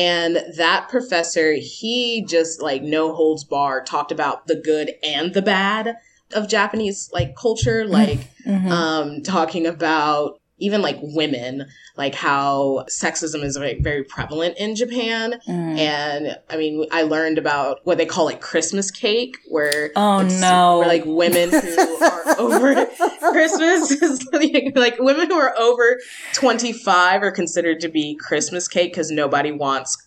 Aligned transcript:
And 0.00 0.56
that 0.56 0.88
professor, 0.88 1.52
he 1.52 2.24
just 2.24 2.62
like 2.62 2.82
no 2.82 3.12
holds 3.14 3.44
bar 3.44 3.82
talked 3.84 4.10
about 4.10 4.46
the 4.46 4.56
good 4.56 4.92
and 5.04 5.34
the 5.34 5.42
bad 5.42 5.96
of 6.32 6.48
Japanese 6.48 7.10
like 7.12 7.36
culture, 7.36 7.84
like 7.84 8.20
Mhm. 8.46 8.70
um, 8.70 9.22
talking 9.22 9.66
about 9.66 10.39
even 10.60 10.82
like 10.82 10.98
women, 11.00 11.66
like 11.96 12.14
how 12.14 12.84
sexism 12.88 13.42
is 13.42 13.56
very, 13.56 13.80
very 13.80 14.04
prevalent 14.04 14.56
in 14.58 14.76
Japan. 14.76 15.40
Mm. 15.48 15.78
And 15.78 16.38
I 16.48 16.56
mean, 16.56 16.86
I 16.92 17.02
learned 17.02 17.38
about 17.38 17.78
what 17.84 17.98
they 17.98 18.06
call 18.06 18.24
like 18.26 18.40
Christmas 18.40 18.90
cake, 18.90 19.36
where 19.48 19.90
Oh, 19.96 20.22
no. 20.22 20.78
where 20.78 20.88
like 20.88 21.04
women 21.06 21.50
who 21.50 21.56
are 22.04 22.40
over 22.40 22.86
Christmas 23.30 23.90
is 23.90 24.26
like, 24.32 24.72
like 24.76 24.96
women 24.98 25.28
who 25.28 25.36
are 25.36 25.56
over 25.58 25.98
25 26.34 27.22
are 27.22 27.30
considered 27.30 27.80
to 27.80 27.88
be 27.88 28.14
Christmas 28.16 28.68
cake 28.68 28.92
because 28.92 29.10
nobody 29.10 29.52
wants 29.52 30.06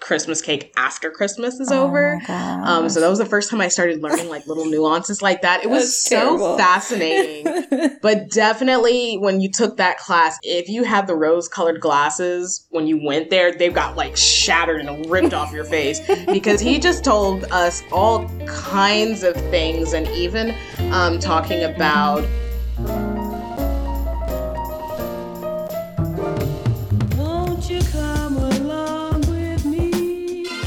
Christmas 0.00 0.40
cake 0.40 0.72
after 0.76 1.10
Christmas 1.10 1.60
is 1.60 1.70
over. 1.70 2.18
Oh, 2.22 2.26
gosh. 2.26 2.66
Um, 2.66 2.88
so 2.88 3.00
that 3.00 3.08
was 3.08 3.18
the 3.18 3.26
first 3.26 3.50
time 3.50 3.60
I 3.60 3.68
started 3.68 4.02
learning 4.02 4.28
like 4.28 4.46
little 4.46 4.64
nuances 4.70 5.20
like 5.22 5.42
that. 5.42 5.62
It 5.62 5.70
was 5.70 5.82
That's 5.84 6.08
so 6.08 6.16
terrible. 6.16 6.58
fascinating. 6.58 7.46
But 8.02 8.30
definitely 8.30 9.16
when 9.18 9.40
you 9.42 9.50
took 9.50 9.76
that 9.76 9.98
class, 9.98 10.38
if 10.42 10.68
you 10.68 10.84
had 10.84 11.06
the 11.06 11.14
rose 11.14 11.48
colored 11.48 11.80
glasses 11.80 12.66
when 12.70 12.86
you 12.86 13.02
went 13.04 13.28
there, 13.30 13.52
they 13.52 13.68
got 13.68 13.94
like 13.96 14.16
shattered 14.16 14.80
and 14.80 15.08
ripped 15.10 15.34
off 15.34 15.52
your 15.52 15.64
face 15.64 16.00
because 16.26 16.60
he 16.60 16.78
just 16.78 17.04
told 17.04 17.44
us 17.52 17.82
all 17.92 18.26
kinds 18.46 19.22
of 19.22 19.34
things 19.50 19.92
and 19.92 20.08
even 20.08 20.54
um, 20.92 21.18
talking 21.18 21.62
about 21.64 22.24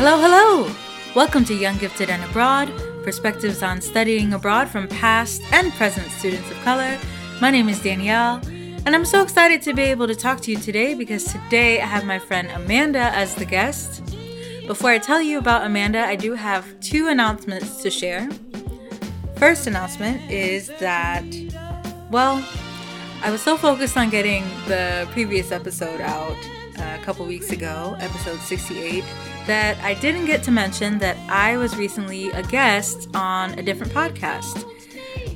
Hello, 0.05 0.19
hello! 0.19 0.69
Welcome 1.15 1.45
to 1.45 1.53
Young 1.53 1.77
Gifted 1.77 2.09
and 2.09 2.21
Abroad, 2.25 2.69
perspectives 3.05 3.63
on 3.63 3.79
studying 3.79 4.33
abroad 4.33 4.67
from 4.67 4.89
past 4.89 5.41
and 5.53 5.71
present 5.75 6.11
students 6.11 6.51
of 6.51 6.57
color. 6.57 6.99
My 7.39 7.49
name 7.49 7.69
is 7.69 7.81
Danielle, 7.81 8.41
and 8.85 8.89
I'm 8.89 9.05
so 9.05 9.23
excited 9.23 9.61
to 9.61 9.73
be 9.73 9.83
able 9.83 10.07
to 10.07 10.13
talk 10.13 10.41
to 10.41 10.51
you 10.51 10.57
today 10.57 10.93
because 10.93 11.31
today 11.31 11.79
I 11.79 11.85
have 11.85 12.03
my 12.03 12.19
friend 12.19 12.51
Amanda 12.51 13.15
as 13.15 13.33
the 13.35 13.45
guest. 13.45 14.03
Before 14.67 14.89
I 14.89 14.99
tell 14.99 15.21
you 15.21 15.37
about 15.37 15.65
Amanda, 15.65 16.01
I 16.01 16.17
do 16.17 16.33
have 16.33 16.77
two 16.81 17.07
announcements 17.07 17.81
to 17.81 17.89
share. 17.89 18.29
First 19.37 19.67
announcement 19.67 20.29
is 20.29 20.67
that, 20.81 21.23
well, 22.11 22.45
I 23.23 23.31
was 23.31 23.39
so 23.39 23.55
focused 23.55 23.95
on 23.95 24.09
getting 24.09 24.43
the 24.67 25.07
previous 25.13 25.53
episode 25.53 26.01
out 26.01 26.35
Uh, 26.79 26.97
a 26.99 27.03
couple 27.03 27.25
weeks 27.25 27.51
ago, 27.51 27.95
episode 27.99 28.39
68, 28.39 29.03
that 29.45 29.77
I 29.83 29.93
didn't 29.93 30.25
get 30.25 30.41
to 30.43 30.51
mention 30.51 30.97
that 30.99 31.15
I 31.29 31.55
was 31.57 31.75
recently 31.75 32.31
a 32.31 32.41
guest 32.41 33.09
on 33.13 33.51
a 33.59 33.61
different 33.61 33.93
podcast. 33.93 34.63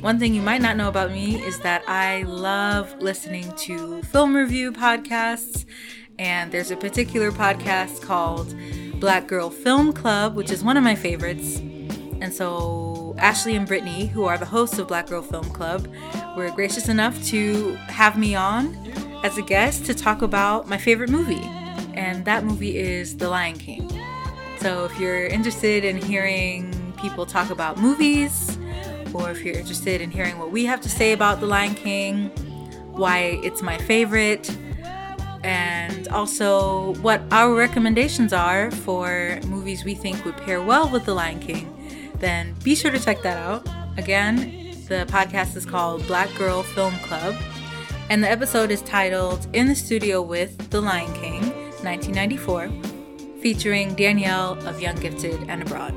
One 0.02 0.18
thing 0.18 0.34
you 0.34 0.42
might 0.42 0.62
not 0.62 0.78
know 0.78 0.90
about 0.90 1.12
me 1.12 1.42
is 1.44 1.60
that 1.60 1.84
I 1.88 2.24
love 2.24 2.96
listening 3.00 3.52
to 3.58 4.02
film 4.04 4.36
review 4.36 4.72
podcasts, 4.72 5.66
and 6.18 6.52
there's 6.52 6.72
a 6.72 6.78
particular 6.78 7.32
podcast 7.32 8.02
called 8.02 8.56
Black 9.00 9.28
Girl 9.28 9.52
Film 9.52 9.94
Club, 9.94 10.36
which 10.36 10.50
is 10.50 10.64
one 10.64 10.76
of 10.76 10.84
my 10.84 10.96
favorites. 10.96 11.58
And 12.20 12.34
so 12.34 13.16
Ashley 13.20 13.56
and 13.56 13.68
Brittany, 13.68 14.08
who 14.08 14.26
are 14.26 14.38
the 14.40 14.46
hosts 14.46 14.80
of 14.80 14.88
Black 14.88 15.08
Girl 15.08 15.22
Film 15.22 15.46
Club, 15.52 15.88
were 16.36 16.50
gracious 16.50 16.90
enough 16.90 17.24
to 17.26 17.76
have 17.88 18.18
me 18.18 18.34
on 18.34 18.76
as 19.24 19.38
a 19.38 19.42
guest 19.42 19.86
to 19.86 19.94
talk 19.94 20.22
about 20.22 20.68
my 20.68 20.78
favorite 20.78 21.10
movie. 21.10 21.44
And 21.94 22.26
that 22.26 22.44
movie 22.44 22.78
is 22.78 23.18
The 23.18 23.30
Lion 23.30 23.58
King. 23.58 23.90
So 24.60 24.86
if 24.86 25.00
you're 25.00 25.26
interested 25.26 25.84
in 25.84 25.98
hearing 25.98 26.94
people 26.98 27.26
talk 27.26 27.50
about 27.50 27.78
movies, 27.78 28.58
or 29.14 29.32
if 29.32 29.44
you're 29.44 29.58
interested 29.58 30.02
in 30.02 30.12
hearing 30.12 30.38
what 30.38 30.52
we 30.52 30.66
have 30.66 30.82
to 30.82 30.90
say 30.90 31.14
about 31.14 31.40
The 31.40 31.48
Lion 31.48 31.76
King, 31.76 32.30
why 32.92 33.40
it's 33.44 33.62
my 33.62 33.78
favorite, 33.78 34.56
and 35.44 36.08
also 36.10 36.96
what 36.96 37.22
our 37.32 37.54
recommendations 37.54 38.34
are 38.34 38.72
for 38.72 39.40
movies 39.48 39.84
we 39.84 39.96
think 39.96 40.26
would 40.26 40.38
pair 40.38 40.62
well 40.62 40.90
with 40.90 41.06
The 41.06 41.14
Lion 41.14 41.40
King, 41.40 42.12
then 42.20 42.56
be 42.64 42.76
sure 42.76 42.92
to 42.92 43.00
check 43.00 43.22
that 43.22 43.38
out. 43.38 43.68
Again, 43.98 44.36
the 44.88 45.06
podcast 45.10 45.56
is 45.56 45.66
called 45.66 46.06
Black 46.08 46.34
Girl 46.36 46.64
Film 46.64 46.96
Club, 47.00 47.36
and 48.10 48.24
the 48.24 48.30
episode 48.30 48.72
is 48.72 48.82
titled 48.84 49.48
In 49.54 49.68
the 49.68 49.76
Studio 49.76 50.22
with 50.22 50.70
The 50.70 50.80
Lion 50.80 51.14
King, 51.14 51.42
1994, 51.84 52.70
featuring 53.42 53.96
Danielle 53.96 54.54
of 54.66 54.82
Young 54.82 54.96
Gifted 54.96 55.50
and 55.50 55.62
Abroad. 55.62 55.94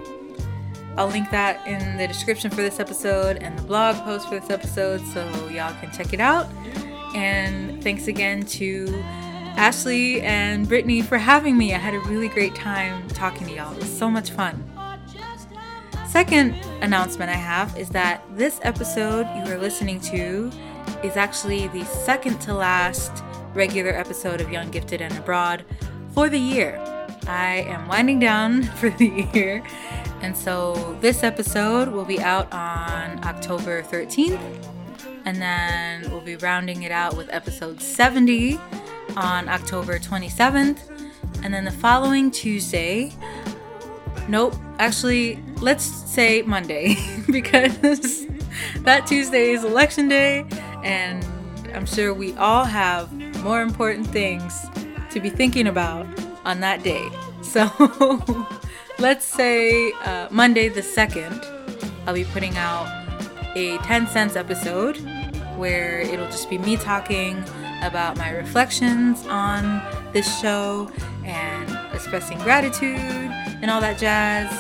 I'll 0.97 1.07
link 1.07 1.31
that 1.31 1.65
in 1.69 1.99
the 1.99 2.09
description 2.09 2.51
for 2.51 2.63
this 2.63 2.81
episode 2.81 3.37
and 3.37 3.57
the 3.57 3.63
blog 3.63 3.97
post 4.05 4.29
for 4.29 4.41
this 4.41 4.51
episode 4.51 5.01
so 5.07 5.25
y'all 5.49 5.75
can 5.81 5.93
check 5.93 6.13
it 6.13 6.21
out. 6.21 6.49
And 7.15 7.83
thanks 7.83 8.09
again 8.09 8.45
to 8.47 8.89
Ashley 9.57 10.21
and 10.23 10.69
Brittany 10.69 11.03
for 11.03 11.17
having 11.17 11.57
me. 11.57 11.75
I 11.75 11.79
had 11.79 11.95
a 11.95 12.01
really 12.01 12.29
great 12.29 12.57
time 12.57 13.07
talking 13.09 13.47
to 13.47 13.55
y'all. 13.55 13.73
It 13.73 13.79
was 13.79 13.99
so 13.99 14.11
much 14.11 14.31
fun. 14.33 14.67
Second 16.09 16.55
announcement 16.81 17.31
I 17.31 17.35
have 17.37 17.79
is 17.79 17.89
that 17.91 18.25
this 18.37 18.59
episode 18.63 19.29
you 19.37 19.53
are 19.53 19.59
listening 19.59 20.01
to 20.01 20.51
is 21.03 21.17
actually 21.17 21.69
the 21.69 21.85
second 21.85 22.41
to 22.43 22.55
last 22.55 23.25
regular 23.55 23.91
episode 23.91 24.41
of 24.41 24.51
Young 24.51 24.71
Gifted 24.71 25.01
and 25.01 25.17
Abroad 25.17 25.65
for 26.13 26.29
the 26.29 26.39
year. 26.39 26.79
I 27.27 27.65
am 27.69 27.89
winding 27.89 28.19
down 28.19 28.63
for 28.79 28.91
the 28.91 29.29
year, 29.35 29.63
and 30.23 30.37
so 30.37 30.97
this 31.01 31.23
episode 31.23 31.89
will 31.89 32.05
be 32.05 32.21
out 32.21 32.53
on 32.53 33.25
October 33.25 33.83
13th, 33.83 34.41
and 35.25 35.41
then 35.41 36.11
we'll 36.11 36.21
be 36.21 36.37
rounding 36.37 36.83
it 36.83 36.93
out 36.93 37.17
with 37.17 37.29
episode 37.33 37.81
70 37.81 38.59
on 39.17 39.49
October 39.49 39.99
27th, 39.99 40.79
and 41.43 41.53
then 41.53 41.65
the 41.65 41.71
following 41.71 42.31
Tuesday, 42.31 43.13
Nope. 44.31 44.55
Actually, 44.79 45.43
let's 45.61 45.85
say 45.85 46.43
Monday 46.43 46.97
because 47.31 48.27
that 48.83 49.07
Tuesday 49.07 49.51
is 49.51 49.65
election 49.65 50.09
day 50.09 50.47
and 50.85 51.27
I'm 51.75 51.87
sure 51.87 52.13
we 52.13 52.35
all 52.35 52.65
have 52.65 53.13
more 53.43 53.63
important 53.63 54.07
things 54.07 54.67
to 55.11 55.21
be 55.21 55.31
thinking 55.31 55.67
about 55.67 56.07
on 56.45 56.61
that 56.61 56.83
day. 56.83 57.09
So 57.43 57.67
let's 59.01 59.25
say 59.25 59.91
uh, 60.05 60.29
Monday 60.31 60.69
the 60.69 60.83
2nd, 60.83 61.45
I'll 62.07 62.15
be 62.15 62.23
putting 62.25 62.57
out 62.57 62.87
a 63.57 63.77
10 63.79 64.07
cents 64.07 64.37
episode 64.37 64.99
where 65.57 66.01
it'll 66.01 66.27
just 66.27 66.49
be 66.49 66.59
me 66.59 66.77
talking 66.77 67.43
about 67.83 68.17
my 68.19 68.31
reflections 68.31 69.27
on 69.27 69.83
this 70.13 70.41
show 70.41 70.91
and 71.25 71.71
expressing 71.93 72.39
gratitude 72.39 72.99
and 72.99 73.71
all 73.71 73.81
that 73.81 73.99
jazz. 73.99 74.51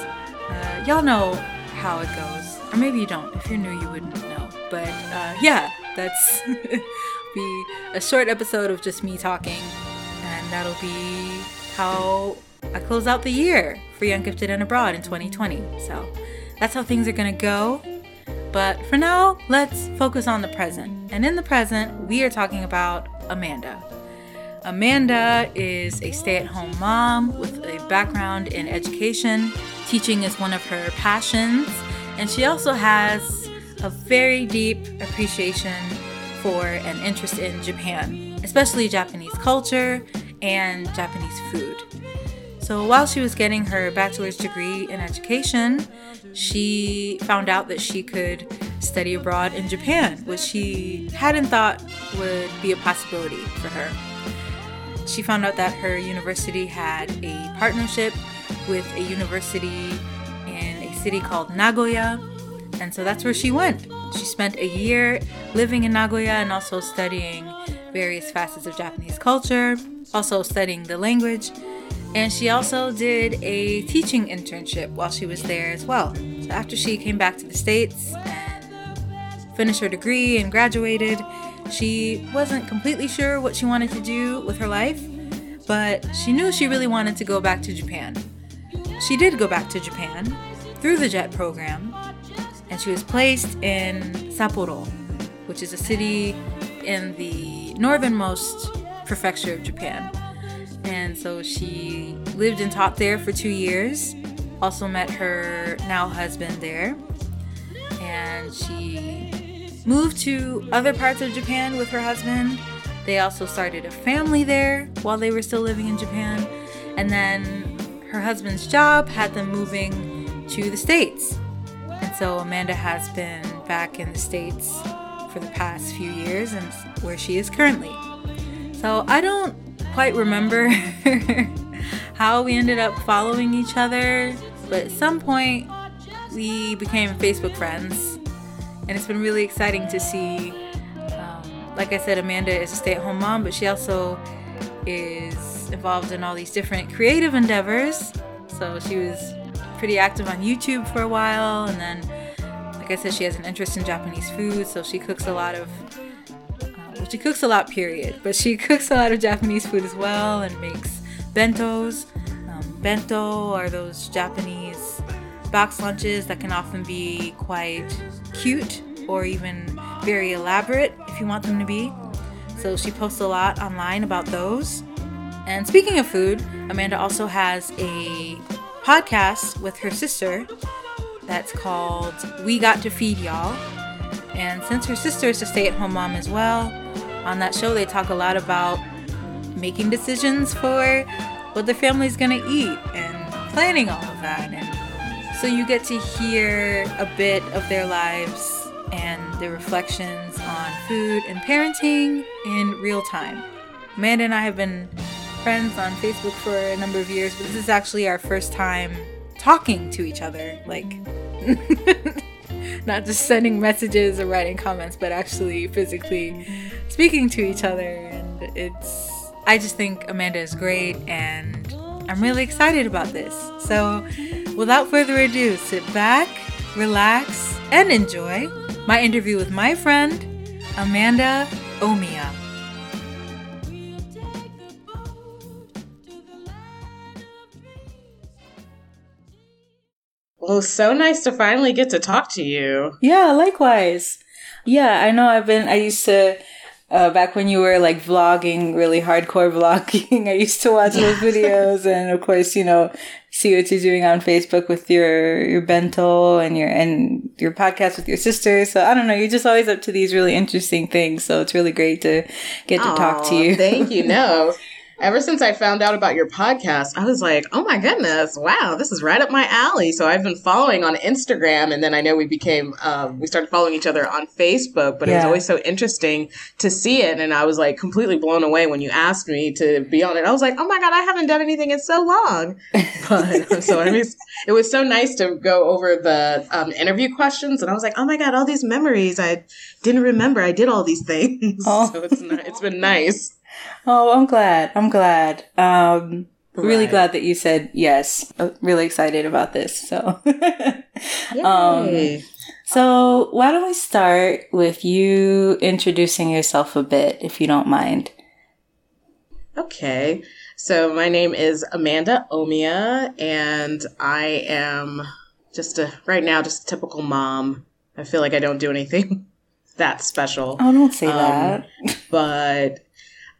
Uh, 0.48 0.84
y'all 0.86 1.02
know 1.02 1.34
how 1.76 2.00
it 2.00 2.08
goes, 2.16 2.72
or 2.72 2.76
maybe 2.76 2.98
you 2.98 3.06
don't. 3.06 3.34
If 3.36 3.48
you're 3.48 3.58
new, 3.58 3.78
you 3.78 3.88
wouldn't 3.88 4.14
know. 4.14 4.48
But 4.70 4.88
uh, 4.88 5.34
yeah, 5.40 5.70
that's 5.96 6.42
be 7.34 7.64
a 7.92 8.00
short 8.00 8.28
episode 8.28 8.70
of 8.70 8.82
just 8.82 9.02
me 9.02 9.16
talking, 9.16 9.62
and 10.22 10.52
that'll 10.52 10.80
be 10.80 11.40
how 11.76 12.36
I 12.74 12.80
close 12.80 13.06
out 13.06 13.22
the 13.22 13.30
year 13.30 13.80
for 13.98 14.04
Young 14.04 14.22
Gifted 14.22 14.50
and 14.50 14.62
Abroad 14.62 14.94
in 14.94 15.02
2020. 15.02 15.62
So 15.86 16.06
that's 16.58 16.74
how 16.74 16.82
things 16.82 17.08
are 17.08 17.12
gonna 17.12 17.32
go. 17.32 17.82
But 18.52 18.84
for 18.86 18.96
now, 18.96 19.38
let's 19.48 19.88
focus 19.96 20.26
on 20.26 20.42
the 20.42 20.48
present. 20.48 21.12
And 21.12 21.24
in 21.24 21.36
the 21.36 21.42
present, 21.42 22.08
we 22.08 22.22
are 22.22 22.30
talking 22.30 22.64
about 22.64 23.08
Amanda. 23.28 23.82
Amanda 24.64 25.50
is 25.54 26.02
a 26.02 26.10
stay 26.10 26.36
at 26.36 26.46
home 26.46 26.76
mom 26.78 27.38
with 27.38 27.64
a 27.64 27.84
background 27.88 28.48
in 28.48 28.68
education. 28.68 29.52
Teaching 29.88 30.24
is 30.24 30.38
one 30.38 30.52
of 30.52 30.64
her 30.66 30.90
passions, 30.90 31.68
and 32.18 32.28
she 32.28 32.44
also 32.44 32.72
has 32.72 33.39
a 33.82 33.90
very 33.90 34.46
deep 34.46 34.78
appreciation 35.00 35.76
for 36.42 36.64
and 36.64 36.98
interest 37.00 37.38
in 37.38 37.62
Japan, 37.62 38.38
especially 38.42 38.88
Japanese 38.88 39.32
culture 39.34 40.04
and 40.42 40.92
Japanese 40.94 41.40
food. 41.50 41.76
So 42.60 42.84
while 42.86 43.06
she 43.06 43.20
was 43.20 43.34
getting 43.34 43.66
her 43.66 43.90
bachelor's 43.90 44.36
degree 44.36 44.84
in 44.84 45.00
education, 45.00 45.86
she 46.34 47.18
found 47.22 47.48
out 47.48 47.68
that 47.68 47.80
she 47.80 48.02
could 48.02 48.46
study 48.78 49.14
abroad 49.14 49.54
in 49.54 49.68
Japan, 49.68 50.18
which 50.24 50.40
she 50.40 51.08
hadn't 51.08 51.46
thought 51.46 51.82
would 52.18 52.50
be 52.62 52.72
a 52.72 52.76
possibility 52.76 53.42
for 53.60 53.68
her. 53.68 53.90
She 55.06 55.22
found 55.22 55.44
out 55.44 55.56
that 55.56 55.74
her 55.74 55.98
university 55.98 56.66
had 56.66 57.10
a 57.24 57.54
partnership 57.58 58.14
with 58.68 58.86
a 58.94 59.00
university 59.00 59.90
in 60.46 60.76
a 60.76 60.94
city 60.94 61.18
called 61.18 61.54
Nagoya, 61.56 62.20
and 62.80 62.94
so 62.94 63.04
that's 63.04 63.24
where 63.24 63.34
she 63.34 63.50
went. 63.50 63.86
She 64.14 64.24
spent 64.24 64.56
a 64.56 64.66
year 64.66 65.20
living 65.54 65.84
in 65.84 65.92
Nagoya 65.92 66.30
and 66.30 66.52
also 66.52 66.80
studying 66.80 67.52
various 67.92 68.30
facets 68.30 68.66
of 68.66 68.76
Japanese 68.76 69.18
culture, 69.18 69.76
also 70.14 70.42
studying 70.42 70.84
the 70.84 70.98
language. 70.98 71.50
And 72.14 72.32
she 72.32 72.48
also 72.48 72.90
did 72.90 73.42
a 73.42 73.82
teaching 73.82 74.26
internship 74.26 74.90
while 74.90 75.10
she 75.10 75.26
was 75.26 75.42
there 75.42 75.72
as 75.72 75.84
well. 75.84 76.14
So 76.14 76.50
after 76.50 76.76
she 76.76 76.96
came 76.96 77.18
back 77.18 77.38
to 77.38 77.46
the 77.46 77.56
States 77.56 78.12
and 78.14 79.56
finished 79.56 79.80
her 79.80 79.88
degree 79.88 80.38
and 80.38 80.50
graduated, 80.50 81.20
she 81.70 82.28
wasn't 82.34 82.66
completely 82.66 83.06
sure 83.06 83.40
what 83.40 83.54
she 83.54 83.64
wanted 83.64 83.90
to 83.92 84.00
do 84.00 84.40
with 84.40 84.58
her 84.58 84.66
life, 84.66 85.00
but 85.68 86.04
she 86.16 86.32
knew 86.32 86.50
she 86.50 86.66
really 86.66 86.88
wanted 86.88 87.16
to 87.18 87.24
go 87.24 87.40
back 87.40 87.62
to 87.62 87.72
Japan. 87.72 88.16
She 89.06 89.16
did 89.16 89.38
go 89.38 89.46
back 89.46 89.68
to 89.70 89.78
Japan 89.78 90.36
through 90.80 90.96
the 90.96 91.08
JET 91.08 91.30
program, 91.30 91.94
and 92.70 92.80
she 92.80 92.90
was 92.90 93.02
placed 93.02 93.56
in 93.62 94.00
Sapporo, 94.30 94.86
which 95.46 95.62
is 95.62 95.72
a 95.72 95.76
city 95.76 96.34
in 96.84 97.14
the 97.16 97.74
northernmost 97.74 98.72
prefecture 99.06 99.54
of 99.54 99.62
Japan. 99.62 100.10
And 100.84 101.18
so 101.18 101.42
she 101.42 102.16
lived 102.36 102.60
and 102.60 102.70
taught 102.70 102.96
there 102.96 103.18
for 103.18 103.32
two 103.32 103.48
years. 103.48 104.14
Also 104.62 104.86
met 104.86 105.10
her 105.10 105.76
now 105.88 106.08
husband 106.08 106.54
there. 106.60 106.96
And 108.00 108.54
she 108.54 109.80
moved 109.84 110.18
to 110.18 110.68
other 110.72 110.94
parts 110.94 111.20
of 111.20 111.32
Japan 111.32 111.76
with 111.76 111.88
her 111.88 112.00
husband. 112.00 112.58
They 113.06 113.18
also 113.18 113.46
started 113.46 113.84
a 113.84 113.90
family 113.90 114.44
there 114.44 114.88
while 115.02 115.18
they 115.18 115.30
were 115.30 115.42
still 115.42 115.62
living 115.62 115.88
in 115.88 115.98
Japan. 115.98 116.46
And 116.96 117.10
then 117.10 117.78
her 118.10 118.20
husband's 118.20 118.66
job 118.66 119.08
had 119.08 119.34
them 119.34 119.50
moving 119.50 120.46
to 120.48 120.70
the 120.70 120.76
States. 120.76 121.38
So 122.20 122.36
Amanda 122.36 122.74
has 122.74 123.08
been 123.08 123.42
back 123.66 123.98
in 123.98 124.12
the 124.12 124.18
States 124.18 124.78
for 125.32 125.38
the 125.38 125.50
past 125.54 125.94
few 125.94 126.10
years 126.10 126.52
and 126.52 126.70
where 127.02 127.16
she 127.16 127.38
is 127.38 127.48
currently. 127.48 127.88
So 128.74 129.06
I 129.08 129.22
don't 129.22 129.56
quite 129.94 130.14
remember 130.14 130.68
how 132.14 132.42
we 132.42 132.58
ended 132.58 132.78
up 132.78 132.94
following 133.04 133.54
each 133.54 133.74
other, 133.74 134.36
but 134.68 134.84
at 134.84 134.90
some 134.90 135.18
point 135.18 135.66
we 136.34 136.74
became 136.74 137.14
Facebook 137.14 137.56
friends. 137.56 138.18
And 138.86 138.90
it's 138.90 139.06
been 139.06 139.22
really 139.22 139.42
exciting 139.42 139.88
to 139.88 139.98
see. 139.98 140.50
Um, 141.14 141.74
like 141.74 141.94
I 141.94 141.96
said, 141.96 142.18
Amanda 142.18 142.54
is 142.54 142.70
a 142.70 142.76
stay 142.76 142.96
at 142.96 143.02
home 143.02 143.20
mom, 143.20 143.44
but 143.44 143.54
she 143.54 143.66
also 143.66 144.20
is 144.84 145.70
involved 145.70 146.12
in 146.12 146.22
all 146.22 146.34
these 146.34 146.52
different 146.52 146.92
creative 146.92 147.32
endeavors. 147.32 148.12
So 148.58 148.78
she 148.78 148.96
was 148.96 149.39
pretty 149.80 149.98
active 149.98 150.28
on 150.28 150.42
YouTube 150.42 150.86
for 150.92 151.00
a 151.00 151.08
while, 151.08 151.64
and 151.64 151.80
then, 151.80 152.06
like 152.74 152.90
I 152.90 152.96
said, 152.96 153.14
she 153.14 153.24
has 153.24 153.36
an 153.36 153.46
interest 153.46 153.78
in 153.78 153.84
Japanese 153.84 154.28
food, 154.30 154.66
so 154.66 154.82
she 154.82 154.98
cooks 154.98 155.26
a 155.26 155.32
lot 155.32 155.54
of. 155.54 155.68
Uh, 156.62 157.08
she 157.08 157.16
cooks 157.16 157.42
a 157.42 157.48
lot, 157.48 157.70
period, 157.70 158.20
but 158.22 158.36
she 158.36 158.56
cooks 158.68 158.90
a 158.90 158.94
lot 158.94 159.10
of 159.10 159.20
Japanese 159.20 159.66
food 159.66 159.82
as 159.82 159.94
well 159.94 160.42
and 160.42 160.60
makes 160.60 161.00
bentos. 161.32 162.04
Um, 162.46 162.82
bento 162.82 163.54
are 163.54 163.70
those 163.70 164.08
Japanese 164.08 165.00
box 165.50 165.80
lunches 165.80 166.26
that 166.26 166.40
can 166.40 166.52
often 166.52 166.82
be 166.82 167.34
quite 167.38 167.88
cute 168.34 168.82
or 169.08 169.24
even 169.24 169.80
very 170.04 170.32
elaborate 170.32 170.92
if 171.08 171.18
you 171.18 171.26
want 171.26 171.42
them 171.42 171.58
to 171.58 171.64
be. 171.64 171.90
So 172.58 172.76
she 172.76 172.90
posts 172.90 173.20
a 173.20 173.26
lot 173.26 173.58
online 173.62 174.04
about 174.04 174.26
those. 174.26 174.82
And 175.46 175.66
speaking 175.66 175.98
of 175.98 176.06
food, 176.06 176.42
Amanda 176.68 176.98
also 176.98 177.26
has 177.26 177.72
a 177.78 178.36
podcast 178.82 179.60
with 179.60 179.76
her 179.78 179.90
sister 179.90 180.46
that's 181.24 181.52
called 181.52 182.14
We 182.44 182.58
Got 182.58 182.82
to 182.82 182.90
Feed 182.90 183.18
Y'all. 183.18 183.54
And 184.34 184.62
since 184.64 184.86
her 184.86 184.96
sister 184.96 185.28
is 185.28 185.42
a 185.42 185.46
stay 185.46 185.68
at 185.68 185.74
home 185.74 185.92
mom 185.92 186.12
as 186.12 186.28
well, 186.28 186.72
on 187.24 187.38
that 187.40 187.54
show 187.54 187.74
they 187.74 187.84
talk 187.84 188.08
a 188.08 188.14
lot 188.14 188.36
about 188.36 188.78
making 189.56 189.90
decisions 189.90 190.54
for 190.54 191.02
what 191.52 191.66
the 191.66 191.74
family's 191.74 192.16
gonna 192.16 192.42
eat 192.48 192.78
and 192.94 193.32
planning 193.52 193.88
all 193.88 194.02
of 194.02 194.20
that. 194.22 194.50
And 194.52 195.36
so 195.38 195.46
you 195.46 195.66
get 195.66 195.84
to 195.84 195.98
hear 195.98 196.84
a 196.98 197.10
bit 197.16 197.42
of 197.52 197.68
their 197.68 197.86
lives 197.86 198.68
and 198.92 199.34
their 199.34 199.50
reflections 199.50 200.38
on 200.38 200.72
food 200.88 201.22
and 201.28 201.38
parenting 201.40 202.24
in 202.46 202.70
real 202.80 203.02
time. 203.02 203.42
Amanda 203.96 204.24
and 204.24 204.34
I 204.34 204.42
have 204.42 204.56
been 204.56 204.88
friends 205.42 205.78
on 205.78 205.92
Facebook 205.92 206.32
for 206.32 206.54
a 206.54 206.76
number 206.76 206.98
of 206.98 207.08
years, 207.08 207.34
but 207.34 207.46
this 207.46 207.56
is 207.56 207.70
actually 207.70 208.06
our 208.06 208.18
first 208.18 208.52
time 208.52 208.94
talking 209.38 209.90
to 209.90 210.02
each 210.02 210.20
other. 210.20 210.58
Like, 210.66 210.84
not 212.86 213.06
just 213.06 213.26
sending 213.26 213.58
messages 213.58 214.20
or 214.20 214.26
writing 214.26 214.58
comments, 214.58 214.96
but 214.96 215.12
actually 215.12 215.66
physically 215.68 216.46
speaking 216.88 217.30
to 217.30 217.42
each 217.42 217.64
other. 217.64 217.80
And 217.82 218.56
it's, 218.56 219.30
I 219.46 219.56
just 219.56 219.76
think 219.76 220.04
Amanda 220.10 220.38
is 220.40 220.54
great, 220.54 220.96
and 221.08 221.74
I'm 222.08 222.20
really 222.20 222.42
excited 222.42 222.86
about 222.86 223.08
this. 223.08 223.34
So, 223.60 224.06
without 224.56 224.88
further 224.88 225.16
ado, 225.16 225.56
sit 225.56 225.86
back, 225.94 226.28
relax, 226.76 227.58
and 227.72 227.90
enjoy 227.90 228.48
my 228.86 229.00
interview 229.00 229.38
with 229.38 229.50
my 229.50 229.74
friend, 229.74 230.22
Amanda 230.76 231.48
Omiya. 231.78 232.39
Well, 240.40 240.62
so 240.62 240.92
nice 240.92 241.22
to 241.24 241.32
finally 241.32 241.72
get 241.72 241.90
to 241.90 241.98
talk 241.98 242.32
to 242.32 242.42
you. 242.42 242.96
Yeah, 243.02 243.32
likewise. 243.32 244.18
Yeah, 244.64 245.04
I 245.04 245.10
know 245.10 245.26
I've 245.28 245.46
been, 245.46 245.68
I 245.68 245.74
used 245.74 246.04
to, 246.06 246.38
uh, 246.90 247.10
back 247.10 247.36
when 247.36 247.46
you 247.46 247.60
were 247.60 247.78
like 247.78 248.02
vlogging, 248.02 248.74
really 248.74 249.00
hardcore 249.00 249.52
vlogging, 249.52 250.28
I 250.28 250.32
used 250.32 250.62
to 250.62 250.72
watch 250.72 250.94
those 250.94 251.16
videos 251.16 251.86
and 251.86 252.10
of 252.10 252.20
course, 252.20 252.56
you 252.56 252.64
know, 252.64 252.92
see 253.30 253.54
what 253.54 253.70
you're 253.70 253.80
doing 253.80 254.04
on 254.04 254.20
Facebook 254.20 254.68
with 254.68 254.90
your, 254.90 255.44
your 255.44 255.60
bento 255.60 256.38
and 256.38 256.56
your, 256.58 256.68
and 256.68 257.30
your 257.38 257.52
podcast 257.52 257.96
with 257.96 258.08
your 258.08 258.16
sister. 258.16 258.64
So 258.64 258.84
I 258.84 258.94
don't 258.94 259.06
know, 259.06 259.14
you're 259.14 259.28
just 259.28 259.46
always 259.46 259.68
up 259.68 259.82
to 259.82 259.92
these 259.92 260.14
really 260.14 260.34
interesting 260.34 260.88
things. 260.88 261.22
So 261.24 261.40
it's 261.42 261.54
really 261.54 261.72
great 261.72 262.00
to 262.02 262.26
get 262.66 262.78
to 262.78 262.94
talk 262.96 263.24
to 263.28 263.36
you. 263.36 263.56
Thank 263.56 263.90
you. 263.90 264.04
No. 264.04 264.54
Ever 265.00 265.22
since 265.22 265.40
I 265.40 265.54
found 265.54 265.80
out 265.80 265.94
about 265.94 266.14
your 266.14 266.28
podcast, 266.28 266.98
I 266.98 267.06
was 267.06 267.22
like, 267.22 267.46
oh 267.52 267.64
my 267.64 267.78
goodness, 267.78 268.36
wow, 268.36 268.74
this 268.78 268.92
is 268.92 269.02
right 269.02 269.22
up 269.22 269.30
my 269.30 269.46
alley. 269.48 269.92
So 269.92 270.06
I've 270.06 270.22
been 270.22 270.36
following 270.36 270.84
on 270.84 270.94
Instagram, 270.96 271.72
and 271.72 271.82
then 271.82 271.94
I 271.94 272.02
know 272.02 272.16
we 272.16 272.26
became, 272.26 272.74
um, 272.82 273.18
we 273.18 273.26
started 273.26 273.48
following 273.48 273.72
each 273.72 273.86
other 273.86 274.06
on 274.06 274.26
Facebook, 274.26 274.98
but 274.98 275.08
it 275.08 275.14
was 275.14 275.24
always 275.24 275.46
so 275.46 275.56
interesting 275.60 276.28
to 276.58 276.68
see 276.68 277.00
it. 277.02 277.18
And 277.18 277.32
I 277.32 277.46
was 277.46 277.56
like 277.56 277.78
completely 277.78 278.18
blown 278.18 278.44
away 278.44 278.66
when 278.66 278.82
you 278.82 278.90
asked 278.90 279.26
me 279.26 279.52
to 279.52 279.80
be 279.80 280.02
on 280.02 280.18
it. 280.18 280.26
I 280.26 280.32
was 280.32 280.42
like, 280.42 280.56
oh 280.58 280.66
my 280.66 280.78
God, 280.78 280.92
I 280.92 281.00
haven't 281.00 281.28
done 281.28 281.40
anything 281.40 281.70
in 281.70 281.80
so 281.80 282.02
long. 282.04 282.60
But 283.08 283.64
so 283.64 283.80
I 283.80 283.90
mean, 283.90 284.04
it 284.46 284.52
was 284.52 284.70
so 284.70 284.84
nice 284.84 285.16
to 285.16 285.34
go 285.34 285.70
over 285.70 285.96
the 285.96 286.46
um, 286.52 286.70
interview 286.72 287.12
questions, 287.16 287.60
and 287.60 287.68
I 287.68 287.74
was 287.74 287.82
like, 287.82 287.94
oh 287.96 288.04
my 288.04 288.16
God, 288.16 288.34
all 288.34 288.44
these 288.44 288.62
memories. 288.62 289.18
I 289.18 289.44
didn't 289.82 290.02
remember 290.02 290.40
I 290.40 290.52
did 290.52 290.68
all 290.68 290.84
these 290.84 291.04
things. 291.04 291.64
Oh. 291.66 291.90
So 291.92 292.02
it's, 292.02 292.20
ni- 292.20 292.38
it's 292.46 292.60
been 292.60 292.78
nice. 292.78 293.34
Oh, 293.86 294.12
I'm 294.12 294.26
glad. 294.26 294.72
I'm 294.74 294.90
glad. 294.90 295.44
Um, 295.56 296.26
really 296.54 296.86
glad 296.86 297.12
that 297.12 297.22
you 297.22 297.34
said 297.34 297.70
yes. 297.72 298.32
Uh, 298.38 298.50
Really 298.60 298.84
excited 298.86 299.24
about 299.26 299.52
this. 299.52 299.88
So, 299.88 300.20
Um, 301.44 302.18
so 302.66 303.28
why 303.32 303.50
don't 303.52 303.66
we 303.66 303.74
start 303.74 304.46
with 304.52 304.84
you 304.84 305.54
introducing 305.60 306.28
yourself 306.30 306.76
a 306.76 306.82
bit, 306.82 307.18
if 307.22 307.40
you 307.40 307.46
don't 307.46 307.66
mind? 307.66 308.10
Okay. 309.56 310.22
So 310.56 310.92
my 310.94 311.08
name 311.08 311.34
is 311.34 311.64
Amanda 311.72 312.26
Omiya, 312.30 313.14
and 313.18 313.80
I 313.98 314.44
am 314.48 315.02
just 315.54 315.78
a 315.78 315.92
right 316.06 316.22
now 316.22 316.42
just 316.42 316.64
a 316.64 316.66
typical 316.66 317.02
mom. 317.02 317.64
I 317.96 318.04
feel 318.04 318.20
like 318.20 318.34
I 318.34 318.38
don't 318.38 318.58
do 318.58 318.70
anything 318.70 319.26
that 319.76 320.02
special, 320.02 320.56
Oh, 320.60 320.72
don't 320.72 320.92
say 320.92 321.06
Um, 321.06 321.14
that. 321.16 321.96
but 322.10 322.86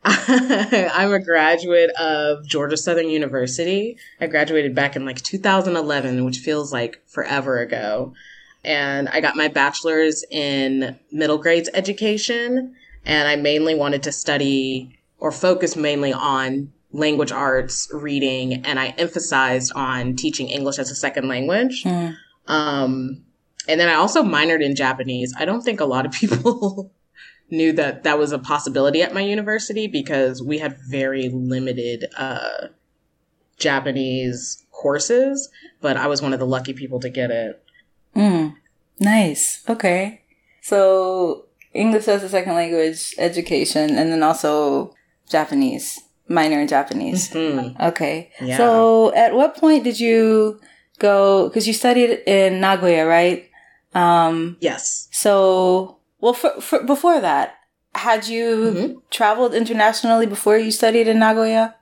I'm 0.05 1.13
a 1.13 1.23
graduate 1.23 1.91
of 1.91 2.47
Georgia 2.47 2.77
Southern 2.77 3.11
University. 3.11 3.99
I 4.21 4.27
graduated 4.27 4.75
back 4.75 4.97
in 4.97 5.05
like 5.05 5.21
2011, 5.21 6.25
which 6.25 6.39
feels 6.39 6.73
like 6.73 7.03
forever 7.07 7.59
ago. 7.59 8.15
And 8.65 9.09
I 9.09 9.21
got 9.21 9.37
my 9.37 9.49
bachelor's 9.49 10.25
in 10.31 10.99
middle 11.13 11.39
grades 11.39 11.69
education. 11.75 12.75
And 13.05 13.29
I 13.29 13.37
mainly 13.37 13.75
wanted 13.75 14.03
to 14.05 14.13
study 14.13 14.99
or 15.19 15.33
focus 15.33 15.77
mainly 15.77 16.13
on 16.13 16.73
language 16.93 17.33
arts, 17.33 17.89
reading, 17.93 18.65
and 18.65 18.81
I 18.81 18.89
emphasized 18.99 19.73
on 19.75 20.17
teaching 20.17 20.49
English 20.49 20.79
as 20.79 20.91
a 20.91 20.95
second 20.95 21.29
language. 21.29 21.85
Mm. 21.85 22.17
Um, 22.47 23.23
and 23.69 23.79
then 23.79 23.89
I 23.89 23.95
also 23.95 24.23
minored 24.23 24.63
in 24.63 24.75
Japanese. 24.75 25.33
I 25.39 25.45
don't 25.45 25.63
think 25.63 25.81
a 25.81 25.85
lot 25.85 26.07
of 26.07 26.13
people 26.13 26.93
knew 27.51 27.73
that 27.73 28.03
that 28.05 28.19
was 28.19 28.33
a 28.33 28.39
possibility 28.39 29.03
at 29.03 29.15
my 29.15 29.21
university 29.21 29.87
because 29.87 30.43
we 30.43 30.59
had 30.59 30.77
very 30.89 31.29
limited 31.29 32.07
uh, 32.17 32.69
Japanese 33.59 34.65
courses, 34.71 35.51
but 35.81 35.97
I 35.97 36.07
was 36.07 36.23
one 36.23 36.33
of 36.33 36.39
the 36.39 36.47
lucky 36.47 36.73
people 36.73 37.01
to 37.01 37.11
get 37.11 37.31
it. 37.31 37.63
Mm. 38.17 38.55
Nice. 38.99 39.63
Okay. 39.69 40.23
So 40.63 41.47
English 41.75 42.09
as 42.09 42.23
a 42.23 42.29
second 42.29 42.55
language 42.55 43.15
education, 43.19 43.97
and 43.97 44.11
then 44.13 44.23
also 44.23 44.95
Japanese. 45.29 46.01
minor 46.29 46.61
in 46.61 46.69
Japanese. 46.69 47.29
Hmm. 47.33 47.75
Okay. 47.81 48.31
Yeah. 48.41 48.57
So 48.57 49.13
at 49.15 49.35
what 49.35 49.57
point 49.57 49.83
did 49.83 49.99
you 49.99 50.61
go, 51.01 51.49
because 51.49 51.67
you 51.67 51.73
studied 51.75 52.23
in 52.25 52.61
Nagoya, 52.61 53.05
right? 53.05 53.51
Um, 53.95 54.57
Yes. 54.61 55.09
so, 55.11 55.97
well, 56.21 56.33
for, 56.35 56.61
for, 56.61 56.83
before 56.83 57.21
that, 57.21 57.55
had 57.95 58.29
you 58.29 58.57
Mhm. 58.57 58.97
traveled 59.11 59.55
internationally 59.55 60.27
before 60.27 60.57
you 60.59 60.71
studied 60.71 61.09
in 61.09 61.19
Nagoya? 61.19 61.75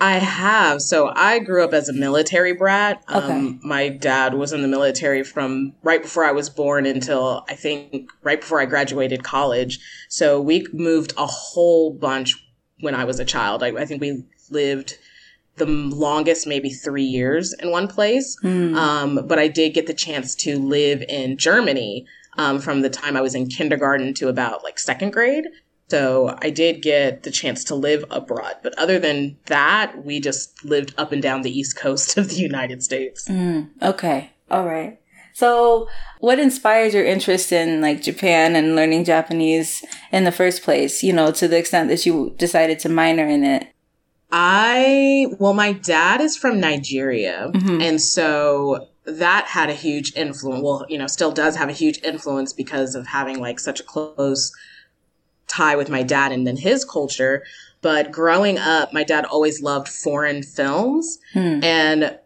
I 0.00 0.18
have. 0.18 0.82
So 0.82 1.12
I 1.14 1.38
grew 1.38 1.64
up 1.64 1.72
as 1.72 1.88
a 1.88 1.92
military 1.92 2.52
brat. 2.52 3.02
Um, 3.08 3.22
Okay. 3.22 3.58
My 3.62 3.88
dad 3.88 4.34
was 4.34 4.52
in 4.52 4.60
the 4.62 4.68
military 4.68 5.22
from 5.22 5.72
right 5.82 6.02
before 6.02 6.24
I 6.24 6.32
was 6.32 6.50
born 6.50 6.84
until 6.84 7.44
I 7.48 7.54
think 7.54 8.10
right 8.22 8.40
before 8.40 8.60
I 8.60 8.66
graduated 8.66 9.22
college. 9.22 9.78
So 10.08 10.40
we 10.40 10.66
moved 10.72 11.14
a 11.16 11.26
whole 11.26 11.92
bunch 11.92 12.34
when 12.80 12.94
I 12.94 13.04
was 13.04 13.20
a 13.20 13.24
child. 13.24 13.62
I, 13.62 13.68
I 13.68 13.84
think 13.86 14.00
we 14.00 14.24
lived 14.50 14.98
the 15.56 15.66
longest, 15.66 16.46
maybe 16.48 16.70
three 16.70 17.04
years 17.04 17.54
in 17.54 17.70
one 17.70 17.86
place. 17.86 18.36
Hmm. 18.42 18.74
Um, 18.76 19.20
but 19.26 19.38
I 19.38 19.46
did 19.46 19.74
get 19.74 19.86
the 19.86 19.94
chance 19.94 20.34
to 20.36 20.58
live 20.58 21.02
in 21.08 21.36
Germany 21.38 22.04
um, 22.36 22.60
from 22.60 22.82
the 22.82 22.90
time 22.90 23.16
I 23.16 23.20
was 23.20 23.34
in 23.34 23.46
kindergarten 23.48 24.14
to 24.14 24.28
about 24.28 24.64
like 24.64 24.78
second 24.78 25.12
grade. 25.12 25.44
So 25.88 26.36
I 26.40 26.50
did 26.50 26.82
get 26.82 27.24
the 27.24 27.30
chance 27.30 27.62
to 27.64 27.74
live 27.74 28.04
abroad. 28.10 28.56
But 28.62 28.76
other 28.78 28.98
than 28.98 29.36
that, 29.46 30.04
we 30.04 30.18
just 30.18 30.64
lived 30.64 30.94
up 30.96 31.12
and 31.12 31.22
down 31.22 31.42
the 31.42 31.56
east 31.56 31.76
coast 31.76 32.16
of 32.18 32.30
the 32.30 32.36
United 32.36 32.82
States. 32.82 33.28
Mm, 33.28 33.70
okay. 33.82 34.32
All 34.50 34.64
right. 34.64 34.98
So, 35.36 35.88
what 36.20 36.38
inspired 36.38 36.94
your 36.94 37.04
interest 37.04 37.50
in 37.50 37.80
like 37.80 38.02
Japan 38.02 38.54
and 38.54 38.76
learning 38.76 39.04
Japanese 39.04 39.84
in 40.12 40.22
the 40.22 40.30
first 40.30 40.62
place? 40.62 41.02
You 41.02 41.12
know, 41.12 41.32
to 41.32 41.48
the 41.48 41.58
extent 41.58 41.88
that 41.88 42.06
you 42.06 42.34
decided 42.38 42.78
to 42.80 42.88
minor 42.88 43.26
in 43.26 43.42
it. 43.42 43.66
I, 44.30 45.26
well, 45.38 45.54
my 45.54 45.72
dad 45.72 46.20
is 46.20 46.36
from 46.36 46.60
Nigeria. 46.60 47.50
Mhm. 47.52 47.82
And 47.82 48.00
so 48.00 48.88
that 49.04 49.46
had 49.46 49.70
a 49.70 49.74
huge 49.74 50.14
influence. 50.16 50.62
Well, 50.62 50.86
you 50.88 50.98
know, 50.98 51.06
still 51.06 51.32
does 51.32 51.56
have 51.56 51.68
a 51.68 51.72
huge 51.72 52.00
influence 52.02 52.52
because 52.52 52.94
of 52.94 53.06
having 53.06 53.38
like 53.38 53.60
such 53.60 53.80
a 53.80 53.82
close 53.82 54.52
tie 55.46 55.76
with 55.76 55.90
my 55.90 56.02
dad 56.02 56.32
and 56.32 56.46
then 56.46 56.56
his 56.56 56.84
culture. 56.84 57.44
But 57.82 58.10
growing 58.10 58.58
up, 58.58 58.92
my 58.92 59.04
dad 59.04 59.26
always 59.26 59.62
loved 59.62 59.88
foreign 59.88 60.42
films. 60.42 61.18
Hmm. 61.34 61.62
And 61.62 62.18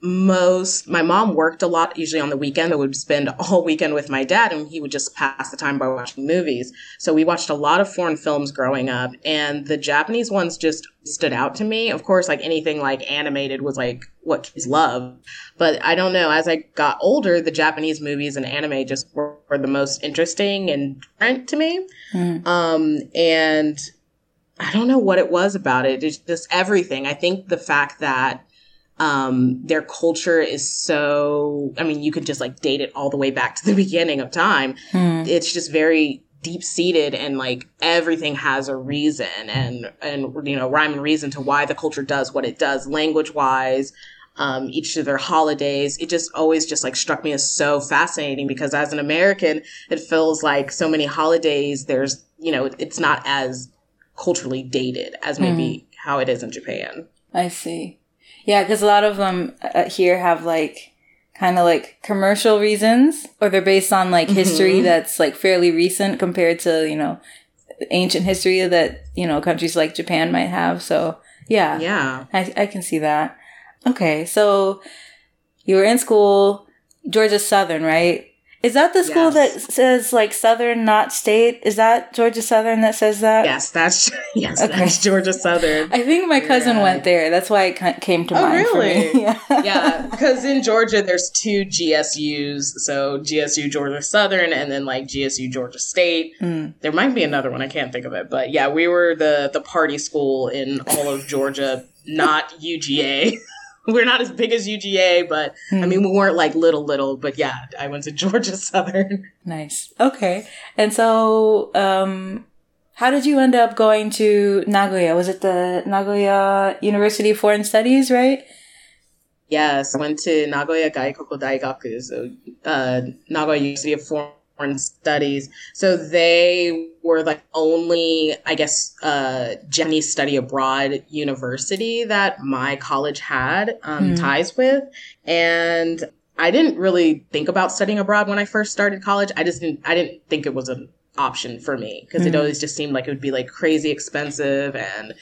most, 0.00 0.88
my 0.88 1.02
mom 1.02 1.34
worked 1.34 1.62
a 1.62 1.66
lot, 1.66 1.98
usually 1.98 2.20
on 2.20 2.30
the 2.30 2.36
weekend. 2.36 2.72
I 2.72 2.76
would 2.76 2.94
spend 2.94 3.28
all 3.38 3.64
weekend 3.64 3.94
with 3.94 4.08
my 4.08 4.24
dad 4.24 4.52
and 4.52 4.68
he 4.68 4.80
would 4.80 4.92
just 4.92 5.14
pass 5.14 5.50
the 5.50 5.56
time 5.56 5.78
by 5.78 5.88
watching 5.88 6.26
movies. 6.26 6.72
So 6.98 7.12
we 7.12 7.24
watched 7.24 7.50
a 7.50 7.54
lot 7.54 7.80
of 7.80 7.92
foreign 7.92 8.16
films 8.16 8.52
growing 8.52 8.88
up 8.88 9.10
and 9.24 9.66
the 9.66 9.76
Japanese 9.76 10.30
ones 10.30 10.56
just 10.56 10.86
stood 11.04 11.32
out 11.32 11.54
to 11.56 11.64
me. 11.64 11.90
Of 11.90 12.04
course, 12.04 12.28
like 12.28 12.40
anything 12.42 12.80
like 12.80 13.10
animated 13.10 13.62
was 13.62 13.76
like 13.76 14.04
what 14.22 14.44
kids 14.44 14.66
love. 14.66 15.18
But 15.56 15.82
I 15.84 15.94
don't 15.94 16.12
know, 16.12 16.30
as 16.30 16.46
I 16.46 16.56
got 16.74 16.98
older, 17.00 17.40
the 17.40 17.50
Japanese 17.50 18.00
movies 18.00 18.36
and 18.36 18.46
anime 18.46 18.86
just 18.86 19.14
were, 19.14 19.36
were 19.48 19.58
the 19.58 19.66
most 19.66 20.04
interesting 20.04 20.70
and 20.70 21.02
different 21.18 21.48
to 21.48 21.56
me. 21.56 21.86
Hmm. 22.12 22.46
Um, 22.46 22.98
and 23.14 23.78
I 24.60 24.72
don't 24.72 24.88
know 24.88 24.98
what 24.98 25.18
it 25.18 25.30
was 25.30 25.54
about 25.54 25.86
it. 25.86 26.02
It's 26.02 26.18
just 26.18 26.48
everything. 26.50 27.06
I 27.06 27.14
think 27.14 27.48
the 27.48 27.56
fact 27.56 28.00
that 28.00 28.44
um, 28.98 29.60
their 29.64 29.82
culture 29.82 30.40
is 30.40 30.68
so, 30.68 31.72
I 31.78 31.84
mean, 31.84 32.02
you 32.02 32.10
could 32.12 32.26
just 32.26 32.40
like 32.40 32.60
date 32.60 32.80
it 32.80 32.92
all 32.94 33.10
the 33.10 33.16
way 33.16 33.30
back 33.30 33.54
to 33.56 33.64
the 33.64 33.74
beginning 33.84 34.20
of 34.20 34.30
time. 34.30 34.76
Hmm. 34.92 35.22
It's 35.26 35.52
just 35.52 35.70
very 35.70 36.22
deep 36.42 36.62
seated 36.62 37.14
and 37.14 37.36
like 37.36 37.66
everything 37.80 38.34
has 38.36 38.68
a 38.68 38.76
reason 38.76 39.26
and, 39.48 39.92
and, 40.00 40.46
you 40.46 40.56
know, 40.56 40.68
rhyme 40.68 40.92
and 40.92 41.02
reason 41.02 41.30
to 41.32 41.40
why 41.40 41.64
the 41.64 41.74
culture 41.74 42.02
does 42.02 42.32
what 42.32 42.44
it 42.44 42.58
does 42.58 42.86
language 42.86 43.34
wise. 43.34 43.92
Um, 44.36 44.68
each 44.70 44.96
of 44.96 45.04
their 45.04 45.16
holidays, 45.16 45.98
it 45.98 46.08
just 46.08 46.30
always 46.32 46.64
just 46.64 46.84
like 46.84 46.94
struck 46.94 47.24
me 47.24 47.32
as 47.32 47.50
so 47.50 47.80
fascinating 47.80 48.46
because 48.46 48.72
as 48.72 48.92
an 48.92 49.00
American, 49.00 49.62
it 49.90 49.98
feels 49.98 50.44
like 50.44 50.70
so 50.70 50.88
many 50.88 51.06
holidays, 51.06 51.86
there's, 51.86 52.24
you 52.38 52.52
know, 52.52 52.66
it's 52.78 53.00
not 53.00 53.20
as 53.24 53.68
culturally 54.16 54.62
dated 54.62 55.16
as 55.24 55.40
maybe 55.40 55.88
how 55.96 56.20
it 56.20 56.28
is 56.28 56.44
in 56.44 56.52
Japan. 56.52 57.08
I 57.34 57.48
see. 57.48 57.98
Yeah, 58.48 58.62
because 58.62 58.80
a 58.80 58.86
lot 58.86 59.04
of 59.04 59.18
them 59.18 59.52
uh, 59.60 59.90
here 59.90 60.18
have 60.18 60.42
like 60.42 60.94
kind 61.38 61.58
of 61.58 61.66
like 61.66 61.98
commercial 62.02 62.58
reasons, 62.58 63.26
or 63.42 63.50
they're 63.50 63.60
based 63.60 63.92
on 63.92 64.10
like 64.10 64.30
history 64.30 64.80
Mhm. 64.80 64.84
that's 64.84 65.20
like 65.20 65.36
fairly 65.36 65.70
recent 65.70 66.18
compared 66.18 66.58
to 66.60 66.88
you 66.88 66.96
know 66.96 67.20
ancient 67.90 68.24
history 68.24 68.66
that 68.66 69.02
you 69.14 69.26
know 69.26 69.42
countries 69.42 69.76
like 69.76 69.94
Japan 69.94 70.32
might 70.32 70.48
have. 70.48 70.80
So 70.80 71.18
yeah, 71.46 71.78
Yeah. 71.78 72.24
I 72.32 72.52
I 72.56 72.66
can 72.66 72.80
see 72.80 72.98
that. 73.00 73.36
Okay, 73.86 74.24
so 74.24 74.80
you 75.66 75.76
were 75.76 75.84
in 75.84 75.98
school, 75.98 76.66
Georgia 77.06 77.38
Southern, 77.38 77.82
right? 77.82 78.27
Is 78.60 78.74
that 78.74 78.92
the 78.92 79.04
school 79.04 79.32
Yes. 79.32 79.66
that 79.66 79.72
says 79.72 80.12
like 80.12 80.32
Southern, 80.32 80.84
not 80.84 81.12
state? 81.12 81.60
Is 81.62 81.76
that 81.76 82.12
Georgia 82.12 82.42
Southern 82.42 82.80
that 82.80 82.96
says 82.96 83.20
that? 83.20 83.44
Yes, 83.44 83.70
that's 83.70 84.10
yes, 84.34 84.60
Okay. 84.60 84.76
that's 84.76 84.98
Georgia 85.00 85.32
Southern. 85.32 85.92
I 85.92 86.02
think 86.02 86.26
my 86.28 86.40
cousin 86.40 86.76
Yeah. 86.78 86.82
went 86.82 87.04
there. 87.04 87.30
That's 87.30 87.48
why 87.50 87.66
it 87.66 88.00
came 88.00 88.26
to 88.26 88.34
Oh, 88.36 88.42
mind 88.42 88.66
for 88.66 88.78
really? 88.80 89.14
me. 89.14 89.20
yeah. 89.22 89.38
yeah, 89.62 90.06
because 90.10 90.44
in 90.44 90.62
Georgia 90.64 91.02
there's 91.02 91.30
two 91.30 91.64
GSUs, 91.66 92.64
so 92.80 93.20
GSU 93.20 93.70
Georgia 93.70 94.02
Southern 94.02 94.52
and 94.52 94.70
then 94.72 94.84
like 94.84 95.04
GSU 95.06 95.48
Georgia 95.50 95.78
State. 95.78 96.32
Mm. 96.40 96.74
There 96.80 96.92
might 96.92 97.14
be 97.14 97.22
another 97.22 97.50
one, 97.52 97.62
I 97.62 97.68
can't 97.68 97.92
think 97.92 98.06
of 98.06 98.12
it, 98.12 98.28
but 98.28 98.50
yeah, 98.50 98.68
we 98.68 98.88
were 98.88 99.14
the 99.14 99.50
the 99.52 99.60
party 99.60 99.98
school 99.98 100.48
in 100.48 100.80
all 100.88 101.08
of 101.08 101.26
Georgia, 101.28 101.84
not 102.06 102.50
UGA. 102.60 103.38
We're 103.88 104.04
not 104.04 104.20
as 104.20 104.30
big 104.30 104.52
as 104.52 104.68
UGA, 104.68 105.28
but 105.28 105.54
I 105.72 105.74
Mm. 105.76 105.88
mean 105.88 106.02
we 106.02 106.10
weren't 106.18 106.36
like 106.36 106.54
little 106.54 106.84
little, 106.84 107.16
but 107.16 107.38
yeah, 107.38 107.56
I 107.78 107.88
went 107.88 108.04
to 108.04 108.12
Georgia 108.22 108.56
Southern. 108.56 109.24
Nice. 109.44 109.92
Okay. 109.98 110.46
And 110.76 110.92
so, 110.92 111.70
um, 111.74 112.44
how 113.00 113.10
did 113.10 113.24
you 113.26 113.38
end 113.38 113.54
up 113.54 113.76
going 113.76 114.10
to 114.20 114.64
Nagoya? 114.66 115.14
Was 115.14 115.28
it 115.28 115.40
the 115.40 115.82
Nagoya 115.86 116.76
University 116.82 117.30
of 117.30 117.38
Foreign 117.38 117.64
Studies, 117.64 118.10
right? 118.10 118.40
Yes, 119.48 119.94
I 119.94 119.98
went 119.98 120.18
to 120.20 120.46
Nagoya 120.46 120.90
Gaikoku 120.90 121.38
Daigaku, 121.40 122.02
so 122.02 122.30
uh, 122.64 123.00
Nagoya 123.30 123.56
University 123.58 123.94
of 123.94 124.02
Foreign 124.02 124.32
Studies. 124.76 125.48
So 125.72 125.96
they 125.96 126.88
were 127.04 127.22
like 127.22 127.42
only, 127.54 128.34
I 128.44 128.54
guess, 128.56 128.94
uh, 129.02 129.54
Japanese 129.68 130.10
study 130.10 130.34
abroad 130.34 131.04
university 131.08 132.04
that 132.04 132.40
my 132.40 132.74
college 132.76 133.20
had 133.20 133.78
um, 133.84 134.08
Hmm. 134.08 134.14
ties 134.14 134.56
with, 134.56 134.82
and 135.24 136.10
I 136.38 136.50
didn't 136.50 136.76
really 136.76 137.24
think 137.32 137.48
about 137.48 137.70
studying 137.72 137.98
abroad 138.00 138.28
when 138.28 138.38
I 138.38 138.44
first 138.44 138.72
started 138.72 139.02
college. 139.02 139.30
I 139.36 139.44
just 139.44 139.60
didn't. 139.60 139.80
I 139.84 139.94
didn't 139.94 140.22
think 140.28 140.44
it 140.44 140.54
was 140.54 140.68
an 140.68 140.88
option 141.16 141.60
for 141.60 141.78
me 141.78 142.02
because 142.06 142.26
it 142.26 142.32
Mhm. 142.34 142.38
always 142.38 142.58
just 142.60 142.74
seemed 142.76 142.92
like 142.92 143.06
it 143.06 143.10
would 143.10 143.20
be 143.20 143.30
like 143.30 143.46
crazy 143.48 143.90
expensive 143.90 144.74
and. 144.74 145.14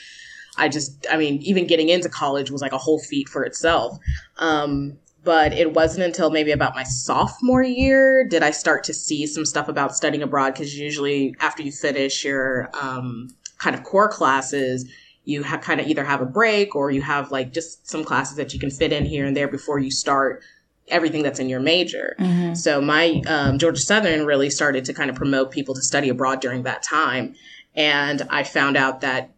I 0.58 0.70
just, 0.70 1.06
I 1.10 1.18
mean, 1.18 1.42
even 1.42 1.66
getting 1.66 1.90
into 1.90 2.08
college 2.08 2.50
was 2.50 2.62
like 2.62 2.72
a 2.72 2.78
whole 2.78 2.98
feat 2.98 3.28
for 3.28 3.44
itself. 3.44 3.98
Um, 4.38 4.96
but 5.26 5.52
it 5.52 5.74
wasn't 5.74 6.04
until 6.04 6.30
maybe 6.30 6.52
about 6.52 6.76
my 6.76 6.84
sophomore 6.84 7.64
year 7.64 8.24
did 8.24 8.44
I 8.44 8.52
start 8.52 8.84
to 8.84 8.94
see 8.94 9.26
some 9.26 9.44
stuff 9.44 9.68
about 9.68 9.96
studying 9.96 10.22
abroad 10.22 10.54
because 10.54 10.78
usually 10.78 11.34
after 11.40 11.64
you 11.64 11.72
finish 11.72 12.24
your 12.24 12.70
um, 12.80 13.34
kind 13.58 13.74
of 13.74 13.82
core 13.82 14.08
classes, 14.08 14.88
you 15.24 15.42
have 15.42 15.62
kind 15.62 15.80
of 15.80 15.88
either 15.88 16.04
have 16.04 16.20
a 16.20 16.26
break 16.26 16.76
or 16.76 16.92
you 16.92 17.02
have 17.02 17.32
like 17.32 17.52
just 17.52 17.88
some 17.88 18.04
classes 18.04 18.36
that 18.36 18.54
you 18.54 18.60
can 18.60 18.70
fit 18.70 18.92
in 18.92 19.04
here 19.04 19.26
and 19.26 19.36
there 19.36 19.48
before 19.48 19.80
you 19.80 19.90
start 19.90 20.44
everything 20.86 21.24
that's 21.24 21.40
in 21.40 21.48
your 21.48 21.58
major. 21.58 22.14
Mm-hmm. 22.20 22.54
So 22.54 22.80
my 22.80 23.20
um, 23.26 23.58
Georgia 23.58 23.80
Southern 23.80 24.26
really 24.26 24.48
started 24.48 24.84
to 24.84 24.94
kind 24.94 25.10
of 25.10 25.16
promote 25.16 25.50
people 25.50 25.74
to 25.74 25.82
study 25.82 26.08
abroad 26.08 26.40
during 26.40 26.62
that 26.62 26.84
time, 26.84 27.34
and 27.74 28.22
I 28.30 28.44
found 28.44 28.76
out 28.76 29.00
that 29.00 29.30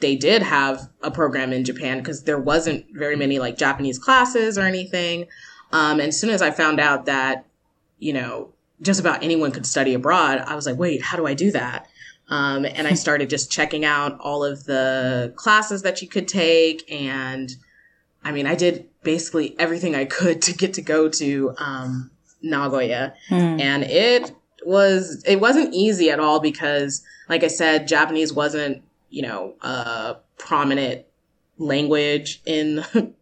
they 0.00 0.16
did 0.16 0.42
have 0.42 0.88
a 1.02 1.10
program 1.10 1.52
in 1.52 1.64
Japan 1.64 1.98
because 1.98 2.24
there 2.24 2.38
wasn't 2.38 2.86
very 2.92 3.16
many 3.16 3.38
like 3.38 3.56
Japanese 3.56 3.98
classes 3.98 4.56
or 4.58 4.62
anything. 4.62 5.26
Um, 5.72 6.00
and 6.00 6.08
as 6.08 6.20
soon 6.20 6.30
as 6.30 6.42
I 6.42 6.50
found 6.50 6.80
out 6.80 7.06
that 7.06 7.44
you 7.98 8.12
know 8.12 8.50
just 8.82 8.98
about 9.00 9.22
anyone 9.22 9.52
could 9.52 9.66
study 9.66 9.94
abroad, 9.94 10.38
I 10.46 10.54
was 10.54 10.66
like, 10.66 10.76
wait, 10.78 11.02
how 11.02 11.16
do 11.16 11.26
I 11.26 11.34
do 11.34 11.50
that? 11.52 11.86
Um, 12.28 12.64
and 12.64 12.86
I 12.86 12.94
started 13.04 13.28
just 13.30 13.50
checking 13.50 13.84
out 13.84 14.18
all 14.20 14.44
of 14.44 14.64
the 14.64 15.32
classes 15.36 15.82
that 15.82 16.00
you 16.02 16.08
could 16.08 16.26
take, 16.28 16.90
and 16.90 17.54
I 18.24 18.32
mean, 18.32 18.46
I 18.46 18.54
did 18.54 18.86
basically 19.02 19.54
everything 19.58 19.94
I 19.94 20.04
could 20.04 20.42
to 20.42 20.52
get 20.54 20.74
to 20.74 20.82
go 20.82 21.08
to 21.08 21.54
um, 21.58 22.10
Nagoya 22.42 23.14
Mm. 23.30 23.60
and 23.60 23.82
it 23.84 24.32
was 24.64 25.22
it 25.26 25.40
wasn't 25.40 25.72
easy 25.74 26.10
at 26.10 26.20
all 26.20 26.38
because 26.40 27.02
like 27.30 27.42
i 27.42 27.48
said 27.48 27.88
japanese 27.88 28.30
wasn't 28.30 28.82
you 29.10 29.22
know 29.22 29.54
a 29.60 30.16
prominent 30.38 31.04
language 31.58 32.40
in 32.46 32.84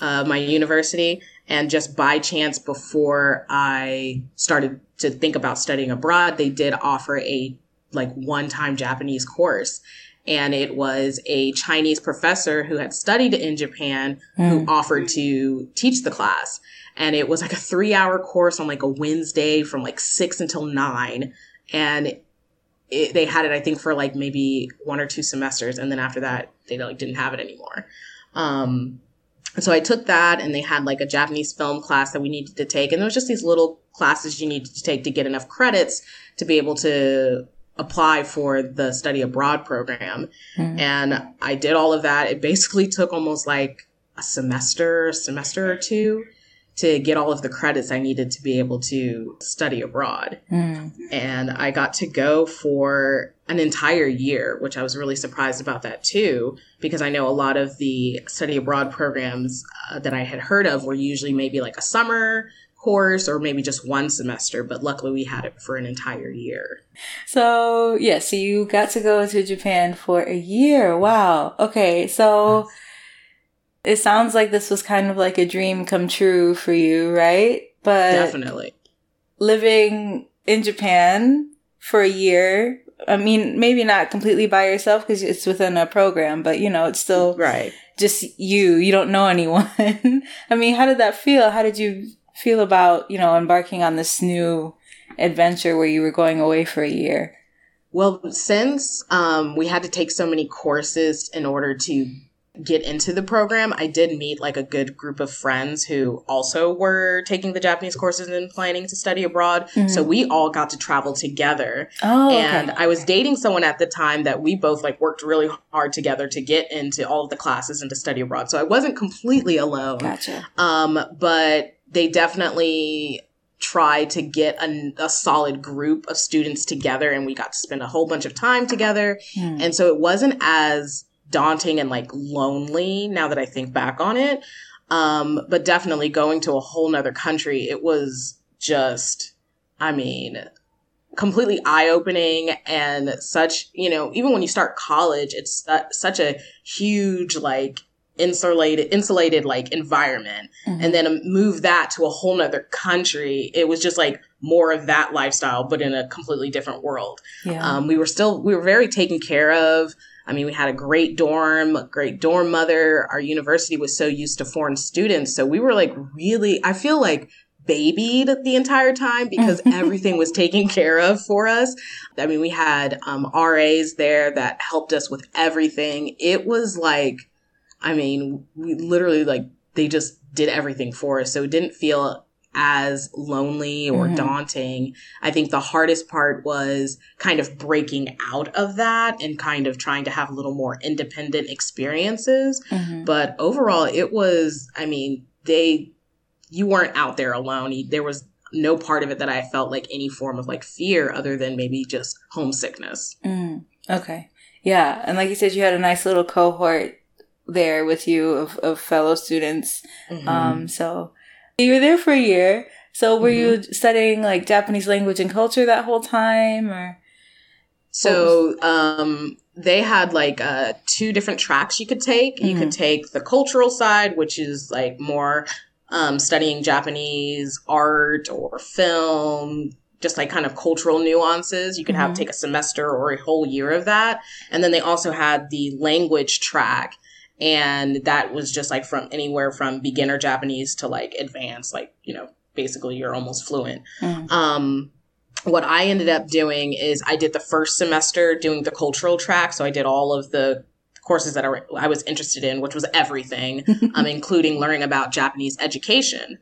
uh, 0.00 0.24
my 0.26 0.36
university 0.36 1.20
and 1.48 1.70
just 1.70 1.96
by 1.96 2.18
chance 2.18 2.58
before 2.58 3.46
i 3.48 4.22
started 4.34 4.80
to 4.96 5.10
think 5.10 5.36
about 5.36 5.58
studying 5.58 5.90
abroad 5.90 6.36
they 6.36 6.50
did 6.50 6.74
offer 6.82 7.18
a 7.18 7.56
like 7.92 8.12
one 8.14 8.48
time 8.48 8.76
japanese 8.76 9.24
course 9.24 9.80
and 10.28 10.54
it 10.54 10.76
was 10.76 11.20
a 11.24 11.52
Chinese 11.52 11.98
professor 11.98 12.62
who 12.62 12.76
had 12.76 12.92
studied 12.92 13.32
in 13.32 13.56
Japan 13.56 14.20
who 14.36 14.66
offered 14.68 15.08
to 15.08 15.66
teach 15.74 16.04
the 16.04 16.10
class. 16.10 16.60
And 16.98 17.16
it 17.16 17.28
was 17.28 17.40
like 17.40 17.54
a 17.54 17.56
three 17.56 17.94
hour 17.94 18.18
course 18.18 18.60
on 18.60 18.66
like 18.66 18.82
a 18.82 18.88
Wednesday 18.88 19.62
from 19.62 19.82
like 19.82 19.98
six 19.98 20.38
until 20.38 20.66
nine. 20.66 21.32
And 21.72 22.18
it, 22.90 23.14
they 23.14 23.24
had 23.24 23.44
it, 23.44 23.52
I 23.52 23.60
think, 23.60 23.80
for 23.80 23.94
like 23.94 24.14
maybe 24.14 24.70
one 24.84 25.00
or 25.00 25.06
two 25.06 25.22
semesters. 25.22 25.78
And 25.78 25.90
then 25.90 25.98
after 25.98 26.20
that, 26.20 26.52
they 26.68 26.78
like 26.78 26.98
didn't 26.98 27.16
have 27.16 27.34
it 27.34 27.40
anymore. 27.40 27.86
Um, 28.34 29.00
and 29.54 29.64
so 29.64 29.72
I 29.72 29.80
took 29.80 30.06
that 30.06 30.40
and 30.40 30.54
they 30.54 30.60
had 30.60 30.84
like 30.84 31.00
a 31.00 31.06
Japanese 31.06 31.52
film 31.52 31.82
class 31.82 32.12
that 32.12 32.20
we 32.20 32.28
needed 32.28 32.56
to 32.56 32.64
take. 32.64 32.92
And 32.92 33.00
there 33.00 33.06
was 33.06 33.14
just 33.14 33.28
these 33.28 33.42
little 33.42 33.80
classes 33.92 34.40
you 34.40 34.48
needed 34.48 34.74
to 34.74 34.82
take 34.82 35.04
to 35.04 35.10
get 35.10 35.26
enough 35.26 35.48
credits 35.48 36.02
to 36.36 36.44
be 36.44 36.58
able 36.58 36.74
to 36.76 37.48
apply 37.76 38.24
for 38.24 38.62
the 38.62 38.92
study 38.92 39.20
abroad 39.22 39.64
program. 39.64 40.28
And 40.78 41.28
I 41.40 41.54
did 41.54 41.74
all 41.74 41.92
of 41.92 42.02
that. 42.02 42.28
It 42.28 42.40
basically 42.40 42.88
took 42.88 43.12
almost 43.12 43.46
like 43.46 43.88
a 44.16 44.22
semester, 44.22 45.12
semester 45.12 45.70
or 45.70 45.76
two 45.76 46.24
to 46.78 46.98
get 47.00 47.16
all 47.16 47.32
of 47.32 47.42
the 47.42 47.48
credits 47.48 47.90
I 47.90 47.98
needed 47.98 48.30
to 48.32 48.42
be 48.42 48.58
able 48.60 48.78
to 48.80 49.36
study 49.40 49.80
abroad. 49.80 50.38
And 51.10 51.50
I 51.50 51.72
got 51.72 51.92
to 51.94 52.06
go 52.06 52.46
for 52.46 53.34
an 53.48 53.58
entire 53.58 54.06
year, 54.06 54.58
which 54.60 54.76
I 54.76 54.82
was 54.82 54.96
really 54.96 55.16
surprised 55.16 55.60
about 55.60 55.82
that 55.82 56.04
too, 56.04 56.56
because 56.80 57.02
I 57.02 57.10
know 57.10 57.26
a 57.26 57.30
lot 57.30 57.56
of 57.56 57.78
the 57.78 58.20
study 58.28 58.56
abroad 58.56 58.92
programs 58.92 59.64
uh, 59.90 59.98
that 59.98 60.14
I 60.14 60.22
had 60.22 60.38
heard 60.38 60.66
of 60.66 60.84
were 60.84 60.94
usually 60.94 61.32
maybe 61.32 61.60
like 61.60 61.76
a 61.76 61.82
summer 61.82 62.50
course 62.76 63.28
or 63.28 63.40
maybe 63.40 63.60
just 63.60 63.86
one 63.86 64.08
semester, 64.08 64.62
but 64.62 64.84
luckily 64.84 65.10
we 65.10 65.24
had 65.24 65.44
it 65.44 65.60
for 65.60 65.76
an 65.76 65.84
entire 65.84 66.30
year. 66.30 66.82
So, 67.26 67.96
yeah, 67.96 68.20
so 68.20 68.36
you 68.36 68.66
got 68.66 68.90
to 68.90 69.00
go 69.00 69.26
to 69.26 69.42
Japan 69.42 69.94
for 69.94 70.22
a 70.22 70.36
year. 70.36 70.96
Wow. 70.96 71.56
Okay, 71.58 72.06
so 72.06 72.68
it 73.88 73.98
sounds 73.98 74.34
like 74.34 74.50
this 74.50 74.70
was 74.70 74.82
kind 74.82 75.10
of 75.10 75.16
like 75.16 75.38
a 75.38 75.46
dream 75.46 75.86
come 75.86 76.08
true 76.08 76.54
for 76.54 76.72
you, 76.74 77.10
right? 77.10 77.62
But 77.82 78.12
Definitely. 78.12 78.74
living 79.38 80.28
in 80.46 80.62
Japan 80.62 81.50
for 81.78 82.00
a 82.02 82.08
year, 82.08 82.82
I 83.06 83.16
mean, 83.16 83.58
maybe 83.58 83.84
not 83.84 84.10
completely 84.10 84.46
by 84.46 84.66
yourself 84.66 85.06
because 85.06 85.22
it's 85.22 85.46
within 85.46 85.76
a 85.76 85.86
program, 85.86 86.42
but 86.42 86.58
you 86.60 86.68
know, 86.68 86.86
it's 86.86 87.00
still 87.00 87.36
Right. 87.36 87.72
just 87.98 88.38
you. 88.38 88.74
You 88.74 88.92
don't 88.92 89.10
know 89.10 89.26
anyone. 89.36 89.70
I 89.78 90.54
mean, 90.54 90.74
how 90.74 90.86
did 90.86 90.98
that 90.98 91.14
feel? 91.14 91.50
How 91.50 91.62
did 91.62 91.78
you 91.78 92.10
feel 92.34 92.60
about, 92.60 93.10
you 93.10 93.18
know, 93.18 93.36
embarking 93.36 93.82
on 93.82 93.96
this 93.96 94.20
new 94.20 94.74
adventure 95.18 95.76
where 95.76 95.86
you 95.86 96.02
were 96.02 96.12
going 96.12 96.40
away 96.40 96.64
for 96.64 96.82
a 96.82 96.90
year? 96.90 97.34
Well, 97.90 98.20
since 98.30 99.02
um, 99.10 99.56
we 99.56 99.66
had 99.66 99.82
to 99.82 99.88
take 99.88 100.10
so 100.10 100.26
many 100.26 100.46
courses 100.46 101.30
in 101.32 101.46
order 101.46 101.74
to 101.74 102.14
get 102.62 102.82
into 102.82 103.12
the 103.12 103.22
program, 103.22 103.72
I 103.76 103.86
did 103.86 104.16
meet 104.16 104.40
like 104.40 104.56
a 104.56 104.62
good 104.62 104.96
group 104.96 105.20
of 105.20 105.30
friends 105.30 105.84
who 105.84 106.24
also 106.28 106.72
were 106.72 107.22
taking 107.26 107.52
the 107.52 107.60
Japanese 107.60 107.96
courses 107.96 108.28
and 108.28 108.50
planning 108.50 108.86
to 108.86 108.96
study 108.96 109.24
abroad. 109.24 109.68
So 109.88 110.02
we 110.02 110.24
all 110.26 110.50
got 110.50 110.70
to 110.70 110.78
travel 110.78 111.12
together. 111.12 111.90
Oh, 112.02 112.30
and 112.30 112.70
okay. 112.70 112.84
I 112.84 112.86
was 112.86 113.04
dating 113.04 113.36
someone 113.36 113.64
at 113.64 113.78
the 113.78 113.86
time 113.86 114.24
that 114.24 114.42
we 114.42 114.56
both 114.56 114.82
like 114.82 115.00
worked 115.00 115.22
really 115.22 115.48
hard 115.72 115.92
together 115.92 116.28
to 116.28 116.40
get 116.40 116.70
into 116.72 117.08
all 117.08 117.24
of 117.24 117.30
the 117.30 117.36
classes 117.36 117.80
and 117.82 117.88
to 117.90 117.96
study 117.96 118.20
abroad. 118.20 118.50
So 118.50 118.58
I 118.58 118.64
wasn't 118.64 118.96
completely 118.96 119.56
alone. 119.56 119.98
Gotcha. 119.98 120.46
Um, 120.56 120.98
but 121.18 121.76
they 121.90 122.08
definitely 122.08 123.22
tried 123.60 124.10
to 124.10 124.22
get 124.22 124.56
a, 124.62 124.92
a 124.98 125.08
solid 125.08 125.60
group 125.60 126.06
of 126.08 126.16
students 126.16 126.64
together 126.64 127.10
and 127.10 127.26
we 127.26 127.34
got 127.34 127.52
to 127.52 127.58
spend 127.58 127.82
a 127.82 127.86
whole 127.86 128.06
bunch 128.06 128.24
of 128.24 128.34
time 128.34 128.66
together. 128.66 129.18
Hmm. 129.34 129.58
And 129.60 129.74
so 129.74 129.88
it 129.88 129.98
wasn't 129.98 130.36
as 130.40 131.04
daunting 131.30 131.80
and 131.80 131.90
like 131.90 132.10
lonely 132.12 133.08
now 133.08 133.28
that 133.28 133.38
I 133.38 133.46
think 133.46 133.72
back 133.72 134.00
on 134.00 134.16
it. 134.16 134.44
Um, 134.90 135.40
but 135.48 135.64
definitely 135.64 136.08
going 136.08 136.40
to 136.42 136.54
a 136.54 136.60
whole 136.60 136.88
nother 136.88 137.12
country, 137.12 137.68
it 137.68 137.82
was 137.82 138.38
just, 138.58 139.34
I 139.78 139.92
mean, 139.92 140.42
completely 141.16 141.60
eye 141.66 141.88
opening 141.88 142.50
and 142.64 143.10
such, 143.20 143.68
you 143.74 143.90
know, 143.90 144.10
even 144.14 144.32
when 144.32 144.40
you 144.40 144.48
start 144.48 144.76
college, 144.76 145.34
it's 145.34 145.64
su- 145.64 145.90
such 145.90 146.20
a 146.20 146.40
huge, 146.64 147.36
like, 147.36 147.80
insulated, 148.16 148.92
insulated, 148.92 149.44
like, 149.44 149.72
environment. 149.72 150.50
And 150.66 150.94
then 150.94 151.20
move 151.24 151.62
that 151.62 151.90
to 151.96 152.04
a 152.04 152.10
whole 152.10 152.36
nother 152.36 152.66
country. 152.70 153.50
It 153.54 153.68
was 153.68 153.80
just 153.80 153.98
like 153.98 154.20
more 154.40 154.72
of 154.72 154.86
that 154.86 155.12
lifestyle, 155.12 155.64
but 155.64 155.82
in 155.82 155.92
a 155.92 156.08
completely 156.08 156.50
different 156.50 156.82
world. 156.82 157.20
Yeah. 157.44 157.62
Um, 157.62 157.86
we 157.86 157.98
were 157.98 158.06
still, 158.06 158.42
we 158.42 158.56
were 158.56 158.62
very 158.62 158.88
taken 158.88 159.20
care 159.20 159.52
of. 159.52 159.94
I 160.28 160.34
mean, 160.34 160.44
we 160.44 160.52
had 160.52 160.68
a 160.68 160.74
great 160.74 161.16
dorm, 161.16 161.74
a 161.74 161.84
great 161.84 162.20
dorm 162.20 162.50
mother. 162.50 163.08
Our 163.10 163.18
university 163.18 163.78
was 163.78 163.96
so 163.96 164.06
used 164.06 164.38
to 164.38 164.44
foreign 164.44 164.76
students. 164.76 165.34
So 165.34 165.46
we 165.46 165.58
were 165.58 165.72
like 165.72 165.94
really, 166.14 166.62
I 166.62 166.74
feel 166.74 167.00
like 167.00 167.30
babied 167.64 168.28
the 168.44 168.54
entire 168.54 168.92
time 168.92 169.28
because 169.30 169.62
everything 169.66 170.18
was 170.18 170.30
taken 170.30 170.68
care 170.68 170.98
of 170.98 171.24
for 171.24 171.48
us. 171.48 171.74
I 172.18 172.26
mean, 172.26 172.40
we 172.40 172.50
had 172.50 173.00
um, 173.06 173.30
RAs 173.34 173.94
there 173.94 174.30
that 174.32 174.60
helped 174.60 174.92
us 174.92 175.10
with 175.10 175.26
everything. 175.34 176.14
It 176.20 176.46
was 176.46 176.76
like, 176.76 177.16
I 177.80 177.94
mean, 177.94 178.46
we 178.54 178.74
literally 178.74 179.24
like, 179.24 179.46
they 179.74 179.88
just 179.88 180.18
did 180.34 180.50
everything 180.50 180.92
for 180.92 181.20
us. 181.20 181.32
So 181.32 181.44
it 181.44 181.50
didn't 181.50 181.72
feel 181.72 182.26
as 182.54 183.10
lonely 183.14 183.88
or 183.90 184.06
Mhm. 184.08 184.16
daunting. 184.16 184.94
I 185.22 185.30
think 185.30 185.50
the 185.50 185.60
hardest 185.60 186.08
part 186.08 186.44
was 186.44 186.98
kind 187.18 187.40
of 187.40 187.58
breaking 187.58 188.16
out 188.32 188.48
of 188.56 188.76
that 188.76 189.22
and 189.22 189.38
kind 189.38 189.66
of 189.66 189.78
trying 189.78 190.04
to 190.04 190.10
have 190.10 190.30
a 190.30 190.34
little 190.34 190.54
more 190.54 190.78
independent 190.82 191.48
experiences. 191.50 192.62
Mhm. 192.70 193.04
But 193.04 193.36
overall, 193.38 193.84
it 193.84 194.12
was, 194.12 194.68
I 194.76 194.86
mean, 194.86 195.26
they, 195.44 195.92
you 196.50 196.66
weren't 196.66 196.96
out 196.96 197.16
there 197.16 197.32
alone. 197.32 197.72
There 197.90 198.02
was 198.02 198.24
no 198.52 198.76
part 198.78 199.02
of 199.02 199.10
it 199.10 199.18
that 199.18 199.28
I 199.28 199.42
felt 199.42 199.70
like 199.70 199.86
any 199.92 200.08
form 200.08 200.38
of 200.38 200.48
like 200.48 200.64
fear 200.64 201.12
other 201.12 201.36
than 201.36 201.54
maybe 201.54 201.84
just 201.84 202.16
homesickness. 202.32 203.16
Mm, 203.24 203.64
okay. 203.90 204.30
Yeah. 204.62 205.02
And 205.04 205.16
like 205.18 205.28
you 205.28 205.34
said, 205.34 205.52
you 205.52 205.62
had 205.62 205.74
a 205.74 205.78
nice 205.78 206.06
little 206.06 206.24
cohort 206.24 206.98
there 207.46 207.84
with 207.84 208.08
you 208.08 208.30
of, 208.32 208.58
of 208.58 208.80
fellow 208.80 209.14
students. 209.14 209.82
Mm-hmm. 210.10 210.28
Um, 210.28 210.68
so 210.68 211.12
you 211.58 211.72
were 211.72 211.80
there 211.80 211.98
for 211.98 212.12
a 212.12 212.18
year. 212.18 212.66
So 212.92 213.20
were 213.20 213.30
you 213.30 213.62
studying 213.62 214.22
like 214.22 214.46
Japanese 214.46 214.88
language 214.88 215.20
and 215.20 215.30
culture 215.30 215.66
that 215.66 215.84
whole 215.84 216.00
time 216.00 216.70
or? 216.70 216.98
So 217.90 218.60
um, 218.62 219.36
they 219.56 219.82
had 219.82 220.12
like 220.12 220.40
uh, 220.40 220.74
two 220.86 221.12
different 221.12 221.40
tracks 221.40 221.80
you 221.80 221.86
could 221.86 222.00
take. 222.00 222.40
You 222.40 222.56
could 222.56 222.70
take 222.70 223.10
the 223.10 223.20
cultural 223.20 223.70
side, 223.70 224.16
which 224.16 224.38
is 224.38 224.70
like 224.70 225.00
more 225.00 225.46
um, 225.90 226.18
studying 226.18 226.62
Japanese 226.62 227.60
art 227.68 228.28
or 228.30 228.58
film, 228.58 229.70
just 230.00 230.16
like 230.16 230.30
kind 230.30 230.46
of 230.46 230.54
cultural 230.54 230.98
nuances. 231.00 231.78
You 231.78 231.84
could 231.84 231.96
have 231.96 232.12
Mhm. 232.12 232.16
take 232.16 232.30
a 232.30 232.34
semester 232.34 232.88
or 232.88 233.10
a 233.12 233.20
whole 233.20 233.46
year 233.46 233.70
of 233.70 233.84
that. 233.86 234.20
And 234.50 234.62
then 234.62 234.70
they 234.70 234.80
also 234.80 235.10
had 235.10 235.50
the 235.50 235.76
language 235.78 236.40
track. 236.40 236.94
And 237.40 238.04
that 238.04 238.32
was 238.34 238.52
just 238.52 238.70
like 238.70 238.84
from 238.84 239.08
anywhere 239.12 239.52
from 239.52 239.80
beginner 239.80 240.18
Japanese 240.18 240.74
to 240.76 240.88
like 240.88 241.14
advanced, 241.18 241.72
like, 241.72 241.94
you 242.02 242.14
know, 242.14 242.28
basically 242.54 242.96
you're 242.96 243.14
almost 243.14 243.46
fluent. 243.46 243.82
Mm. 244.00 244.30
Um, 244.30 244.90
what 245.44 245.62
I 245.62 245.84
ended 245.84 246.08
up 246.08 246.26
doing 246.26 246.72
is 246.72 247.02
I 247.06 247.14
did 247.14 247.32
the 247.32 247.40
first 247.40 247.76
semester 247.78 248.36
doing 248.36 248.64
the 248.64 248.72
cultural 248.72 249.16
track. 249.16 249.52
So 249.52 249.64
I 249.64 249.70
did 249.70 249.86
all 249.86 250.12
of 250.12 250.30
the 250.32 250.64
courses 251.02 251.34
that 251.34 251.44
I, 251.44 251.60
I 251.76 251.86
was 251.86 252.02
interested 252.02 252.42
in, 252.42 252.60
which 252.60 252.74
was 252.74 252.84
everything, 252.92 253.64
um, 253.94 254.04
including 254.06 254.58
learning 254.58 254.82
about 254.82 255.12
Japanese 255.12 255.56
education. 255.60 256.38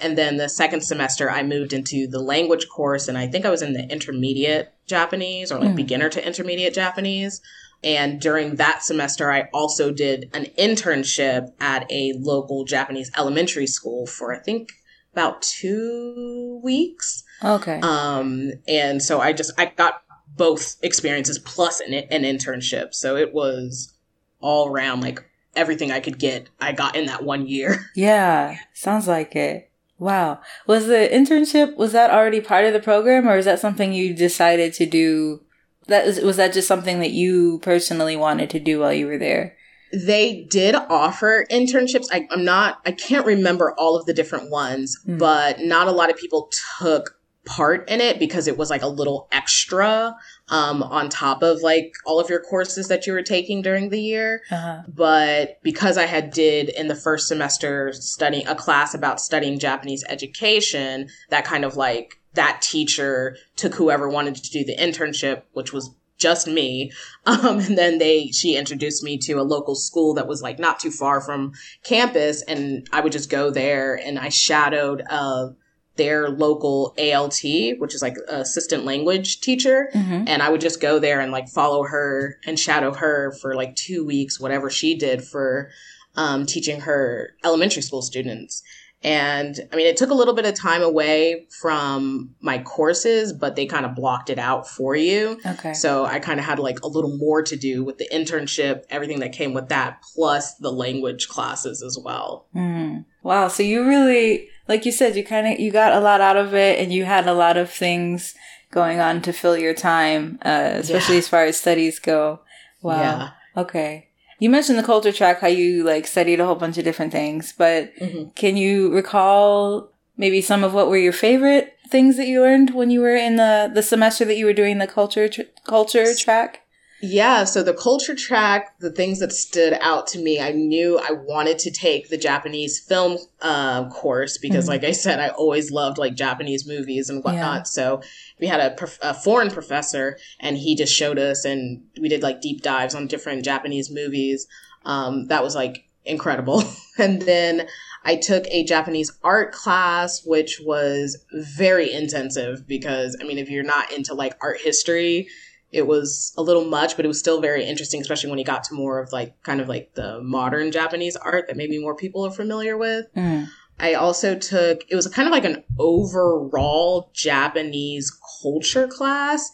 And 0.00 0.16
then 0.18 0.36
the 0.36 0.48
second 0.48 0.80
semester, 0.80 1.30
I 1.30 1.42
moved 1.42 1.72
into 1.72 2.06
the 2.06 2.20
language 2.20 2.68
course, 2.68 3.06
and 3.06 3.18
I 3.18 3.26
think 3.26 3.44
I 3.44 3.50
was 3.50 3.62
in 3.62 3.74
the 3.74 3.86
intermediate 3.88 4.72
Japanese 4.86 5.52
or 5.52 5.60
like 5.60 5.70
Mm. 5.70 5.76
beginner 5.76 6.08
to 6.08 6.26
intermediate 6.26 6.74
Japanese. 6.74 7.40
And 7.82 8.20
during 8.20 8.56
that 8.56 8.82
semester, 8.82 9.32
I 9.32 9.48
also 9.54 9.90
did 9.90 10.30
an 10.34 10.46
internship 10.58 11.52
at 11.60 11.90
a 11.90 12.12
local 12.18 12.64
Japanese 12.64 13.10
elementary 13.16 13.66
school 13.66 14.06
for 14.06 14.34
I 14.34 14.38
think 14.38 14.70
about 15.12 15.42
two 15.42 16.60
weeks. 16.62 17.24
Okay. 17.42 17.80
Um, 17.82 18.52
and 18.68 19.02
so 19.02 19.20
I 19.20 19.32
just 19.32 19.52
I 19.58 19.66
got 19.66 20.02
both 20.36 20.76
experiences 20.82 21.38
plus 21.38 21.80
an, 21.80 21.94
an 21.94 22.22
internship. 22.22 22.94
So 22.94 23.16
it 23.16 23.32
was 23.32 23.94
all 24.40 24.68
around 24.68 25.00
like 25.00 25.24
everything 25.56 25.90
I 25.90 26.00
could 26.00 26.18
get. 26.18 26.48
I 26.60 26.72
got 26.72 26.96
in 26.96 27.06
that 27.06 27.24
one 27.24 27.46
year. 27.46 27.86
yeah. 27.94 28.58
Sounds 28.74 29.08
like 29.08 29.34
it. 29.36 29.70
Wow. 29.98 30.40
Was 30.66 30.86
the 30.86 31.08
internship, 31.12 31.76
was 31.76 31.92
that 31.92 32.10
already 32.10 32.40
part 32.40 32.64
of 32.64 32.72
the 32.72 32.80
program 32.80 33.28
or 33.28 33.36
is 33.36 33.44
that 33.44 33.58
something 33.58 33.92
you 33.92 34.14
decided 34.14 34.72
to 34.74 34.86
do? 34.86 35.42
That 35.90 36.06
is, 36.06 36.20
was 36.22 36.36
that 36.38 36.52
just 36.54 36.66
something 36.68 37.00
that 37.00 37.10
you 37.10 37.58
personally 37.62 38.16
wanted 38.16 38.48
to 38.50 38.58
do 38.60 38.80
while 38.80 38.92
you 38.94 39.06
were 39.06 39.18
there? 39.18 39.56
They 39.92 40.46
did 40.48 40.74
offer 40.76 41.44
internships. 41.50 42.06
I, 42.12 42.26
I'm 42.30 42.44
not. 42.44 42.78
I 42.86 42.92
can't 42.92 43.26
remember 43.26 43.74
all 43.76 43.96
of 43.96 44.06
the 44.06 44.14
different 44.14 44.50
ones, 44.50 44.96
Hmm. 45.04 45.18
but 45.18 45.60
not 45.60 45.88
a 45.88 45.92
lot 45.92 46.10
of 46.10 46.16
people 46.16 46.50
took 46.78 47.16
part 47.46 47.88
in 47.90 48.00
it 48.02 48.18
because 48.18 48.46
it 48.46 48.56
was 48.58 48.68
like 48.70 48.82
a 48.82 48.86
little 48.86 49.26
extra 49.32 50.14
um, 50.50 50.82
on 50.82 51.08
top 51.08 51.42
of 51.42 51.62
like 51.62 51.90
all 52.04 52.20
of 52.20 52.28
your 52.28 52.38
courses 52.40 52.86
that 52.88 53.06
you 53.06 53.14
were 53.14 53.22
taking 53.22 53.62
during 53.62 53.88
the 53.88 54.00
year 54.00 54.42
Uh-huh. 54.50 54.82
but 54.86 55.58
because 55.62 55.96
I 55.96 56.04
had 56.04 56.32
did 56.32 56.68
in 56.68 56.86
the 56.88 56.94
first 56.94 57.26
semester 57.28 57.92
studying 57.94 58.46
a 58.46 58.54
class 58.54 58.94
about 58.94 59.20
studying 59.22 59.58
Japanese 59.58 60.04
education, 60.08 61.08
that 61.30 61.44
kind 61.46 61.64
of 61.64 61.76
like 61.76 62.19
that 62.34 62.62
teacher 62.62 63.36
took 63.56 63.74
whoever 63.74 64.08
wanted 64.08 64.36
to 64.36 64.50
do 64.50 64.64
the 64.64 64.76
internship, 64.76 65.42
which 65.52 65.72
was 65.72 65.90
just 66.18 66.46
me. 66.46 66.92
Um, 67.26 67.58
and 67.60 67.78
then 67.78 67.98
they, 67.98 68.26
she 68.28 68.56
introduced 68.56 69.02
me 69.02 69.16
to 69.18 69.34
a 69.34 69.42
local 69.42 69.74
school 69.74 70.14
that 70.14 70.26
was 70.28 70.42
like 70.42 70.58
not 70.58 70.78
too 70.80 70.90
far 70.90 71.20
from 71.20 71.52
campus. 71.82 72.42
And 72.42 72.86
I 72.92 73.00
would 73.00 73.12
just 73.12 73.30
go 73.30 73.50
there 73.50 73.94
and 73.94 74.18
I 74.18 74.28
shadowed, 74.28 75.02
uh, 75.08 75.48
their 75.96 76.30
local 76.30 76.94
ALT, 76.98 77.42
which 77.78 77.94
is 77.94 78.00
like 78.00 78.16
assistant 78.28 78.84
language 78.84 79.40
teacher 79.40 79.90
Mhm. 79.92 80.24
and 80.28 80.42
I 80.42 80.48
would 80.48 80.60
just 80.60 80.80
go 80.80 80.98
there 80.98 81.20
and 81.20 81.30
like 81.30 81.48
follow 81.48 81.82
her 81.84 82.38
and 82.46 82.58
shadow 82.58 82.94
her 82.94 83.32
for 83.40 83.54
like 83.54 83.76
two 83.76 84.04
weeks, 84.06 84.40
whatever 84.40 84.70
she 84.70 84.94
did 84.94 85.22
for 85.22 85.68
um, 86.16 86.46
teaching 86.46 86.80
her 86.82 87.34
elementary 87.44 87.82
school 87.82 88.02
students. 88.02 88.62
And 89.02 89.58
I 89.72 89.76
mean, 89.76 89.86
it 89.86 89.96
took 89.96 90.10
a 90.10 90.14
little 90.14 90.34
bit 90.34 90.44
of 90.44 90.54
time 90.54 90.82
away 90.82 91.46
from 91.60 92.34
my 92.40 92.58
courses, 92.58 93.32
but 93.32 93.56
they 93.56 93.64
kind 93.64 93.86
of 93.86 93.94
blocked 93.94 94.28
it 94.28 94.38
out 94.38 94.68
for 94.68 94.94
you. 94.94 95.40
Okay. 95.46 95.72
So 95.72 96.04
I 96.04 96.18
kind 96.18 96.38
of 96.38 96.44
had 96.44 96.58
like 96.58 96.80
a 96.82 96.86
little 96.86 97.16
more 97.16 97.42
to 97.42 97.56
do 97.56 97.82
with 97.82 97.96
the 97.96 98.06
internship, 98.12 98.82
everything 98.90 99.20
that 99.20 99.32
came 99.32 99.54
with 99.54 99.70
that, 99.70 100.02
plus 100.14 100.54
the 100.56 100.70
language 100.70 101.28
classes 101.28 101.82
as 101.82 101.98
well. 102.04 102.46
Mm. 102.54 103.06
Wow. 103.22 103.48
So 103.48 103.62
you 103.62 103.86
really, 103.88 104.48
like 104.68 104.84
you 104.84 104.92
said, 104.92 105.16
you 105.16 105.24
kind 105.24 105.46
of 105.46 105.58
you 105.58 105.70
got 105.70 105.94
a 105.94 106.00
lot 106.00 106.20
out 106.20 106.36
of 106.36 106.54
it, 106.54 106.78
and 106.78 106.92
you 106.92 107.06
had 107.06 107.26
a 107.26 107.32
lot 107.34 107.56
of 107.56 107.70
things 107.70 108.34
going 108.70 109.00
on 109.00 109.22
to 109.22 109.32
fill 109.32 109.56
your 109.56 109.74
time, 109.74 110.38
uh, 110.44 110.72
especially 110.74 111.14
Yeah. 111.16 111.20
as 111.20 111.28
far 111.28 111.44
as 111.46 111.56
studies 111.56 111.98
go. 111.98 112.40
Wow. 112.82 113.00
Yeah. 113.00 113.30
Okay. 113.62 114.09
You 114.40 114.50
mentioned 114.50 114.78
the 114.78 114.82
culture 114.82 115.12
track, 115.12 115.40
how 115.40 115.46
you 115.48 115.84
like 115.84 116.06
studied 116.06 116.40
a 116.40 116.46
whole 116.46 116.54
bunch 116.56 116.78
of 116.78 116.84
different 116.84 117.12
things, 117.12 117.54
but 117.56 117.94
Mhm. 118.00 118.34
can 118.34 118.56
you 118.56 118.90
recall 118.92 119.90
maybe 120.16 120.40
some 120.40 120.64
of 120.64 120.74
what 120.74 120.88
were 120.88 120.96
your 120.96 121.12
favorite 121.12 121.74
things 121.88 122.16
that 122.16 122.26
you 122.26 122.40
learned 122.40 122.70
when 122.70 122.90
you 122.90 123.00
were 123.00 123.14
in 123.16 123.36
the 123.36 123.70
the 123.72 123.82
semester 123.82 124.24
that 124.24 124.36
you 124.36 124.46
were 124.46 124.52
doing 124.62 124.78
the 124.78 124.86
culture 124.86 125.28
tr- 125.28 125.42
culture 125.64 126.14
track? 126.14 126.60
Yeah, 127.02 127.44
so 127.44 127.62
the 127.62 127.72
culture 127.72 128.14
track, 128.14 128.78
the 128.80 128.90
things 128.90 129.20
that 129.20 129.32
stood 129.32 129.72
out 129.80 130.06
to 130.08 130.18
me, 130.18 130.38
I 130.38 130.52
knew 130.52 130.98
I 130.98 131.12
wanted 131.12 131.58
to 131.60 131.70
take 131.70 132.10
the 132.10 132.18
Japanese 132.18 132.78
film 132.78 133.16
uh, 133.40 133.88
course 133.88 134.36
because, 134.36 134.66
Mhm. 134.66 134.68
like 134.68 134.84
I 134.84 134.92
said, 134.92 135.18
I 135.18 135.28
always 135.28 135.70
loved 135.70 135.96
like 135.96 136.14
Japanese 136.14 136.66
movies 136.66 137.08
and 137.08 137.24
whatnot. 137.24 137.66
So 137.68 138.02
we 138.38 138.48
had 138.48 138.60
a, 138.60 138.74
prof- 138.74 138.98
a 139.00 139.14
foreign 139.14 139.50
professor, 139.50 140.18
and 140.40 140.58
he 140.58 140.74
just 140.74 140.94
showed 140.94 141.18
us, 141.18 141.44
and 141.46 141.82
we 141.98 142.08
did 142.08 142.22
like 142.22 142.42
deep 142.42 142.60
dives 142.62 142.94
on 142.94 143.06
different 143.06 143.44
Japanese 143.44 143.90
movies. 143.90 144.46
Um, 144.84 145.26
that 145.28 145.42
was 145.42 145.54
like 145.54 145.84
incredible. 146.04 146.62
and 146.98 147.22
then 147.22 147.66
I 148.04 148.16
took 148.16 148.46
a 148.48 148.64
Japanese 148.64 149.12
art 149.22 149.52
class, 149.52 150.22
which 150.24 150.60
was 150.64 151.24
very 151.32 151.90
intensive 151.92 152.66
because, 152.66 153.16
I 153.20 153.24
mean, 153.24 153.38
if 153.38 153.48
you're 153.48 153.62
not 153.62 153.90
into 153.92 154.12
like 154.14 154.34
art 154.42 154.60
history, 154.60 155.28
it 155.72 155.86
was 155.86 156.32
a 156.36 156.42
little 156.42 156.64
much, 156.64 156.96
but 156.96 157.04
it 157.04 157.08
was 157.08 157.18
still 157.18 157.40
very 157.40 157.64
interesting, 157.64 158.00
especially 158.00 158.30
when 158.30 158.38
he 158.38 158.44
got 158.44 158.64
to 158.64 158.74
more 158.74 158.98
of 158.98 159.12
like 159.12 159.40
kind 159.42 159.60
of 159.60 159.68
like 159.68 159.94
the 159.94 160.20
modern 160.22 160.72
Japanese 160.72 161.16
art 161.16 161.46
that 161.46 161.56
maybe 161.56 161.78
more 161.78 161.94
people 161.94 162.26
are 162.26 162.30
familiar 162.30 162.76
with. 162.76 163.06
Mm. 163.16 163.48
I 163.78 163.94
also 163.94 164.36
took 164.36 164.82
it 164.88 164.94
was 164.96 165.06
kind 165.06 165.26
of 165.28 165.32
like 165.32 165.44
an 165.44 165.64
overall 165.78 167.10
Japanese 167.14 168.12
culture 168.42 168.86
class. 168.88 169.50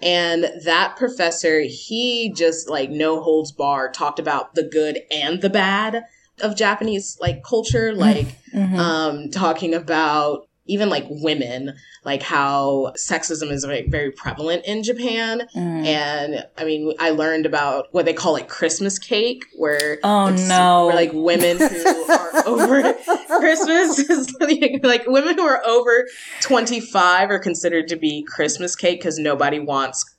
And 0.00 0.44
that 0.64 0.96
professor, 0.96 1.60
he 1.60 2.32
just 2.32 2.68
like 2.68 2.88
no 2.90 3.20
holds 3.20 3.50
bar 3.52 3.90
talked 3.90 4.18
about 4.18 4.54
the 4.54 4.62
good 4.62 5.00
and 5.10 5.42
the 5.42 5.50
bad 5.50 6.04
of 6.40 6.56
Japanese 6.56 7.18
like 7.20 7.42
culture, 7.42 7.92
like 7.92 8.28
Mhm. 8.54 8.78
um, 8.78 9.30
talking 9.30 9.74
about 9.74 10.47
even 10.68 10.88
like 10.88 11.06
women, 11.08 11.74
like 12.04 12.22
how 12.22 12.92
sexism 12.96 13.50
is 13.50 13.64
very, 13.64 13.88
very 13.88 14.10
prevalent 14.12 14.64
in 14.66 14.82
Japan. 14.82 15.42
Mm. 15.56 15.86
And 15.86 16.46
I 16.56 16.64
mean, 16.64 16.92
I 16.98 17.10
learned 17.10 17.46
about 17.46 17.86
what 17.92 18.04
they 18.04 18.12
call 18.12 18.32
like 18.32 18.48
Christmas 18.48 18.98
cake, 18.98 19.44
where 19.56 19.98
Oh, 20.04 20.28
no. 20.28 20.86
where 20.86 20.94
like 20.94 21.10
women 21.12 21.56
who 21.58 21.64
are 22.12 22.46
over 22.46 22.82
Christmas 23.38 23.98
is 23.98 24.32
like, 24.40 24.80
like 24.82 25.06
women 25.06 25.36
who 25.36 25.44
are 25.46 25.64
over 25.66 26.06
25 26.42 27.30
are 27.30 27.38
considered 27.38 27.88
to 27.88 27.96
be 27.96 28.22
Christmas 28.24 28.76
cake 28.76 29.00
because 29.00 29.18
nobody 29.18 29.58
wants 29.58 30.14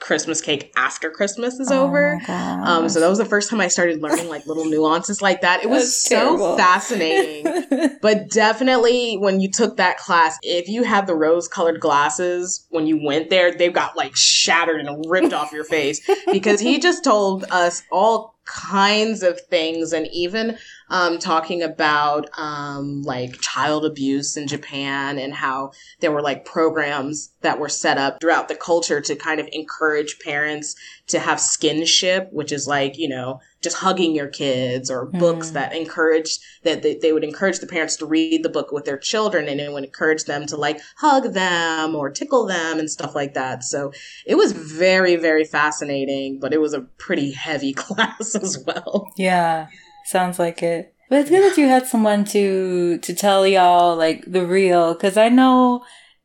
Christmas 0.00 0.40
cake 0.40 0.72
after 0.76 1.10
Christmas 1.10 1.60
is 1.60 1.70
over. 1.70 2.18
Oh, 2.22 2.26
gosh. 2.26 2.66
Um, 2.68 2.88
so 2.88 3.00
that 3.00 3.08
was 3.08 3.18
the 3.18 3.24
first 3.24 3.50
time 3.50 3.60
I 3.60 3.68
started 3.68 4.00
learning 4.02 4.28
like 4.28 4.46
little 4.46 4.64
nuances 4.64 5.20
like 5.22 5.42
that. 5.42 5.62
It 5.62 5.68
was 5.70 5.82
That's 5.84 6.08
so 6.08 6.16
terrible. 6.16 6.56
fascinating. 6.56 7.46
But 8.02 8.30
definitely 8.30 9.16
when 9.18 9.40
you 9.40 9.50
took 9.50 9.76
that 9.76 9.98
class, 9.98 10.38
if 10.42 10.68
you 10.68 10.84
had 10.84 11.06
the 11.06 11.14
rose 11.14 11.48
colored 11.48 11.80
glasses 11.80 12.66
when 12.70 12.86
you 12.86 12.98
went 13.04 13.28
there, 13.28 13.52
they 13.52 13.68
got 13.68 13.94
like 13.96 14.16
shattered 14.16 14.80
and 14.80 15.04
ripped 15.08 15.34
off 15.34 15.52
your 15.52 15.64
face 15.64 16.00
because 16.32 16.60
he 16.60 16.78
just 16.78 17.04
told 17.04 17.44
us 17.50 17.82
all 17.92 18.36
kinds 18.46 19.22
of 19.22 19.38
things 19.42 19.92
and 19.92 20.08
even 20.12 20.56
um, 20.90 21.18
talking 21.18 21.62
about 21.62 22.28
um, 22.38 23.02
like 23.02 23.40
child 23.40 23.84
abuse 23.84 24.36
in 24.36 24.46
Japan 24.48 25.18
and 25.18 25.32
how 25.32 25.72
there 26.00 26.12
were 26.12 26.22
like 26.22 26.44
programs 26.44 27.30
that 27.42 27.58
were 27.58 27.68
set 27.68 27.96
up 27.96 28.20
throughout 28.20 28.48
the 28.48 28.54
culture 28.56 29.00
to 29.00 29.16
kind 29.16 29.40
of 29.40 29.48
encourage 29.52 30.18
parents 30.18 30.74
to 31.06 31.18
have 31.18 31.38
skinship, 31.38 32.32
which 32.32 32.52
is 32.52 32.66
like, 32.66 32.98
you 32.98 33.08
know, 33.08 33.40
just 33.62 33.76
hugging 33.76 34.14
your 34.14 34.28
kids 34.28 34.90
or 34.90 35.06
books 35.06 35.50
Mm. 35.50 35.52
that 35.54 35.74
encourage 35.76 36.38
that 36.64 36.82
they, 36.82 36.94
they 36.96 37.12
would 37.12 37.24
encourage 37.24 37.58
the 37.60 37.66
parents 37.66 37.96
to 37.96 38.06
read 38.06 38.42
the 38.42 38.48
book 38.48 38.72
with 38.72 38.84
their 38.84 38.98
children 38.98 39.48
and 39.48 39.60
it 39.60 39.72
would 39.72 39.84
encourage 39.84 40.24
them 40.24 40.46
to 40.46 40.56
like 40.56 40.80
hug 40.96 41.32
them 41.34 41.94
or 41.94 42.10
tickle 42.10 42.46
them 42.46 42.78
and 42.78 42.90
stuff 42.90 43.14
like 43.14 43.34
that. 43.34 43.62
So 43.64 43.92
it 44.26 44.34
was 44.36 44.52
very, 44.52 45.16
very 45.16 45.44
fascinating, 45.44 46.38
but 46.40 46.52
it 46.52 46.60
was 46.60 46.72
a 46.74 46.80
pretty 46.80 47.32
heavy 47.32 47.72
class 47.84 48.34
as 48.34 48.58
well. 48.66 49.12
Yeah, 49.16 49.68
sounds 50.04 50.38
like 50.38 50.62
it. 50.62 50.94
But 51.08 51.20
it's 51.20 51.30
good 51.30 51.42
that 51.50 51.58
you 51.58 51.66
had 51.68 51.86
someone 51.86 52.24
to 52.26 52.98
to 52.98 53.14
tell 53.14 53.46
y'all 53.46 53.96
like 53.96 54.24
the 54.30 54.46
real, 54.46 54.94
because 54.94 55.16
I 55.16 55.28
know 55.28 55.84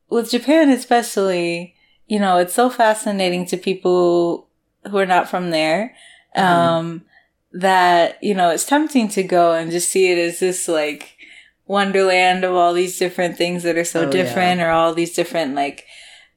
with 0.09 0.29
Japan 0.31 0.69
especially, 0.69 1.75
you 2.07 2.19
know, 2.19 2.37
it's 2.37 2.53
so 2.53 2.69
fascinating 2.69 3.45
to 3.47 3.57
people 3.57 4.47
who 4.89 4.97
are 4.97 5.05
not 5.07 5.27
from 5.29 5.49
there. 5.49 5.95
Um, 6.35 7.03
that 7.51 8.21
you 8.21 8.33
know, 8.35 8.49
it's 8.51 8.65
tempting 8.65 9.07
to 9.09 9.23
go 9.23 9.53
and 9.53 9.71
just 9.71 9.89
see 9.89 10.11
it 10.11 10.17
as 10.17 10.39
this 10.39 10.67
like 10.67 11.15
wonderland 11.65 12.43
of 12.43 12.53
all 12.53 12.73
these 12.73 12.99
different 12.99 13.37
things 13.37 13.63
that 13.63 13.77
are 13.77 13.83
so 13.85 14.01
Oh, 14.01 14.03
yeah. 14.03 14.11
different, 14.11 14.61
or 14.61 14.69
all 14.69 14.93
these 14.93 15.13
different 15.15 15.55
like 15.55 15.85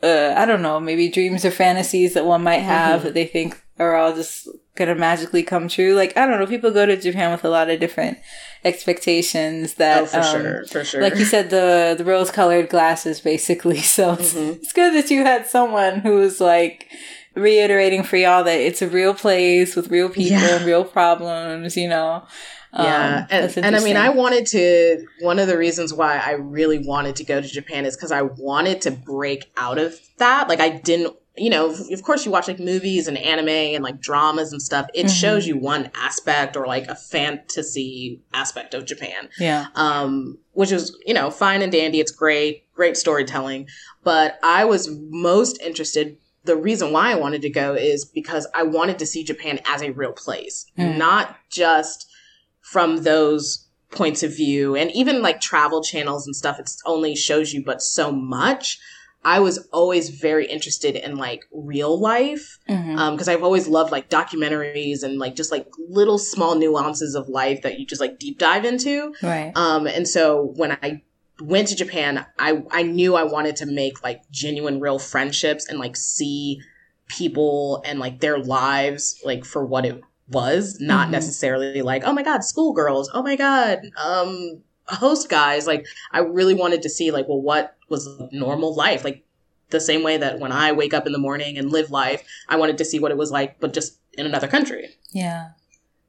uh, 0.02 0.32
I 0.36 0.46
don't 0.46 0.62
know, 0.62 0.78
maybe 0.78 1.08
dreams 1.08 1.44
or 1.44 1.50
fantasies 1.50 2.14
that 2.14 2.24
one 2.24 2.42
might 2.44 2.58
have 2.62 3.00
Mhm. 3.00 3.02
that 3.04 3.14
they 3.14 3.26
think 3.26 3.60
are 3.80 3.96
all 3.96 4.14
just 4.14 4.48
gonna 4.78 4.94
magically 4.94 5.42
come 5.42 5.68
true. 5.68 5.94
Like 5.94 6.16
I 6.16 6.26
don't 6.26 6.38
know, 6.40 6.46
people 6.46 6.70
go 6.70 6.86
to 6.86 6.96
Japan 6.96 7.30
with 7.30 7.44
a 7.44 7.48
lot 7.50 7.68
of 7.68 7.78
different 7.80 8.18
expectations 8.64 9.74
that 9.74 10.02
oh, 10.02 10.06
for 10.06 10.18
um, 10.18 10.24
sure. 10.42 10.64
For 10.66 10.84
sure. 10.84 11.02
like 11.02 11.16
you 11.16 11.24
said, 11.24 11.50
the 11.50 11.94
the 11.98 12.04
rose 12.04 12.30
colored 12.30 12.68
glasses, 12.68 13.20
basically. 13.20 13.78
So 13.98 14.12
it's, 14.14 14.34
Mhm. 14.34 14.56
it's 14.56 14.72
good 14.72 14.94
that 14.94 15.10
you 15.10 15.24
had 15.24 15.46
someone 15.46 16.00
who 16.00 16.16
was 16.16 16.40
like 16.40 16.86
reiterating 17.34 18.02
for 18.02 18.16
y'all 18.16 18.44
that 18.44 18.58
it's 18.60 18.82
a 18.82 18.88
real 18.88 19.14
place 19.14 19.76
with 19.76 19.88
real 19.88 20.08
people 20.08 20.38
Yeah. 20.40 20.56
and 20.56 20.64
real 20.64 20.84
problems. 20.84 21.76
You 21.76 21.88
know. 21.88 22.24
Um, 22.70 22.84
yeah, 22.84 23.26
and, 23.30 23.58
and 23.64 23.76
I 23.76 23.80
mean, 23.80 23.96
I 23.96 24.10
wanted 24.10 24.44
to. 24.48 25.06
One 25.20 25.38
of 25.38 25.48
the 25.48 25.56
reasons 25.56 25.94
why 25.94 26.18
I 26.18 26.32
really 26.32 26.78
wanted 26.78 27.16
to 27.16 27.24
go 27.24 27.40
to 27.40 27.48
Japan 27.48 27.86
is 27.86 27.96
because 27.96 28.12
I 28.12 28.22
wanted 28.22 28.82
to 28.82 28.90
break 28.90 29.50
out 29.56 29.78
of 29.78 29.98
that. 30.18 30.48
Like, 30.50 30.60
I 30.60 30.68
didn't, 30.68 31.16
you 31.38 31.50
know, 31.50 31.66
of 31.70 32.02
course, 32.02 32.24
you 32.26 32.32
watch 32.32 32.48
like 32.48 32.58
movies 32.58 33.08
and 33.08 33.16
anime 33.18 33.48
and 33.48 33.82
like 33.84 34.00
dramas 34.00 34.52
and 34.52 34.60
stuff. 34.62 34.86
It 34.94 35.06
Mhm. 35.06 35.20
shows 35.20 35.46
you 35.46 35.56
one 35.56 35.90
aspect 35.94 36.56
or 36.56 36.66
like 36.66 36.86
a 36.88 36.94
fantasy 36.94 38.20
aspect 38.34 38.74
of 38.74 38.84
Japan, 38.84 39.28
yeah. 39.38 39.66
um, 39.74 40.38
which 40.52 40.72
is, 40.72 40.96
you 41.06 41.14
know, 41.14 41.30
fine 41.30 41.62
and 41.62 41.72
dandy. 41.72 42.00
It's 42.00 42.12
great, 42.12 42.64
great 42.74 42.96
storytelling. 42.96 43.68
But 44.04 44.38
I 44.42 44.64
was 44.64 44.88
most 45.10 45.60
interested. 45.60 46.16
The 46.44 46.56
reason 46.56 46.92
why 46.92 47.12
I 47.12 47.16
wanted 47.16 47.42
to 47.42 47.50
go 47.50 47.74
is 47.74 48.04
because 48.04 48.46
I 48.54 48.62
wanted 48.62 48.98
to 49.00 49.06
see 49.06 49.24
Japan 49.24 49.60
as 49.66 49.82
a 49.82 49.90
real 49.90 50.12
place, 50.12 50.66
Mm. 50.78 50.96
not 50.96 51.36
just 51.50 52.06
from 52.60 53.02
those 53.02 53.64
points 53.90 54.22
of 54.22 54.36
view 54.36 54.76
and 54.76 54.90
even 54.92 55.22
like 55.22 55.40
travel 55.40 55.82
channels 55.82 56.26
and 56.26 56.36
stuff 56.36 56.58
it 56.58 56.70
only 56.84 57.16
shows 57.16 57.54
you 57.54 57.64
but 57.64 57.80
so 57.80 58.12
much 58.12 58.78
i 59.24 59.38
was 59.40 59.58
always 59.72 60.10
very 60.10 60.46
interested 60.46 60.94
in 60.96 61.16
like 61.16 61.42
real 61.52 61.98
life 61.98 62.58
because 62.66 63.28
i've 63.28 63.42
always 63.42 63.66
loved 63.68 63.90
like 63.92 64.08
documentaries 64.08 65.02
and 65.02 65.18
like 65.18 65.34
just 65.34 65.50
like 65.52 65.66
little 65.88 66.18
small 66.18 66.54
nuances 66.54 67.14
of 67.14 67.28
life 67.28 67.62
that 67.62 67.78
you 67.78 67.86
just 67.86 68.00
like 68.00 68.18
deep 68.18 68.38
dive 68.38 68.64
into 68.64 69.12
right. 69.22 69.52
um, 69.56 69.86
and 69.86 70.06
so 70.08 70.52
when 70.56 70.72
I 70.82 71.02
went 71.40 71.68
to 71.68 71.76
Japan, 71.76 72.26
I 72.38 72.64
I 72.72 72.82
knew 72.82 73.14
I 73.14 73.22
wanted 73.22 73.54
to 73.56 73.66
make 73.66 74.02
like 74.02 74.22
genuine 74.30 74.80
real 74.80 74.98
friendships 74.98 75.68
and 75.68 75.78
like 75.78 75.94
see 75.96 76.60
people 77.06 77.80
and 77.86 78.00
like 78.00 78.20
their 78.20 78.38
lives 78.38 79.20
like 79.24 79.44
for 79.44 79.64
what 79.64 79.86
it 79.86 80.00
was, 80.28 80.78
not 80.80 81.08
Mhm. 81.08 81.12
necessarily 81.12 81.80
like, 81.82 82.02
oh 82.04 82.12
my 82.12 82.22
god, 82.22 82.42
schoolgirls, 82.44 83.08
oh 83.14 83.22
my 83.22 83.36
god, 83.36 83.78
um 84.02 84.62
host 84.88 85.28
guys. 85.28 85.66
Like 85.66 85.86
I 86.12 86.20
really 86.20 86.54
wanted 86.54 86.82
to 86.82 86.88
see 86.88 87.10
like, 87.10 87.28
well, 87.28 87.40
what 87.40 87.76
was 87.88 88.08
normal 88.32 88.74
life? 88.74 89.04
Like 89.04 89.24
the 89.70 89.80
same 89.80 90.02
way 90.02 90.16
that 90.16 90.38
when 90.38 90.52
I 90.52 90.72
wake 90.72 90.94
up 90.94 91.06
in 91.06 91.12
the 91.12 91.18
morning 91.18 91.58
and 91.58 91.70
live 91.70 91.90
life, 91.90 92.22
I 92.48 92.56
wanted 92.56 92.78
to 92.78 92.84
see 92.84 92.98
what 92.98 93.10
it 93.10 93.18
was 93.18 93.30
like, 93.30 93.60
but 93.60 93.72
just 93.72 93.98
in 94.14 94.26
another 94.26 94.48
country. 94.48 94.96
Yeah. 95.12 95.50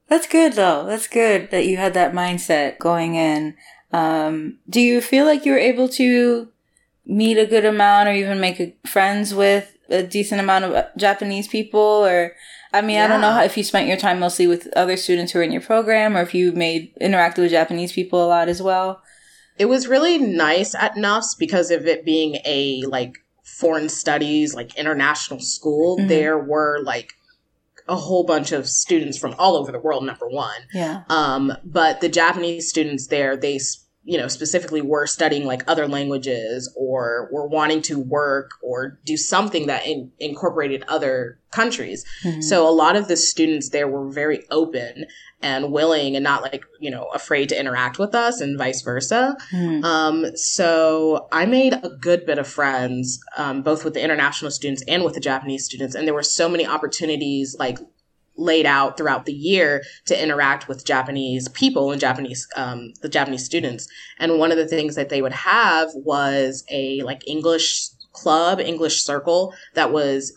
That's 0.07 0.27
good 0.27 0.53
though. 0.53 0.85
That's 0.85 1.07
good 1.07 1.51
that 1.51 1.67
you 1.67 1.77
had 1.77 1.93
that 1.93 2.13
mindset 2.13 2.79
going 2.79 3.15
in. 3.15 3.55
Um, 3.91 4.59
do 4.69 4.81
you 4.81 5.01
feel 5.01 5.25
like 5.25 5.45
you 5.45 5.51
were 5.51 5.59
able 5.59 5.89
to 5.89 6.49
meet 7.05 7.37
a 7.37 7.45
good 7.45 7.65
amount 7.65 8.09
or 8.09 8.13
even 8.13 8.39
make 8.39 8.59
a, 8.59 8.73
friends 8.87 9.33
with 9.33 9.75
a 9.89 10.03
decent 10.03 10.39
amount 10.41 10.65
of 10.65 10.71
uh, 10.73 10.85
Japanese 10.97 11.47
people? 11.47 11.79
Or, 11.79 12.33
I 12.73 12.81
mean, 12.81 12.99
I 12.99 13.07
don't 13.07 13.21
know 13.21 13.31
how, 13.31 13.43
if 13.43 13.57
you 13.57 13.63
spent 13.63 13.87
your 13.87 13.97
time 13.97 14.19
mostly 14.19 14.47
with 14.47 14.67
other 14.75 14.97
students 14.97 15.31
who 15.31 15.39
are 15.39 15.43
in 15.43 15.51
your 15.51 15.61
program 15.61 16.15
or 16.15 16.21
if 16.21 16.33
you 16.33 16.51
made 16.51 16.95
interacted 17.01 17.39
with 17.39 17.51
Japanese 17.51 17.91
people 17.91 18.23
a 18.23 18.27
lot 18.27 18.47
as 18.47 18.61
well. 18.61 19.01
It 19.59 19.65
was 19.65 19.87
really 19.87 20.17
nice 20.17 20.73
at 20.73 20.95
NUFS 20.95 21.35
because 21.37 21.69
of 21.69 21.85
it 21.85 22.05
being 22.05 22.37
a 22.45 22.81
like 22.87 23.13
foreign 23.43 23.89
studies, 23.89 24.55
like 24.55 24.75
international 24.77 25.39
school. 25.41 25.97
Mhm. 25.97 26.07
There 26.07 26.39
were 26.39 26.79
like 26.83 27.09
a 27.87 27.95
whole 27.95 28.23
bunch 28.23 28.51
of 28.51 28.69
students 28.69 29.17
from 29.17 29.35
all 29.37 29.55
over 29.57 29.71
the 29.71 29.79
world, 29.79 30.05
number 30.05 30.29
one. 30.29 30.61
Yeah. 30.73 31.01
Um, 31.09 31.51
but 31.65 32.01
the 32.01 32.09
Japanese 32.09 32.69
students 32.69 33.07
there, 33.07 33.35
they, 33.35 33.59
you 34.03 34.17
know, 34.17 34.27
specifically 34.27 34.81
were 34.81 35.07
studying 35.07 35.45
like 35.45 35.63
other 35.67 35.87
languages 35.87 36.71
or 36.77 37.27
were 37.31 37.47
wanting 37.47 37.81
to 37.83 37.99
work 37.99 38.51
or 38.63 38.99
do 39.05 39.17
something 39.17 39.65
that 39.67 39.85
in- 39.87 40.11
incorporated 40.19 40.83
other 40.87 41.39
countries. 41.51 42.05
Mhm. 42.23 42.43
So 42.43 42.67
a 42.67 42.71
lot 42.71 42.95
of 42.95 43.07
the 43.07 43.17
students 43.17 43.69
there 43.69 43.87
were 43.87 44.07
very 44.09 44.45
open 44.51 45.05
and 45.41 45.71
willing 45.71 46.15
and 46.15 46.23
not 46.23 46.41
like, 46.41 46.65
you 46.79 46.91
know, 46.91 47.05
afraid 47.13 47.49
to 47.49 47.59
interact 47.59 47.97
with 47.97 48.13
us 48.13 48.41
and 48.41 48.57
vice 48.57 48.81
versa. 48.81 49.37
Mhm. 49.53 49.83
Um, 49.83 50.35
so 50.35 51.27
I 51.31 51.45
made 51.45 51.73
a 51.73 51.89
good 51.89 52.25
bit 52.25 52.37
of 52.37 52.47
friends, 52.47 53.19
um, 53.37 53.61
both 53.61 53.85
with 53.85 53.93
the 53.93 54.03
international 54.03 54.51
students 54.51 54.83
and 54.87 55.03
with 55.03 55.13
the 55.13 55.21
Japanese 55.21 55.63
students. 55.63 55.95
And 55.95 56.05
there 56.05 56.13
were 56.13 56.23
so 56.23 56.49
many 56.49 56.65
opportunities 56.65 57.55
like 57.57 57.79
laid 58.35 58.65
out 58.65 58.97
throughout 58.97 59.25
the 59.25 59.33
year 59.33 59.83
to 60.05 60.21
interact 60.21 60.67
with 60.67 60.85
Japanese 60.85 61.47
people 61.49 61.91
and 61.91 61.99
Japanese, 61.99 62.47
um, 62.55 62.93
the 63.01 63.09
Japanese 63.09 63.45
students. 63.45 63.87
And 64.17 64.39
one 64.39 64.51
of 64.51 64.57
the 64.57 64.67
things 64.67 64.95
that 64.95 65.09
they 65.09 65.21
would 65.21 65.33
have 65.33 65.89
was 65.93 66.63
a 66.71 67.01
like 67.03 67.27
English 67.27 67.89
club, 68.11 68.59
English 68.59 69.03
circle 69.03 69.53
that 69.73 69.91
was 69.91 70.33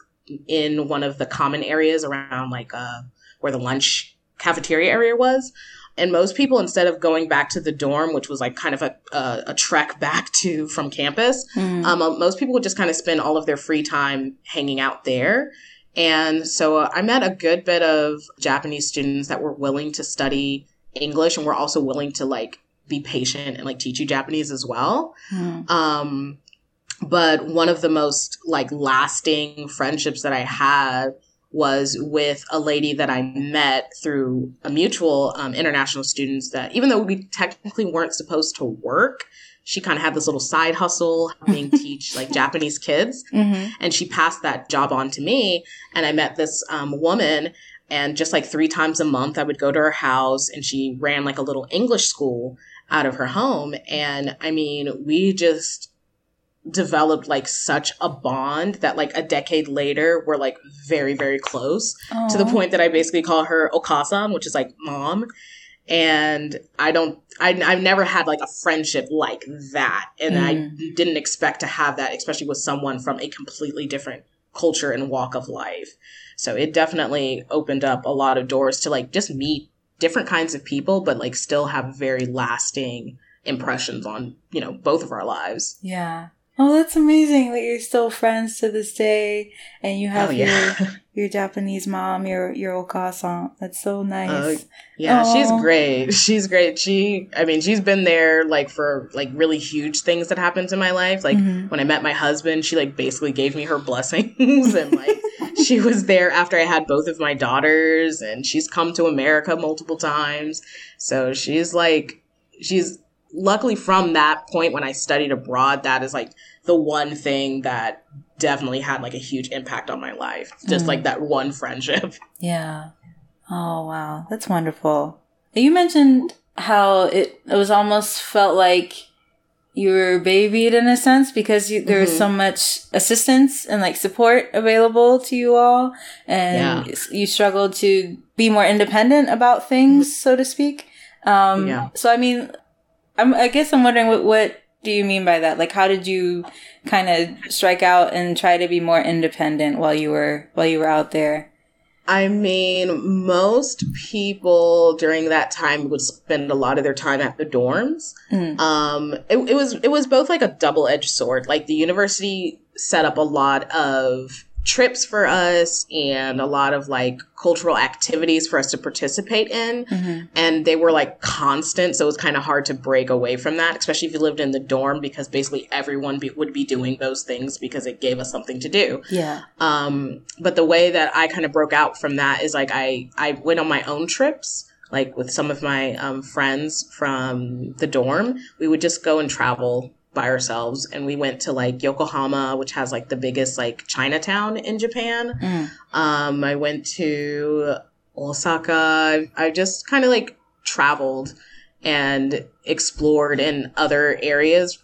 in 0.46 0.88
one 0.88 1.02
of 1.02 1.18
the 1.18 1.26
common 1.26 1.62
areas 1.62 2.04
around 2.04 2.50
like, 2.50 2.72
uh, 2.74 3.02
where 3.40 3.52
the 3.52 3.58
lunch 3.58 4.12
cafeteria 4.42 4.90
area 4.90 5.14
was. 5.16 5.52
And 5.98 6.11
most 6.11 6.37
people, 6.37 6.59
instead 6.59 6.87
of 6.87 7.00
going 7.00 7.28
back 7.28 7.50
to 7.50 7.61
the 7.61 7.70
dorm, 7.72 8.14
which 8.14 8.28
was 8.31 8.40
like 8.40 8.57
kind 8.57 8.74
of 8.74 8.81
a, 8.83 8.96
a, 9.12 9.42
a 9.48 9.55
trek 9.55 10.00
back 10.00 10.33
to 10.40 10.66
from 10.68 10.90
campus, 10.90 11.44
Mhm. 11.55 11.85
um, 11.85 11.98
most 12.18 12.38
people 12.38 12.55
would 12.55 12.62
just 12.62 12.78
kind 12.78 12.88
of 12.88 12.96
spend 12.96 13.20
all 13.20 13.37
of 13.37 13.44
their 13.44 13.59
free 13.59 13.83
time 13.83 14.37
hanging 14.44 14.81
out 14.81 15.05
there. 15.05 15.52
And 15.94 16.48
so 16.48 16.78
uh, 16.78 16.88
I 16.94 17.02
met 17.02 17.22
a 17.22 17.28
good 17.28 17.64
bit 17.64 17.83
of 17.83 18.22
Japanese 18.40 18.88
students 18.88 19.28
that 19.28 19.42
were 19.42 19.52
willing 19.52 19.92
to 19.92 20.02
study 20.05 20.66
English 20.94 21.37
and 21.37 21.44
were 21.44 21.55
also 21.55 21.81
willing 21.83 22.12
to 22.12 22.24
like 22.24 22.59
be 22.88 23.00
patient 23.00 23.57
and 23.59 23.66
like 23.66 23.78
teach 23.78 24.00
you 24.00 24.07
Japanese 24.07 24.50
as 24.50 24.64
well. 24.64 25.14
Mhm. 25.31 25.70
Um, 25.70 26.38
but 27.02 27.46
one 27.46 27.68
of 27.68 27.83
the 27.83 27.88
most 27.90 28.38
like 28.46 28.70
lasting 28.72 29.68
friendships 29.68 30.22
that 30.22 30.33
I 30.33 30.40
had 30.40 31.14
was 31.52 31.96
with 32.00 32.44
a 32.50 32.58
lady 32.58 32.92
that 32.94 33.10
I 33.10 33.22
met 33.22 33.92
through 34.02 34.52
a 34.64 34.70
mutual 34.70 35.34
um, 35.36 35.54
international 35.54 36.04
students 36.04 36.50
that 36.50 36.72
even 36.74 36.88
though 36.88 36.98
we 36.98 37.24
technically 37.26 37.84
weren't 37.84 38.14
supposed 38.14 38.56
to 38.56 38.64
work, 38.64 39.24
she 39.64 39.80
kind 39.80 39.96
of 39.96 40.02
had 40.02 40.14
this 40.14 40.26
little 40.26 40.40
side 40.40 40.74
hustle 40.74 41.28
helping 41.46 41.70
teach 41.84 42.16
like 42.16 42.32
Japanese 42.32 42.78
kids 42.78 43.22
Mhm. 43.32 43.70
and 43.80 43.94
she 43.94 44.08
passed 44.08 44.42
that 44.42 44.68
job 44.68 44.92
on 44.92 45.08
to 45.12 45.20
me 45.20 45.62
and 45.94 46.04
i 46.04 46.10
met 46.10 46.34
this 46.34 46.64
um, 46.68 47.00
woman 47.00 47.52
and 47.88 48.16
just 48.16 48.32
like 48.32 48.44
three 48.44 48.66
times 48.66 48.98
a 48.98 49.04
month 49.04 49.38
i 49.38 49.44
would 49.44 49.58
go 49.60 49.70
to 49.70 49.78
her 49.78 49.92
house 49.92 50.48
and 50.48 50.64
she 50.64 50.96
ran 50.98 51.24
like 51.24 51.38
a 51.38 51.42
little 51.42 51.68
english 51.70 52.06
school 52.06 52.56
out 52.90 53.06
of 53.06 53.14
her 53.14 53.26
home 53.28 53.72
and 53.88 54.36
i 54.40 54.50
mean 54.50 54.88
we 55.06 55.32
just 55.32 55.91
developed 56.70 57.27
like 57.27 57.48
such 57.48 57.92
a 58.01 58.09
bond 58.09 58.77
that 58.77 58.96
like 58.96 59.16
a 59.16 59.22
decade 59.22 59.66
later 59.66 60.22
we're 60.27 60.37
like 60.37 60.57
very 60.87 61.12
very 61.14 61.38
close 61.38 61.94
to 62.31 62.38
the 62.38 62.46
point 62.46 62.70
that 62.70 62.81
i 62.81 62.87
basically 62.88 63.22
call 63.22 63.44
her 63.44 63.70
okasan 63.75 64.33
which 64.33 64.46
is 64.46 64.55
like 64.55 64.72
mom. 64.81 65.27
And 65.88 66.61
i 66.79 66.92
don't 66.92 67.18
I, 67.40 67.61
i've 67.64 67.83
never 67.83 68.05
had 68.05 68.29
like 68.29 68.38
a 68.40 68.46
friendship 68.46 69.09
like 69.11 69.44
that. 69.72 70.11
And 70.20 70.38
i 70.38 70.55
mm. 70.55 70.94
didn't 70.94 71.16
expect 71.16 71.61
to 71.61 71.66
have 71.66 71.96
that 71.96 72.14
especially 72.14 72.46
with 72.46 72.59
someone 72.59 73.01
from 73.01 73.18
a 73.18 73.29
completely 73.29 73.88
different 73.88 74.22
culture 74.55 74.92
and 74.92 75.11
walk 75.11 75.35
of 75.35 75.48
life. 75.48 75.94
So 76.37 76.55
it 76.55 76.72
definitely 76.72 77.42
opened 77.51 77.85
up 77.85 78.05
a 78.05 78.11
lot 78.11 78.38
of 78.38 78.46
doors 78.46 78.79
to 78.81 78.90
like 78.90 79.11
just 79.11 79.31
meet 79.35 79.68
different 79.98 80.29
kinds 80.29 80.55
of 80.55 80.64
people 80.64 81.01
but 81.01 81.18
like 81.18 81.35
still 81.35 81.66
have 81.66 81.96
very 81.98 82.27
lasting 82.27 83.18
impressions 83.44 84.07
on 84.07 84.37
you 84.53 84.61
know 84.61 84.72
both 84.72 85.03
of 85.03 85.11
our 85.11 85.25
lives. 85.25 85.79
Yeah. 85.83 86.29
Oh, 86.58 86.74
that's 86.76 86.96
amazing 86.96 87.52
that 87.52 87.62
you're 87.62 87.80
still 87.80 88.10
friends 88.10 88.60
to 88.60 88.70
this 88.70 88.92
day, 88.92 89.52
and 89.82 89.98
you 89.98 90.08
have 90.08 90.28
Oh, 90.28 90.32
yeah. 90.32 90.74
your 90.78 90.88
your 91.14 91.28
Japanese 91.28 91.86
mom, 91.86 92.26
your 92.26 92.52
your 92.52 92.74
okasan. 92.84 93.52
That's 93.58 93.82
so 93.82 94.02
nice. 94.02 94.30
Oh, 94.64 94.68
Yeah, 94.98 95.24
she's 95.24 95.50
great. 95.60 96.12
She's 96.12 96.46
great. 96.46 96.78
She, 96.78 97.28
I 97.36 97.44
mean, 97.46 97.60
she's 97.62 97.80
been 97.80 98.04
there 98.04 98.44
like 98.44 98.68
for 98.68 99.10
like 99.14 99.30
really 99.34 99.58
huge 99.58 100.02
things 100.02 100.28
that 100.28 100.38
happened 100.38 100.72
in 100.72 100.78
my 100.78 100.90
life. 100.90 101.24
Like 101.24 101.38
Mhm. 101.38 101.70
when 101.70 101.80
I 101.80 101.84
met 101.84 102.02
my 102.02 102.12
husband, 102.12 102.64
she 102.66 102.76
like 102.76 102.96
basically 102.96 103.32
gave 103.32 103.56
me 103.56 103.64
her 103.64 103.78
blessings 103.78 104.74
and 104.74 104.94
like 104.94 105.20
she 105.64 105.80
was 105.80 106.04
there 106.04 106.30
after 106.30 106.58
I 106.58 106.64
had 106.64 106.86
both 106.86 107.08
of 107.08 107.18
my 107.18 107.32
daughters 107.34 108.20
and 108.20 108.44
she's 108.44 108.68
come 108.68 108.92
to 108.94 109.06
America 109.06 109.56
multiple 109.56 109.96
times. 109.96 110.60
So 110.98 111.32
she's 111.34 111.72
like, 111.74 112.22
she's 112.60 112.98
luckily 113.32 113.74
from 113.74 114.12
that 114.14 114.46
point 114.48 114.72
when 114.72 114.84
I 114.84 114.92
studied 114.92 115.32
abroad, 115.32 115.82
that 115.84 116.02
is 116.02 116.12
like 116.14 116.32
the 116.64 116.74
one 116.76 117.14
thing 117.14 117.62
that 117.62 118.04
definitely 118.38 118.80
had 118.80 119.02
like 119.02 119.14
a 119.14 119.18
huge 119.18 119.48
impact 119.50 119.90
on 119.90 120.00
my 120.00 120.12
life. 120.12 120.50
Just 120.68 120.84
Mhm. 120.84 120.88
like 120.88 121.02
that 121.04 121.20
one 121.22 121.52
friendship. 121.52 122.14
Yeah. 122.40 122.90
Oh 123.50 123.86
wow, 123.86 124.26
that's 124.30 124.48
wonderful. 124.48 125.20
You 125.54 125.70
mentioned 125.70 126.34
how 126.56 127.02
it 127.04 127.40
it 127.46 127.56
was 127.56 127.70
almost 127.70 128.20
felt 128.20 128.56
like 128.56 128.94
you 129.74 129.88
were 129.90 130.18
babied 130.18 130.74
in 130.74 130.86
a 130.86 130.96
sense 130.96 131.32
because 131.32 131.70
you, 131.70 131.82
there 131.82 132.00
was 132.00 132.10
Mhm. 132.10 132.18
so 132.18 132.28
much 132.28 132.80
assistance 132.92 133.64
and 133.64 133.80
like 133.80 133.96
support 133.96 134.50
available 134.52 135.18
to 135.20 135.34
you 135.36 135.54
all, 135.56 135.92
and 136.26 136.86
you 137.10 137.26
struggled 137.26 137.72
to 137.74 138.18
be 138.36 138.50
more 138.50 138.66
independent 138.66 139.30
about 139.30 139.68
things, 139.68 140.14
so 140.14 140.36
to 140.36 140.44
speak. 140.44 140.86
Um, 141.24 141.66
Yeah. 141.68 141.88
So 141.94 142.12
I 142.12 142.16
mean, 142.18 142.50
I'm, 143.16 143.35
I 143.35 143.48
guess 143.48 143.72
I'm 143.72 143.85
wondering 143.85 144.09
what 144.09 144.25
what 144.25 144.62
do 144.83 144.90
you 144.90 145.05
mean 145.05 145.25
by 145.25 145.38
that? 145.38 145.59
Like, 145.59 145.72
how 145.72 145.87
did 145.88 146.07
you 146.07 146.44
kind 146.87 147.09
of 147.09 147.53
strike 147.53 147.83
out 147.83 148.12
and 148.14 148.37
try 148.37 148.57
to 148.57 148.66
be 148.68 148.81
more 148.81 149.01
independent 149.01 149.79
while 149.79 149.94
you 149.94 150.11
were 150.11 150.51
while 150.55 150.66
you 150.66 150.79
were 150.79 150.88
out 150.88 151.12
there? 151.12 151.53
I 152.09 152.27
mean, 152.27 153.25
most 153.25 153.85
people 153.94 154.96
during 154.96 155.29
that 155.29 155.53
time 155.53 155.88
would 155.88 156.01
spend 156.01 156.51
a 156.51 156.55
lot 156.55 156.79
of 156.79 156.85
their 156.85 156.94
time 156.94 157.20
at 157.20 157.38
the 157.38 157.46
dorms. 157.46 158.12
Mm. 158.33 158.59
Um, 158.59 159.12
it, 159.29 159.38
it 159.38 159.55
was 159.55 159.75
it 159.75 159.90
was 159.90 160.07
both 160.07 160.29
like 160.29 160.42
a 160.42 160.48
double 160.48 160.88
edged 160.88 161.11
sword. 161.11 161.46
Like 161.46 161.66
the 161.66 161.75
university 161.75 162.61
set 162.77 163.05
up 163.05 163.18
a 163.18 163.22
lot 163.22 163.70
of 163.70 164.44
trips 164.64 165.05
for 165.05 165.27
us 165.27 165.87
and 165.92 166.40
a 166.40 166.46
lot 166.46 166.72
of 166.72 166.88
like 166.88 167.20
cultural 167.40 167.77
activities 167.77 168.46
for 168.46 168.59
us 168.59 168.70
to 168.70 168.79
participate 168.79 169.48
in 169.51 169.85
Mhm. 169.87 170.29
and 170.37 170.64
they 170.64 170.77
were 170.77 170.92
like 170.92 171.20
constant 171.20 171.96
so 171.96 172.05
it 172.05 172.07
was 172.07 172.16
kind 172.16 172.37
of 172.37 172.44
hard 172.44 172.64
to 172.66 172.75
break 172.75 173.11
away 173.11 173.37
from 173.37 173.57
that 173.57 173.77
especially 173.77 174.07
if 174.07 174.14
you 174.14 174.20
lived 174.20 174.38
in 174.38 174.53
the 174.53 174.61
dorm 174.61 175.01
because 175.01 175.27
basically 175.27 175.68
everyone 175.72 176.18
be, 176.20 176.31
would 176.31 176.53
be 176.53 176.64
doing 176.64 176.96
those 177.01 177.25
things 177.25 177.59
because 177.59 177.87
it 177.87 178.01
gave 178.01 178.20
us 178.20 178.31
something 178.31 178.61
to 178.61 178.68
do 178.68 179.03
Yeah. 179.11 179.40
um, 179.59 180.20
but 180.38 180.55
the 180.55 180.64
way 180.64 180.90
that 180.90 181.11
I 181.16 181.27
kind 181.27 181.44
of 181.44 181.51
broke 181.53 181.72
out 181.72 181.98
from 181.98 182.16
that 182.16 182.42
is 182.42 182.55
like 182.55 182.70
I 182.72 183.11
I 183.18 183.33
went 183.33 183.59
on 183.59 183.68
my 183.68 183.83
own 183.83 184.07
trips, 184.07 184.66
like 184.92 185.16
with 185.16 185.31
some 185.31 185.51
of 185.51 185.62
my 185.62 185.94
um, 185.96 186.22
friends 186.22 186.85
from 186.92 187.72
the 187.79 187.87
dorm. 187.87 188.38
We 188.61 188.68
would 188.68 188.81
just 188.81 189.03
go 189.03 189.18
and 189.18 189.29
travel 189.29 189.90
by 190.14 190.29
ourselves, 190.29 190.87
and 190.92 191.07
we 191.07 191.16
went 191.16 191.40
to 191.42 191.53
like 191.53 191.83
Yokohama, 191.83 192.57
which 192.57 192.72
has 192.72 192.92
like 192.92 193.09
the 193.09 193.16
biggest 193.16 193.59
like 193.59 193.87
Chinatown 193.87 194.57
in 194.57 194.79
Japan. 194.79 195.38
Mm. 195.42 195.70
Um, 195.92 196.44
I 196.44 196.55
went 196.57 196.87
to 196.96 197.77
Osaka. 198.16 199.29
I, 199.37 199.46
I 199.46 199.51
just 199.51 199.87
kind 199.87 200.05
of 200.05 200.11
like 200.11 200.37
traveled. 200.64 201.35
and 201.85 202.44
explored 202.64 203.40
in 203.40 203.72
other 203.77 204.16
areas 204.22 204.79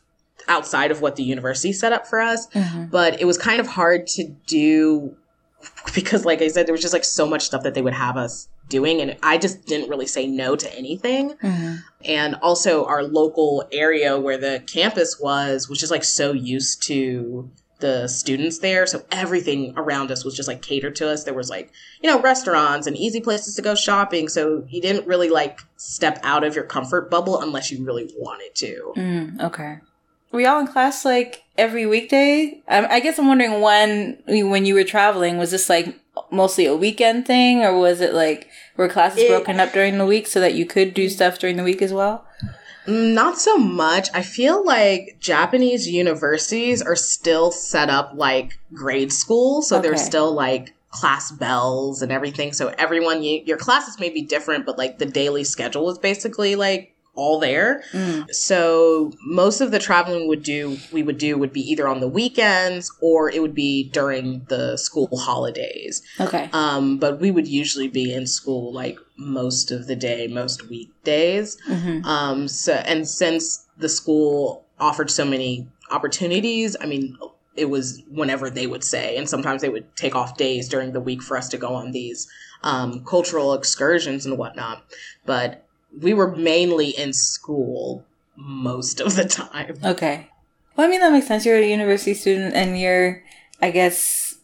outside 0.49 0.91
of 0.91 1.01
what 1.01 1.15
the 1.15 1.23
university 1.23 1.73
set 1.73 1.93
up 1.93 2.09
for 2.09 2.19
us. 2.21 2.49
But 2.91 3.21
it 3.21 3.25
was 3.25 3.39
kind 3.39 3.61
of 3.61 3.69
hard 3.69 4.09
to 4.09 4.25
do 4.49 5.15
because, 5.95 6.25
like 6.25 6.43
I 6.43 6.49
said, 6.49 6.67
there 6.67 6.73
was 6.73 6.83
just 6.83 6.93
like 6.93 7.05
so 7.05 7.25
much 7.25 7.43
stuff 7.43 7.63
that 7.63 7.75
they 7.75 7.83
would 7.83 7.95
have 7.95 8.17
us 8.17 8.49
doing. 8.69 9.01
And 9.01 9.17
I 9.23 9.39
just 9.39 9.67
didn't 9.67 9.89
really 9.89 10.07
say 10.07 10.27
no 10.27 10.57
to 10.57 10.75
anything. 10.77 11.35
And 12.05 12.37
also, 12.37 12.85
our 12.85 13.03
local 13.03 13.69
area 13.73 14.19
where 14.19 14.39
the 14.39 14.63
campus 14.67 15.19
was 15.21 15.69
was 15.69 15.79
just 15.79 15.91
like 15.91 16.05
so 16.05 16.33
used 16.33 16.83
to 16.85 17.51
the 17.81 18.09
students 18.09 18.59
there. 18.59 18.87
So 18.87 19.05
everything 19.13 19.73
around 19.77 20.11
us 20.11 20.25
was 20.25 20.35
just 20.35 20.49
like 20.49 20.63
catered 20.63 20.97
to 20.97 21.09
us. 21.09 21.25
There 21.25 21.35
was 21.35 21.49
like, 21.49 21.73
you 22.03 22.11
know, 22.11 22.21
restaurants 22.21 22.87
and 22.87 22.97
easy 22.97 23.21
places 23.21 23.55
to 23.55 23.63
go 23.63 23.75
shopping. 23.75 24.29
So 24.29 24.65
you 24.69 24.81
didn't 24.81 25.07
really 25.07 25.31
like 25.31 25.61
step 25.77 26.19
out 26.23 26.45
of 26.45 26.55
your 26.55 26.65
comfort 26.65 27.11
bubble 27.11 27.41
unless 27.41 27.71
you 27.71 27.85
really 27.85 28.13
wanted 28.17 28.55
to. 28.57 28.93
Mm, 28.97 29.41
okay. 29.41 29.79
Were 30.33 30.41
y'all 30.41 30.61
in 30.61 30.67
class 30.67 31.05
like 31.05 31.45
every 31.57 31.87
weekday? 31.87 32.63
Um, 32.69 32.87
I 32.91 33.01
guess 33.01 33.19
I'm 33.19 33.29
wondering 33.29 33.61
when 33.61 34.23
when 34.27 34.67
you 34.67 34.75
were 34.75 34.85
traveling, 34.85 35.39
was 35.39 35.51
this 35.51 35.71
like 35.71 35.99
mostly 36.31 36.67
a 36.67 36.77
weekend 36.77 37.27
thing, 37.27 37.63
or 37.63 37.77
was 37.79 38.01
it 38.01 38.15
like 38.15 38.49
were 38.77 38.89
classes 38.89 39.23
It- 39.23 39.29
broken 39.29 39.61
up 39.61 39.73
during 39.73 39.99
the 39.99 40.07
week 40.07 40.27
so 40.27 40.41
that 40.41 40.55
you 40.55 40.67
could 40.67 40.95
do 40.95 41.09
stuff 41.09 41.39
during 41.39 41.57
the 41.57 41.65
week 41.65 41.83
as 41.83 41.93
well? 41.93 42.25
Mm, 42.87 43.13
not 43.13 43.39
so 43.39 43.59
much. 43.59 44.09
I 44.15 44.23
feel 44.23 44.65
like 44.65 45.17
Japanese 45.21 45.89
universities 45.89 46.81
are 46.81 46.97
still 46.97 47.51
set 47.51 47.91
up 47.91 48.13
like 48.15 48.59
grade 48.73 49.13
school. 49.13 49.61
So 49.63 49.81
there's 49.81 50.01
Okay. 50.01 50.07
still 50.07 50.33
like 50.33 50.75
class 50.91 51.31
bells 51.31 52.01
and 52.01 52.11
everything. 52.11 52.53
So 52.55 52.73
everyone, 52.79 53.23
you, 53.23 53.43
your 53.45 53.59
classes 53.59 54.01
may 54.01 54.09
be 54.09 54.23
different, 54.23 54.65
but 54.65 54.79
like 54.79 54.99
the 54.99 55.05
daily 55.07 55.45
schedule 55.45 55.91
is 55.91 55.99
basically 55.99 56.55
like 56.57 56.95
all 57.19 57.39
there. 57.39 57.83
Mm. 57.93 58.33
So 58.33 59.13
most 59.25 59.61
of 59.61 59.71
the 59.71 59.79
traveling 59.79 60.29
would 60.29 60.43
do 60.43 60.79
we 60.93 61.03
would 61.03 61.19
do 61.19 61.37
would 61.37 61.53
be 61.53 61.61
either 61.71 61.87
on 61.89 62.01
the 62.01 62.09
weekends 62.09 62.91
or 63.01 63.31
it 63.31 63.43
would 63.43 63.55
be 63.55 63.91
during 63.91 64.47
the 64.49 64.77
school 64.79 65.11
holidays. 65.17 66.03
Okay. 66.21 66.49
Um, 66.53 66.99
but 66.99 67.21
we 67.21 67.31
would 67.31 67.49
usually 67.49 67.89
be 67.89 68.15
in 68.15 68.27
school 68.27 68.73
like 68.73 68.99
most 69.17 69.71
of 69.71 69.87
the 69.89 69.97
day, 69.97 70.29
most 70.29 70.69
weekdays. 70.69 71.59
hmm 71.67 72.05
Um, 72.05 72.49
so 72.49 72.75
and 72.75 73.07
since 73.09 73.67
the 73.77 73.89
school 73.89 74.65
offered 74.81 75.11
so 75.11 75.25
many 75.25 75.67
opportunities, 75.91 76.77
I 76.81 76.87
mean, 76.87 77.19
it 77.57 77.69
was 77.69 78.03
whenever 78.09 78.49
they 78.49 78.67
would 78.67 78.85
say, 78.85 79.17
and 79.17 79.29
sometimes 79.29 79.63
they 79.63 79.69
would 79.69 79.97
take 79.97 80.15
off 80.15 80.37
days 80.37 80.69
during 80.69 80.93
the 80.93 81.01
week 81.01 81.23
for 81.23 81.37
us 81.37 81.49
to 81.49 81.59
go 81.59 81.75
on 81.75 81.91
these 81.91 82.29
um, 82.63 83.05
cultural 83.05 83.55
excursions 83.55 84.27
and 84.27 84.39
whatnot. 84.39 84.85
But 85.27 85.68
we 86.01 86.15
were 86.15 86.35
mainly 86.37 86.91
in 86.91 87.13
school 87.13 88.05
most 88.37 89.01
of 89.01 89.17
the 89.17 89.25
time. 89.25 89.79
Okay. 89.85 90.29
Well, 90.77 90.87
I 90.87 90.91
mean 90.91 91.01
that 91.01 91.13
makes 91.13 91.27
sense. 91.27 91.45
You're 91.45 91.57
a 91.59 91.67
university 91.69 92.15
student, 92.15 92.55
and 92.55 92.79
you're, 92.79 93.23
I 93.61 93.71
guess, 93.71 94.37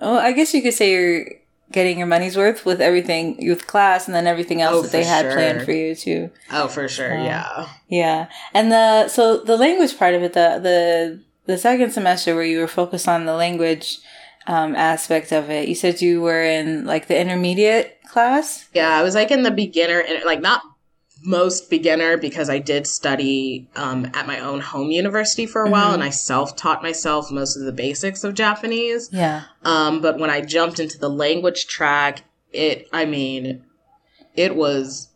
oh, 0.00 0.16
I 0.18 0.32
guess 0.32 0.54
you 0.54 0.62
could 0.62 0.74
say 0.74 0.92
you're 0.92 1.26
getting 1.70 1.98
your 1.98 2.06
money's 2.06 2.34
worth 2.38 2.64
with 2.64 2.80
everything 2.80 3.36
with 3.46 3.66
class, 3.66 4.06
and 4.06 4.14
then 4.14 4.26
everything 4.26 4.62
else 4.62 4.76
Oh, 4.76 4.82
that 4.82 4.92
they 4.92 5.04
had 5.04 5.22
sure. 5.26 5.32
planned 5.34 5.62
for 5.64 5.72
you 5.72 5.94
too. 5.94 6.30
Oh, 6.50 6.68
for 6.68 6.88
sure, 6.88 7.12
Yeah. 7.12 7.22
yeah. 7.58 7.68
Yeah, 7.88 8.28
and 8.54 8.72
the 8.72 9.08
so 9.08 9.38
the 9.38 9.56
language 9.58 9.98
part 9.98 10.14
of 10.14 10.22
it, 10.22 10.32
the 10.32 10.58
the 10.62 11.20
the 11.44 11.58
second 11.58 11.90
semester 11.92 12.34
where 12.34 12.44
you 12.44 12.60
were 12.60 12.66
focused 12.68 13.06
on 13.08 13.26
the 13.26 13.34
language 13.34 13.98
um, 14.46 14.74
aspect 14.74 15.32
of 15.32 15.50
it, 15.50 15.68
you 15.68 15.74
said 15.74 16.00
you 16.00 16.22
were 16.22 16.42
in 16.42 16.86
like 16.86 17.08
the 17.08 17.18
intermediate 17.20 17.98
class. 18.08 18.68
Yeah, 18.72 18.88
I 18.98 19.02
was 19.02 19.14
like 19.14 19.30
in 19.30 19.42
the 19.42 19.50
beginner 19.50 20.00
and 20.00 20.24
like 20.24 20.40
not 20.40 20.62
most 21.24 21.68
beginner 21.70 22.16
because 22.16 22.48
I 22.48 22.58
did 22.58 22.86
study 22.86 23.68
um, 23.76 24.10
at 24.14 24.26
my 24.26 24.38
own 24.40 24.60
home 24.60 24.90
university 24.90 25.46
for 25.46 25.62
a 25.64 25.70
while 25.70 25.90
Mhm. 25.90 25.94
and 25.94 26.04
I 26.04 26.10
self 26.10 26.56
taught 26.56 26.82
myself 26.82 27.30
most 27.30 27.56
of 27.56 27.64
the 27.64 27.72
basics 27.72 28.24
of 28.24 28.34
Japanese. 28.34 29.08
Yeah. 29.12 29.42
Um, 29.64 30.00
but 30.00 30.18
when 30.18 30.30
I 30.30 30.40
jumped 30.42 30.78
into 30.78 30.98
the 30.98 31.10
language 31.10 31.66
track, 31.66 32.22
it, 32.52 32.88
I 32.92 33.04
mean, 33.04 33.64
it 34.36 34.54
was 34.54 35.08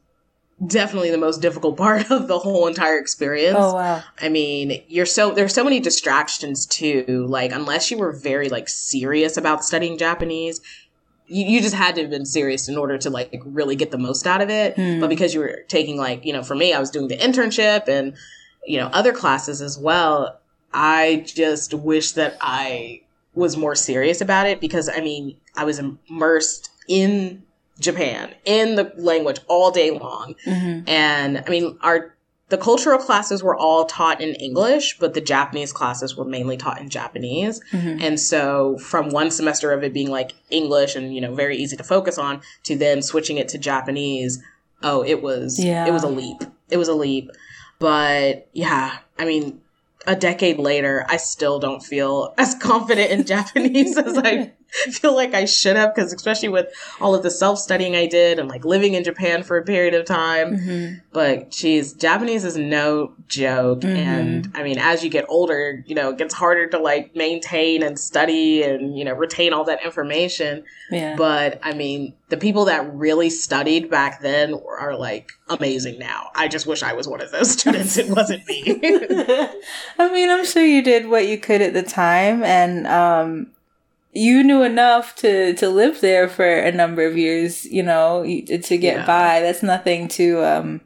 definitely 0.67 1.11
the 1.11 1.19
most 1.19 1.41
difficult 1.41 1.77
part 1.87 2.11
of 2.11 2.29
the 2.29 2.39
whole 2.39 2.67
entire 2.67 2.99
experience. 2.99 3.57
Oh 3.59 3.75
wow. 3.75 4.03
I 4.21 4.29
mean, 4.29 4.83
you're 4.89 5.07
so 5.07 5.31
there's 5.33 5.55
so 5.55 5.65
many 5.65 5.81
distractions 5.81 6.67
too. 6.67 7.27
Like 7.29 7.53
unless 7.53 7.91
you 7.91 7.99
were 7.99 8.13
very 8.13 8.49
like 8.49 8.69
serious 8.69 9.37
about 9.37 9.65
studying 9.65 9.99
Japanese, 9.99 10.61
you, 11.27 11.45
you 11.45 11.61
just 11.61 11.75
had 11.75 11.95
to 11.97 12.03
have 12.03 12.11
been 12.11 12.27
serious 12.27 12.69
in 12.69 12.77
order 12.77 12.99
to 12.99 13.11
like 13.11 13.43
really 13.45 13.77
get 13.77 13.91
the 13.91 13.99
most 13.99 14.27
out 14.27 14.41
of 14.41 14.51
it. 14.51 14.77
Hmm. 14.77 15.01
But 15.01 15.09
because 15.09 15.35
you 15.35 15.41
were 15.41 15.65
taking 15.69 15.97
like, 15.97 16.25
you 16.25 16.33
know, 16.33 16.43
for 16.43 16.55
me, 16.55 16.73
I 16.73 16.81
was 16.81 16.91
doing 16.91 17.09
the 17.09 17.17
internship 17.17 17.89
and, 17.89 18.15
you 18.67 18.79
know, 18.79 18.87
other 18.89 19.13
classes 19.13 19.61
as 19.63 19.79
well. 19.79 20.39
I 20.75 21.25
just 21.27 21.75
wish 21.75 22.13
that 22.13 22.37
I 22.41 23.03
was 23.35 23.57
more 23.57 23.75
serious 23.75 24.21
about 24.21 24.47
it 24.47 24.61
because 24.61 24.89
I 24.89 25.01
mean, 25.01 25.37
I 25.57 25.65
was 25.65 25.79
immersed 25.79 26.71
in 26.89 27.43
Japan, 27.81 28.35
in 28.45 28.77
the 28.77 28.93
language 28.97 29.41
all 29.49 29.71
day 29.71 29.91
long. 29.91 30.35
hmm 30.45 30.81
And 30.87 31.43
I 31.47 31.51
mean, 31.51 31.79
our 31.83 32.15
the 32.53 32.59
cultural 32.59 32.99
classes 32.99 33.43
were 33.43 33.57
all 33.57 33.87
taught 33.87 34.21
in 34.21 34.35
English, 34.35 34.99
but 34.99 35.15
the 35.15 35.23
Japanese 35.23 35.73
classes 35.73 36.19
were 36.19 36.27
mainly 36.27 36.59
taught 36.59 36.79
in 36.83 36.91
Japanese. 36.91 37.63
hmm 37.71 37.97
And 37.99 38.21
so 38.21 38.77
from 38.77 39.09
one 39.09 39.31
semester 39.31 39.73
of 39.73 39.83
it 39.83 39.95
being 39.95 40.11
like 40.11 40.33
English 40.51 40.95
and, 40.95 41.15
you 41.15 41.23
know, 41.23 41.35
very 41.35 41.57
easy 41.57 41.79
to 41.79 41.83
focus 41.83 42.19
on 42.19 42.43
to 42.65 42.77
then 42.77 43.01
switching 43.01 43.39
it 43.39 43.49
to 43.49 43.59
Japanese, 43.59 44.43
oh, 44.83 45.03
it 45.03 45.23
was 45.23 45.59
Yeah. 45.59 45.87
it 45.87 45.93
was 45.93 46.03
a 46.03 46.09
leap. 46.09 46.43
It 46.69 46.77
was 46.77 46.89
a 46.89 46.95
leap. 46.95 47.31
But 47.79 48.49
yeah, 48.53 48.99
I 49.19 49.25
mean, 49.25 49.63
a 50.07 50.15
decade 50.15 50.59
later, 50.59 51.07
I 51.09 51.17
still 51.17 51.59
don't 51.59 51.83
feel 51.83 52.35
as 52.39 52.55
confident 52.55 53.11
in 53.11 53.25
Japanese 53.25 53.97
as 53.97 54.19
I 54.19 54.53
feel 54.93 55.15
like 55.15 55.35
I 55.35 55.45
should 55.45 55.77
have 55.77 55.95
because 55.95 56.13
especially 56.13 56.49
with 56.49 56.69
all 57.01 57.15
of 57.15 57.23
the 57.23 57.31
self-studying 57.31 57.95
I 57.95 58.07
did 58.07 58.39
and 58.39 58.49
like 58.49 58.65
living 58.65 58.95
in 58.95 59.05
Japan 59.05 59.43
for 59.43 59.57
a 59.59 59.65
period 59.65 59.95
of 59.95 60.05
time. 60.07 60.57
hmm 60.59 60.89
But 61.13 61.51
geez, 61.51 61.93
Japanese 61.93 62.45
is 62.45 62.57
no 62.57 63.13
joke. 63.29 63.81
Mhm. 63.81 63.97
And 63.97 64.53
I 64.55 64.63
mean, 64.63 64.79
as 64.79 65.05
you 65.05 65.11
get 65.11 65.25
older, 65.29 65.83
you 65.87 65.95
know, 65.95 66.11
it 66.11 66.19
gets 66.19 66.35
harder 66.35 66.67
to 66.69 66.79
like 66.79 67.15
maintain 67.15 67.83
and 67.83 67.99
study 67.99 68.63
and, 68.63 68.99
you 68.99 69.05
know, 69.05 69.13
retain 69.13 69.53
all 69.53 69.65
that 69.65 69.85
information. 69.85 70.65
Yeah. 70.91 71.17
But 71.17 71.59
I 71.63 71.75
mean, 71.75 72.15
the 72.29 72.37
people 72.39 72.65
that 72.67 72.95
really 72.95 73.29
studied 73.29 73.91
back 73.91 74.21
then 74.23 74.55
are 74.79 74.97
like 74.97 75.33
amazing 75.49 75.99
now. 75.99 76.31
I 76.35 76.49
just 76.49 76.67
wish 76.67 76.83
I 76.83 76.95
was 76.95 77.07
one 77.07 77.21
of 77.21 77.31
those 77.31 77.51
students. 77.59 77.99
It 77.99 78.09
wasn't 78.09 78.47
me. 78.49 78.63
I 79.99 80.11
mean, 80.13 80.31
I'm 80.31 80.45
sure 80.47 80.65
you 80.65 80.83
did 80.83 81.09
what 81.09 81.27
you 81.27 81.39
could 81.39 81.61
at 81.61 81.75
the 81.75 81.83
time, 81.83 82.43
and 82.43 82.87
um, 82.87 83.49
you 84.13 84.43
knew 84.45 84.63
enough 84.63 85.15
to 85.17 85.55
to 85.55 85.69
live 85.69 86.01
there 86.01 86.29
for 86.29 86.45
a 86.47 86.71
number 86.73 87.05
of 87.07 87.17
years. 87.17 87.65
You 87.65 87.83
know, 87.83 88.23
to 88.25 88.79
get 88.79 88.97
Yeah. 88.99 89.07
by. 89.07 89.41
That's 89.41 89.63
nothing 89.63 90.09
to 90.09 90.45
um 90.45 90.81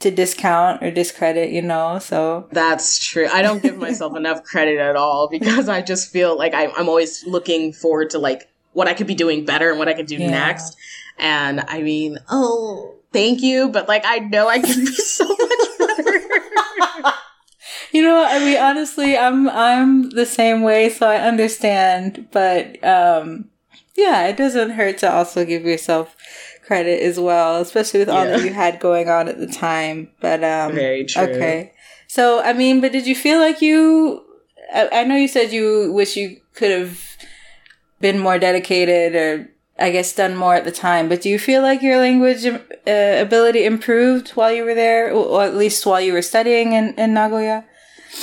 to 0.00 0.10
discount 0.10 0.82
or 0.82 0.90
discredit. 0.90 1.50
You 1.50 1.62
know, 1.62 1.98
so 1.98 2.48
That's 2.52 2.98
true. 2.98 3.28
I 3.32 3.42
don't 3.42 3.62
give 3.62 3.76
myself 3.78 4.16
enough 4.22 4.44
credit 4.44 4.78
at 4.78 4.96
all 4.96 5.28
because 5.28 5.68
I 5.68 5.82
just 5.82 6.10
feel 6.12 6.36
like 6.38 6.54
I, 6.54 6.66
I'm 6.76 6.88
always 6.88 7.26
looking 7.26 7.72
forward 7.72 8.10
to 8.10 8.18
like 8.18 8.48
what 8.72 8.88
I 8.88 8.94
could 8.94 9.06
be 9.06 9.14
doing 9.14 9.44
better 9.44 9.70
and 9.70 9.78
what 9.78 9.88
I 9.88 9.94
could 9.94 10.06
do 10.06 10.16
Yeah. 10.16 10.30
next. 10.30 10.76
And 11.18 11.60
I 11.68 11.82
mean, 11.82 12.18
oh, 12.30 12.94
thank 13.12 13.42
you, 13.42 13.68
but 13.68 13.88
like 13.88 14.04
I 14.06 14.18
know 14.20 14.48
I 14.48 14.58
can 14.60 14.80
be 14.84 14.86
so 14.94 15.26
much. 15.28 15.68
You 17.92 18.02
know. 18.02 18.24
I 18.24 18.38
mean, 18.38 18.58
honestly, 18.58 19.16
I'm 19.16 19.48
I'm 19.48 20.10
the 20.10 20.26
same 20.26 20.62
way, 20.62 20.88
so 20.90 21.06
I 21.08 21.16
understand. 21.16 22.28
But 22.30 22.82
um, 22.84 23.50
yeah, 23.96 24.26
it 24.26 24.36
doesn't 24.36 24.70
hurt 24.70 24.98
to 24.98 25.12
also 25.12 25.44
give 25.44 25.64
yourself 25.64 26.16
credit 26.66 27.02
as 27.02 27.18
well, 27.18 27.60
especially 27.60 27.98
with 27.98 28.08
all 28.08 28.24
that 28.24 28.44
you 28.44 28.52
had 28.52 28.78
going 28.78 29.08
on 29.08 29.26
at 29.28 29.38
the 29.38 29.46
time. 29.48 30.08
But 30.20 30.44
um, 30.44 30.74
Very 30.74 31.04
true. 31.04 31.22
Okay. 31.24 31.72
So, 32.06 32.42
I 32.42 32.52
mean, 32.52 32.80
but 32.80 32.92
did 32.92 33.06
you 33.06 33.14
feel 33.14 33.38
like 33.38 33.60
you? 33.60 34.24
I, 34.72 34.88
I 34.92 35.04
know 35.04 35.16
you 35.16 35.28
said 35.28 35.52
you 35.52 35.92
wish 35.92 36.16
you 36.16 36.40
could 36.54 36.70
have 36.70 37.00
been 38.00 38.18
more 38.18 38.38
dedicated, 38.38 39.16
or 39.16 39.50
I 39.78 39.90
guess 39.90 40.12
done 40.12 40.36
more 40.36 40.54
at 40.54 40.64
the 40.64 40.72
time. 40.72 41.08
But 41.08 41.22
do 41.22 41.28
you 41.28 41.38
feel 41.38 41.62
like 41.62 41.82
your 41.82 41.98
language 41.98 42.46
uh, 42.46 42.56
ability 42.86 43.64
improved 43.64 44.30
while 44.30 44.52
you 44.52 44.64
were 44.64 44.74
there, 44.74 45.10
or 45.10 45.24
or 45.24 45.42
at 45.42 45.56
least 45.56 45.86
while 45.86 46.00
you 46.00 46.12
were 46.12 46.22
studying 46.22 46.72
in, 46.72 46.94
in 46.94 47.14
Nagoya? 47.14 47.64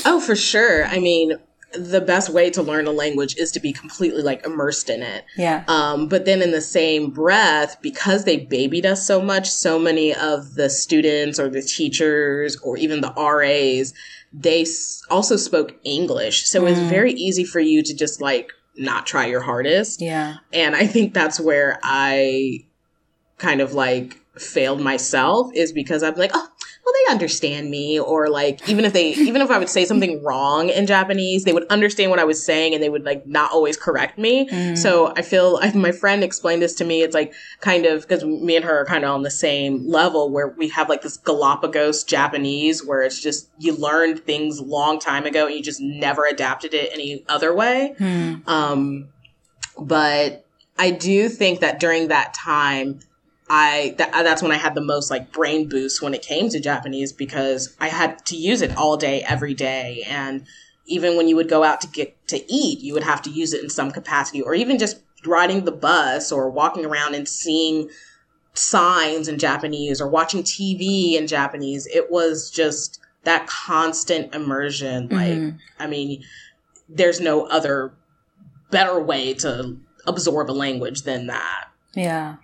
Oh, 0.05 0.19
for 0.19 0.35
sure. 0.35 0.85
I 0.85 0.99
mean, 0.99 1.33
the 1.73 2.01
best 2.01 2.29
way 2.29 2.49
to 2.51 2.61
learn 2.61 2.87
a 2.87 2.91
language 2.91 3.35
is 3.37 3.51
to 3.51 3.59
be 3.59 3.73
completely 3.73 4.21
like 4.21 4.45
immersed 4.45 4.89
in 4.89 5.01
it. 5.03 5.25
Yeah. 5.37 5.63
Um, 5.67 6.07
but 6.07 6.25
then 6.25 6.41
in 6.41 6.51
the 6.51 6.61
same 6.61 7.09
breath, 7.11 7.77
because 7.81 8.23
they 8.23 8.37
babied 8.37 8.85
us 8.85 9.05
so 9.05 9.21
much, 9.21 9.49
so 9.49 9.77
many 9.77 10.13
of 10.15 10.55
the 10.55 10.69
students 10.69 11.39
or 11.39 11.49
the 11.49 11.61
teachers 11.61 12.57
or 12.63 12.77
even 12.77 13.01
the 13.01 13.13
RAs, 13.17 13.93
they 14.33 14.61
s- 14.61 15.01
also 15.09 15.35
spoke 15.35 15.75
English. 15.83 16.45
So 16.47 16.61
it 16.65 16.69
was 16.69 16.79
Mm. 16.79 16.89
very 16.89 17.13
easy 17.13 17.43
for 17.43 17.59
you 17.59 17.83
to 17.83 17.93
just 17.93 18.21
like 18.21 18.51
not 18.77 19.05
try 19.05 19.25
your 19.25 19.41
hardest. 19.41 20.01
Yeah. 20.01 20.35
And 20.53 20.75
I 20.75 20.87
think 20.87 21.13
that's 21.13 21.39
where 21.39 21.79
I 21.83 22.59
kind 23.37 23.59
of 23.61 23.73
like 23.73 24.19
failed 24.37 24.79
myself 24.81 25.49
is 25.53 25.71
because 25.71 26.01
I'm 26.03 26.15
like, 26.15 26.31
oh, 26.33 26.47
well, 26.87 26.93
they 27.05 27.11
understand 27.11 27.69
me 27.69 27.99
or 27.99 28.29
like 28.29 28.69
even 28.69 28.85
if 28.85 28.93
they 28.93 29.09
even 29.09 29.41
if 29.41 29.51
I 29.51 29.57
would 29.57 29.67
say 29.67 29.83
something 29.83 30.23
wrong 30.23 30.69
in 30.69 30.87
Japanese, 30.87 31.43
they 31.43 31.51
would 31.51 31.67
understand 31.67 32.11
what 32.11 32.19
I 32.19 32.23
was 32.23 32.41
saying 32.41 32.73
and 32.73 32.81
they 32.81 32.87
would 32.87 33.03
like 33.03 33.27
not 33.27 33.51
always 33.51 33.75
correct 33.75 34.17
me. 34.17 34.47
Mm. 34.47 34.77
So 34.77 35.11
I 35.17 35.21
feel 35.21 35.59
I, 35.61 35.73
my 35.73 35.91
friend 35.91 36.23
explained 36.23 36.61
this 36.61 36.73
to 36.75 36.85
me. 36.85 37.01
It's 37.01 37.13
like 37.13 37.33
kind 37.59 37.85
of 37.85 38.03
because 38.03 38.23
me 38.23 38.55
and 38.55 38.63
her 38.63 38.83
are 38.83 38.85
kind 38.85 39.03
of 39.03 39.11
on 39.11 39.23
the 39.23 39.29
same 39.29 39.85
level 39.85 40.29
where 40.29 40.47
we 40.47 40.69
have 40.69 40.87
like 40.87 41.01
this 41.01 41.17
Galapagos 41.17 42.05
Japanese 42.05 42.85
where 42.85 43.01
it's 43.01 43.21
just 43.21 43.49
you 43.59 43.75
learned 43.75 44.21
things 44.21 44.61
long 44.61 44.97
time 44.97 45.25
ago 45.25 45.45
and 45.45 45.55
you 45.55 45.61
just 45.61 45.81
never 45.81 46.25
adapted 46.25 46.73
it 46.73 46.89
any 46.93 47.25
other 47.27 47.53
way. 47.53 47.95
Hmm. 47.97 48.35
Um, 48.47 49.09
but 49.77 50.45
I 50.79 50.91
do 50.91 51.27
think 51.27 51.59
that 51.59 51.81
during 51.81 52.07
that 52.07 52.33
time, 52.33 53.01
I 53.49 53.95
that, 53.97 54.11
that's 54.11 54.41
when 54.41 54.51
I 54.51 54.57
had 54.57 54.75
the 54.75 54.81
most 54.81 55.09
like 55.09 55.31
brain 55.31 55.69
boost 55.69 56.01
when 56.01 56.13
it 56.13 56.21
came 56.21 56.49
to 56.49 56.59
Japanese 56.59 57.13
because 57.13 57.75
I 57.79 57.87
had 57.87 58.25
to 58.25 58.35
use 58.35 58.61
it 58.61 58.75
all 58.75 58.97
day, 58.97 59.23
every 59.23 59.53
day, 59.53 60.03
and 60.07 60.45
even 60.85 61.17
when 61.17 61.27
you 61.27 61.35
would 61.35 61.49
go 61.49 61.63
out 61.63 61.81
to 61.81 61.87
get 61.87 62.27
to 62.27 62.37
eat, 62.51 62.79
you 62.79 62.93
would 62.93 63.03
have 63.03 63.21
to 63.23 63.29
use 63.29 63.53
it 63.53 63.63
in 63.63 63.69
some 63.69 63.91
capacity, 63.91 64.41
or 64.41 64.53
even 64.53 64.77
just 64.77 64.99
riding 65.25 65.65
the 65.65 65.71
bus 65.71 66.31
or 66.31 66.49
walking 66.49 66.85
around 66.85 67.15
and 67.15 67.27
seeing 67.27 67.89
signs 68.53 69.27
in 69.27 69.37
Japanese 69.37 70.01
or 70.01 70.07
watching 70.07 70.43
TV 70.43 71.13
in 71.13 71.27
Japanese. 71.27 71.87
It 71.87 72.11
was 72.11 72.49
just 72.49 72.99
that 73.23 73.47
constant 73.47 74.33
immersion. 74.33 75.09
Like, 75.09 75.33
Mhm. 75.37 75.57
I 75.79 75.87
mean, 75.87 76.23
there's 76.87 77.19
no 77.19 77.45
other 77.47 77.91
better 78.71 78.99
way 78.99 79.33
to 79.35 79.77
absorb 80.05 80.49
a 80.49 80.53
language 80.53 81.01
than 81.03 81.27
that. 81.27 81.65
Yeah. 81.93 82.35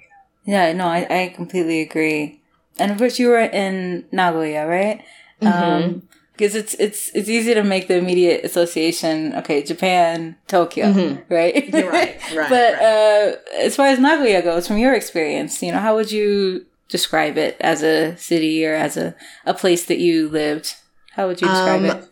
Yeah, 0.46 0.74
no, 0.74 0.88
I, 0.88 1.08
I 1.10 1.34
completely 1.36 1.82
agree. 1.82 2.42
And 2.80 2.92
of 2.92 2.98
course 2.98 3.20
you 3.20 3.30
were 3.30 3.40
in 3.40 4.06
Nagoya, 4.12 4.68
right? 4.68 5.04
Um 5.42 6.04
because 6.34 6.56
it's 6.56 6.74
it's 6.76 7.12
it's 7.14 7.30
easy 7.30 7.54
to 7.54 7.64
make 7.64 7.88
the 7.88 7.96
immediate 7.98 8.44
association, 8.44 9.36
okay, 9.36 9.62
Japan, 9.64 10.36
Tokyo, 10.48 10.88
Mhm. 10.88 11.24
right? 11.30 11.70
You're 11.70 11.90
right, 11.90 12.20
right, 12.36 12.50
but 12.50 12.74
right. 12.74 12.82
uh 12.82 13.36
as 13.60 13.76
far 13.76 13.88
as 13.88 14.00
Nagoya 14.00 14.42
goes, 14.42 14.68
from 14.68 14.78
your 14.78 14.94
experience, 14.94 15.62
you 15.62 15.72
know, 15.72 15.80
how 15.80 15.96
would 15.96 16.12
you 16.12 16.66
describe 16.90 17.38
it 17.38 17.58
as 17.60 17.84
a 17.84 18.16
city 18.18 18.66
or 18.66 18.74
as 18.74 18.98
a, 18.98 19.16
a 19.46 19.54
place 19.54 19.86
that 19.86 20.00
you 20.00 20.30
lived? 20.30 20.76
How 21.12 21.28
would 21.28 21.42
you 21.42 21.48
describe 21.50 21.84
Um, 21.84 21.90
it? 21.92 22.06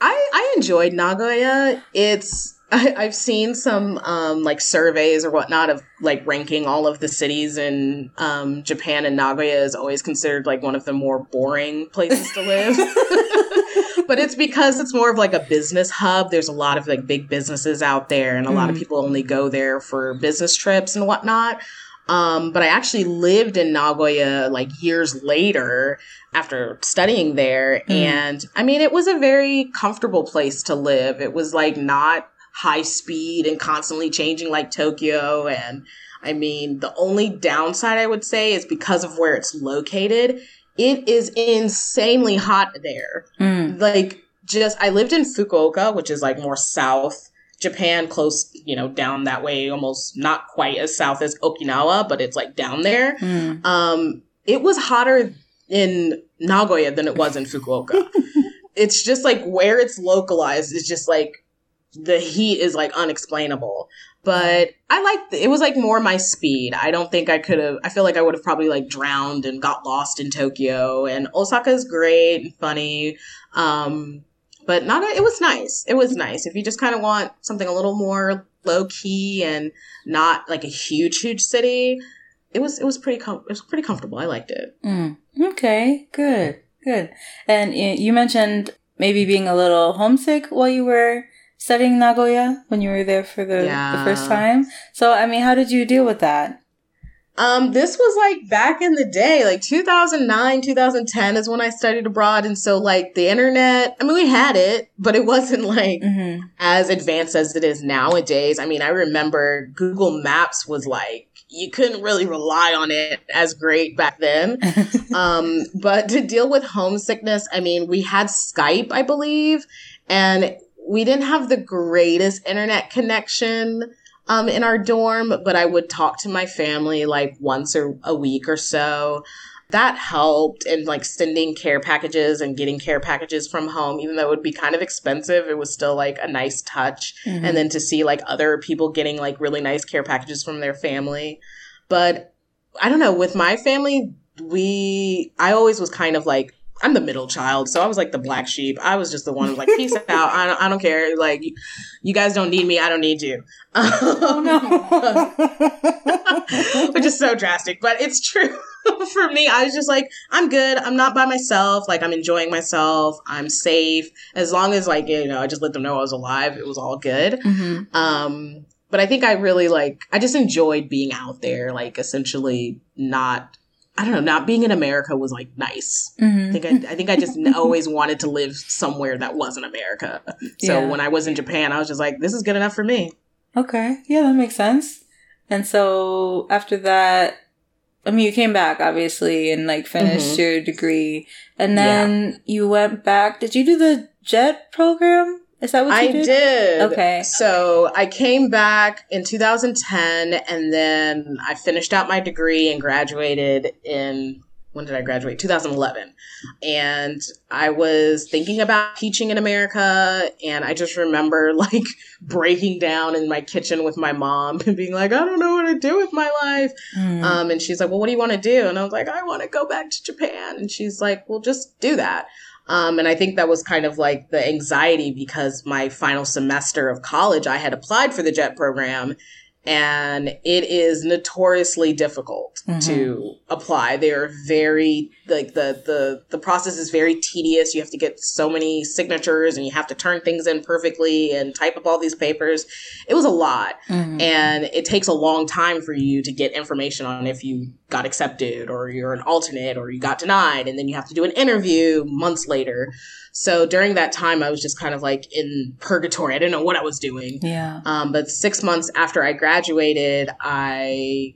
I, 0.00 0.30
I 0.32 0.54
enjoyed 0.56 0.92
Nagoya. 0.92 1.82
It's 1.92 2.54
I, 2.72 2.94
I've 2.96 3.14
seen 3.14 3.54
some 3.54 3.98
um, 3.98 4.42
like 4.42 4.60
surveys 4.60 5.24
or 5.24 5.30
whatnot 5.30 5.70
of 5.70 5.82
like 6.00 6.26
ranking 6.26 6.66
all 6.66 6.86
of 6.86 7.00
the 7.00 7.08
cities 7.08 7.58
in 7.58 8.10
um, 8.18 8.62
Japan, 8.62 9.04
and 9.04 9.16
Nagoya 9.16 9.62
is 9.62 9.74
always 9.74 10.02
considered 10.02 10.46
like 10.46 10.62
one 10.62 10.74
of 10.74 10.84
the 10.84 10.92
more 10.92 11.18
boring 11.18 11.88
places 11.90 12.30
to 12.32 12.42
live. 12.42 12.76
but 14.06 14.18
it's 14.18 14.34
because 14.34 14.80
it's 14.80 14.94
more 14.94 15.10
of 15.10 15.18
like 15.18 15.32
a 15.34 15.40
business 15.40 15.90
hub. 15.90 16.30
There's 16.30 16.48
a 16.48 16.52
lot 16.52 16.78
of 16.78 16.86
like 16.86 17.06
big 17.06 17.28
businesses 17.28 17.82
out 17.82 18.08
there, 18.08 18.36
and 18.36 18.46
a 18.46 18.50
lot 18.50 18.70
of 18.70 18.76
Mm. 18.76 18.78
people 18.78 18.98
only 18.98 19.22
go 19.22 19.48
there 19.48 19.80
for 19.80 20.14
business 20.14 20.54
trips 20.56 20.94
and 20.96 21.06
whatnot. 21.06 21.60
Um, 22.08 22.50
but 22.50 22.62
I 22.62 22.66
actually 22.66 23.04
lived 23.04 23.56
in 23.56 23.72
Nagoya 23.72 24.48
like 24.50 24.82
years 24.82 25.22
later 25.22 25.98
after 26.34 26.78
studying 26.82 27.36
there. 27.36 27.82
Mm. 27.88 27.94
And 27.94 28.44
I 28.56 28.62
mean, 28.64 28.80
it 28.80 28.90
was 28.90 29.06
a 29.06 29.18
very 29.18 29.66
comfortable 29.74 30.24
place 30.24 30.62
to 30.64 30.74
live. 30.74 31.20
It 31.20 31.32
was 31.32 31.54
like 31.54 31.76
not 31.76 32.28
high 32.54 32.82
speed 32.82 33.46
and 33.46 33.58
constantly 33.58 34.10
changing 34.10 34.50
like 34.50 34.70
Tokyo. 34.70 35.46
And 35.46 35.86
I 36.22 36.32
mean, 36.32 36.80
the 36.80 36.94
only 36.96 37.28
downside 37.28 37.98
I 37.98 38.06
would 38.06 38.24
say 38.24 38.52
is 38.52 38.64
because 38.64 39.04
of 39.04 39.18
where 39.18 39.34
it's 39.34 39.54
located, 39.54 40.40
it 40.76 41.08
is 41.08 41.30
insanely 41.30 42.36
hot 42.36 42.72
there 42.82 43.24
Mm. 43.38 43.80
like 43.80 44.22
just 44.44 44.76
I 44.80 44.90
lived 44.90 45.12
in 45.12 45.22
Fukuoka, 45.22 45.94
which 45.94 46.10
is 46.10 46.22
like 46.22 46.38
more 46.38 46.56
south 46.56 47.30
Japan, 47.60 48.08
close, 48.08 48.50
you 48.64 48.74
know, 48.74 48.88
down 48.88 49.24
that 49.24 49.42
way, 49.44 49.68
almost 49.68 50.16
not 50.16 50.48
quite 50.48 50.78
as 50.78 50.96
south 50.96 51.20
as 51.20 51.38
Okinawa, 51.40 52.08
but 52.08 52.20
it's 52.20 52.34
like 52.34 52.56
down 52.56 52.80
there. 52.82 53.18
Mm. 53.18 53.64
Um, 53.66 54.22
it 54.46 54.62
was 54.62 54.78
hotter 54.78 55.34
in 55.68 56.22
Nagoya 56.40 56.90
than 56.90 57.06
it 57.06 57.16
was 57.16 57.36
in 57.36 57.44
Fukuoka. 57.44 58.08
it's 58.74 59.02
just 59.02 59.24
like 59.24 59.44
where 59.44 59.78
it's 59.78 59.98
localized 59.98 60.74
is 60.74 60.88
just 60.88 61.06
like 61.06 61.44
the 61.94 62.18
heat 62.18 62.60
is 62.60 62.74
like 62.74 62.92
unexplainable. 62.92 63.88
But 64.22 64.70
I 64.90 65.02
liked 65.02 65.32
it 65.32 65.48
was 65.48 65.60
like 65.60 65.76
more 65.76 65.98
my 65.98 66.18
speed. 66.18 66.74
I 66.74 66.90
don't 66.90 67.10
think 67.10 67.30
I 67.30 67.38
could 67.38 67.58
have 67.58 67.78
I 67.82 67.88
feel 67.88 68.04
like 68.04 68.16
I 68.16 68.22
would 68.22 68.34
have 68.34 68.42
probably 68.42 68.68
like 68.68 68.88
drowned 68.88 69.46
and 69.46 69.62
got 69.62 69.86
lost 69.86 70.20
in 70.20 70.30
Tokyo 70.30 71.06
and 71.06 71.28
Osaka 71.34 71.70
is 71.70 71.84
great 71.84 72.42
and 72.42 72.54
funny. 72.56 73.16
Um 73.54 74.24
but 74.66 74.84
not 74.84 75.02
a, 75.02 75.06
it 75.16 75.22
was 75.22 75.40
nice. 75.40 75.84
It 75.88 75.94
was 75.94 76.14
nice. 76.14 76.46
If 76.46 76.54
you 76.54 76.62
just 76.62 76.78
kind 76.78 76.94
of 76.94 77.00
want 77.00 77.32
something 77.40 77.66
a 77.66 77.72
little 77.72 77.96
more 77.96 78.46
low 78.64 78.84
key 78.86 79.42
and 79.42 79.72
not 80.04 80.48
like 80.50 80.64
a 80.64 80.68
huge 80.68 81.20
huge 81.20 81.40
city, 81.40 81.98
it 82.52 82.60
was 82.60 82.78
it 82.78 82.84
was 82.84 82.98
pretty 82.98 83.18
com- 83.18 83.44
it 83.48 83.48
was 83.48 83.62
pretty 83.62 83.82
comfortable. 83.82 84.18
I 84.18 84.26
liked 84.26 84.50
it. 84.50 84.76
Mm. 84.84 85.16
Okay, 85.40 86.08
good, 86.12 86.60
good. 86.84 87.10
And 87.48 87.74
you 87.74 88.12
mentioned 88.12 88.76
maybe 88.98 89.24
being 89.24 89.48
a 89.48 89.56
little 89.56 89.94
homesick 89.94 90.48
while 90.48 90.68
you 90.68 90.84
were 90.84 91.24
studying 91.60 91.98
Nagoya 91.98 92.64
when 92.68 92.80
you 92.80 92.88
were 92.88 93.04
there 93.04 93.22
for 93.22 93.44
the, 93.44 93.62
the 93.98 94.04
first 94.04 94.26
time. 94.26 94.64
So, 94.94 95.12
I 95.12 95.26
mean, 95.26 95.42
how 95.42 95.54
did 95.54 95.70
you 95.70 95.84
deal 95.84 96.04
with 96.06 96.18
that? 96.20 96.56
Um, 97.36 97.72
this 97.72 97.96
was 97.96 98.16
like 98.16 98.48
back 98.50 98.82
in 98.82 98.94
the 98.94 99.04
day, 99.04 99.44
like 99.44 99.60
2009, 99.62 100.62
2010 100.62 101.36
is 101.36 101.48
when 101.48 101.60
I 101.60 101.68
studied 101.70 102.06
abroad. 102.06 102.44
And 102.44 102.58
so, 102.58 102.78
like, 102.78 103.14
the 103.14 103.28
internet, 103.28 103.96
I 104.00 104.04
mean, 104.04 104.14
we 104.14 104.26
had 104.26 104.56
it, 104.56 104.90
but 104.98 105.14
it 105.14 105.24
wasn't 105.26 105.64
like 105.64 106.00
Mm-hmm. 106.02 106.46
as 106.58 106.88
advanced 106.90 107.34
as 107.36 107.54
it 107.54 107.62
is 107.64 107.82
nowadays. 107.82 108.58
I 108.58 108.66
mean, 108.66 108.82
I 108.82 108.88
remember 108.88 109.66
Google 109.74 110.22
Maps 110.22 110.66
was 110.66 110.86
like, 110.86 111.28
you 111.48 111.70
couldn't 111.70 112.02
really 112.02 112.26
rely 112.26 112.74
on 112.74 112.90
it 112.90 113.20
as 113.34 113.54
great 113.54 113.96
back 113.96 114.18
then. 114.18 114.58
um, 115.14 115.62
but 115.74 116.08
to 116.10 116.20
deal 116.26 116.48
with 116.48 116.64
homesickness, 116.64 117.46
I 117.52 117.60
mean, 117.60 117.86
we 117.86 118.02
had 118.02 118.26
Skype, 118.28 118.92
I 118.92 119.02
believe, 119.02 119.66
and 120.08 120.56
we 120.90 121.04
didn't 121.04 121.26
have 121.26 121.48
the 121.48 121.56
greatest 121.56 122.44
internet 122.48 122.90
connection 122.90 123.94
um, 124.26 124.48
in 124.48 124.64
our 124.64 124.76
dorm, 124.76 125.32
but 125.44 125.54
I 125.54 125.64
would 125.64 125.88
talk 125.88 126.20
to 126.22 126.28
my 126.28 126.46
family 126.46 127.06
like 127.06 127.36
once 127.38 127.76
or 127.76 127.96
a 128.02 128.12
week 128.12 128.48
or 128.48 128.56
so. 128.56 129.22
That 129.68 129.96
helped 129.96 130.66
and 130.66 130.86
like 130.86 131.04
sending 131.04 131.54
care 131.54 131.78
packages 131.78 132.40
and 132.40 132.56
getting 132.56 132.80
care 132.80 132.98
packages 132.98 133.46
from 133.46 133.68
home, 133.68 134.00
even 134.00 134.16
though 134.16 134.26
it 134.26 134.30
would 134.30 134.42
be 134.42 134.50
kind 134.50 134.74
of 134.74 134.82
expensive, 134.82 135.46
it 135.46 135.56
was 135.56 135.72
still 135.72 135.94
like 135.94 136.18
a 136.20 136.26
nice 136.26 136.60
touch 136.62 137.14
Mm-hmm. 137.24 137.44
and 137.44 137.56
then 137.56 137.68
to 137.68 137.78
see 137.78 138.02
like 138.02 138.20
other 138.26 138.58
people 138.58 138.90
getting 138.90 139.16
like 139.16 139.38
really 139.38 139.60
nice 139.60 139.84
care 139.84 140.02
packages 140.02 140.42
from 140.42 140.58
their 140.58 140.74
family. 140.74 141.38
But 141.88 142.34
I 142.82 142.88
don't 142.88 142.98
know, 142.98 143.14
with 143.14 143.36
my 143.36 143.56
family, 143.56 144.12
we 144.42 145.32
I 145.38 145.52
always 145.52 145.78
was 145.78 145.90
kind 145.90 146.16
of 146.16 146.26
like 146.26 146.52
I'm 146.82 146.94
the 146.94 147.00
middle 147.00 147.26
child, 147.26 147.68
so 147.68 147.82
I 147.82 147.86
was 147.86 147.96
like 147.96 148.12
the 148.12 148.18
black 148.18 148.48
sheep. 148.48 148.78
I 148.80 148.96
was 148.96 149.10
just 149.10 149.24
the 149.24 149.32
one 149.32 149.46
who 149.46 149.52
was 149.52 149.58
like, 149.58 149.68
peace 149.76 149.94
out. 150.08 150.30
I 150.30 150.46
don't, 150.46 150.62
I 150.62 150.68
don't 150.68 150.80
care. 150.80 151.16
Like, 151.16 151.42
you, 152.02 152.14
guys 152.14 152.34
don't 152.34 152.50
need 152.50 152.66
me. 152.66 152.78
I 152.78 152.88
don't 152.88 153.00
need 153.00 153.22
you. 153.22 153.42
oh, 153.74 154.40
no, 156.86 156.90
Which 156.92 157.04
is 157.04 157.18
so 157.18 157.34
drastic, 157.34 157.80
but 157.80 158.00
it's 158.00 158.20
true. 158.20 158.56
For 159.12 159.30
me, 159.30 159.46
I 159.46 159.64
was 159.64 159.74
just 159.74 159.88
like, 159.88 160.10
I'm 160.30 160.48
good. 160.48 160.78
I'm 160.78 160.96
not 160.96 161.14
by 161.14 161.26
myself. 161.26 161.84
Like, 161.86 162.02
I'm 162.02 162.12
enjoying 162.12 162.50
myself. 162.50 163.18
I'm 163.26 163.48
safe. 163.50 164.08
As 164.34 164.52
long 164.52 164.72
as, 164.72 164.88
like, 164.88 165.06
you 165.08 165.28
know, 165.28 165.40
I 165.40 165.46
just 165.46 165.62
let 165.62 165.74
them 165.74 165.82
know 165.82 165.96
I 165.96 166.00
was 166.00 166.12
alive, 166.12 166.56
it 166.56 166.66
was 166.66 166.78
all 166.78 166.96
good. 166.96 167.40
hmm 167.42 167.82
Um, 167.92 168.64
but 168.90 169.00
I 169.00 169.06
think 169.06 169.22
I 169.22 169.34
really 169.34 169.68
like, 169.68 170.02
I 170.10 170.18
just 170.18 170.34
enjoyed 170.34 170.88
being 170.88 171.12
out 171.12 171.42
there, 171.42 171.72
like 171.72 171.98
essentially 171.98 172.80
not, 172.96 173.56
I 174.00 174.04
don't 174.04 174.14
know, 174.14 174.20
not 174.20 174.46
being 174.46 174.62
in 174.62 174.70
America 174.70 175.14
was 175.16 175.30
like 175.30 175.48
nice. 175.56 176.14
I 176.18 176.24
hmm 176.24 176.52
think 176.52 176.64
I, 176.64 176.70
I 176.92 176.94
think 176.96 177.10
I 177.10 177.16
just 177.16 177.38
always 177.54 177.86
wanted 177.88 178.18
to 178.20 178.30
live 178.30 178.56
somewhere 178.56 179.16
that 179.18 179.34
wasn't 179.36 179.66
America. 179.66 180.22
So 180.58 180.80
Yeah. 180.80 180.86
when 180.90 181.00
I 181.00 181.08
was 181.08 181.26
in 181.26 181.34
Japan, 181.34 181.70
I 181.72 181.78
was 181.78 181.86
just 181.88 182.00
like, 182.00 182.18
this 182.18 182.32
is 182.32 182.42
good 182.42 182.56
enough 182.56 182.74
for 182.74 182.82
me. 182.84 183.12
Okay, 183.56 183.98
yeah, 184.08 184.22
that 184.22 184.34
makes 184.34 184.56
sense. 184.56 185.04
And 185.48 185.66
so 185.66 186.46
after 186.50 186.76
that, 186.78 187.34
I 188.06 188.10
mean, 188.10 188.24
you 188.24 188.32
came 188.32 188.52
back 188.52 188.80
obviously 188.80 189.52
and 189.52 189.66
like 189.66 189.86
finished 189.86 190.34
Mhm. 190.34 190.38
your 190.38 190.60
degree, 190.62 191.26
and 191.58 191.76
then 191.76 192.40
you 192.46 192.68
went 192.68 193.04
back. 193.04 193.38
Did 193.40 193.54
you 193.54 193.64
do 193.64 193.76
the 193.76 194.08
JET 194.22 194.72
program? 194.72 195.42
Is 195.60 195.72
that 195.72 195.84
what 195.84 195.92
I 195.92 196.02
you 196.02 196.12
did? 196.12 196.26
did. 196.26 196.92
Okay. 196.92 197.22
So 197.22 197.90
I 197.94 198.06
came 198.06 198.48
back 198.48 199.04
in 199.10 199.24
2010 199.24 200.34
and 200.48 200.72
then 200.72 201.38
I 201.46 201.54
finished 201.54 201.92
out 201.92 202.08
my 202.08 202.20
degree 202.20 202.72
and 202.72 202.80
graduated 202.80 203.74
in 203.84 204.42
when 204.72 204.84
did 204.84 204.94
I 204.94 205.02
graduate? 205.02 205.38
2011. 205.40 206.14
And 206.62 207.20
I 207.50 207.70
was 207.70 208.28
thinking 208.30 208.60
about 208.60 208.96
teaching 208.96 209.30
in 209.30 209.38
America. 209.38 210.30
And 210.44 210.64
I 210.64 210.74
just 210.74 210.96
remember 210.96 211.52
like 211.54 211.86
breaking 212.20 212.78
down 212.78 213.16
in 213.16 213.28
my 213.28 213.40
kitchen 213.40 213.82
with 213.82 213.96
my 213.96 214.12
mom 214.12 214.60
and 214.66 214.76
being 214.76 214.92
like, 214.92 215.12
I 215.12 215.24
don't 215.24 215.40
know 215.40 215.54
what 215.54 215.66
to 215.66 215.78
do 215.78 215.96
with 215.96 216.12
my 216.12 216.30
life. 216.42 216.72
Mm. 216.96 217.24
Um, 217.24 217.50
and 217.50 217.60
she's 217.60 217.80
like, 217.80 217.90
Well, 217.90 217.98
what 217.98 218.06
do 218.06 218.12
you 218.12 218.18
want 218.18 218.32
to 218.32 218.38
do? 218.38 218.68
And 218.68 218.78
I 218.78 218.84
was 218.84 218.92
like, 218.92 219.08
I 219.08 219.22
want 219.24 219.42
to 219.42 219.48
go 219.48 219.66
back 219.66 219.90
to 219.90 220.02
Japan. 220.04 220.56
And 220.56 220.70
she's 220.70 221.00
like, 221.00 221.28
Well, 221.28 221.40
just 221.40 221.78
do 221.80 221.96
that. 221.96 222.28
Um, 222.70 223.00
and 223.00 223.08
I 223.08 223.16
think 223.16 223.34
that 223.34 223.48
was 223.48 223.64
kind 223.64 223.84
of 223.84 223.98
like 223.98 224.30
the 224.30 224.46
anxiety 224.46 225.10
because 225.10 225.66
my 225.66 225.88
final 225.88 226.24
semester 226.24 226.88
of 226.88 227.02
college, 227.02 227.48
I 227.48 227.56
had 227.56 227.72
applied 227.72 228.14
for 228.14 228.22
the 228.22 228.30
JET 228.30 228.56
program 228.56 229.16
and 229.66 230.28
it 230.28 230.64
is 230.64 231.04
notoriously 231.04 231.92
difficult 231.92 232.60
Mhm. 232.66 232.86
to 232.86 233.34
apply. 233.50 233.98
They're 233.98 234.30
very 234.46 235.10
like 235.28 235.52
the 235.54 235.82
the 235.84 236.22
the 236.30 236.38
process 236.38 236.78
is 236.78 236.88
very 236.90 237.16
tedious. 237.16 237.74
You 237.74 237.80
have 237.82 237.90
to 237.90 237.98
get 237.98 238.18
so 238.20 238.48
many 238.48 238.84
signatures 238.84 239.56
and 239.56 239.66
you 239.66 239.72
have 239.72 239.86
to 239.88 239.94
turn 239.94 240.22
things 240.22 240.46
in 240.46 240.62
perfectly 240.62 241.32
and 241.32 241.54
type 241.54 241.76
up 241.76 241.86
all 241.86 241.98
these 241.98 242.14
papers. 242.14 242.64
It 243.06 243.14
was 243.14 243.24
a 243.26 243.30
lot 243.30 243.74
Mhm. 243.88 244.20
and 244.22 244.64
it 244.72 244.84
takes 244.86 245.08
a 245.08 245.12
long 245.12 245.46
time 245.46 245.82
for 245.82 245.92
you 245.92 246.22
to 246.22 246.32
get 246.32 246.52
information 246.52 247.04
on 247.04 247.26
if 247.26 247.44
you 247.44 247.68
got 247.90 248.06
accepted 248.06 248.70
or 248.70 248.88
you're 248.88 249.12
an 249.12 249.20
alternate 249.22 249.76
or 249.76 249.90
you 249.90 250.00
got 250.00 250.18
denied 250.18 250.68
and 250.68 250.78
then 250.78 250.88
you 250.88 250.94
have 250.94 251.08
to 251.08 251.14
do 251.14 251.24
an 251.24 251.32
interview 251.32 252.04
months 252.06 252.46
later 252.46 252.88
so 253.32 253.66
during 253.66 253.94
that 253.94 254.12
time 254.12 254.42
i 254.42 254.50
was 254.50 254.60
just 254.60 254.78
kind 254.78 254.94
of 254.94 255.02
like 255.02 255.26
in 255.32 255.74
purgatory 255.80 256.34
i 256.34 256.38
didn't 256.38 256.52
know 256.52 256.62
what 256.62 256.76
i 256.76 256.82
was 256.82 256.98
doing 256.98 257.38
yeah. 257.42 257.80
um, 257.84 258.12
but 258.12 258.28
six 258.28 258.62
months 258.62 258.90
after 258.94 259.24
i 259.24 259.32
graduated 259.32 260.30
i 260.40 261.34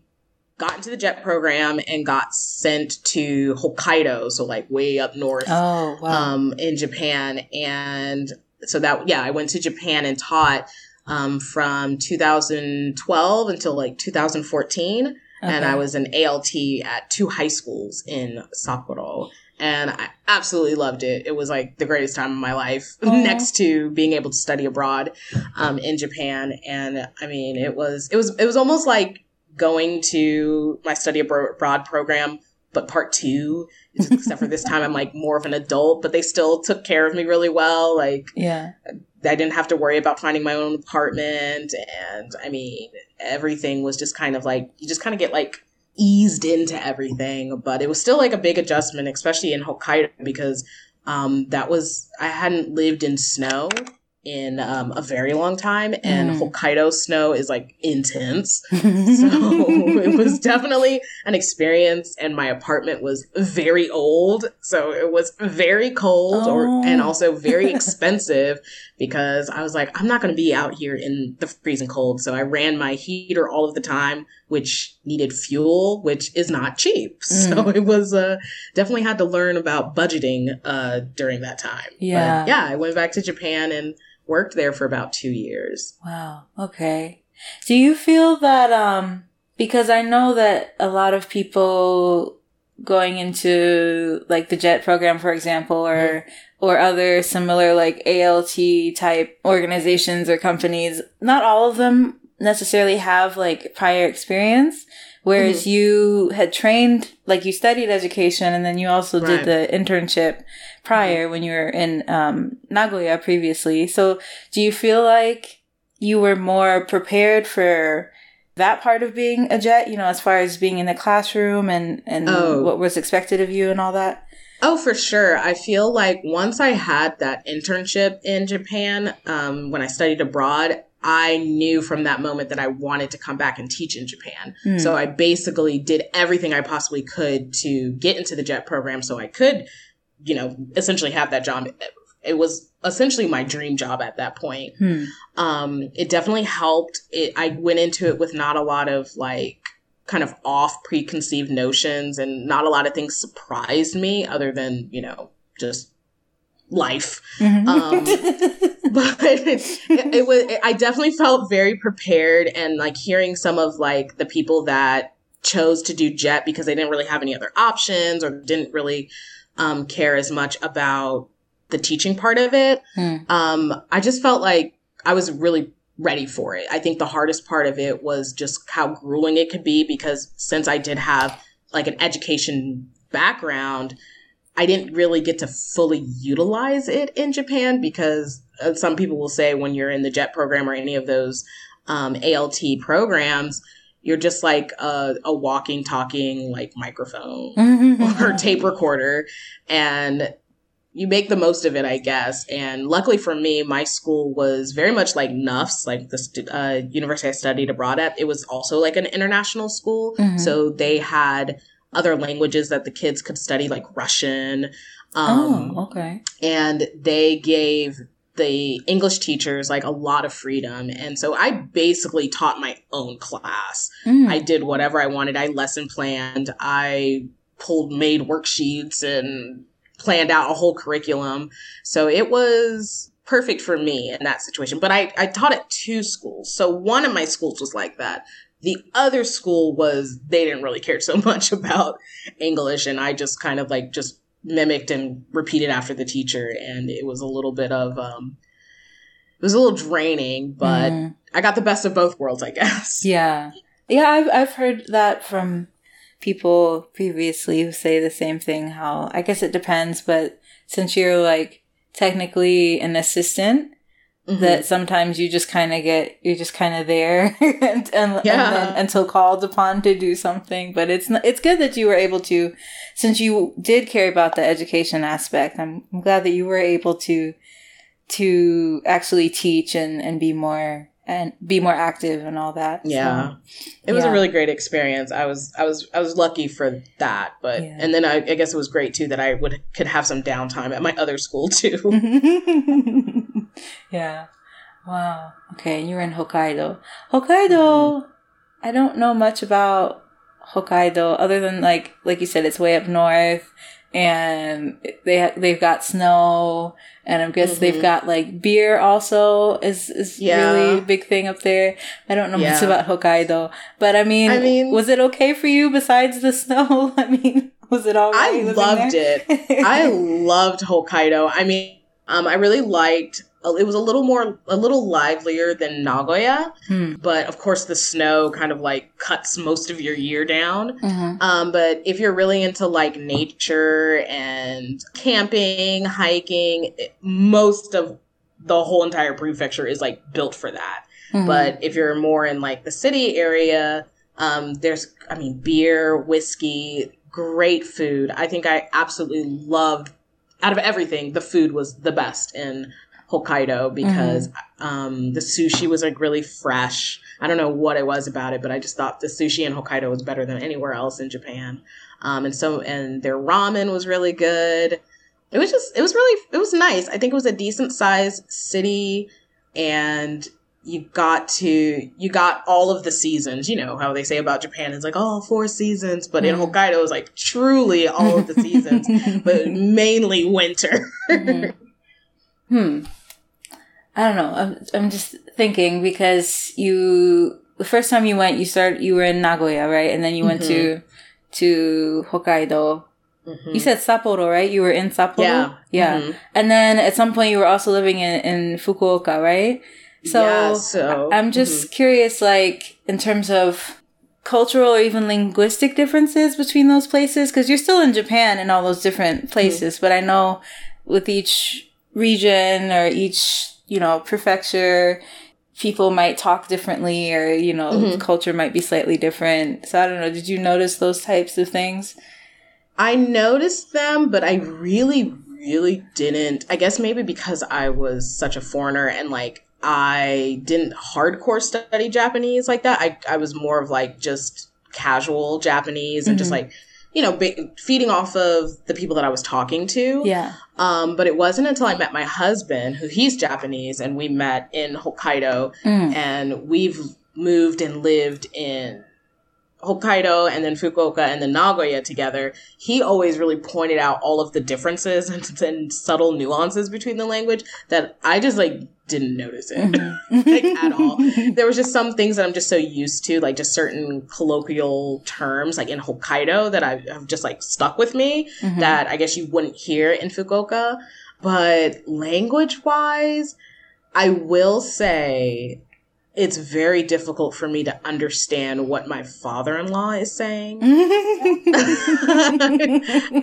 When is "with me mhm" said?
467.79-468.61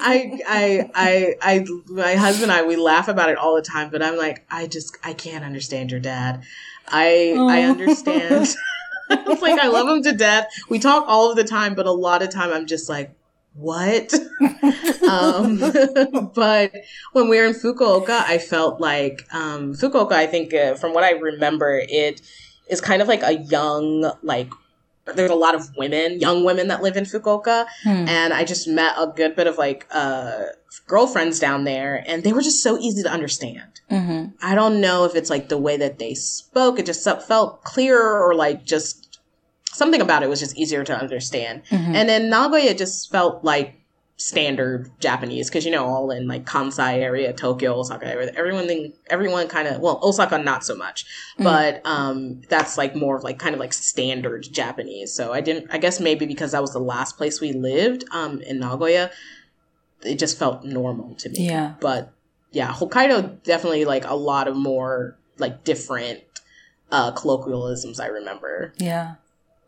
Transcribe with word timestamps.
I, 0.02 0.40
I, 0.46 0.90
I, 0.94 1.36
I, 1.42 1.66
my 1.88 2.16
husband 2.16 2.52
and 2.52 2.60
I, 2.60 2.66
we 2.66 2.76
laugh 2.76 3.08
about 3.08 3.30
it 3.30 3.38
all 3.38 3.56
the 3.56 3.62
time, 3.62 3.92
but 3.92 4.04
I'm 4.04 4.18
like, 4.18 4.46
I 4.52 4.68
just, 4.68 4.98
I 5.06 5.14
can't 5.14 5.46
understand 5.46 5.90
your 5.90 6.02
dad. 6.02 6.44
I, 6.88 7.34
I 7.38 7.62
understand. 7.62 8.50
it's 9.10 9.42
like, 9.42 9.60
I 9.60 9.68
love 9.68 9.88
him 9.88 10.04
to 10.04 10.12
death. 10.12 10.48
We 10.68 10.80
talk 10.80 11.06
all 11.08 11.30
of 11.30 11.38
the 11.38 11.46
time, 11.46 11.76
but 11.76 11.86
a 11.86 11.92
lot 11.92 12.22
of 12.22 12.30
time 12.30 12.52
I'm 12.52 12.66
just 12.66 12.90
like, 12.90 13.14
what? 13.54 14.14
um, 15.08 15.58
but 16.34 16.74
when 17.14 17.30
we 17.30 17.38
were 17.38 17.46
in 17.46 17.54
Fukuoka, 17.54 18.22
I 18.22 18.38
felt 18.38 18.82
like, 18.82 19.26
um, 19.34 19.74
Fukuoka, 19.74 20.14
I 20.14 20.28
think, 20.28 20.54
uh, 20.54 20.76
from 20.76 20.94
what 20.94 21.04
I 21.04 21.12
remember, 21.12 21.82
it 21.88 22.22
is 22.72 22.82
kind 22.82 23.02
of 23.02 23.08
like 23.08 23.22
a 23.22 23.34
young, 23.56 24.12
like, 24.24 24.50
there's 25.16 25.32
a 25.32 25.36
lot 25.36 25.56
of 25.56 25.68
women, 25.78 26.20
young 26.20 26.44
women 26.46 26.68
that 26.70 26.82
live 26.82 26.96
in 26.96 27.04
Fukuoka 27.06 27.66
Hmm. 27.84 28.08
and 28.08 28.34
I 28.34 28.44
just 28.44 28.68
met 28.68 28.94
a 28.98 29.08
good 29.08 29.36
bit 29.36 29.48
of 29.48 29.58
like 29.58 29.86
uh, 29.92 30.44
girlfriends 30.88 31.40
down 31.40 31.64
there, 31.66 32.04
and 32.08 32.24
they 32.24 32.32
were 32.34 32.42
just 32.42 32.62
so 32.64 32.78
easy 32.80 33.02
to 33.04 33.10
understand. 33.10 33.82
Mhm. 33.90 34.34
I 34.42 34.56
don't 34.56 34.80
know 34.80 35.04
if 35.06 35.16
it's 35.16 35.30
like 35.30 35.50
the 35.50 35.58
way 35.58 35.76
that 35.78 35.98
they 36.00 36.14
spoke; 36.14 36.80
it 36.80 36.86
just 36.86 37.04
felt 37.04 37.64
clearer, 37.64 38.24
or 38.26 38.36
like 38.36 38.64
just 38.64 39.20
something 39.74 40.02
about 40.02 40.22
it 40.24 40.30
was 40.30 40.40
just 40.40 40.56
easier 40.58 40.84
to 40.84 40.94
understand. 40.96 41.64
Mhm. 41.72 41.96
And 41.96 42.08
then 42.08 42.30
Nagoya 42.30 42.74
just 42.76 43.12
felt 43.12 43.44
like 43.44 43.81
standard 44.22 44.92
Japanese 45.00 45.50
because 45.50 45.66
you 45.66 45.72
know 45.72 45.86
all 45.86 46.12
in 46.12 46.28
like 46.28 46.46
Kansai 46.46 47.00
area, 47.00 47.34
Tokyo, 47.34 47.74
Osaka, 47.74 48.06
everyone 48.38 48.94
everyone 49.10 49.48
kind 49.48 49.68
of 49.68 49.82
well 49.82 50.00
Osaka 50.04 50.38
not 50.38 50.64
so 50.64 50.76
much, 50.76 51.06
but 51.40 51.82
um 51.86 52.42
that's 52.48 52.78
like 52.78 52.96
more 52.96 53.16
of 53.16 53.24
like 53.24 53.40
kind 53.40 53.56
of 53.56 53.60
like 53.60 53.74
standard 53.74 54.48
Japanese. 54.52 55.12
So 55.12 55.34
I 55.34 55.42
didn't 55.42 55.68
I 55.72 55.80
guess 55.80 56.00
maybe 56.00 56.28
because 56.28 56.52
that 56.52 56.62
was 56.62 56.74
the 56.74 56.80
last 56.80 57.18
place 57.18 57.42
we 57.42 57.52
lived 57.54 58.06
um 58.12 58.42
in 58.42 58.60
Nagoya, 58.60 59.10
it 60.04 60.20
just 60.20 60.38
felt 60.38 60.64
normal 60.64 61.16
to 61.16 61.30
me. 61.30 61.48
Yeah. 61.48 61.74
But 61.82 62.14
yeah, 62.52 62.72
Hokkaido 62.72 63.42
definitely 63.44 63.86
like 63.86 64.06
a 64.06 64.16
lot 64.16 64.48
of 64.48 64.56
more 64.56 65.18
like 65.40 65.64
different 65.64 66.22
uh 66.92 67.12
colloquialisms 67.12 68.00
I 68.00 68.08
remember. 68.08 68.74
Yeah. 68.78 69.16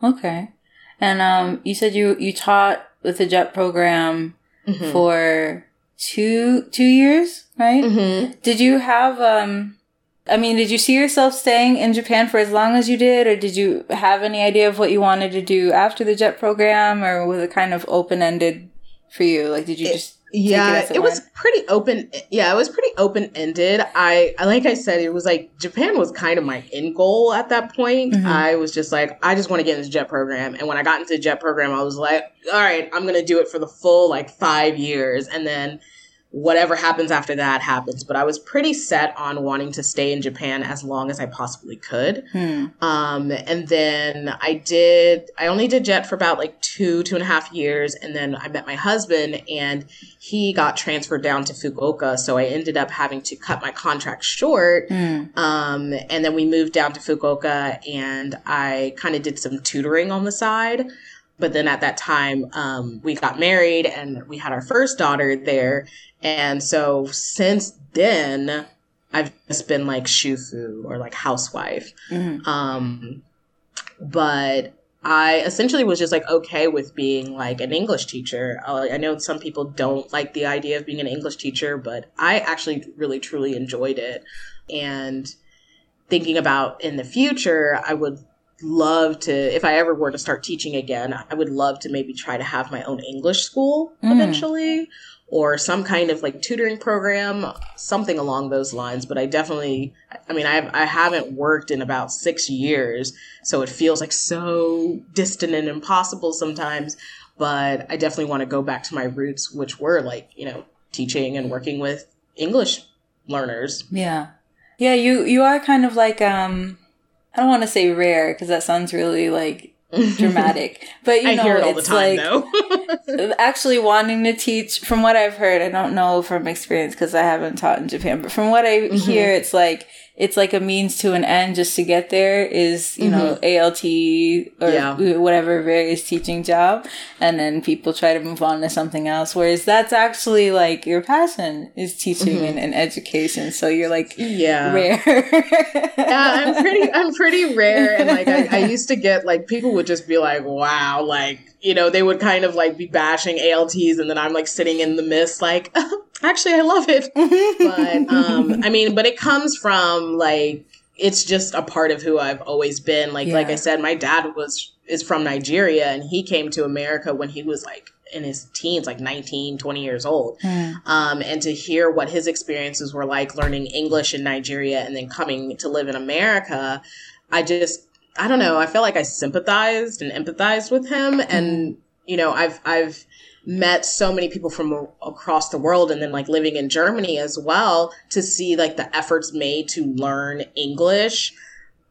Okay. 0.04 0.52
And 1.00 1.22
um, 1.22 1.60
you 1.64 1.74
said 1.74 1.96
you 1.96 2.16
you 2.20 2.32
taught 2.34 2.86
with 3.02 3.18
the 3.18 3.26
JET 3.26 3.54
program 3.54 4.36
Mhm. 4.68 4.92
for 4.92 5.66
two 5.98 6.64
two 6.72 6.84
years, 6.84 7.46
right? 7.58 7.84
Mhm. 7.84 8.42
Did 8.42 8.60
you 8.60 8.80
have 8.80 9.20
um? 9.20 9.78
I 10.26 10.38
mean, 10.38 10.56
did 10.56 10.72
you 10.72 10.78
see 10.78 10.94
yourself 10.96 11.34
staying 11.34 11.76
in 11.76 11.92
Japan 11.92 12.30
for 12.30 12.38
as 12.38 12.50
long 12.52 12.76
as 12.76 12.88
you 12.90 12.96
did, 12.96 13.28
or 13.28 13.36
did 13.36 13.58
you 13.58 13.84
have 13.90 14.24
any 14.24 14.42
idea 14.42 14.70
of 14.70 14.80
what 14.80 14.90
you 14.90 15.02
wanted 15.02 15.34
to 15.34 15.42
do 15.42 15.72
after 15.74 16.06
the 16.06 16.16
JET 16.16 16.40
program, 16.40 17.04
or 17.04 17.28
was 17.28 17.40
it 17.40 17.52
kind 17.52 17.74
of 17.74 17.84
open 17.90 18.22
ended 18.22 18.70
for 19.12 19.24
you? 19.24 19.50
Like, 19.50 19.66
did 19.66 19.80
you 19.80 19.88
It- 19.88 19.94
just 19.94 20.16
yeah 20.34 20.82
as 20.84 20.92
it, 20.92 21.02
was 21.02 21.22
pretty 21.36 21.66
open 21.68 22.10
yeah 22.32 22.52
it 22.52 22.56
was 22.56 22.68
pretty 22.68 22.90
open 22.98 23.30
ended 23.36 23.82
I, 23.96 24.34
I 24.40 24.46
like 24.46 24.66
i 24.66 24.74
said 24.74 25.00
it 25.00 25.14
was 25.14 25.26
like 25.26 25.56
japan 25.60 25.98
was 25.98 26.12
kind 26.12 26.40
of 26.40 26.44
my 26.44 26.64
end 26.74 26.96
goal 26.96 27.34
at 27.34 27.50
that 27.50 27.76
point. 27.76 28.14
Mhm. 28.14 28.26
i 28.26 28.56
was 28.56 28.72
just 28.72 28.92
like 28.92 29.24
i 29.24 29.36
just 29.36 29.50
want 29.52 29.60
to 29.60 29.64
get 29.64 29.78
into 29.78 29.88
the 29.88 29.94
jet 29.94 30.10
program. 30.10 30.56
And 30.56 30.68
when 30.68 30.78
i 30.78 30.84
got 30.84 31.00
into 31.00 31.14
the 31.14 31.20
jet 31.20 31.40
program 31.40 31.72
i 31.72 31.84
was 31.84 31.98
like 31.98 32.24
all 32.52 32.60
right 32.60 32.90
i'm 32.94 33.06
gonna 33.06 33.24
do 33.24 33.40
it 33.40 33.48
for 33.48 33.60
the 33.60 33.68
full 33.68 34.10
like 34.10 34.30
five 34.30 34.78
years. 34.78 35.28
And 35.28 35.46
then 35.46 35.80
whatever 36.34 36.76
happens 36.76 37.12
after 37.12 37.36
that 37.36 37.62
happens 37.62 38.04
but 38.04 38.16
i 38.16 38.24
was 38.24 38.40
pretty 38.40 38.74
set 38.74 39.16
on 39.18 39.44
wanting 39.44 39.72
to 39.72 39.84
stay 39.84 40.12
in 40.12 40.20
japan 40.20 40.64
as 40.64 40.84
long 40.84 41.12
as 41.12 41.20
i 41.20 41.28
possibly 41.28 41.76
could 41.76 42.26
Hmm. 42.32 42.66
um, 42.82 43.32
and 43.32 43.68
then 43.68 44.36
I 44.42 44.56
did, 44.56 45.30
I 45.38 45.46
only 45.48 45.68
did 45.68 45.86
jet 45.86 46.08
for 46.08 46.16
about 46.16 46.40
like 46.40 46.60
two, 46.62 47.04
two 47.04 47.16
and 47.16 47.22
a 47.22 47.26
half 47.28 47.52
years. 47.54 47.94
And 47.96 48.16
then 48.16 48.36
I 48.36 48.48
met 48.48 48.66
my 48.66 48.76
husband 48.76 49.44
and 49.50 49.86
he 50.20 50.54
got 50.54 50.76
transferred 50.76 51.22
down 51.22 51.44
to 51.46 51.54
Fukuoka. 51.54 52.18
So 52.18 52.38
I 52.38 52.46
ended 52.46 52.78
up 52.78 52.90
having 52.90 53.22
to 53.24 53.36
cut 53.36 53.62
my 53.62 53.72
contract 53.72 54.24
short. 54.24 54.88
Hmm. 54.90 55.26
Um, 55.36 55.94
and 56.10 56.26
then 56.26 56.34
we 56.34 56.46
moved 56.46 56.74
down 56.74 56.94
to 56.94 57.00
Fukuoka 57.00 57.80
and 57.88 58.36
I 58.46 58.94
kind 58.98 59.16
of 59.16 59.22
did 59.22 59.38
some 59.38 59.60
tutoring 59.62 60.12
on 60.12 60.24
the 60.24 60.32
side. 60.32 60.88
But 61.40 61.54
then 61.54 61.68
at 61.68 61.82
that 61.82 61.98
time, 61.98 62.46
um, 62.54 63.02
we 63.04 63.16
got 63.16 63.40
married 63.40 63.86
and 63.86 64.28
we 64.28 64.38
had 64.38 64.54
our 64.54 64.62
first 64.62 64.98
daughter 64.98 65.36
there. 65.36 65.88
And 66.24 66.64
so 66.64 67.06
since 67.08 67.74
then, 67.94 68.66
I've 69.12 69.32
just 69.48 69.68
been 69.68 69.86
like 69.86 70.06
shufu 70.06 70.84
or 70.86 70.98
like 70.98 71.14
housewife. 71.14 71.94
Mhm. 72.10 72.48
Um, 72.48 73.24
but 74.00 74.74
I 75.04 75.42
essentially 75.42 75.84
was 75.84 76.00
just 76.00 76.14
like 76.14 76.28
okay 76.30 76.68
with 76.70 76.96
being 76.96 77.34
like 77.34 77.60
an 77.60 77.74
English 77.74 78.06
teacher. 78.06 78.62
Uh, 78.66 78.88
I 78.92 78.98
know 78.98 79.18
some 79.18 79.38
people 79.38 79.66
don't 79.66 80.12
like 80.14 80.34
the 80.34 80.46
idea 80.46 80.78
of 80.78 80.86
being 80.86 81.02
an 81.02 81.08
English 81.08 81.36
teacher, 81.36 81.78
but 81.78 82.10
I 82.18 82.40
actually 82.40 82.86
really 82.96 83.20
truly 83.20 83.56
enjoyed 83.56 84.00
it. 84.00 84.24
And 84.74 85.30
thinking 86.10 86.38
about 86.38 86.82
in 86.82 86.96
the 86.96 87.04
future, 87.04 87.82
I 87.86 87.94
would 87.94 88.20
love 88.62 89.20
to, 89.20 89.32
if 89.34 89.66
I 89.66 89.76
ever 89.78 89.94
were 89.94 90.12
to 90.12 90.18
start 90.18 90.42
teaching 90.42 90.74
again, 90.76 91.14
I 91.30 91.36
would 91.36 91.50
love 91.50 91.80
to 91.80 91.90
maybe 91.90 92.14
try 92.14 92.38
to 92.38 92.44
have 92.44 92.72
my 92.72 92.82
own 92.84 93.02
English 93.02 93.44
school 93.44 93.92
Mm. 94.02 94.14
eventually 94.14 94.90
or 95.34 95.58
some 95.58 95.84
kind 95.84 96.12
of 96.12 96.22
like 96.22 96.44
tutoring 96.44 96.78
program, 96.78 97.44
something 97.76 98.20
along 98.20 98.52
those 98.52 98.72
lines. 98.72 99.04
But 99.04 99.18
I 99.18 99.26
definitely, 99.26 99.92
I 100.30 100.34
mean, 100.34 100.46
I, 100.46 100.70
I 100.80 100.86
haven't 100.86 101.32
worked 101.32 101.72
in 101.72 101.82
about 101.82 102.12
six 102.12 102.52
years, 102.52 103.14
so 103.42 103.64
it 103.64 103.70
feels 103.70 104.00
like 104.00 104.12
so 104.12 105.02
distant 105.16 105.56
and 105.56 105.68
impossible 105.68 106.34
sometimes. 106.34 106.98
But 107.36 107.88
I 107.90 107.98
definitely 107.98 108.26
want 108.26 108.42
to 108.42 108.46
go 108.46 108.62
back 108.62 108.84
to 108.84 108.94
my 108.94 109.06
roots, 109.06 109.52
which 109.52 109.80
were 109.80 110.02
like, 110.02 110.30
you 110.36 110.46
know, 110.46 110.66
teaching 110.92 111.36
and 111.36 111.50
working 111.50 111.80
with 111.80 112.06
English 112.36 112.84
learners. 113.28 113.86
Yeah. 113.90 114.28
Yeah, 114.78 114.94
you 114.94 115.24
you 115.24 115.42
are 115.42 115.60
kind 115.60 115.84
of 115.84 115.96
like 115.96 116.22
um 116.22 116.78
I 117.34 117.42
don't 117.42 117.50
want 117.50 117.64
to 117.64 117.68
say 117.68 117.90
rare 117.90 118.36
because 118.36 118.50
that 118.50 118.62
sounds 118.62 118.94
really 118.94 119.32
like 119.32 119.73
dramatic. 120.18 120.88
But 121.04 121.24
you 121.24 121.30
I 121.30 121.36
know, 121.36 121.44
hear 121.44 121.58
it 121.58 121.64
all 121.64 121.74
the 121.74 121.82
it's 121.82 121.88
time, 121.88 122.16
like 122.16 122.20
actually 123.40 123.80
wanting 123.80 124.24
to 124.24 124.34
teach 124.34 124.80
from 124.80 125.02
what 125.02 125.16
I've 125.16 125.36
heard, 125.36 125.62
I 125.62 125.70
don't 125.70 125.94
know 125.96 126.22
from 126.22 126.48
experience 126.48 126.94
because 126.96 127.14
I 127.16 127.22
haven't 127.22 127.58
taught 127.58 127.80
in 127.80 127.88
Japan, 127.88 128.22
but 128.22 128.32
from 128.32 128.50
what 128.52 128.66
I 128.66 128.88
Mm-hmm. 128.90 128.98
hear 128.98 129.32
it's 129.32 129.54
like 129.54 129.88
it's 130.16 130.38
like 130.38 130.54
a 130.54 130.60
means 130.60 130.98
to 131.00 131.14
an 131.14 131.24
end 131.24 131.56
just 131.56 131.76
to 131.76 131.84
get 131.84 132.12
there 132.12 132.46
is, 132.46 132.98
you 133.00 133.10
know, 133.10 133.32
ALT 133.42 133.84
or 133.84 134.70
Mm-hmm. 134.70 135.02
Yeah. 135.02 135.18
whatever 135.18 135.62
various 135.64 136.08
teaching 136.08 136.44
job 136.44 136.86
and 137.20 137.40
then 137.40 137.62
people 137.64 137.94
try 137.94 138.14
to 138.14 138.20
move 138.20 138.44
on 138.44 138.62
to 138.62 138.70
something 138.70 139.08
else. 139.08 139.36
Whereas 139.36 139.66
that's 139.66 139.92
actually 139.92 140.52
like 140.52 140.86
your 140.86 141.02
passion 141.02 141.72
is 141.76 141.98
teaching 141.98 142.36
Mm-hmm. 142.38 142.46
and, 142.46 142.60
and 142.60 142.76
education. 142.76 143.52
So 143.52 143.68
you're 143.68 143.90
like 143.90 144.14
yeah. 144.18 144.72
rare. 144.72 145.02
yeah, 145.98 146.44
I'm 146.46 146.56
pretty 146.64 146.92
I'm 146.94 147.14
pretty 147.14 147.56
rare 147.56 147.98
and 148.00 148.08
like 148.08 148.28
I, 148.28 148.58
I 148.64 148.66
used 148.68 148.88
to 148.90 148.96
get 148.96 149.26
like 149.26 149.48
people 149.48 149.74
would 149.74 149.88
just 149.88 150.08
be 150.08 150.18
like, 150.20 150.44
wow, 150.46 151.04
like, 151.04 151.40
you 151.62 151.74
know, 151.74 151.90
they 151.90 152.04
would 152.04 152.20
kind 152.20 152.46
of 152.46 152.56
like 152.56 152.78
be 152.78 152.86
bashing 152.86 153.40
ALTs 153.40 153.98
and 153.98 154.10
then 154.10 154.18
I'm 154.18 154.34
like 154.34 154.48
sitting 154.48 154.80
in 154.80 154.96
the 154.96 155.04
mist 155.04 155.42
like 155.42 155.76
actually 156.24 156.54
I 156.56 156.62
love 156.62 156.86
it. 156.90 157.12
But 157.60 158.14
um 158.14 158.64
I 158.64 158.70
mean, 158.70 158.96
but 158.96 159.06
it 159.06 159.18
comes 159.18 159.58
from 159.58 160.18
like 160.18 160.66
it's 160.98 161.24
just 161.24 161.54
a 161.56 161.62
part 161.64 161.92
of 161.92 162.02
who 162.04 162.20
I've 162.20 162.42
always 162.42 162.80
been. 162.80 163.14
Like 163.14 163.28
like 163.30 163.48
I 163.48 163.56
said, 163.56 163.82
my 163.82 163.96
dad 163.96 164.36
was 164.36 164.72
is 164.88 165.02
from 165.04 165.24
Nigeria 165.24 165.88
and 165.88 166.04
he 166.04 166.24
came 166.24 166.50
to 166.52 166.66
America 166.66 167.14
when 167.14 167.30
he 167.30 167.42
was 167.44 167.64
like 167.66 167.90
in 168.14 168.24
his 168.24 168.46
teens, 168.54 168.86
like 168.86 169.00
19, 169.00 169.58
20 169.58 169.84
years 169.84 170.06
old 170.06 170.38
Hmm. 170.42 170.74
um, 170.86 171.22
and 171.24 171.42
to 171.42 171.52
hear 171.52 171.90
what 171.90 172.10
his 172.10 172.28
experiences 172.28 172.94
were 172.94 173.06
like 173.06 173.34
learning 173.36 173.66
English 173.68 174.14
in 174.14 174.24
Nigeria 174.24 174.82
and 174.82 174.96
then 174.96 175.10
coming 175.10 175.58
to 175.58 175.68
live 175.68 175.88
in 175.88 175.96
America, 175.96 176.82
I 177.32 177.42
just 177.44 177.88
I 178.16 178.28
don't 178.28 178.38
know. 178.38 178.60
I 178.60 178.68
felt 178.68 178.84
like 178.84 178.96
I 178.98 179.02
sympathized 179.02 180.04
and 180.04 180.12
empathized 180.12 180.70
with 180.70 180.88
him, 180.88 181.20
and 181.20 181.78
you 182.06 182.16
know, 182.18 182.32
I've 182.32 182.60
I've 182.64 183.04
met 183.46 183.86
so 183.86 184.14
many 184.14 184.30
people 184.30 184.50
from 184.50 184.88
across 185.06 185.50
the 185.50 185.58
world, 185.58 185.92
and 185.92 186.02
then 186.02 186.12
like 186.12 186.28
living 186.28 186.56
in 186.56 186.70
Germany 186.70 187.18
as 187.18 187.38
well 187.38 187.94
to 188.10 188.22
see 188.22 188.56
like 188.56 188.78
the 188.78 188.96
efforts 188.96 189.34
made 189.34 189.68
to 189.70 189.86
learn 189.96 190.42
English. 190.56 191.34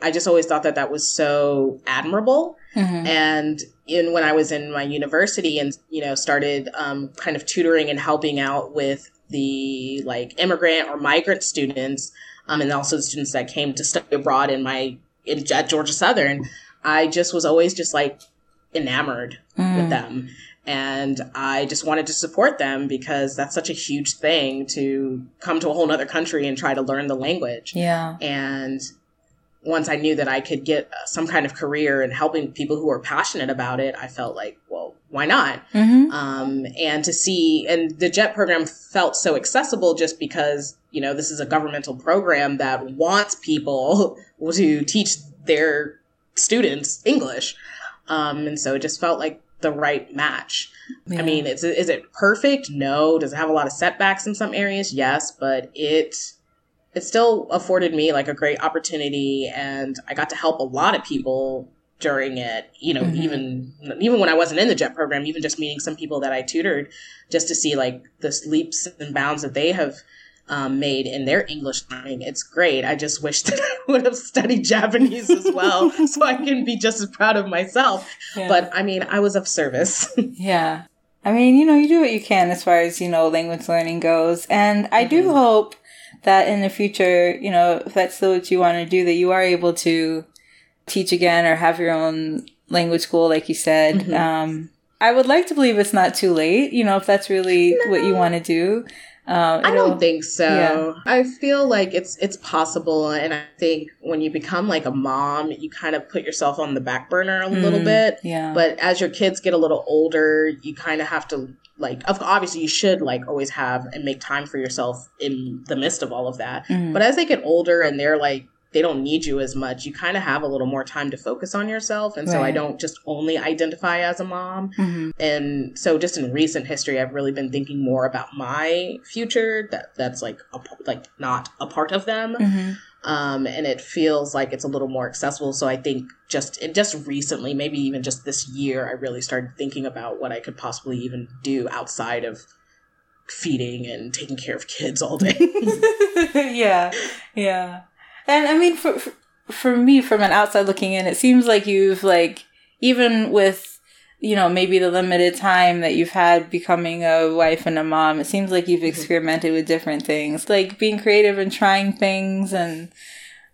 I 0.01 0.11
just 0.11 0.27
always 0.27 0.47
thought 0.47 0.63
that 0.65 0.75
that 0.75 0.91
was 0.91 1.07
so 1.07 1.81
admirable 1.87 2.57
Mhm. 2.75 3.07
and 3.07 3.61
in 3.87 4.13
when 4.13 4.25
I 4.25 4.33
was 4.33 4.51
in 4.51 4.73
my 4.73 4.83
university 4.83 5.59
and 5.59 5.77
you 5.91 6.01
know 6.01 6.15
started 6.15 6.69
um, 6.75 7.09
kind 7.17 7.37
of 7.37 7.45
tutoring 7.45 7.91
and 7.91 8.01
helping 8.01 8.41
out 8.41 8.75
with 8.75 9.11
the 9.29 10.03
like 10.05 10.35
immigrant 10.39 10.89
or 10.89 10.97
migrant 10.97 11.43
students 11.43 12.13
um, 12.49 12.61
and 12.63 12.73
also 12.73 12.97
the 12.97 13.03
students 13.03 13.33
that 13.33 13.47
came 13.49 13.75
to 13.75 13.85
study 13.85 14.07
abroad 14.17 14.51
in 14.51 14.63
my 14.63 14.97
in 15.27 15.45
at 15.53 15.69
Georgia 15.69 15.93
Southern, 15.93 16.45
I 16.83 17.07
just 17.07 17.33
was 17.35 17.45
always 17.45 17.75
just 17.75 17.93
like 17.95 18.21
enamored 18.75 19.39
Mm. 19.59 19.77
with 19.77 19.91
them. 19.91 20.29
And 20.65 21.21
I 21.35 21.67
just 21.67 21.85
wanted 21.85 22.07
to 22.07 22.13
support 22.13 22.59
them 22.59 22.87
because 22.87 23.35
that's 23.35 23.55
such 23.55 23.69
a 23.69 23.73
huge 23.73 24.15
thing 24.15 24.67
to 24.67 25.27
come 25.41 25.59
to 25.61 25.69
a 25.69 25.73
whole 25.73 25.87
nother 25.87 26.07
country 26.07 26.47
and 26.47 26.57
try 26.57 26.73
to 26.73 26.83
learn 26.83 27.09
the 27.09 27.17
language. 27.17 27.73
Yeah. 27.75 28.17
And 28.21 28.81
once 29.65 29.89
I 29.89 29.97
knew 29.97 30.15
that 30.17 30.29
I 30.29 30.41
could 30.41 30.65
get 30.65 30.91
some 31.07 31.27
kind 31.27 31.47
of 31.47 31.55
career 31.55 32.03
in 32.03 32.11
helping 32.11 32.53
people 32.53 32.77
who 32.77 32.91
are 32.91 32.99
passionate 33.01 33.51
about 33.51 33.81
it, 33.81 33.95
I 34.01 34.07
felt 34.09 34.37
like, 34.37 34.59
well, 34.69 34.95
why 35.11 35.27
not? 35.27 35.63
hmm 35.73 36.11
Um, 36.11 36.67
and 36.79 37.05
to 37.05 37.13
see, 37.13 37.67
and 37.69 37.99
the 37.99 38.09
JET 38.09 38.35
program 38.35 38.65
felt 38.67 39.17
so 39.17 39.37
accessible 39.37 39.95
just 39.95 40.19
because, 40.19 40.77
you 40.91 41.01
know, 41.01 41.13
this 41.13 41.31
is 41.31 41.41
a 41.41 41.47
governmental 41.47 41.97
program 41.97 42.59
that 42.59 42.91
wants 42.91 43.35
people 43.35 44.17
to 44.53 44.85
teach 44.85 45.17
their 45.45 46.01
students 46.35 47.03
English. 47.05 47.57
Um, 48.09 48.47
and 48.47 48.59
so 48.59 48.75
it 48.75 48.83
just 48.83 49.01
felt 49.01 49.19
like 49.19 49.42
the 49.63 49.71
right 49.73 50.15
match. 50.15 50.71
I 51.11 51.23
mean, 51.23 51.47
is 51.47 51.65
it 51.65 52.13
perfect? 52.13 52.71
No. 52.71 53.19
Does 53.19 53.33
it 53.33 53.37
have 53.37 53.49
a 53.49 53.53
lot 53.53 53.67
of 53.67 53.73
setbacks 53.73 54.27
in 54.27 54.35
some 54.35 54.53
areas? 54.55 54.93
Yes, 54.93 55.31
but 55.33 55.71
it 55.75 56.17
it 56.95 57.03
still 57.03 57.49
afforded 57.51 57.95
me 57.95 58.13
like 58.13 58.29
a 58.29 58.35
great 58.35 58.61
opportunity, 58.63 59.51
and 59.55 59.97
I 60.09 60.15
got 60.15 60.29
to 60.31 60.37
help 60.37 60.61
a 60.61 60.65
lot 60.65 60.95
of 60.95 61.03
people 61.05 61.71
during 62.01 62.37
it. 62.37 62.71
You 62.79 62.95
know, 62.95 63.03
Mhm. 63.03 63.17
even 63.17 63.73
even 64.01 64.21
when 64.21 64.29
I 64.29 64.35
wasn't 64.35 64.61
in 64.61 64.69
the 64.69 64.75
JET 64.75 64.95
program, 64.95 65.25
even 65.27 65.41
just 65.41 65.59
meeting 65.59 65.81
some 65.81 65.97
people 65.97 66.21
that 66.21 66.33
I 66.33 66.43
tutored, 66.43 66.91
just 67.31 67.49
to 67.49 67.55
see 67.55 67.75
like 67.77 68.03
the 68.21 68.39
leaps 68.47 68.87
and 69.01 69.15
bounds 69.15 69.43
that 69.43 69.55
they 69.55 69.73
have. 69.73 69.97
Um, 70.49 70.81
made 70.81 71.07
in 71.07 71.25
their 71.25 71.47
English 71.49 71.83
learning. 71.91 72.21
It's 72.21 72.43
great. 72.43 72.85
I 72.85 72.95
just 72.95 73.23
wish 73.23 73.43
that 73.45 73.59
I 73.59 73.91
would 73.91 74.05
have 74.05 74.17
studied 74.17 74.65
Japanese 74.65 75.31
as 75.31 75.47
well 75.55 75.91
so 76.07 76.23
I 76.23 76.35
can 76.35 76.65
be 76.65 76.77
just 76.77 77.01
as 77.01 77.09
proud 77.09 77.37
of 77.37 77.47
myself. 77.47 78.11
Yeah. 78.37 78.49
But 78.49 78.71
I 78.75 78.83
mean, 78.83 79.05
I 79.09 79.21
was 79.21 79.37
of 79.37 79.49
service. 79.49 80.13
Yeah. 80.19 80.85
I 81.25 81.31
mean, 81.31 81.57
you 81.57 81.65
know, 81.65 81.77
you 81.77 81.87
do 81.87 82.01
what 82.01 82.13
you 82.13 82.21
can 82.21 82.51
as 82.51 82.65
far 82.65 82.81
as, 82.81 83.01
you 83.01 83.09
know, 83.09 83.29
language 83.29 83.69
learning 83.69 84.01
goes. 84.01 84.45
And 84.47 84.89
I 84.91 85.05
do 85.05 85.31
hope 85.31 85.77
that 86.25 86.49
in 86.49 86.63
the 86.63 86.69
future, 86.69 87.31
you 87.37 87.51
know, 87.51 87.81
if 87.87 87.95
that's 87.95 88.17
still 88.17 88.33
what 88.33 88.51
you 88.51 88.59
want 88.59 88.77
to 88.79 88.85
do, 88.85 89.05
that 89.05 89.13
you 89.13 89.31
are 89.31 89.41
able 89.43 89.73
to 89.75 90.25
teach 90.87 91.13
again 91.13 91.47
or 91.47 91.55
have 91.55 91.79
your 91.79 91.93
own 91.93 92.47
language 92.69 93.03
school, 93.03 93.29
like 93.29 93.49
you 93.49 93.55
said. 93.55 94.13
Um, 94.13 94.71
I 95.01 95.13
would 95.13 95.27
like 95.27 95.47
to 95.49 95.55
believe 95.55 95.79
it's 95.79 95.93
not 95.93 96.15
too 96.15 96.33
late, 96.33 96.73
you 96.73 96.85
know, 96.85 96.97
if 96.97 97.07
that's 97.07 97.31
really 97.31 97.77
what 97.87 98.05
you 98.05 98.15
want 98.15 98.35
to 98.35 98.41
do. 98.41 98.85
Um, 99.25 99.61
I 99.65 99.71
don't 99.71 100.01
think 100.01 100.25
so. 100.25 100.45
yeah. 100.45 100.95
I 101.13 101.23
feel 101.23 101.69
like 101.69 101.95
it's 101.95 102.17
it's 102.19 102.37
possible, 102.39 103.11
and 103.11 103.33
I 103.33 103.43
think 103.59 103.91
when 104.01 104.21
you 104.21 104.31
become 104.31 104.67
like 104.69 104.85
a 104.85 104.91
mom, 104.91 105.53
you 105.53 105.71
kind 105.71 105.95
of 105.95 106.09
put 106.09 106.25
yourself 106.25 106.59
on 106.59 106.75
the 106.75 106.81
back 106.81 107.09
burner 107.09 107.41
a 107.43 107.49
little 107.49 107.79
Mm, 107.81 107.85
bit. 107.85 108.21
Yeah. 108.25 108.53
But 108.53 108.79
as 108.81 109.01
your 109.01 109.11
kids 109.11 109.39
get 109.41 109.55
a 109.55 109.59
little 109.59 109.85
older, 109.87 110.49
you 110.63 110.75
kind 110.75 111.01
of 111.01 111.07
have 111.07 111.29
to 111.29 111.55
like. 111.79 112.03
Of 112.09 112.21
obviously, 112.21 112.63
you 112.63 112.69
should 112.69 113.01
like 113.01 113.27
always 113.29 113.51
have 113.51 113.87
and 113.93 114.05
make 114.05 114.21
time 114.21 114.45
for 114.47 114.59
yourself 114.59 115.09
in 115.21 115.63
the 115.69 115.77
midst 115.77 116.03
of 116.03 116.11
all 116.13 116.27
of 116.27 116.39
that. 116.39 116.67
Mhm. 116.67 116.93
But 116.93 117.03
as 117.03 117.15
they 117.15 117.25
get 117.25 117.43
older 117.45 117.81
and 117.81 117.99
they're 118.01 118.19
like 118.19 118.47
they 118.73 118.83
don't 118.83 119.03
need 119.03 119.25
you 119.25 119.41
as 119.41 119.55
much, 119.55 119.85
you 119.85 119.93
kind 119.93 120.17
of 120.17 120.23
have 120.23 120.43
a 120.43 120.47
little 120.47 120.67
more 120.67 120.85
time 120.85 121.11
to 121.11 121.17
focus 121.17 121.55
on 121.55 121.69
yourself. 121.69 122.17
And 122.17 122.29
so 122.29 122.43
I 122.43 122.51
don't 122.51 122.81
just 122.81 122.99
only 123.07 123.37
identify 123.37 123.99
as 124.01 124.19
a 124.21 124.25
mom. 124.25 124.71
Mhm. 124.79 125.13
And 125.21 125.79
so 125.79 125.99
just 125.99 126.17
in 126.17 126.33
recent 126.33 126.67
history, 126.67 127.01
I've 127.01 127.13
really 127.13 127.33
been 127.33 127.51
thinking 127.51 127.85
more 127.85 128.07
about 128.07 128.29
my 128.37 128.97
future 129.05 129.69
that 129.71 129.95
that's 129.97 130.23
like 130.23 130.41
a, 130.55 130.61
like 130.87 131.05
not 131.19 131.51
a 131.61 131.67
part 131.67 131.93
of 131.93 132.07
them. 132.07 132.35
Mhm. 132.39 132.77
Um, 133.05 133.47
and 133.47 133.67
it 133.67 133.81
feels 133.81 134.33
like 134.35 134.53
it's 134.53 134.65
a 134.65 134.69
little 134.69 134.89
more 134.89 135.09
accessible. 135.09 135.53
So 135.53 135.67
I 135.67 135.77
think 135.77 136.09
just 136.29 136.63
just 136.73 137.07
recently, 137.07 137.53
maybe 137.53 137.79
even 137.81 138.03
just 138.03 138.25
this 138.25 138.49
year, 138.49 138.89
I 138.89 138.93
really 138.93 139.21
started 139.21 139.51
thinking 139.59 139.85
about 139.87 140.21
what 140.21 140.33
I 140.33 140.41
could 140.41 140.57
possibly 140.57 140.99
even 140.99 141.29
do 141.43 141.69
outside 141.71 142.25
of 142.25 142.41
feeding 143.29 143.87
and 143.87 144.13
taking 144.15 144.37
care 144.37 144.55
of 144.55 144.67
kids 144.67 145.03
all 145.03 145.19
day. 145.19 145.37
yeah, 146.35 146.93
yeah. 147.35 147.83
And 148.27 148.47
I 148.47 148.59
mean, 148.59 148.77
for 148.77 148.99
for- 148.99 149.13
for 149.51 149.77
me, 149.77 150.01
from 150.01 150.23
an 150.23 150.33
outside 150.33 150.67
looking 150.67 150.93
in, 150.93 151.07
it 151.07 151.17
seems 151.17 151.47
like 151.47 151.67
you've 151.67 152.05
like 152.05 152.45
even 152.81 153.31
with 153.31 153.81
you 154.21 154.37
know 154.37 154.49
maybe 154.49 154.79
the 154.79 154.91
limited 154.91 155.37
time 155.37 155.81
that 155.81 155.95
you've 155.95 156.11
had 156.11 156.51
becoming 156.51 157.05
a 157.05 157.35
wife 157.35 157.67
and 157.67 157.79
a 157.79 157.85
mom, 157.85 158.21
it 158.21 158.27
seems 158.27 158.51
like 158.51 158.69
you've 158.69 158.81
mm-hmm. 158.81 158.89
experimented 158.89 159.53
with 159.53 159.67
different 159.67 160.05
things, 160.05 160.49
like 160.49 160.79
being 160.79 160.99
creative 160.99 161.39
and 161.39 161.53
trying 161.53 161.93
things 161.93 162.53
and 162.53 162.91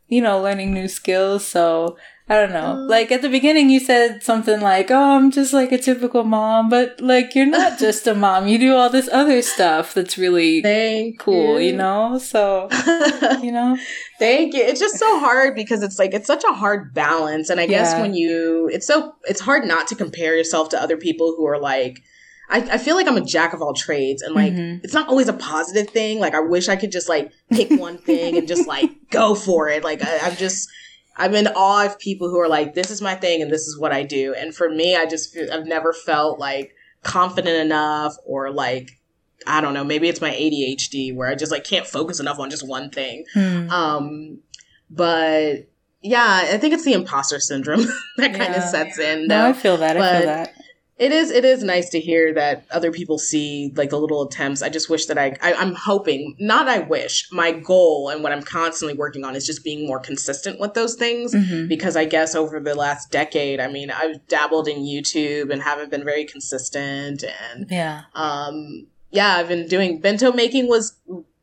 you 0.09 0.21
know 0.21 0.41
learning 0.41 0.73
new 0.75 0.89
skills. 0.89 1.47
So. 1.47 1.97
I 2.31 2.35
don't 2.35 2.53
know. 2.53 2.73
Um, 2.73 2.89
like 2.89 3.11
at 3.11 3.23
the 3.23 3.31
beginning, 3.31 3.71
you 3.71 3.81
said 3.81 4.23
something 4.23 4.61
like, 4.61 4.91
"Oh, 4.91 5.17
I'm 5.17 5.31
just 5.31 5.55
like 5.55 5.73
a 5.73 5.79
typical 5.79 6.25
mom," 6.25 6.69
but 6.69 7.01
like 7.01 7.35
you're 7.35 7.47
not 7.47 7.79
just 7.87 8.07
a 8.07 8.15
mom. 8.15 8.47
You 8.49 8.59
do 8.59 8.75
all 8.75 8.91
this 8.91 9.09
other 9.11 9.41
stuff 9.41 9.95
that's 9.95 10.19
really 10.19 10.61
Thank 10.61 11.21
cool, 11.21 11.59
you 11.59 11.73
know? 11.75 12.19
So, 12.19 12.69
you 13.43 13.51
know? 13.51 13.79
Thank 14.19 14.53
you. 14.53 14.61
It's 14.61 14.79
just 14.79 14.99
so 14.99 15.19
hard 15.19 15.55
because 15.55 15.83
it's 15.83 15.99
like 15.99 16.13
it's 16.13 16.27
such 16.27 16.45
a 16.45 16.53
hard 16.53 16.93
balance, 16.93 17.49
and 17.49 17.61
I 17.61 17.67
guess 17.67 17.93
Yeah. 17.93 18.03
when 18.03 18.13
you, 18.13 18.69
it's 18.71 18.87
so 18.87 19.15
it's 19.25 19.41
hard 19.41 19.65
not 19.65 19.87
to 19.87 19.95
compare 19.95 20.37
yourself 20.37 20.69
to 20.69 20.83
other 20.83 20.99
people 20.99 21.35
who 21.35 21.47
are 21.47 21.59
like. 21.59 22.03
I, 22.51 22.59
I 22.61 22.79
feel 22.79 22.97
like 22.97 23.07
I'm 23.07 23.17
a 23.17 23.25
jack 23.25 23.53
of 23.53 23.61
all 23.61 23.75
trades, 23.75 24.23
and 24.23 24.35
like 24.35 24.53
Mhm. 24.53 24.81
it's 24.83 24.95
not 24.95 25.09
always 25.09 25.29
a 25.29 25.33
positive 25.35 25.91
thing. 25.91 26.19
Like 26.19 26.35
I 26.35 26.41
wish 26.41 26.69
I 26.69 26.77
could 26.77 26.91
just 26.93 27.09
like 27.09 27.31
pick 27.51 27.71
one 27.79 27.99
thing 27.99 28.37
and 28.39 28.49
just 28.49 28.67
like 28.67 28.91
go 29.11 29.35
for 29.35 29.69
it. 29.69 29.85
Like 29.85 30.03
I, 30.03 30.19
I'm 30.21 30.37
just 30.37 30.69
I'm 31.17 31.35
in 31.35 31.47
awe 31.49 31.85
of 31.87 31.99
people 31.99 32.29
who 32.31 32.39
are 32.39 32.49
like, 32.49 32.75
this 32.75 32.91
is 32.91 33.03
my 33.03 33.15
thing 33.17 33.43
and 33.43 33.51
this 33.51 33.63
is 33.67 33.79
what 33.79 33.93
I 33.93 34.03
do. 34.05 34.35
And 34.35 34.55
for 34.55 34.71
me, 34.71 34.95
I 34.97 35.05
just 35.05 35.35
feel, 35.35 35.53
I've 35.53 35.67
never 35.67 35.93
felt 35.93 36.39
like 36.39 36.75
confident 37.03 37.57
enough 37.57 38.15
or 38.25 38.51
like 38.51 38.93
I 39.47 39.61
don't 39.61 39.75
know, 39.75 39.85
maybe 39.85 40.09
it's 40.09 40.21
my 40.21 40.31
ADHD 40.31 41.15
where 41.15 41.29
I 41.29 41.35
just 41.35 41.53
like 41.53 41.65
can't 41.65 41.87
focus 41.87 42.19
enough 42.21 42.39
on 42.39 42.51
just 42.51 42.67
one 42.67 42.91
thing. 42.91 43.25
Hmm. 43.35 43.71
Um, 43.71 44.39
but 44.91 45.69
yeah, 46.01 46.43
I 46.53 46.59
think 46.59 46.75
it's 46.75 46.85
the 46.85 46.93
imposter 46.93 47.41
syndrome 47.41 47.85
that 48.17 48.35
kind 48.35 48.55
of 48.55 48.63
sets 48.63 48.99
in. 48.99 49.27
No. 49.27 49.47
I 49.47 49.53
feel 49.53 49.77
that. 49.79 49.97
I 49.97 50.19
feel 50.19 50.27
that. 50.27 50.55
It 50.99 51.13
is 51.13 51.31
it 51.31 51.45
is 51.45 51.63
nice 51.63 51.91
to 51.91 52.01
hear 52.01 52.35
that 52.35 52.65
other 52.73 52.91
people 52.91 53.19
see 53.19 53.73
like 53.77 53.91
the 53.91 53.99
little 54.01 54.23
attempts. 54.23 54.63
I 54.63 54.69
just 54.69 54.91
wish 54.91 55.07
that 55.07 55.17
I, 55.17 55.37
I 55.41 55.55
I'm 55.55 55.75
hoping, 55.75 56.35
not 56.41 56.67
I 56.69 56.81
wish. 56.81 57.29
My 57.31 57.53
goal 57.53 58.09
and 58.09 58.23
what 58.23 58.33
I'm 58.33 58.43
constantly 58.43 58.97
working 58.97 59.25
on 59.25 59.37
is 59.37 59.47
just 59.47 59.63
being 59.63 59.87
more 59.87 60.01
consistent 60.01 60.59
with 60.59 60.75
those 60.75 60.95
things 60.97 61.33
Mhm. 61.35 61.69
because 61.69 61.97
I 61.97 62.05
guess 62.05 62.35
over 62.35 62.59
the 62.59 62.75
last 62.75 63.13
decade, 63.13 63.61
I 63.61 63.69
mean, 63.69 63.91
I've 63.93 64.27
dabbled 64.27 64.67
in 64.67 64.79
YouTube 64.81 65.53
and 65.53 65.63
haven't 65.63 65.91
been 65.91 66.05
very 66.05 66.25
consistent 66.25 67.23
and 67.23 67.67
Yeah. 67.71 68.03
um 68.15 68.89
yeah, 69.11 69.37
I've 69.37 69.49
been 69.49 69.69
doing 69.69 70.01
bento 70.01 70.33
making 70.33 70.69
was 70.69 70.95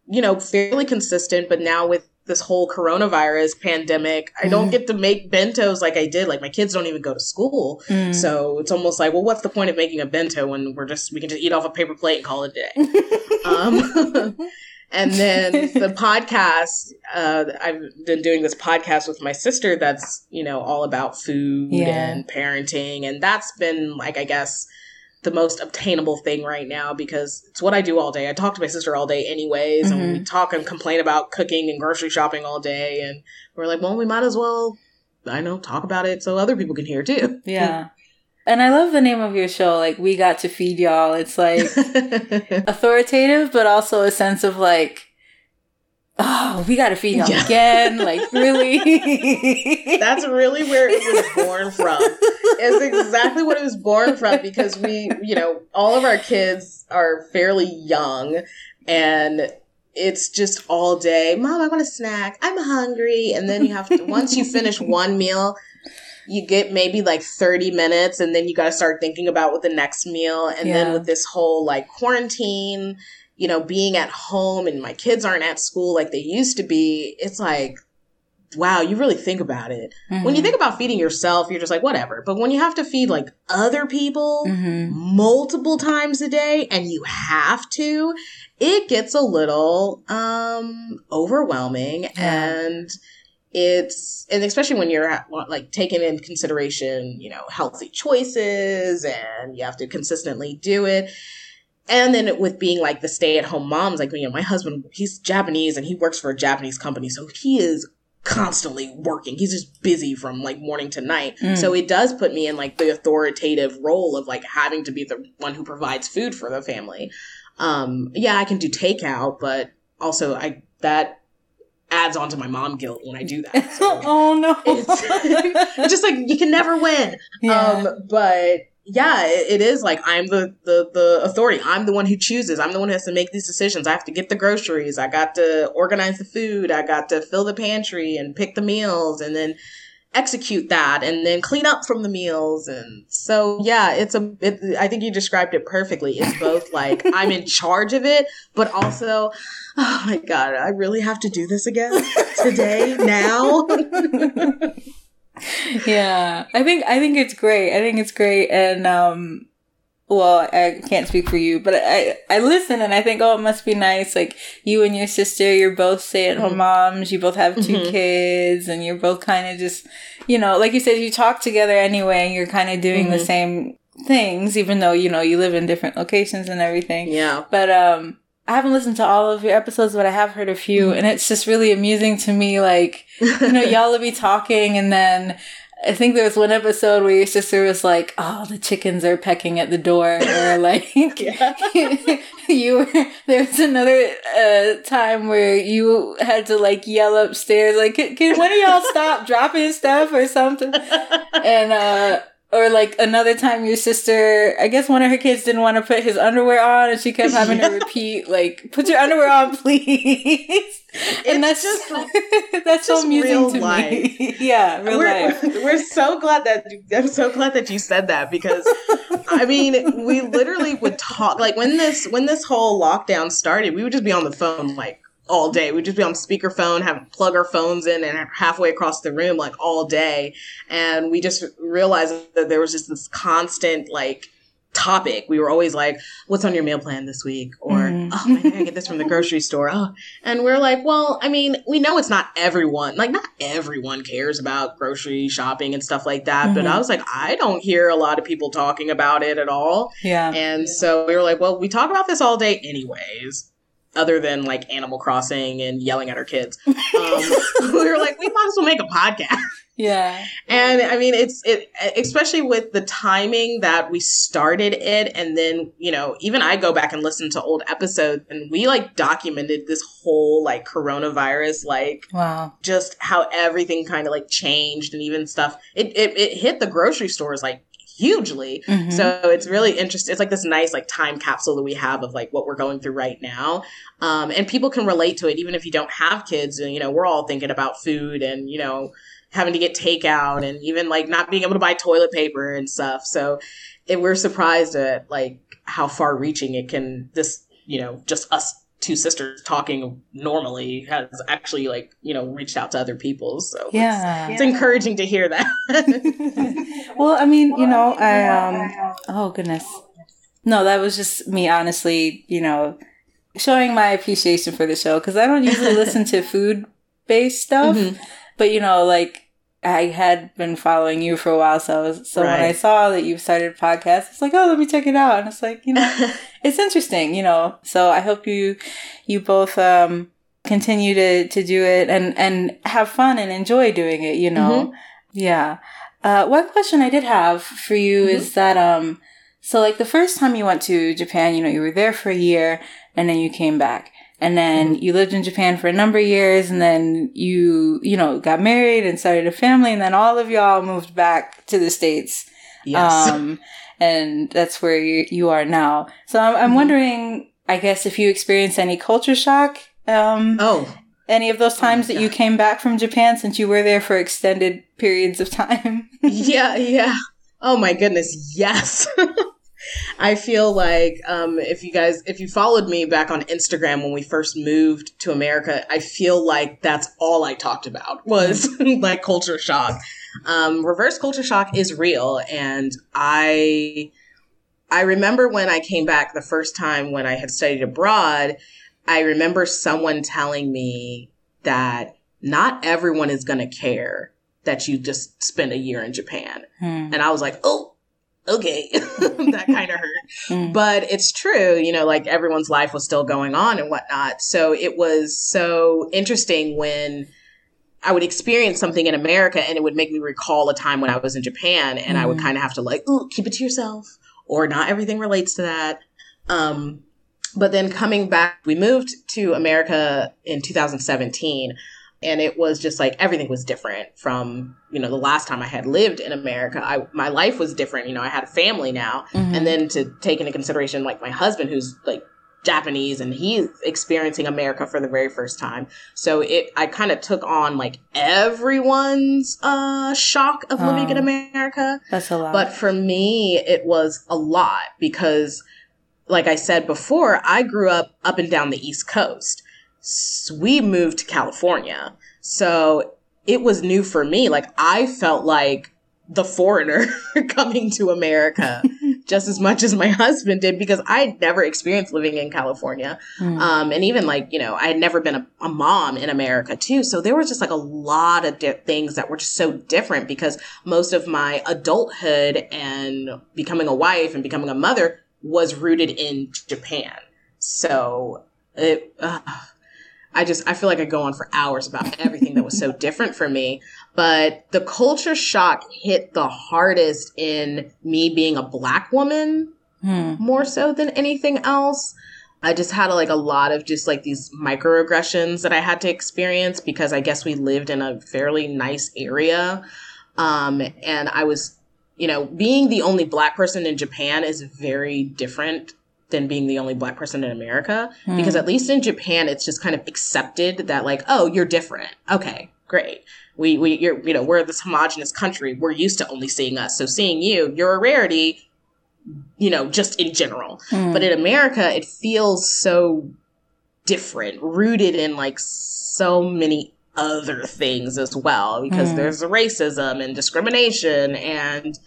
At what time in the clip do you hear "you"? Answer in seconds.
0.08-0.22, 20.30-20.44, 55.22-55.36, 63.66-63.74, 64.36-64.45, 66.28-66.45, 68.47-68.55, 73.36-73.48, 78.80-78.96, 80.36-80.42, 82.52-82.60, 86.90-87.04, 97.20-97.30, 99.58-99.64, 104.12-104.24, 126.28-126.38, 145.04-145.12, 161.38-161.60, 164.64-164.84, 167.12-167.20, 170.28-170.38, 170.74-170.80, 171.00-171.12, 174.92-175.10, 175.22-175.38, 183.20-183.52, 190.96-192.78, 195.56-196.16, 217.70-217.80, 265.78-265.91, 285.66-285.72, 286.74-286.80, 288.50-288.60, 297.66-297.82, 302.02-302.14, 307.58-307.68, 312.28-312.42, 318.52-318.60, 321.01-321.18, 323.03-323.18, 325.66-325.74, 327.16-327.24, 328.28-328.55, 329.05-329.20, 334.18-334.30, 337.76-338.05, 340.36-340.45, 341.36-341.41, 341.55-341.61, 343.24-343.30, 344.76-344.93, 347.13-347.80, 347.84-347.97, 354.80-355.05, 355.11-355.30, 357.99-358.09, 361.99-362.07, 363.38-363.47, 371.63-371.72, 372.20-372.28, 394.68-394.78, 401.58-401.72, 424.72-424.80, 427.88-427.93, 464.32-464.40, 501.97-502.07, 514.08-514.14, 517.22-517.51, 519.38-519.49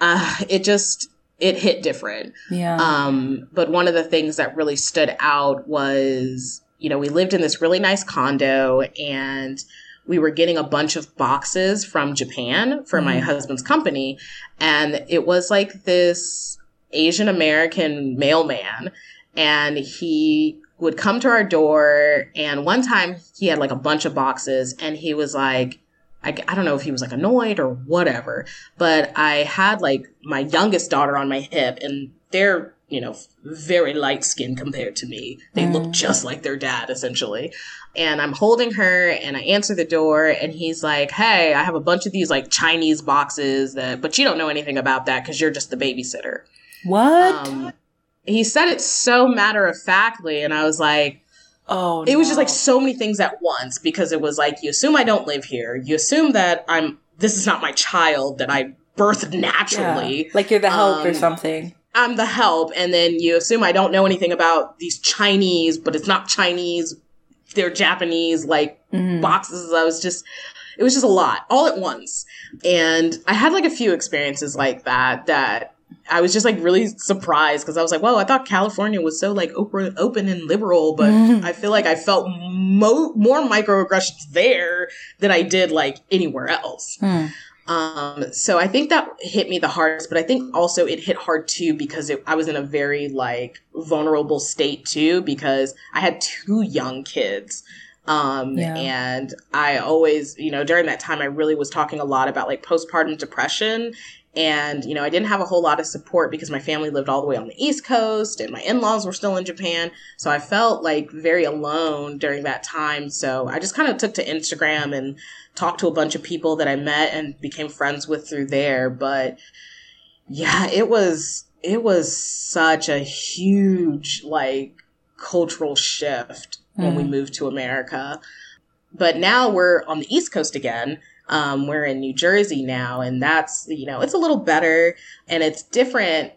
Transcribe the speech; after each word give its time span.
uh, 0.00 0.36
it 0.48 0.62
just 0.62 1.08
it 1.38 1.58
hit 1.58 1.82
different. 1.82 2.32
yeah. 2.50 2.76
Um, 2.76 3.48
but 3.52 3.70
one 3.70 3.88
of 3.88 3.94
the 3.94 4.04
things 4.04 4.36
that 4.36 4.56
really 4.56 4.76
stood 4.76 5.14
out 5.20 5.68
was, 5.68 6.62
you 6.78 6.88
know, 6.88 6.98
we 6.98 7.08
lived 7.08 7.34
in 7.34 7.40
this 7.42 7.60
really 7.60 7.78
nice 7.78 8.02
condo 8.02 8.80
and 9.00 9.62
we 10.06 10.18
were 10.18 10.30
getting 10.30 10.56
a 10.56 10.62
bunch 10.62 10.96
of 10.96 11.14
boxes 11.16 11.84
from 11.84 12.14
Japan 12.14 12.84
for 12.84 13.02
my 13.02 13.16
Mhm. 13.16 13.22
husband's 13.22 13.62
company. 13.62 14.18
And 14.60 15.04
it 15.08 15.26
was 15.26 15.50
like 15.50 15.84
this 15.84 16.56
Asian 16.92 17.28
American 17.28 18.16
mailman. 18.16 18.92
And 19.36 19.76
he 19.76 20.58
would 20.78 20.96
come 20.96 21.20
to 21.20 21.28
our 21.28 21.44
door. 21.44 22.26
And 22.36 22.64
one 22.64 22.82
time 22.82 23.16
he 23.38 23.48
had 23.48 23.58
like 23.58 23.70
a 23.72 23.76
bunch 23.76 24.04
of 24.04 24.14
boxes 24.14 24.74
and 24.80 24.96
he 24.96 25.12
was 25.12 25.34
like, 25.34 25.80
I, 26.26 26.34
I 26.48 26.54
don't 26.54 26.64
know 26.64 26.74
if 26.76 26.82
he 26.82 26.90
was 26.92 27.00
like 27.00 27.12
annoyed 27.12 27.58
or 27.60 27.70
whatever, 27.70 28.44
but 28.76 29.12
I 29.16 29.36
had 29.44 29.80
like 29.80 30.06
my 30.24 30.40
youngest 30.40 30.90
daughter 30.90 31.16
on 31.16 31.28
my 31.28 31.40
hip 31.40 31.78
and 31.80 32.12
they're, 32.32 32.74
you 32.88 33.00
know, 33.00 33.16
very 33.44 33.94
light 33.94 34.24
skinned 34.24 34.58
compared 34.58 34.96
to 34.96 35.06
me. 35.06 35.38
They 35.54 35.66
look 35.66 35.84
Mm. 35.84 35.92
just 35.92 36.24
like 36.24 36.42
their 36.42 36.56
dad 36.56 36.90
essentially. 36.90 37.52
And 37.94 38.20
I'm 38.20 38.32
holding 38.32 38.72
her 38.72 39.08
and 39.10 39.36
I 39.36 39.40
answer 39.40 39.74
the 39.74 39.84
door 39.84 40.26
and 40.26 40.52
he's 40.52 40.82
like, 40.82 41.10
Hey, 41.12 41.54
I 41.54 41.62
have 41.62 41.74
a 41.74 41.80
bunch 41.80 42.04
of 42.06 42.12
these 42.12 42.28
like 42.28 42.50
Chinese 42.50 43.00
boxes 43.02 43.74
that, 43.74 44.00
but 44.02 44.18
you 44.18 44.24
don't 44.24 44.36
know 44.38 44.48
anything 44.48 44.76
about 44.78 45.06
that 45.06 45.22
because 45.22 45.40
you're 45.40 45.50
just 45.50 45.70
the 45.70 45.76
babysitter. 45.76 46.40
what? 46.84 47.46
Um, 47.48 47.72
he 48.24 48.42
said 48.44 48.66
it 48.68 48.80
so 48.80 49.28
matter 49.28 49.66
of 49.66 49.80
factly. 49.80 50.42
And 50.42 50.52
I 50.52 50.64
was 50.64 50.78
like, 50.80 51.22
oh, 51.68 52.04
it 52.04 52.16
was 52.16 52.28
just 52.28 52.38
like 52.38 52.48
so 52.48 52.78
many 52.80 52.94
things 52.94 53.20
at 53.20 53.36
once 53.42 53.78
because 53.78 54.12
it 54.12 54.20
was 54.20 54.38
like 54.38 54.62
you 54.62 54.70
assume 54.70 54.96
I 54.96 55.04
don't 55.04 55.26
live 55.26 55.44
here. 55.44 55.76
You 55.76 55.94
assume 55.96 56.32
that 56.32 56.64
I'm 56.68 56.98
this 57.18 57.36
is 57.36 57.46
not 57.46 57.60
my 57.62 57.72
child 57.72 58.38
that 58.38 58.50
I 58.50 58.74
birthed 58.96 59.38
naturally. 59.38 60.24
Yeah. 60.26 60.30
Like 60.34 60.50
you're 60.50 60.60
the 60.60 60.70
help 60.70 61.04
or 61.04 61.08
Um, 61.08 61.14
something. 61.14 61.74
I'm 61.94 62.16
the 62.16 62.26
help, 62.26 62.72
and 62.76 62.92
then 62.92 63.18
you 63.18 63.36
assume 63.38 63.62
I 63.62 63.72
don't 63.72 63.90
know 63.90 64.04
anything 64.04 64.30
about 64.32 64.78
these 64.78 64.98
Chinese, 64.98 65.78
but 65.78 65.96
it's 65.96 66.06
not 66.06 66.28
Chinese. 66.28 66.94
They're 67.54 67.70
Japanese, 67.70 68.44
like 68.44 68.78
Mhm. 68.92 69.22
boxes. 69.22 69.72
I 69.72 69.82
was 69.82 70.02
just, 70.02 70.22
it 70.76 70.82
was 70.82 70.92
just 70.92 71.04
a 71.06 71.08
lot 71.08 71.46
all 71.48 71.66
at 71.68 71.78
once. 71.78 72.26
And 72.64 73.18
I 73.26 73.32
had 73.32 73.52
like 73.54 73.64
a 73.64 73.70
few 73.70 73.92
experiences 73.94 74.54
like 74.56 74.84
that 74.84 75.24
that 75.26 75.74
I 76.10 76.20
was 76.20 76.32
just 76.32 76.44
like 76.44 76.56
really 76.62 76.86
surprised 76.86 77.64
because 77.64 77.76
I 77.76 77.82
was 77.82 77.90
like, 77.90 78.02
whoa, 78.02 78.16
I 78.16 78.24
thought 78.24 78.46
California 78.46 79.00
was 79.00 79.18
so 79.18 79.32
like 79.32 79.50
open, 79.54 79.94
open 79.98 80.28
and 80.28 80.44
liberal, 80.44 80.94
but. 80.94 81.10
I 81.46 81.52
feel 81.52 81.70
like 81.70 81.86
I 81.86 81.94
felt 81.94 82.28
mo- 82.28 83.12
more 83.14 83.40
microaggressions 83.40 84.30
there 84.32 84.88
than 85.18 85.30
I 85.30 85.42
did 85.42 85.70
like 85.70 85.98
anywhere 86.10 86.48
else. 86.48 86.96
Hmm. 87.00 87.26
Um, 87.68 88.32
so 88.32 88.58
I 88.58 88.68
think 88.68 88.90
that 88.90 89.08
hit 89.20 89.48
me 89.48 89.58
the 89.58 89.68
hardest, 89.68 90.08
but 90.08 90.18
I 90.18 90.22
think 90.22 90.54
also 90.56 90.86
it 90.86 91.00
hit 91.00 91.16
hard 91.16 91.48
too 91.48 91.74
because 91.74 92.10
it, 92.10 92.22
I 92.26 92.34
was 92.36 92.48
in 92.48 92.56
a 92.56 92.62
very 92.62 93.08
like 93.08 93.60
vulnerable 93.74 94.38
state 94.40 94.84
too 94.86 95.20
because 95.22 95.74
I 95.92 96.00
had 96.00 96.20
two 96.20 96.62
young 96.62 97.02
kids. 97.02 97.64
Um, 98.06 98.56
Yeah. 98.56 98.76
and 98.76 99.34
I 99.52 99.78
always, 99.78 100.38
you 100.38 100.52
know, 100.52 100.62
during 100.62 100.86
that 100.86 101.00
time, 101.00 101.20
I 101.20 101.24
really 101.24 101.56
was 101.56 101.68
talking 101.68 101.98
a 101.98 102.04
lot 102.04 102.28
about 102.28 102.46
like 102.46 102.64
postpartum 102.64 103.18
depression. 103.18 103.94
And, 104.36 104.84
you 104.84 104.94
know, 104.94 105.02
I 105.02 105.08
didn't 105.08 105.28
have 105.28 105.40
a 105.40 105.46
whole 105.46 105.62
lot 105.62 105.80
of 105.80 105.86
support 105.86 106.30
because 106.30 106.50
my 106.50 106.58
family 106.58 106.90
lived 106.90 107.08
all 107.08 107.22
the 107.22 107.26
way 107.26 107.36
on 107.36 107.48
the 107.48 107.54
East 107.56 107.84
Coast 107.84 108.38
and 108.40 108.52
my 108.52 108.60
in 108.60 108.80
laws 108.82 109.06
were 109.06 109.14
still 109.14 109.36
in 109.38 109.46
Japan. 109.46 109.90
So 110.18 110.30
I 110.30 110.38
felt 110.38 110.84
like 110.84 111.10
very 111.10 111.44
alone 111.44 112.18
during 112.18 112.42
that 112.42 112.62
time. 112.62 113.08
So 113.08 113.48
I 113.48 113.58
just 113.58 113.74
kind 113.74 113.88
of 113.90 113.96
took 113.96 114.12
to 114.14 114.24
Instagram 114.24 114.94
and 114.94 115.18
talked 115.54 115.80
to 115.80 115.88
a 115.88 115.92
bunch 115.92 116.14
of 116.14 116.22
people 116.22 116.54
that 116.56 116.68
I 116.68 116.76
met 116.76 117.14
and 117.14 117.40
became 117.40 117.68
friends 117.70 118.06
with 118.06 118.28
through 118.28 118.46
there. 118.48 118.90
But 118.90 119.38
yeah, 120.28 120.68
it 120.70 120.88
was 120.88 121.44
it 121.62 121.82
was 121.82 122.14
such 122.16 122.88
a 122.88 122.98
huge 122.98 124.22
like 124.22 124.74
cultural 125.16 125.74
shift 125.76 126.58
when 126.74 126.94
we 126.94 127.04
Mm. 127.04 127.08
moved 127.08 127.34
to 127.34 127.48
America. 127.48 128.20
But 128.92 129.16
now 129.16 129.48
we're 129.48 129.82
on 129.86 130.00
the 130.00 130.14
East 130.14 130.30
Coast 130.30 130.54
again. 130.54 131.00
Um, 131.28 131.66
we're 131.66 131.84
in 131.84 132.00
New 132.00 132.14
Jersey 132.14 132.62
now, 132.62 133.00
and 133.00 133.22
that's 133.22 133.66
you 133.68 133.86
know 133.86 134.00
it's 134.00 134.14
a 134.14 134.18
little 134.18 134.36
better 134.38 134.94
and 135.28 135.42
it's 135.42 135.62
different 135.62 136.32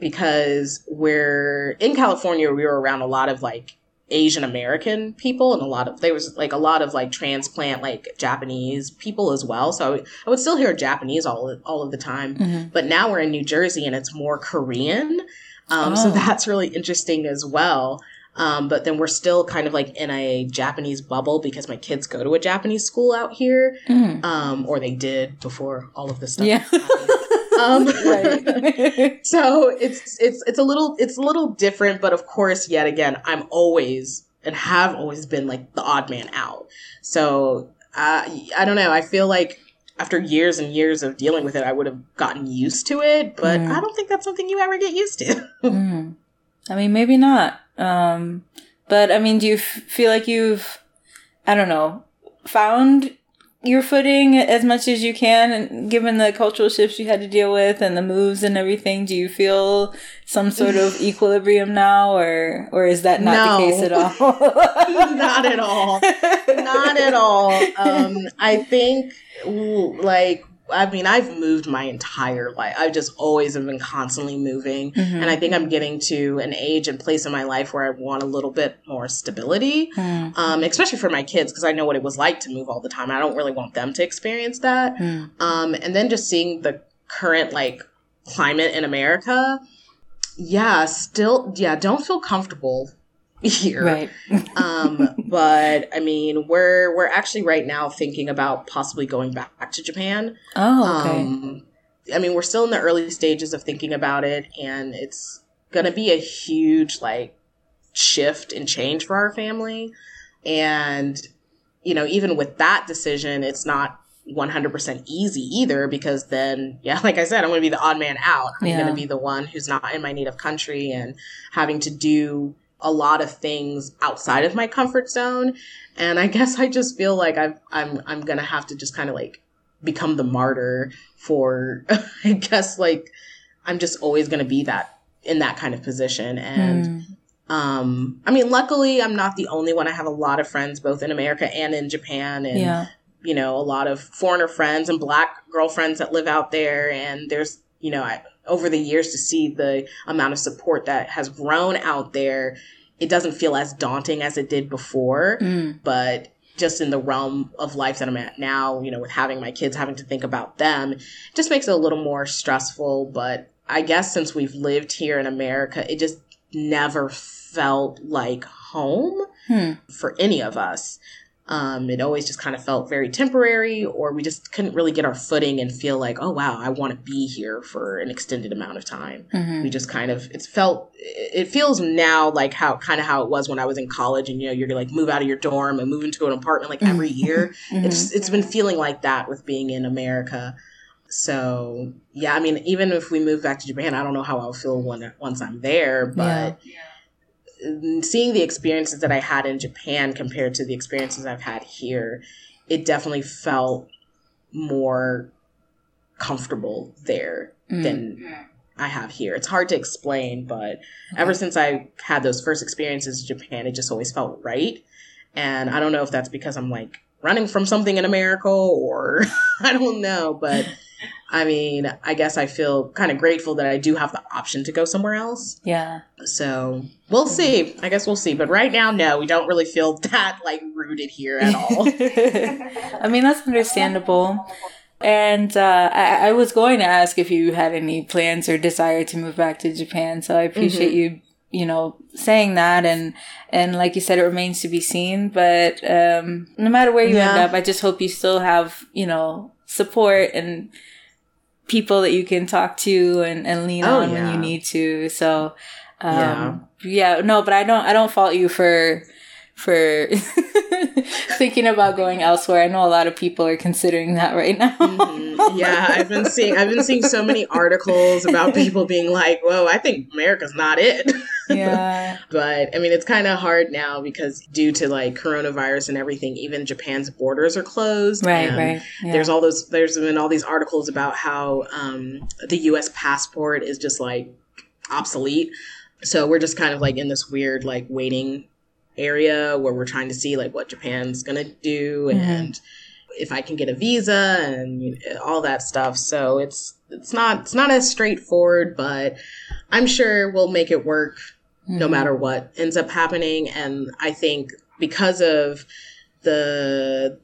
because 0.00 0.82
we're 0.88 1.76
in 1.80 1.94
California. 1.94 2.50
We 2.52 2.64
were 2.64 2.80
around 2.80 3.02
a 3.02 3.06
lot 3.06 3.28
of 3.28 3.42
like 3.42 3.76
Asian 4.10 4.42
American 4.42 5.12
people 5.14 5.52
and 5.52 5.62
a 5.62 5.66
lot 5.66 5.86
of 5.86 6.00
there 6.00 6.12
was 6.14 6.36
like 6.36 6.52
a 6.52 6.56
lot 6.56 6.82
of 6.82 6.94
like 6.94 7.12
transplant 7.12 7.82
like 7.82 8.08
Japanese 8.18 8.90
people 8.90 9.30
as 9.30 9.44
well. 9.44 9.72
So 9.72 9.86
I 9.86 9.90
would, 9.90 10.06
I 10.26 10.30
would 10.30 10.38
still 10.40 10.56
hear 10.56 10.72
Japanese 10.74 11.26
all 11.26 11.56
all 11.64 11.82
of 11.82 11.90
the 11.90 11.96
time. 11.98 12.34
Mhm. 12.36 12.72
But 12.72 12.86
now 12.86 13.10
we're 13.10 13.20
in 13.20 13.30
New 13.30 13.44
Jersey 13.44 13.86
and 13.86 13.94
it's 13.94 14.14
more 14.14 14.38
Korean. 14.38 15.20
Um, 15.68 15.94
So 15.94 16.08
Oh. 16.08 16.10
that's 16.12 16.48
really 16.48 16.68
interesting 16.68 17.26
as 17.26 17.44
well. 17.46 18.00
Um, 18.36 18.68
but 18.68 18.84
then 18.84 18.96
we're 18.96 19.08
still 19.08 19.44
kind 19.44 19.66
of 19.66 19.74
like 19.74 19.94
in 19.96 20.10
a 20.10 20.44
Japanese 20.46 21.00
bubble 21.02 21.40
because 21.40 21.68
my 21.68 21.76
kids 21.76 22.06
go 22.06 22.22
to 22.22 22.34
a 22.34 22.38
Japanese 22.38 22.84
school 22.84 23.12
out 23.12 23.32
here, 23.32 23.76
Mhm. 23.88 24.24
um, 24.24 24.66
or 24.68 24.78
they 24.80 24.92
did 24.92 25.40
before 25.40 25.90
all 25.96 26.10
of 26.10 26.20
this 26.20 26.34
stuff. 26.34 26.46
Yeah. 26.46 26.64
Um, 27.60 27.86
so 29.22 29.68
it's 29.68 30.18
it's 30.20 30.42
it's 30.46 30.58
a 30.58 30.62
little 30.62 30.96
it's 30.98 31.18
a 31.18 31.20
little 31.20 31.48
different, 31.48 32.00
but 32.00 32.12
of 32.12 32.26
course, 32.26 32.68
yet 32.68 32.86
again, 32.86 33.20
I'm 33.24 33.44
always 33.50 34.24
and 34.44 34.54
have 34.54 34.94
always 34.94 35.26
been 35.26 35.46
like 35.46 35.74
the 35.74 35.82
odd 35.82 36.08
man 36.08 36.30
out. 36.32 36.68
So 37.02 37.68
uh, 37.94 38.24
I 38.56 38.64
don't 38.64 38.76
know. 38.76 38.90
I 38.92 39.02
feel 39.02 39.26
like 39.26 39.58
after 39.98 40.18
years 40.18 40.58
and 40.58 40.72
years 40.72 41.02
of 41.02 41.16
dealing 41.18 41.44
with 41.44 41.56
it, 41.56 41.64
I 41.64 41.72
would 41.72 41.86
have 41.86 41.98
gotten 42.16 42.46
used 42.46 42.86
to 42.86 43.02
it, 43.02 43.36
but 43.36 43.60
Mm. 43.60 43.70
I 43.76 43.80
don't 43.80 43.94
think 43.94 44.08
that's 44.08 44.24
something 44.24 44.48
you 44.48 44.58
ever 44.60 44.78
get 44.78 44.94
used 44.94 45.18
to. 45.18 45.48
Mm. 45.64 46.14
I 46.70 46.76
mean, 46.76 46.92
maybe 46.92 47.16
not. 47.16 47.58
Um, 47.80 48.44
but 48.88 49.10
I 49.10 49.18
mean, 49.18 49.38
do 49.38 49.46
you 49.46 49.54
f- 49.54 49.62
feel 49.88 50.10
like 50.10 50.28
you've, 50.28 50.78
I 51.46 51.54
don't 51.54 51.68
know, 51.68 52.04
found 52.46 53.16
your 53.62 53.82
footing 53.82 54.38
as 54.38 54.64
much 54.64 54.88
as 54.88 55.02
you 55.02 55.12
can 55.12 55.52
and 55.52 55.90
given 55.90 56.16
the 56.16 56.32
cultural 56.32 56.70
shifts 56.70 56.98
you 56.98 57.06
had 57.06 57.20
to 57.20 57.28
deal 57.28 57.52
with 57.52 57.82
and 57.82 57.94
the 57.94 58.00
moves 58.00 58.42
and 58.42 58.56
everything 58.56 59.04
do 59.04 59.14
you 59.14 59.28
feel 59.28 59.94
some 60.24 60.50
sort 60.50 60.76
of 60.76 60.98
equilibrium 61.00 61.74
now 61.74 62.16
or 62.16 62.70
or 62.72 62.86
is 62.86 63.02
that 63.02 63.20
not 63.20 63.34
No. 63.34 63.66
the 63.66 63.70
case 63.70 63.82
at 63.82 63.92
all 63.92 64.14
not 65.14 65.44
at 65.44 65.58
all. 65.60 66.00
Not 66.48 66.98
at 66.98 67.12
all. 67.14 67.52
Um, 67.76 68.16
I 68.38 68.56
think, 68.56 69.12
like, 69.44 70.44
I 70.72 70.88
mean, 70.90 71.06
I've 71.06 71.38
moved 71.38 71.66
my 71.66 71.84
entire 71.84 72.52
life. 72.52 72.74
I've 72.78 72.92
just 72.92 73.12
always 73.16 73.54
have 73.54 73.66
been 73.66 73.78
constantly 73.78 74.36
moving. 74.38 74.92
Mhm. 74.92 75.14
And 75.22 75.30
I 75.30 75.36
think 75.36 75.54
I'm 75.54 75.68
getting 75.68 75.98
to 76.00 76.38
an 76.38 76.54
age 76.54 76.88
and 76.88 76.98
place 76.98 77.26
in 77.26 77.32
my 77.32 77.42
life 77.44 77.72
where 77.74 77.84
I 77.84 77.90
want 77.90 78.22
a 78.22 78.26
little 78.26 78.50
bit 78.50 78.76
more 78.86 79.08
stability, 79.08 79.90
Mm, 79.96 80.36
um, 80.38 80.62
especially 80.62 80.98
for 80.98 81.10
my 81.10 81.22
kids, 81.22 81.52
because 81.52 81.64
I 81.64 81.72
know 81.72 81.84
what 81.84 81.96
it 81.96 82.02
was 82.02 82.16
like 82.18 82.40
to 82.40 82.50
move 82.50 82.68
all 82.68 82.80
the 82.80 82.88
time. 82.88 83.10
I 83.10 83.18
don't 83.18 83.36
really 83.36 83.52
want 83.52 83.74
them 83.74 83.92
to 83.94 84.02
experience 84.02 84.60
that. 84.60 84.96
mm. 84.96 85.30
Um, 85.40 85.74
and 85.74 85.94
then 85.94 86.08
just 86.08 86.28
seeing 86.28 86.62
the 86.62 86.80
current, 87.08 87.52
like, 87.52 87.82
climate 88.24 88.74
in 88.74 88.84
America. 88.84 89.60
Yeah, 90.36 90.84
still, 90.86 91.52
yeah, 91.56 91.74
don't 91.76 92.04
feel 92.06 92.20
comfortable 92.20 92.90
here 93.42 93.84
right 93.84 94.10
um, 94.56 95.08
but 95.26 95.88
I 95.94 96.00
mean, 96.00 96.46
we're 96.46 96.94
we're 96.96 97.06
actually 97.08 97.42
right 97.42 97.66
now 97.66 97.88
thinking 97.88 98.28
about 98.28 98.66
possibly 98.66 99.06
going 99.06 99.32
back 99.32 99.72
to 99.72 99.82
Japan. 99.82 100.36
oh 100.56 100.98
okay 101.00 101.22
Um, 101.22 101.62
I 102.14 102.18
mean, 102.18 102.34
we're 102.34 102.42
still 102.42 102.64
in 102.64 102.70
the 102.70 102.80
early 102.80 103.10
stages 103.10 103.52
of 103.54 103.62
thinking 103.62 103.92
about 103.92 104.24
it, 104.24 104.46
and 104.60 104.94
it's 104.94 105.42
gonna 105.70 105.92
be 105.92 106.10
a 106.12 106.16
huge 106.18 107.00
like 107.00 107.36
shift 107.92 108.52
and 108.52 108.66
change 108.68 109.06
for 109.06 109.16
our 109.16 109.32
family. 109.32 109.92
And 110.44 111.20
you 111.82 111.94
know, 111.94 112.04
even 112.06 112.36
with 112.36 112.58
that 112.58 112.86
decision, 112.86 113.42
it's 113.42 113.64
not 113.64 114.00
100% 114.30 115.02
easy 115.06 115.40
either 115.40 115.88
because 115.88 116.26
then 116.28 116.78
yeah 116.82 117.00
like 117.02 117.18
i 117.18 117.24
said 117.24 117.42
i'm 117.42 117.50
going 117.50 117.56
to 117.58 117.62
be 117.62 117.68
the 117.70 117.80
odd 117.80 117.98
man 117.98 118.16
out 118.22 118.52
i'm 118.60 118.68
Yeah. 118.68 118.76
going 118.82 118.88
to 118.88 118.94
be 118.94 119.06
the 119.06 119.16
one 119.16 119.46
who's 119.46 119.66
not 119.66 119.92
in 119.92 120.02
my 120.02 120.12
native 120.12 120.36
country 120.36 120.92
and 120.92 121.16
having 121.50 121.80
to 121.80 121.90
do 121.90 122.54
a 122.82 122.90
lot 122.90 123.20
of 123.22 123.30
things 123.30 123.92
outside 124.02 124.44
of 124.44 124.54
my 124.54 124.66
comfort 124.66 125.08
zone. 125.10 125.54
And 125.96 126.18
i 126.18 126.26
guess 126.36 126.58
i 126.58 126.68
just 126.68 126.96
feel 126.96 127.16
like 127.16 127.36
I've, 127.36 127.58
i'm 127.72 128.02
i'm 128.06 128.20
going 128.22 128.38
to 128.38 128.44
have 128.44 128.66
to 128.68 128.76
just 128.76 128.94
kind 128.96 129.08
of 129.08 129.14
like 129.14 129.42
become 129.82 130.16
the 130.16 130.24
martyr 130.24 130.92
for 131.16 131.84
i 132.24 132.32
guess 132.34 132.78
like 132.78 133.10
i'm 133.66 133.78
just 133.78 134.00
always 134.00 134.28
going 134.28 134.40
to 134.40 134.44
be 134.44 134.62
that 134.64 134.98
in 135.22 135.38
that 135.40 135.56
kind 135.56 135.74
of 135.74 135.82
position. 135.82 136.38
And 136.38 136.84
Mm, 136.86 137.16
um 137.52 138.20
i 138.26 138.30
mean 138.30 138.48
luckily 138.48 139.02
i'm 139.02 139.16
not 139.16 139.34
the 139.34 139.48
only 139.48 139.72
one. 139.72 139.88
I 139.88 139.90
have 139.90 140.06
a 140.06 140.10
lot 140.10 140.38
of 140.38 140.46
friends 140.46 140.78
both 140.78 141.02
in 141.02 141.10
america 141.10 141.52
and 141.54 141.74
in 141.74 141.88
japan. 141.88 142.46
And 142.46 142.60
yeah. 142.60 142.86
you 143.22 143.34
know, 143.34 143.56
a 143.56 143.66
lot 143.74 143.86
of 143.86 144.00
foreigner 144.00 144.48
friends 144.48 144.88
and 144.88 145.00
black 145.00 145.36
girlfriends 145.52 145.98
that 145.98 146.12
live 146.12 146.26
out 146.26 146.52
there. 146.52 146.90
And 146.90 147.28
there's, 147.28 147.58
you 147.80 147.90
know, 147.90 148.02
I, 148.02 148.22
over 148.46 148.68
the 148.68 148.78
years 148.78 149.10
to 149.12 149.18
see 149.18 149.48
the 149.48 149.88
amount 150.06 150.32
of 150.32 150.38
support 150.38 150.86
that 150.86 151.10
has 151.10 151.28
grown 151.28 151.76
out 151.76 152.12
there, 152.12 152.56
it 152.98 153.08
doesn't 153.08 153.32
feel 153.32 153.56
as 153.56 153.72
daunting 153.72 154.22
as 154.22 154.36
it 154.36 154.48
did 154.48 154.68
before. 154.68 155.38
Mm, 155.40 155.80
But 155.82 156.28
just 156.56 156.80
in 156.80 156.90
the 156.90 156.98
realm 156.98 157.50
of 157.58 157.74
life 157.74 157.98
that 157.98 158.08
I'm 158.08 158.16
at 158.16 158.38
now, 158.38 158.82
you 158.82 158.90
know, 158.90 159.00
with 159.00 159.10
having 159.10 159.40
my 159.40 159.50
kids, 159.50 159.76
having 159.76 159.94
to 159.96 160.04
think 160.04 160.22
about 160.22 160.58
them, 160.58 160.96
just 161.34 161.50
makes 161.50 161.66
it 161.66 161.72
a 161.72 161.76
little 161.76 162.02
more 162.02 162.26
stressful. 162.26 163.06
But 163.06 163.50
I 163.68 163.82
guess 163.82 164.12
since 164.12 164.34
we've 164.34 164.54
lived 164.54 164.92
here 164.92 165.18
in 165.18 165.26
America, 165.26 165.90
it 165.90 165.98
just 165.98 166.18
never 166.52 167.08
felt 167.08 168.00
like 168.02 168.44
home 168.44 169.22
hmm. 169.46 169.72
for 169.90 170.14
any 170.18 170.42
of 170.42 170.56
us. 170.56 170.98
Um, 171.50 171.90
it 171.90 172.00
always 172.00 172.26
just 172.26 172.38
kind 172.38 172.54
of 172.54 172.64
felt 172.64 172.88
very 172.88 173.08
temporary, 173.10 173.84
or 173.84 174.12
we 174.12 174.22
just 174.22 174.52
couldn't 174.52 174.72
really 174.72 174.92
get 174.92 175.04
our 175.04 175.14
footing 175.16 175.60
and 175.60 175.72
feel 175.72 175.98
like, 175.98 176.18
oh 176.20 176.30
wow, 176.30 176.58
I 176.60 176.68
want 176.68 176.92
to 176.92 176.96
be 176.96 177.26
here 177.26 177.60
for 177.60 177.98
an 177.98 178.08
extended 178.10 178.52
amount 178.52 178.78
of 178.78 178.84
time. 178.84 179.26
Mhm. 179.34 179.64
We 179.64 179.68
just 179.70 179.88
kind 179.88 180.10
of 180.12 180.30
it's 180.30 180.46
felt 180.46 180.92
it 180.94 181.48
feels 181.48 181.80
now 181.80 182.30
like 182.30 182.54
how 182.54 182.76
kind 182.76 183.00
of 183.00 183.06
how 183.06 183.22
it 183.24 183.28
was 183.30 183.48
when 183.48 183.58
I 183.58 183.66
was 183.66 183.78
in 183.78 183.88
college, 183.88 184.28
and 184.30 184.40
you 184.40 184.46
know 184.46 184.52
you're 184.52 184.68
like 184.74 184.90
move 184.92 185.08
out 185.08 185.22
of 185.22 185.28
your 185.28 185.38
dorm 185.38 185.80
and 185.80 185.90
move 185.90 186.04
into 186.04 186.24
an 186.26 186.32
apartment 186.32 186.70
like 186.70 186.82
every 186.84 187.08
year. 187.10 187.52
Mhm. 187.72 187.84
It's 187.86 188.12
it's 188.12 188.30
been 188.30 188.44
feeling 188.44 188.76
like 188.78 189.02
that 189.02 189.28
with 189.28 189.44
being 189.44 189.70
in 189.70 189.84
America. 189.84 190.54
So 191.08 191.92
yeah, 192.12 192.34
I 192.34 192.40
mean, 192.40 192.58
even 192.58 192.92
if 192.92 193.10
we 193.10 193.18
move 193.18 193.42
back 193.42 193.58
to 193.60 193.66
Japan, 193.66 193.94
I 193.94 194.02
don't 194.04 194.14
know 194.14 194.22
how 194.22 194.38
I'll 194.38 194.52
feel 194.52 194.80
when 194.80 195.12
once 195.18 195.40
I'm 195.42 195.60
there, 195.60 196.06
but 196.06 196.60
seeing 198.02 198.32
the 198.32 198.42
experiences 198.42 199.00
that 199.00 199.12
I 199.12 199.20
had 199.20 199.46
in 199.46 199.58
Japan 199.58 200.12
compared 200.14 200.54
to 200.54 200.64
the 200.64 200.74
experiences 200.74 201.26
I've 201.26 201.42
had 201.42 201.62
here, 201.64 202.22
it 202.68 202.84
definitely 202.84 203.22
felt 203.22 203.88
more 204.52 205.30
comfortable 206.18 206.94
there 207.04 207.52
Mm. 207.70 207.82
than 207.82 208.34
I 208.76 208.88
have 208.88 209.10
here. 209.12 209.34
It's 209.34 209.46
hard 209.46 209.68
to 209.68 209.76
explain, 209.76 210.44
but 210.46 210.80
ever 211.16 211.34
since 211.34 211.56
I 211.56 211.88
had 212.02 212.22
those 212.22 212.42
first 212.42 212.62
experiences 212.62 213.20
in 213.20 213.38
Japan, 213.38 213.66
it 213.66 213.72
just 213.76 213.92
always 213.92 214.10
felt 214.10 214.40
right. 214.42 214.82
And 215.34 215.70
I 215.70 215.78
don't 215.80 215.92
know 215.92 216.02
if 216.02 216.10
that's 216.10 216.28
because 216.28 216.56
I'm 216.56 216.70
like 216.70 216.98
running 217.22 217.46
from 217.46 217.66
something 217.66 217.96
in 217.96 218.04
America 218.04 218.48
or 218.48 219.24
I 219.60 219.72
don't 219.74 220.00
know, 220.00 220.34
but 220.34 220.66
I 221.32 221.44
mean, 221.44 221.92
I 222.02 222.14
guess 222.14 222.36
I 222.36 222.46
feel 222.46 222.88
kind 222.90 223.12
of 223.12 223.18
grateful 223.18 223.54
that 223.54 223.66
I 223.66 223.76
do 223.78 223.94
have 223.94 224.10
the 224.10 224.22
option 224.34 224.64
to 224.64 224.72
go 224.72 224.84
somewhere 224.84 225.14
else. 225.14 225.60
yeah 225.64 226.00
So 226.24 226.84
we'll 227.08 227.28
see. 227.28 227.76
I 227.82 227.88
guess 227.88 228.06
we'll 228.06 228.16
see. 228.16 228.34
But 228.34 228.48
right 228.48 228.72
now, 228.72 228.90
no, 228.90 229.18
we 229.18 229.26
don't 229.26 229.46
really 229.46 229.64
feel 229.64 229.94
that 230.10 230.40
like 230.44 230.60
rooted 230.74 231.10
here 231.10 231.38
at 231.38 231.54
all. 231.54 231.86
I 233.02 233.08
mean, 233.08 233.22
that's 233.22 233.46
understandable. 233.46 234.44
And 235.00 235.56
uh, 235.56 235.90
I, 235.92 236.28
I 236.28 236.32
was 236.32 236.52
going 236.52 236.80
to 236.80 236.84
ask 236.84 237.18
if 237.18 237.30
you 237.30 237.52
had 237.54 237.74
any 237.74 238.02
plans 238.02 238.48
or 238.48 238.58
desire 238.58 239.04
to 239.04 239.16
move 239.16 239.36
back 239.36 239.58
to 239.60 239.72
Japan. 239.72 240.20
So 240.20 240.36
I 240.36 240.42
appreciate 240.42 240.92
you, 240.92 241.20
you 241.50 241.64
know, 241.64 241.96
saying 242.14 242.54
that. 242.56 242.84
And 242.84 243.14
and 243.48 243.76
like 243.76 243.94
you 243.94 244.00
said, 244.02 244.18
it 244.18 244.24
remains 244.24 244.60
to 244.60 244.68
be 244.68 244.80
seen. 244.80 245.28
But 245.30 245.82
um, 245.88 246.48
no 246.58 246.68
matter 246.68 246.92
where 246.92 247.06
you 247.06 247.16
end 247.16 247.38
up, 247.38 247.52
I 247.54 247.62
just 247.62 247.80
hope 247.80 248.00
you 248.02 248.08
still 248.08 248.40
have, 248.40 248.84
you 248.92 249.06
know, 249.06 249.52
support 249.64 250.32
and 250.34 250.68
people 251.70 252.00
that 252.02 252.12
you 252.12 252.24
can 252.24 252.46
talk 252.46 252.76
to 252.78 253.22
and, 253.22 253.46
and 253.46 253.66
lean 253.66 253.84
Oh, 253.84 254.00
on 254.00 254.10
when 254.10 254.26
you 254.32 254.36
need 254.38 254.64
to. 254.74 255.08
So 255.08 255.54
Yeah. 256.02 256.32
um, 256.46 256.68
yeah, 256.82 257.20
no, 257.20 257.42
but 257.42 257.52
I 257.54 257.62
don't 257.64 257.84
I 257.86 257.92
don't 257.92 258.10
fault 258.10 258.34
you 258.34 258.48
for 258.48 259.02
for 259.60 260.08
thinking 261.36 261.66
about 261.66 261.96
going 261.96 262.22
elsewhere. 262.22 262.62
I 262.62 262.68
know 262.68 262.84
a 262.84 262.88
lot 262.88 263.06
of 263.06 263.14
people 263.14 263.46
are 263.46 263.56
considering 263.56 264.14
that 264.14 264.34
right 264.34 264.58
now. 264.58 264.76
Mhm. 264.78 265.58
Yeah, 265.58 265.86
I've 265.90 266.08
been 266.08 266.24
seeing 266.24 266.56
I've 266.56 266.70
been 266.70 266.82
seeing 266.82 267.02
so 267.02 267.22
many 267.22 267.46
articles 267.46 268.24
about 268.24 268.54
people 268.54 268.86
being 268.86 269.10
like, 269.10 269.40
"Whoa, 269.42 269.66
I 269.66 269.78
think 269.78 270.08
America's 270.12 270.54
not 270.54 270.78
it." 270.78 271.10
yeah. 271.50 272.18
but 272.30 272.74
I 272.74 272.78
mean, 272.78 272.92
it's 272.92 273.04
kind 273.04 273.26
of 273.26 273.38
hard 273.38 273.70
now 273.70 274.00
because 274.00 274.40
due 274.52 274.72
to 274.72 274.88
like 274.88 275.14
coronavirus 275.14 275.90
and 275.90 275.98
everything, 275.98 276.36
even 276.36 276.64
Japan's 276.64 277.10
borders 277.10 277.56
are 277.56 277.62
closed. 277.62 278.24
Right, 278.24 278.50
right. 278.50 278.82
Yeah. 279.02 279.12
There's 279.12 279.28
all 279.28 279.40
those. 279.40 279.68
There's 279.68 279.96
been 279.96 280.18
all 280.18 280.28
these 280.28 280.44
articles 280.44 280.88
about 280.88 281.16
how 281.16 281.64
um, 281.72 282.26
the 282.48 282.56
U.S. 282.58 282.90
passport 282.94 283.62
is 283.62 283.78
just 283.78 284.00
like 284.00 284.32
obsolete. 284.90 285.50
So 286.02 286.26
we're 286.26 286.38
just 286.38 286.56
kind 286.56 286.72
of 286.72 286.80
like 286.80 286.96
in 286.96 287.08
this 287.08 287.28
weird 287.28 287.64
like 287.64 287.86
waiting 287.90 288.44
area 289.00 289.58
where 289.58 289.72
we're 289.72 289.84
trying 289.86 290.08
to 290.08 290.14
see 290.14 290.36
like 290.36 290.54
what 290.54 290.68
Japan's 290.68 291.22
gonna 291.22 291.44
do 291.44 292.06
Mhm. 292.12 292.20
and 292.20 292.60
if 293.18 293.32
I 293.32 293.40
can 293.42 293.56
get 293.56 293.68
a 293.68 293.74
visa 293.74 294.38
and 294.40 294.80
you 294.82 294.96
know, 295.12 295.20
all 295.20 295.40
that 295.40 295.62
stuff. 295.62 295.96
So 295.96 296.38
it's 296.38 296.74
it's 296.90 297.12
not 297.12 297.40
it's 297.40 297.54
not 297.54 297.70
as 297.70 297.90
straightforward, 297.90 298.76
but 298.76 299.16
I'm 299.72 299.86
sure 299.86 300.30
we'll 300.30 300.48
make 300.50 300.70
it 300.70 300.84
work 300.86 301.16
no 301.66 301.86
Mhm. 301.86 301.90
matter 301.90 302.14
what 302.14 302.52
ends 302.56 302.76
up 302.76 302.90
happening. 302.90 303.48
And 303.48 303.90
I 304.00 304.12
think 304.12 304.52
because 304.78 305.20
of 305.20 305.66
the 306.22 307.18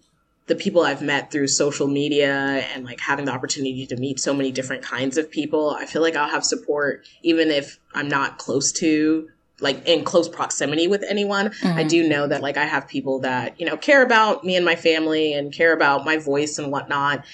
the 0.47 0.55
people 0.55 0.83
I've 0.83 1.03
met 1.03 1.33
through 1.33 1.49
social 1.49 1.89
media 1.89 2.65
and 2.73 2.85
like 2.85 3.01
having 3.01 3.25
the 3.25 3.33
opportunity 3.33 3.85
to 3.87 3.97
meet 3.97 4.21
so 4.21 4.33
many 4.33 4.53
different 4.53 4.81
kinds 4.85 5.17
of 5.19 5.29
people, 5.29 5.71
I 5.71 5.87
feel 5.87 6.03
like 6.03 6.15
I'll 6.15 6.29
have 6.29 6.45
support 6.45 7.05
even 7.23 7.51
if 7.51 7.79
I'm 7.95 8.07
not 8.09 8.39
close 8.39 8.71
to 8.75 9.29
like 9.61 9.87
in 9.89 10.05
close 10.05 10.29
proximity 10.29 10.87
with 10.87 11.03
anyone. 11.09 11.47
I 11.63 11.85
Mhm. 11.85 11.89
do 11.89 12.09
know 12.09 12.27
that 12.27 12.43
like 12.43 12.57
I 12.57 12.65
have 12.65 12.87
people 12.87 13.21
that, 13.21 13.55
you 13.59 13.67
know, 13.67 13.77
care 13.77 14.03
about 14.03 14.45
me 14.45 14.57
and 14.57 14.65
my 14.65 14.77
family 14.77 15.33
and 15.33 15.53
care 15.53 15.73
about 15.73 16.05
my 16.05 16.19
voice 16.19 16.59
and 16.59 16.71
whatnot. 16.71 17.25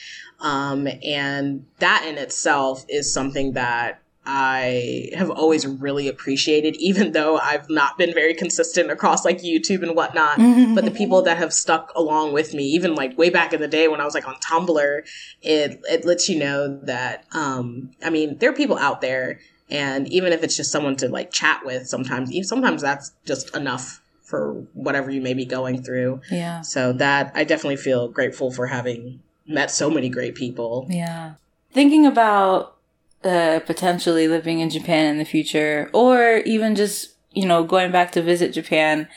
Um, 0.40 0.88
and 1.04 1.64
that 1.78 2.04
in 2.06 2.18
itself 2.18 2.84
is 2.88 3.12
something 3.12 3.52
that 3.52 4.00
I 4.24 5.08
have 5.16 5.30
always 5.30 5.66
really 5.66 6.06
appreciated, 6.06 6.76
even 6.78 7.10
though 7.10 7.38
I've 7.38 7.68
not 7.68 7.98
been 7.98 8.14
very 8.14 8.34
consistent 8.34 8.88
across 8.90 9.24
like 9.24 9.40
YouTube 9.42 9.82
and 9.82 9.96
whatnot. 9.96 10.38
But 10.74 10.84
the 10.84 10.92
people 10.92 11.22
that 11.22 11.38
have 11.38 11.52
stuck 11.52 11.92
along 11.96 12.32
with 12.32 12.54
me, 12.54 12.64
even 12.66 12.94
like 12.94 13.18
way 13.18 13.30
back 13.30 13.52
in 13.52 13.60
the 13.60 13.66
day 13.68 13.88
when 13.88 14.00
I 14.00 14.04
was 14.04 14.14
like 14.14 14.28
on 14.28 14.36
Tumblr, 14.36 15.02
it 15.42 15.80
it 15.90 16.04
lets 16.04 16.28
you 16.28 16.38
know 16.38 16.78
that 16.84 17.24
um, 17.32 17.90
I 18.04 18.10
mean 18.10 18.38
there 18.38 18.50
are 18.50 18.54
people 18.54 18.78
out 18.78 19.00
there, 19.00 19.40
and 19.70 20.08
even 20.08 20.32
if 20.32 20.42
it's 20.42 20.56
just 20.56 20.70
someone 20.70 20.96
to 20.96 21.08
like 21.08 21.32
chat 21.32 21.64
with, 21.64 21.86
sometimes 21.86 22.32
sometimes 22.48 22.82
that's 22.82 23.12
just 23.24 23.54
enough 23.56 24.00
for 24.22 24.54
whatever 24.72 25.10
you 25.10 25.20
may 25.20 25.34
be 25.34 25.44
going 25.44 25.82
through. 25.82 26.20
Yeah. 26.30 26.62
So 26.62 26.92
that 26.94 27.32
I 27.34 27.44
definitely 27.44 27.76
feel 27.76 28.08
grateful 28.08 28.50
for 28.50 28.66
having 28.66 29.20
met 29.46 29.70
so 29.70 29.90
many 29.90 30.08
great 30.08 30.34
people. 30.34 30.86
Yeah. 30.88 31.34
Thinking 31.72 32.06
about 32.06 32.76
uh, 33.24 33.60
potentially 33.66 34.28
living 34.28 34.60
in 34.60 34.70
Japan 34.70 35.06
in 35.06 35.18
the 35.18 35.24
future, 35.24 35.90
or 35.92 36.38
even 36.38 36.74
just, 36.74 37.14
you 37.30 37.46
know, 37.46 37.62
going 37.62 37.92
back 37.92 38.12
to 38.12 38.22
visit 38.22 38.52
Japan, 38.52 39.08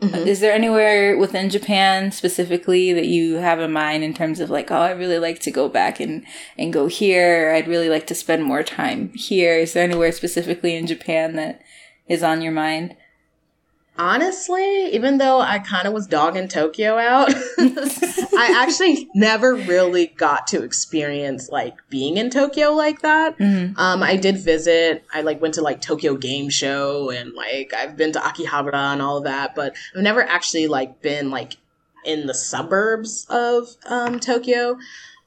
Mhm. 0.00 0.26
is 0.26 0.40
there 0.40 0.52
anywhere 0.52 1.16
within 1.16 1.48
Japan 1.48 2.10
specifically 2.10 2.92
that 2.92 3.06
you 3.06 3.36
have 3.36 3.60
in 3.60 3.72
mind 3.72 4.02
in 4.02 4.14
terms 4.14 4.40
of 4.40 4.50
like, 4.50 4.70
oh, 4.70 4.76
I 4.76 4.90
really 4.90 5.18
like 5.18 5.38
to 5.40 5.50
go 5.52 5.68
back 5.68 6.00
and, 6.00 6.24
and 6.58 6.72
go 6.72 6.86
here, 6.88 7.52
I'd 7.54 7.68
really 7.68 7.88
like 7.88 8.06
to 8.08 8.14
spend 8.14 8.42
more 8.44 8.64
time 8.64 9.12
here? 9.14 9.54
Is 9.54 9.74
there 9.74 9.84
anywhere 9.84 10.10
specifically 10.10 10.74
in 10.74 10.86
Japan 10.88 11.36
that 11.36 11.62
is 12.08 12.22
on 12.22 12.42
your 12.42 12.52
mind? 12.52 12.96
Honestly, 13.98 14.86
even 14.94 15.18
though 15.18 15.40
I 15.40 15.58
kind 15.58 15.86
of 15.86 15.92
was 15.92 16.06
dogging 16.06 16.48
Tokyo 16.48 16.96
out, 16.96 17.28
I 17.58 18.56
actually 18.66 19.08
never 19.14 19.54
really 19.54 20.06
got 20.06 20.46
to 20.48 20.62
experience 20.62 21.50
like 21.50 21.76
being 21.90 22.16
in 22.16 22.30
Tokyo 22.30 22.70
like 22.72 23.02
that. 23.02 23.36
Mhm. 23.38 23.76
Um, 23.78 24.02
I 24.02 24.16
did 24.16 24.38
visit. 24.38 25.04
I 25.12 25.20
like 25.20 25.42
went 25.42 25.54
to 25.54 25.62
like 25.62 25.82
Tokyo 25.82 26.16
Game 26.16 26.48
Show 26.48 27.10
and 27.10 27.34
like 27.34 27.74
I've 27.74 27.96
been 27.96 28.12
to 28.12 28.18
Akihabara 28.18 28.92
and 28.92 29.02
all 29.02 29.18
of 29.18 29.24
that, 29.24 29.54
but 29.54 29.76
I've 29.94 30.02
never 30.02 30.22
actually 30.22 30.68
like 30.68 31.02
been 31.02 31.30
like 31.30 31.58
in 32.04 32.26
the 32.26 32.34
suburbs 32.34 33.26
of 33.28 33.76
um, 33.86 34.18
Tokyo. 34.20 34.78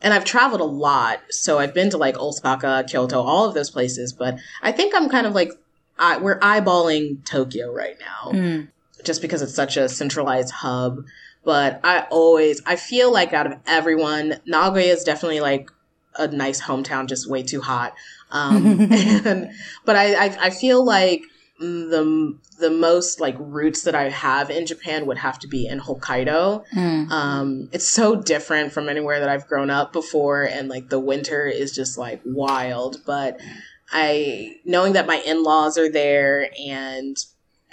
And 0.01 0.13
I've 0.13 0.25
traveled 0.25 0.61
a 0.61 0.65
lot, 0.65 1.21
so 1.31 1.57
I've 1.57 1.73
been 1.73 1.89
to 1.91 1.97
like 1.97 2.17
Osaka, 2.19 2.83
Kyoto, 2.87 3.21
all 3.21 3.45
of 3.47 3.53
those 3.53 3.71
places. 3.71 4.11
But 4.11 4.37
I 4.61 4.71
think 4.71 4.93
I'm 4.93 5.07
kind 5.09 5.25
of 5.25 5.33
like 5.33 5.51
I, 5.97 6.17
we're 6.17 6.39
eyeballing 6.39 7.23
Tokyo 7.25 7.71
right 7.73 7.95
now 7.99 8.31
Mm. 8.31 8.67
just 9.03 9.21
because 9.21 9.41
it's 9.41 9.53
such 9.55 9.77
a 9.77 9.87
centralized 9.89 10.51
hub. 10.51 11.05
But 11.43 11.79
I 11.83 12.07
always, 12.09 12.61
I 12.65 12.75
feel 12.75 13.11
like 13.13 13.31
out 13.33 13.45
of 13.45 13.59
everyone, 13.67 14.39
Nagoya 14.47 14.91
is 14.93 15.03
definitely 15.03 15.41
like 15.41 15.69
a 16.15 16.27
nice 16.27 16.59
hometown, 16.61 17.07
just 17.07 17.29
way 17.29 17.43
too 17.43 17.61
hot. 17.61 17.93
Um, 18.31 18.81
and, 18.91 19.51
but 19.85 19.95
I, 19.95 20.15
I, 20.25 20.37
I 20.45 20.49
feel 20.49 20.83
like 20.83 21.21
the 21.59 22.37
the 22.59 22.69
most 22.69 23.21
like 23.21 23.35
roots 23.39 23.83
that 23.83 23.95
I 23.95 24.09
have 24.09 24.49
in 24.49 24.65
Japan 24.65 25.05
would 25.05 25.17
have 25.17 25.39
to 25.39 25.47
be 25.47 25.67
in 25.67 25.79
Hokkaido. 25.79 26.63
Mm. 26.73 27.09
Um, 27.11 27.69
it's 27.71 27.87
so 27.87 28.15
different 28.15 28.73
from 28.73 28.89
anywhere 28.89 29.19
that 29.21 29.29
I've 29.29 29.47
grown 29.47 29.69
up 29.69 29.93
before, 29.93 30.43
and 30.43 30.67
like 30.67 30.89
the 30.89 30.99
winter 30.99 31.45
is 31.47 31.73
just 31.73 31.97
like 31.97 32.21
wild. 32.25 32.97
But 33.05 33.39
I 33.91 34.57
knowing 34.65 34.93
that 34.93 35.07
my 35.07 35.17
in 35.17 35.43
laws 35.43 35.77
are 35.77 35.89
there, 35.91 36.49
and 36.67 37.15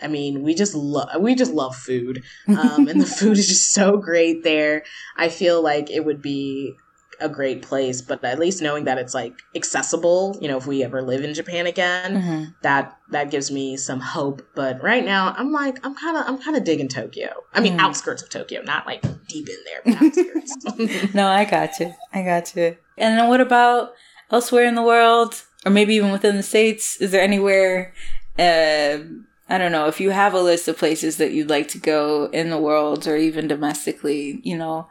I 0.03 0.09
mean, 0.09 0.43
we 0.43 0.55
just 0.55 0.75
love 0.75 1.09
we 1.21 1.35
just 1.35 1.53
love 1.53 1.75
food, 1.77 2.23
um, 2.49 2.89
and 2.89 3.01
the 3.01 3.07
food 3.19 3.39
is 3.39 3.49
just 3.49 3.73
so 3.73 3.97
great 3.97 4.43
there. 4.45 4.83
I 5.17 5.29
feel 5.29 5.63
like 5.63 5.91
it 5.91 6.05
would 6.05 6.21
be 6.23 6.75
a 7.21 7.29
great 7.29 7.63
place, 7.63 8.03
but 8.03 8.25
at 8.25 8.39
least 8.41 8.63
knowing 8.63 8.85
that 8.85 8.99
it's 8.99 9.15
like 9.15 9.33
accessible, 9.55 10.37
you 10.41 10.49
know, 10.49 10.57
if 10.57 10.67
we 10.67 10.83
ever 10.83 11.01
live 11.03 11.23
in 11.23 11.35
Japan 11.35 11.67
again, 11.67 12.17
Mhm. 12.21 12.55
that 12.63 12.97
that 13.11 13.31
gives 13.31 13.51
me 13.51 13.77
some 13.77 14.01
hope. 14.01 14.43
But 14.57 14.83
right 14.83 15.05
now, 15.05 15.33
I'm 15.37 15.53
like, 15.53 15.79
I'm 15.87 15.95
kind 15.95 16.17
of, 16.17 16.25
I'm 16.27 16.39
kind 16.39 16.57
of 16.57 16.65
digging 16.65 16.89
Tokyo. 16.89 17.31
I 17.55 17.61
mean, 17.61 17.75
Mm. 17.79 17.81
outskirts 17.81 18.23
of 18.23 18.29
Tokyo, 18.31 18.63
not 18.63 18.87
like 18.87 19.03
deep 19.29 19.49
in 19.49 19.57
there, 19.65 19.83
but 19.85 20.03
outskirts. 20.03 21.15
No, 21.15 21.29
I 21.29 21.45
got 21.45 21.79
you. 21.79 21.95
I 22.13 22.23
got 22.23 22.57
you. 22.57 22.77
And 22.99 23.19
then 23.19 23.29
what 23.29 23.41
about 23.41 23.93
elsewhere 24.31 24.65
in 24.65 24.75
the 24.75 24.83
world, 24.83 25.43
or 25.65 25.71
maybe 25.71 25.95
even 25.95 26.13
within 26.13 26.37
the 26.37 26.43
states? 26.43 26.97
Is 27.01 27.11
there 27.11 27.23
anywhere? 27.23 27.93
Uh, 28.39 28.99
I 29.49 29.59
don't 29.59 29.73
know 29.73 29.87
if 29.87 30.01
you 30.01 30.11
have 30.11 30.35
a 30.35 30.41
list 30.41 30.69
of 30.69 30.79
places 30.79 31.19
that 31.19 31.33
you'd 31.33 31.51
like 31.51 31.69
to 31.69 31.79
go 31.79 32.27
in 32.27 32.51
the 32.51 32.59
world, 32.59 33.07
or 33.07 33.17
even 33.17 33.49
domestically. 33.49 34.41
You 34.43 34.57
know, 34.57 34.89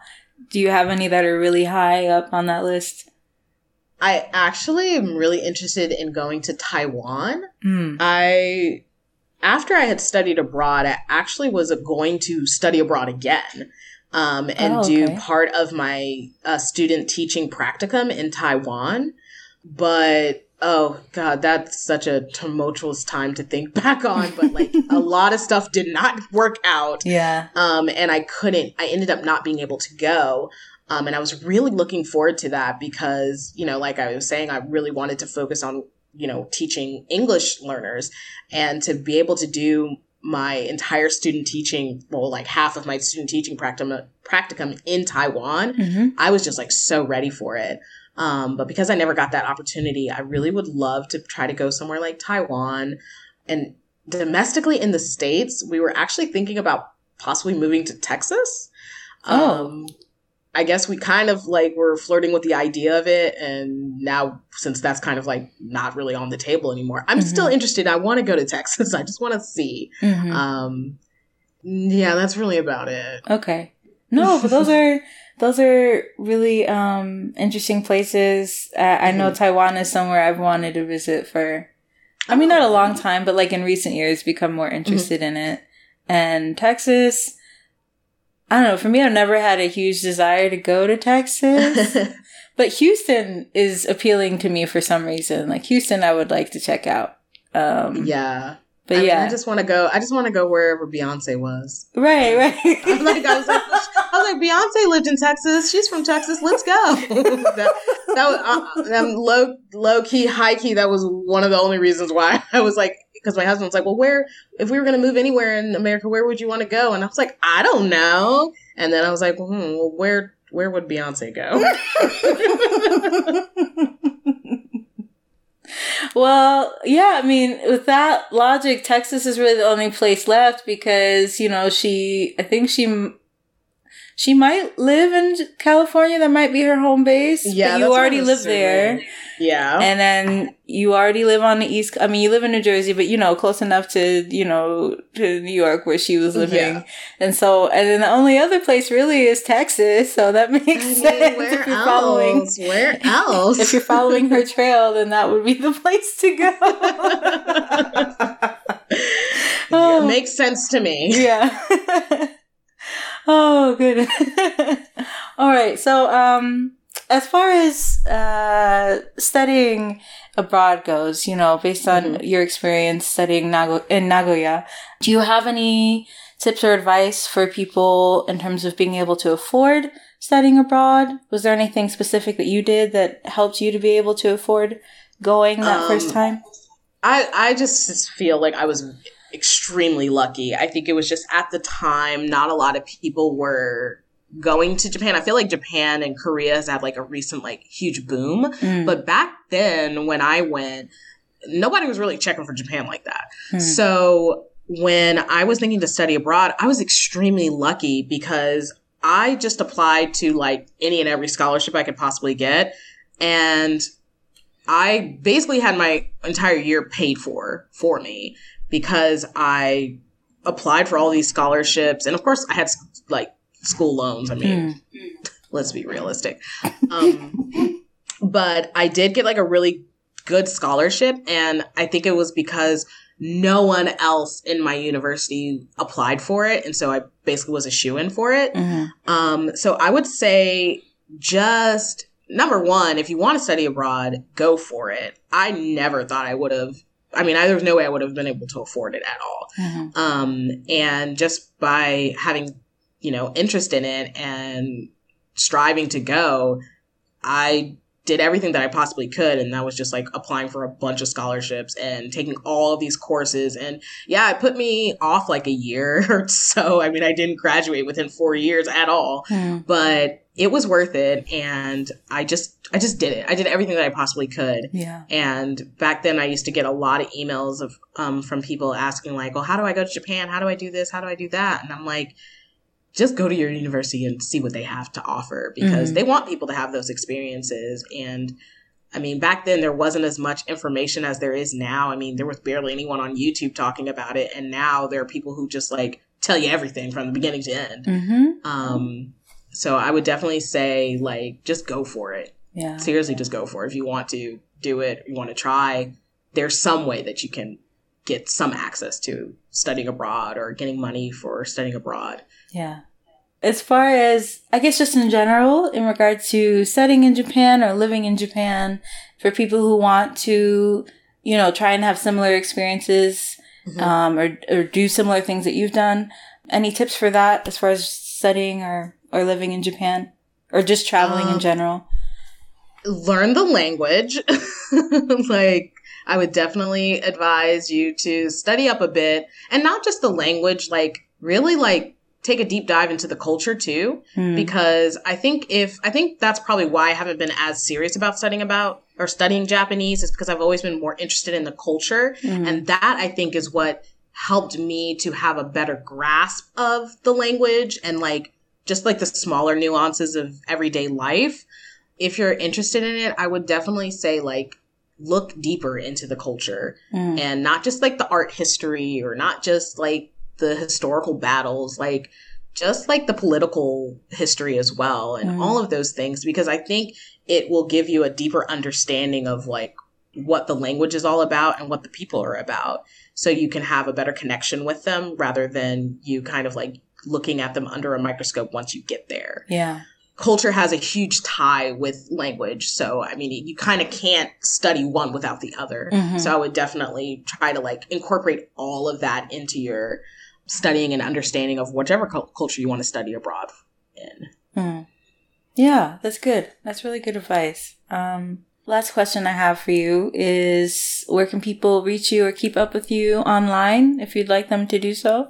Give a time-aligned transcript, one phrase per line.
[0.49, 3.09] do you have any that are really high up on that list?
[3.99, 7.43] I actually am really interested in going to Taiwan.
[7.63, 7.97] Mm.
[7.99, 8.83] I,
[9.43, 13.71] after I had studied abroad, I actually was going to study abroad again.
[14.11, 19.13] Um, and Oh, do part of my uh, student teaching practicum in Taiwan.
[19.63, 24.31] But oh god, that's such a tumultuous time to think back on.
[24.35, 27.03] But like a lot of stuff did not work out.
[27.05, 27.47] Yeah.
[27.55, 28.73] um, and I couldn't.
[28.79, 30.49] I ended up not being able to go.
[30.89, 34.27] Um, and I was really looking forward to that because, you know, like I was
[34.27, 38.11] saying, I really wanted to focus on, you know, teaching English learners
[38.51, 42.97] and to be able to do my entire student teaching, well, like half of my
[42.97, 45.75] student teaching practicum, practicum in Taiwan.
[45.75, 47.79] hmm I was just like so ready for it.
[48.17, 51.53] Um, but because I never got that opportunity, I really would love to try to
[51.53, 52.97] go somewhere like Taiwan.
[53.47, 53.75] And
[54.07, 58.69] domestically in the States, we were actually thinking about possibly moving to Texas.
[59.25, 59.65] Oh.
[59.65, 59.87] Um,
[60.53, 63.35] I guess we kind of like were flirting with the idea of it.
[63.39, 67.47] And now, since that's kind of like not really on the table anymore, I'm still
[67.47, 67.87] interested.
[67.87, 68.93] I want to go to Texas.
[68.99, 69.91] I just want to see.
[70.01, 70.99] hmm Um,
[71.63, 73.23] yeah, that's really about it.
[73.29, 73.71] Okay.
[74.09, 74.99] No, but those are
[75.41, 78.71] those are really um interesting places.
[78.77, 81.67] Uh, I know Taiwan is somewhere I've wanted to visit for
[82.29, 85.35] I mean not a long time, but like in recent years become more interested in
[85.35, 85.63] it.
[86.07, 87.37] And Texas
[88.51, 91.97] I don't know, for me I've never had a huge desire to go to Texas.
[92.55, 95.49] but Houston is appealing to me for some reason.
[95.49, 97.17] Like Houston I would like to check out.
[97.55, 98.57] Um yeah.
[98.91, 99.23] But I mean, yeah.
[99.23, 99.89] I just want to go.
[99.91, 101.87] I just want to go wherever Beyonce was.
[101.95, 102.55] right, right.
[102.65, 105.71] like I was like, I was like, Beyonce lived in Texas.
[105.71, 106.41] She's from Texas.
[106.41, 106.95] Let's go.
[107.09, 107.73] that,
[108.15, 110.73] that was uh, um, low, low key, high key.
[110.73, 113.73] That was one of the only reasons why I was like, because my husband was
[113.73, 114.27] like, well, where,
[114.59, 116.93] if we were going to move anywhere in America, where would you want to go?
[116.93, 118.51] And I was like, I don't know.
[118.75, 121.63] And then I was like, hmm, well, where, where would Beyonce go?
[126.15, 131.39] Well, yeah, I mean, with that logic, Texas is really the only place left because,
[131.39, 133.13] you know, she, I think she,
[134.21, 136.19] she might live in California.
[136.19, 137.43] That might be her home base.
[137.43, 139.01] Yeah, but you already live there.
[139.39, 139.79] yeah.
[139.79, 141.97] And then you already live on the East.
[141.99, 144.95] I mean, you live in New Jersey, but you know, close enough to, you know,
[145.15, 146.75] to New York where she was living.
[146.75, 146.83] Yeah.
[147.19, 150.13] And so, and then the only other place really is Texas.
[150.13, 152.41] So that makes I mean, sense where if you're following.
[152.41, 152.59] else?
[152.59, 153.57] Where else?
[153.71, 156.55] If you're following her trail, then that would be the place to go.
[158.91, 158.97] yeah,
[159.71, 160.05] oh.
[160.07, 161.09] makes sense to me.
[161.11, 162.27] yeah.
[163.27, 164.07] Oh, good.
[165.37, 165.79] All right.
[165.79, 166.73] So, um,
[167.09, 170.01] as far as uh, studying
[170.37, 172.19] abroad goes, you know, based on Mhm.
[172.27, 174.65] your experience studying Nago- in Nagoya,
[175.01, 176.07] do you have any
[176.39, 181.07] tips or advice for people in terms of being able to afford studying abroad?
[181.29, 184.79] Was there anything specific that you did that helped you to be able to afford
[185.21, 186.41] going that Um, first time?
[187.03, 188.83] I I just feel like I was
[189.33, 190.55] extremely lucky.
[190.55, 194.03] I think it was just at the time not a lot of people were
[194.39, 195.15] going to Japan.
[195.15, 198.85] I feel like Japan and Korea has had like a recent like huge boom, Mm.
[198.85, 200.89] but back then when I went,
[201.47, 203.25] nobody was really checking for Japan like that.
[203.51, 203.59] Hmm.
[203.59, 209.59] So when I was thinking to study abroad, I was extremely lucky because I just
[209.59, 212.75] applied to like any and every scholarship I could possibly get.
[213.19, 213.81] And
[214.67, 218.37] I basically had my entire year paid for for me
[218.71, 219.99] because I
[220.45, 222.07] applied for all these scholarships.
[222.07, 222.67] And of course, I had
[223.09, 223.31] like
[223.61, 224.31] school loans.
[224.31, 224.81] I mean,
[225.51, 226.41] let's be realistic.
[226.89, 227.83] Um,
[228.21, 229.85] but I did get like a really
[230.25, 231.15] good scholarship.
[231.27, 232.87] And I think it was because
[233.19, 236.65] no one else in my university applied for it.
[236.65, 238.53] And so I basically was a shoo in for it.
[238.55, 238.89] Mhm.
[239.05, 240.81] Um, so I would say
[241.19, 245.19] just number one, if you want to study abroad, go for it.
[245.31, 246.75] I never thought I would have.
[247.13, 249.03] I mean, I, there was no way I would have been able to afford it
[249.03, 249.47] at all.
[249.59, 249.97] Mhm.
[249.97, 252.59] Um, and just by having,
[252.99, 254.89] you know, interest in it and
[255.35, 256.61] striving to go,
[257.23, 259.37] I did everything that I possibly could.
[259.37, 262.79] And that was just like applying for a bunch of scholarships and taking all of
[262.79, 263.55] these courses.
[263.55, 266.81] And yeah, it put me off like a year or so.
[266.81, 269.65] I mean, I didn't graduate within four years at all Mm.
[269.67, 273.75] but it was worth it and i just i just did it i did everything
[273.75, 275.03] that i possibly could Yeah.
[275.09, 278.73] and back then i used to get a lot of emails of um, from people
[278.73, 280.99] asking like well how do i go to japan how do i do this how
[281.01, 282.15] do i do that and i'm like
[282.93, 285.95] just go to your university and see what they have to offer because Mhm.
[285.95, 288.33] they want people to have those experiences and
[288.93, 291.89] I mean, back then there wasn't as much information as there is now.
[291.91, 295.05] I mean, there was barely anyone on YouTube talking about it, and now there are
[295.05, 297.85] people who just like tell you everything from the beginning to end.
[297.85, 298.25] Mm-hmm.
[298.45, 299.13] Um,
[299.51, 302.33] so I would definitely say like just go for it.
[302.53, 302.77] Yeah.
[302.77, 303.67] Seriously, just go for it.
[303.67, 305.93] If you want to do it, you want to try.
[306.33, 307.59] There's some way that you can
[308.05, 312.23] get some access to studying abroad or getting money for studying abroad.
[312.51, 312.81] Yeah.
[313.43, 317.73] As far as, I guess, just in general, in regards to studying in Japan or
[317.73, 318.81] living in Japan,
[319.19, 320.85] for people who want to,
[321.23, 323.37] you know, try and have similar experiences
[323.67, 323.81] Mhm.
[323.81, 326.11] um, or, or do similar things that you've done,
[326.49, 330.11] any tips for that as far as studying or, or living in Japan
[330.51, 331.87] or just traveling in Um, general?
[332.85, 334.17] Learn the language.
[335.29, 335.73] like
[336.07, 340.69] I would definitely advise you to study up a bit and not just the language,
[340.69, 344.03] like really like take a deep dive into the culture too.
[344.15, 344.35] Hmm.
[344.35, 348.17] because I think if I think that's probably why I haven't been as serious about
[348.17, 352.15] studying about or studying Japanese is because I've always been more interested in the culture
[352.23, 352.47] Mhm.
[352.47, 353.83] and that I think is what
[354.13, 358.33] helped me to have a better grasp of the language and like
[358.65, 361.45] just like the smaller nuances of everyday life.
[361.97, 364.55] If you're interested in it, I would definitely say like
[364.99, 367.19] look deeper into the culture Mm.
[367.19, 372.09] and not just like the art history or not just like the historical battles, like
[372.53, 375.41] just like the political history as well and Mm.
[375.41, 376.95] all of those things because I think
[377.27, 379.73] it will give you a deeper understanding of like
[380.13, 382.81] what the language is all about and what the people are about
[383.13, 386.75] so you can have a better connection with them rather than you kind of like
[387.05, 389.81] looking at them under a microscope once you get there Yeah.
[390.17, 392.67] culture has a huge tie with language.
[392.67, 395.89] So, I mean, you kind of can't study one without the other.
[395.91, 396.19] Mhm.
[396.21, 400.01] So, I would definitely try to like incorporate all of that into your
[400.45, 403.49] studying and understanding of whichever cul- culture you want to study abroad
[403.95, 404.29] in.
[404.53, 404.79] Hmm.
[405.55, 406.51] Yeah, that's good.
[406.63, 407.75] That's really good advice.
[407.89, 412.55] Um, last question I have for you is where can people reach you or keep
[412.55, 415.29] up with you online if you'd like them to do so?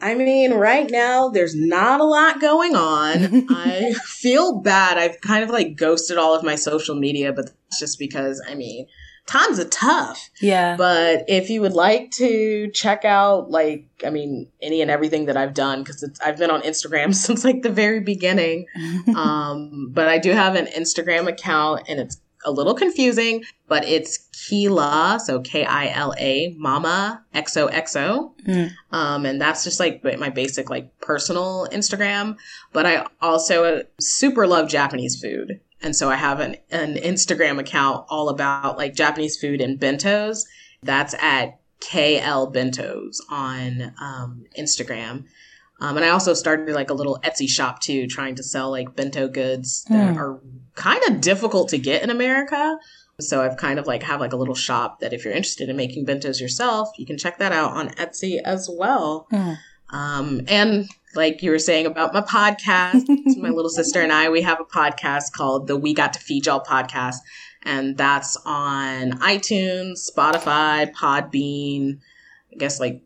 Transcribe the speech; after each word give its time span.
I 0.00 0.14
mean, 0.14 0.54
right 0.54 0.88
now 0.90 1.28
there's 1.28 1.56
not 1.56 2.00
a 2.00 2.04
lot 2.04 2.40
going 2.40 2.76
on. 2.76 3.46
I 3.50 3.94
feel 4.04 4.60
bad. 4.60 4.96
I've 4.96 5.20
kind 5.20 5.42
of 5.42 5.50
like 5.50 5.76
ghosted 5.76 6.18
all 6.18 6.34
of 6.34 6.44
my 6.44 6.54
social 6.54 6.94
media, 6.94 7.32
but 7.32 7.46
that's 7.46 7.80
just 7.80 7.98
because 7.98 8.42
I 8.48 8.54
mean, 8.54 8.86
times 9.28 9.60
are 9.60 9.68
tough. 9.68 10.30
Yeah. 10.40 10.76
But 10.76 11.24
if 11.28 11.50
you 11.50 11.60
would 11.60 11.74
like 11.74 12.10
to 12.12 12.70
check 12.72 13.04
out, 13.04 13.50
like, 13.50 13.86
I 14.04 14.10
mean, 14.10 14.48
any 14.60 14.82
and 14.82 14.90
everything 14.90 15.26
that 15.26 15.36
I've 15.36 15.54
done, 15.54 15.82
because 15.82 16.02
I've 16.24 16.38
been 16.38 16.50
on 16.50 16.62
Instagram 16.62 17.14
since 17.14 17.44
like 17.44 17.62
the 17.62 17.70
very 17.70 18.00
beginning. 18.00 18.66
um, 19.16 19.90
but 19.90 20.08
I 20.08 20.18
do 20.18 20.32
have 20.32 20.56
an 20.56 20.66
Instagram 20.66 21.28
account, 21.28 21.84
and 21.88 22.00
it's 22.00 22.20
a 22.44 22.50
little 22.50 22.74
confusing, 22.74 23.44
but 23.66 23.84
it's 23.84 24.18
Kila, 24.48 25.20
so 25.24 25.40
K 25.40 25.64
I 25.64 25.88
L 25.88 26.14
A, 26.18 26.54
Mama 26.56 27.24
XOXO. 27.34 28.32
Mm. 28.46 28.70
Um, 28.92 29.26
and 29.26 29.40
that's 29.40 29.64
just 29.64 29.80
like 29.80 30.02
my 30.18 30.30
basic, 30.30 30.70
like, 30.70 30.98
personal 31.00 31.68
Instagram. 31.72 32.36
But 32.72 32.86
I 32.86 33.06
also 33.20 33.82
super 34.00 34.46
love 34.46 34.68
Japanese 34.68 35.20
food. 35.20 35.60
And 35.82 35.94
so 35.94 36.10
I 36.10 36.16
have 36.16 36.40
an, 36.40 36.56
an 36.70 36.94
Instagram 36.94 37.58
account 37.58 38.06
all 38.08 38.28
about 38.28 38.78
like 38.78 38.94
Japanese 38.94 39.36
food 39.36 39.60
and 39.60 39.78
bentos. 39.78 40.44
That's 40.82 41.14
at 41.20 41.60
KL 41.80 42.52
Bentos 42.52 43.18
on 43.30 43.94
um, 44.00 44.44
Instagram. 44.58 45.24
Um, 45.80 45.96
and 45.96 46.04
I 46.04 46.08
also 46.08 46.34
started 46.34 46.68
like 46.74 46.90
a 46.90 46.94
little 46.94 47.18
Etsy 47.22 47.48
shop 47.48 47.80
too, 47.80 48.06
trying 48.06 48.34
to 48.36 48.42
sell 48.42 48.70
like 48.70 48.96
bento 48.96 49.28
goods 49.28 49.84
that 49.88 50.12
Hmm. 50.14 50.18
are 50.18 50.40
kind 50.74 51.02
of 51.08 51.20
difficult 51.20 51.68
to 51.70 51.78
get 51.78 52.02
in 52.02 52.10
America. 52.10 52.78
So 53.20 53.42
I've 53.42 53.56
kind 53.56 53.78
of 53.78 53.86
like 53.86 54.02
have 54.04 54.20
like 54.20 54.32
a 54.32 54.36
little 54.36 54.54
shop 54.54 55.00
that 55.00 55.12
if 55.12 55.24
you're 55.24 55.34
interested 55.34 55.68
in 55.68 55.76
making 55.76 56.06
bentos 56.06 56.40
yourself, 56.40 56.88
you 56.98 57.06
can 57.06 57.18
check 57.18 57.38
that 57.38 57.52
out 57.52 57.72
on 57.72 57.88
Etsy 57.90 58.40
as 58.44 58.68
well. 58.72 59.26
Hmm. 59.30 59.52
Um, 59.90 60.42
and 60.48 60.88
like 61.14 61.42
you 61.42 61.50
were 61.50 61.58
saying 61.58 61.86
about 61.86 62.12
my 62.12 62.20
podcast, 62.20 63.06
my 63.38 63.48
little 63.48 63.70
sister 63.70 64.00
and 64.02 64.12
I, 64.12 64.28
we 64.28 64.42
have 64.42 64.60
a 64.60 64.64
podcast 64.64 65.32
called 65.32 65.66
the 65.66 65.76
We 65.76 65.94
Got 65.94 66.12
to 66.12 66.20
Feed 66.20 66.46
Y'all 66.46 66.62
podcast. 66.62 67.16
And 67.62 67.96
that's 67.96 68.36
on 68.44 69.12
iTunes, 69.18 70.08
Spotify, 70.14 70.92
Podbean. 70.92 71.98
I 72.52 72.56
guess 72.56 72.78
like 72.80 73.02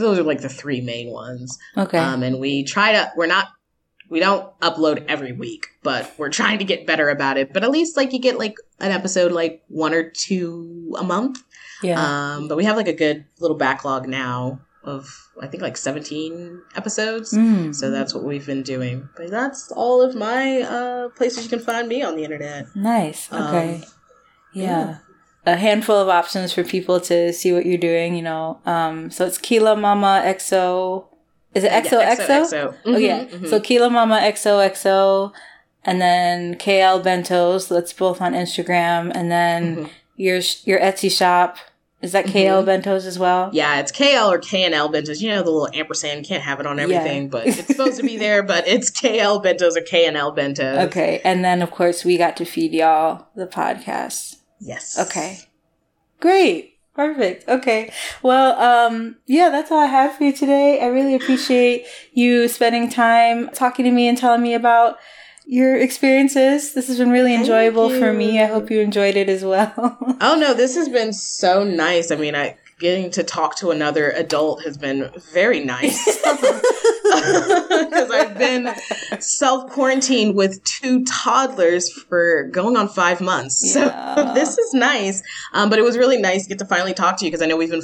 those 0.00 0.18
are 0.18 0.22
like 0.22 0.40
the 0.40 0.48
three 0.48 0.80
main 0.80 1.10
ones. 1.10 1.58
Okay. 1.76 1.98
Um, 1.98 2.22
and 2.22 2.38
we 2.40 2.64
try 2.64 2.92
to, 2.92 3.12
we're 3.16 3.26
not, 3.26 3.48
we 4.10 4.20
don't 4.20 4.58
upload 4.60 5.04
every 5.08 5.32
week, 5.32 5.68
but 5.82 6.12
we're 6.18 6.30
trying 6.30 6.58
to 6.58 6.64
get 6.64 6.86
better 6.86 7.08
about 7.08 7.36
it. 7.38 7.52
But 7.52 7.64
at 7.64 7.70
least 7.70 7.96
like 7.96 8.12
you 8.12 8.20
get 8.20 8.38
like 8.38 8.56
an 8.80 8.92
episode 8.92 9.32
like 9.32 9.62
one 9.68 9.94
or 9.94 10.10
two 10.10 10.94
a 10.98 11.04
month. 11.04 11.42
yeah. 11.82 12.34
Um, 12.34 12.48
but 12.48 12.56
we 12.56 12.64
have 12.64 12.76
like 12.76 12.88
a 12.88 12.92
good 12.92 13.24
little 13.40 13.56
backlog 13.56 14.06
now 14.06 14.60
of 14.84 15.30
I 15.40 15.46
think 15.46 15.62
like 15.62 15.76
17 15.76 16.62
episodes. 16.76 17.32
Mm. 17.32 17.74
So 17.74 17.90
that's 17.90 18.14
what 18.14 18.22
we've 18.24 18.46
been 18.46 18.62
doing. 18.62 19.08
But 19.16 19.30
that's 19.30 19.72
all 19.72 20.02
of 20.02 20.14
my 20.14 20.60
uh, 20.62 21.08
places 21.10 21.44
you 21.44 21.50
can 21.50 21.60
find 21.60 21.88
me 21.88 22.02
on 22.02 22.16
the 22.16 22.24
internet. 22.24 22.74
Nice. 22.76 23.32
Okay. 23.32 23.76
Um, 23.76 23.82
yeah. 24.52 24.98
A 25.46 25.56
handful 25.56 25.96
of 25.96 26.08
options 26.08 26.52
for 26.52 26.64
people 26.64 27.00
to 27.00 27.32
see 27.32 27.52
what 27.52 27.66
you're 27.66 27.76
doing, 27.78 28.14
you 28.14 28.22
know. 28.22 28.60
Um, 28.64 29.10
so 29.10 29.26
it's 29.26 29.36
Kila 29.38 29.76
Mama 29.76 30.22
XO. 30.24 31.04
Is 31.54 31.64
it 31.64 31.70
XO 31.72 32.00
Yeah, 32.00 32.14
XO? 32.16 32.40
XO. 32.50 32.74
Oh, 32.86 32.96
yeah. 32.96 33.24
Mhm, 33.24 33.28
mhm. 33.40 33.48
So 33.50 33.60
Kila 33.60 33.90
Mama 33.90 34.20
XOXO. 34.22 35.32
And 35.84 36.00
then 36.00 36.54
KL 36.56 36.98
Bentos. 37.02 37.68
That's 37.68 37.92
both 37.92 38.20
on 38.22 38.32
Instagram. 38.32 39.12
And 39.14 39.30
then 39.30 39.76
Mhm. 39.76 39.88
your 40.16 40.40
your 40.64 40.80
Etsy 40.80 41.10
shop. 41.10 41.58
Is 42.00 42.12
that 42.12 42.26
KL 42.26 42.62
Mhm. 42.62 42.82
Bentos 42.82 43.06
as 43.06 43.18
well? 43.18 43.48
yeah, 43.52 43.80
it's 43.80 43.90
KL 43.92 44.30
or 44.30 44.38
KNL 44.38 44.90
bentos. 44.90 45.20
You 45.22 45.30
know 45.30 45.42
the 45.42 45.50
little 45.50 45.68
ampersand 45.74 46.26
can't 46.26 46.42
have 46.42 46.60
it 46.60 46.66
on 46.66 46.78
everything, 46.78 47.28
but 47.28 47.46
it's 47.46 47.66
supposed 47.66 47.96
to 47.98 48.02
be 48.02 48.16
there. 48.18 48.42
But 48.42 48.66
it's 48.68 48.90
KL 48.90 49.42
bentos 49.42 49.76
or 49.76 49.80
KNL 49.82 50.32
bentos. 50.36 50.86
Okay. 50.86 51.20
And 51.24 51.42
then, 51.44 51.62
of 51.62 51.70
course, 51.70 52.04
we 52.04 52.16
got 52.18 52.36
to 52.38 52.44
feed 52.44 52.72
y'all 52.72 53.26
the 53.36 53.46
podcast. 53.46 54.36
Yes. 54.60 54.98
Okay. 54.98 55.40
Great. 56.20 56.72
Perfect. 56.94 57.48
Okay. 57.48 57.92
Well, 58.22 58.58
um, 58.60 59.16
yeah, 59.26 59.50
that's 59.50 59.72
all 59.72 59.80
I 59.80 59.86
have 59.86 60.14
for 60.16 60.24
you 60.24 60.32
today. 60.32 60.80
I 60.80 60.86
really 60.86 61.16
appreciate 61.16 61.86
you 62.12 62.46
spending 62.46 62.88
time 62.88 63.48
talking 63.48 63.84
to 63.84 63.90
me 63.90 64.06
and 64.06 64.16
telling 64.16 64.42
me 64.42 64.54
about 64.54 64.98
your 65.44 65.76
experiences. 65.76 66.72
This 66.72 66.86
has 66.86 66.98
been 66.98 67.10
really 67.10 67.34
enjoyable 67.34 67.90
for 67.90 68.12
me. 68.12 68.40
I 68.40 68.46
hope 68.46 68.70
you 68.70 68.80
enjoyed 68.80 69.16
it 69.16 69.28
as 69.28 69.44
well. 69.44 69.98
Oh 70.20 70.36
no, 70.36 70.54
this 70.54 70.76
has 70.76 70.88
been 70.88 71.12
so 71.12 71.64
nice. 71.64 72.10
I 72.12 72.16
mean, 72.16 72.36
I 72.36 72.56
getting 72.80 73.10
to 73.12 73.22
talk 73.22 73.56
to 73.58 73.70
another 73.70 74.10
adult 74.10 74.62
has 74.64 74.76
been 74.76 75.10
very 75.32 75.64
nice 75.64 76.04
because 76.24 78.10
I've 78.10 78.36
been 78.36 78.74
self 79.20 79.70
quarantined 79.70 80.34
with 80.34 80.62
two 80.64 81.04
toddlers 81.04 81.90
for 81.90 82.44
going 82.52 82.76
on 82.76 82.88
five 82.88 83.20
months. 83.20 83.74
Yeah. 83.76 84.14
So 84.16 84.34
this 84.34 84.58
is 84.58 84.74
nice. 84.74 85.22
Um, 85.52 85.70
but 85.70 85.78
it 85.78 85.82
was 85.82 85.96
really 85.96 86.18
nice 86.20 86.44
to 86.44 86.48
get 86.48 86.58
to 86.58 86.64
finally 86.66 86.94
talk 86.94 87.16
to 87.18 87.24
you 87.24 87.30
because 87.30 87.42
I 87.42 87.46
know 87.46 87.56
we've 87.56 87.70
been 87.70 87.82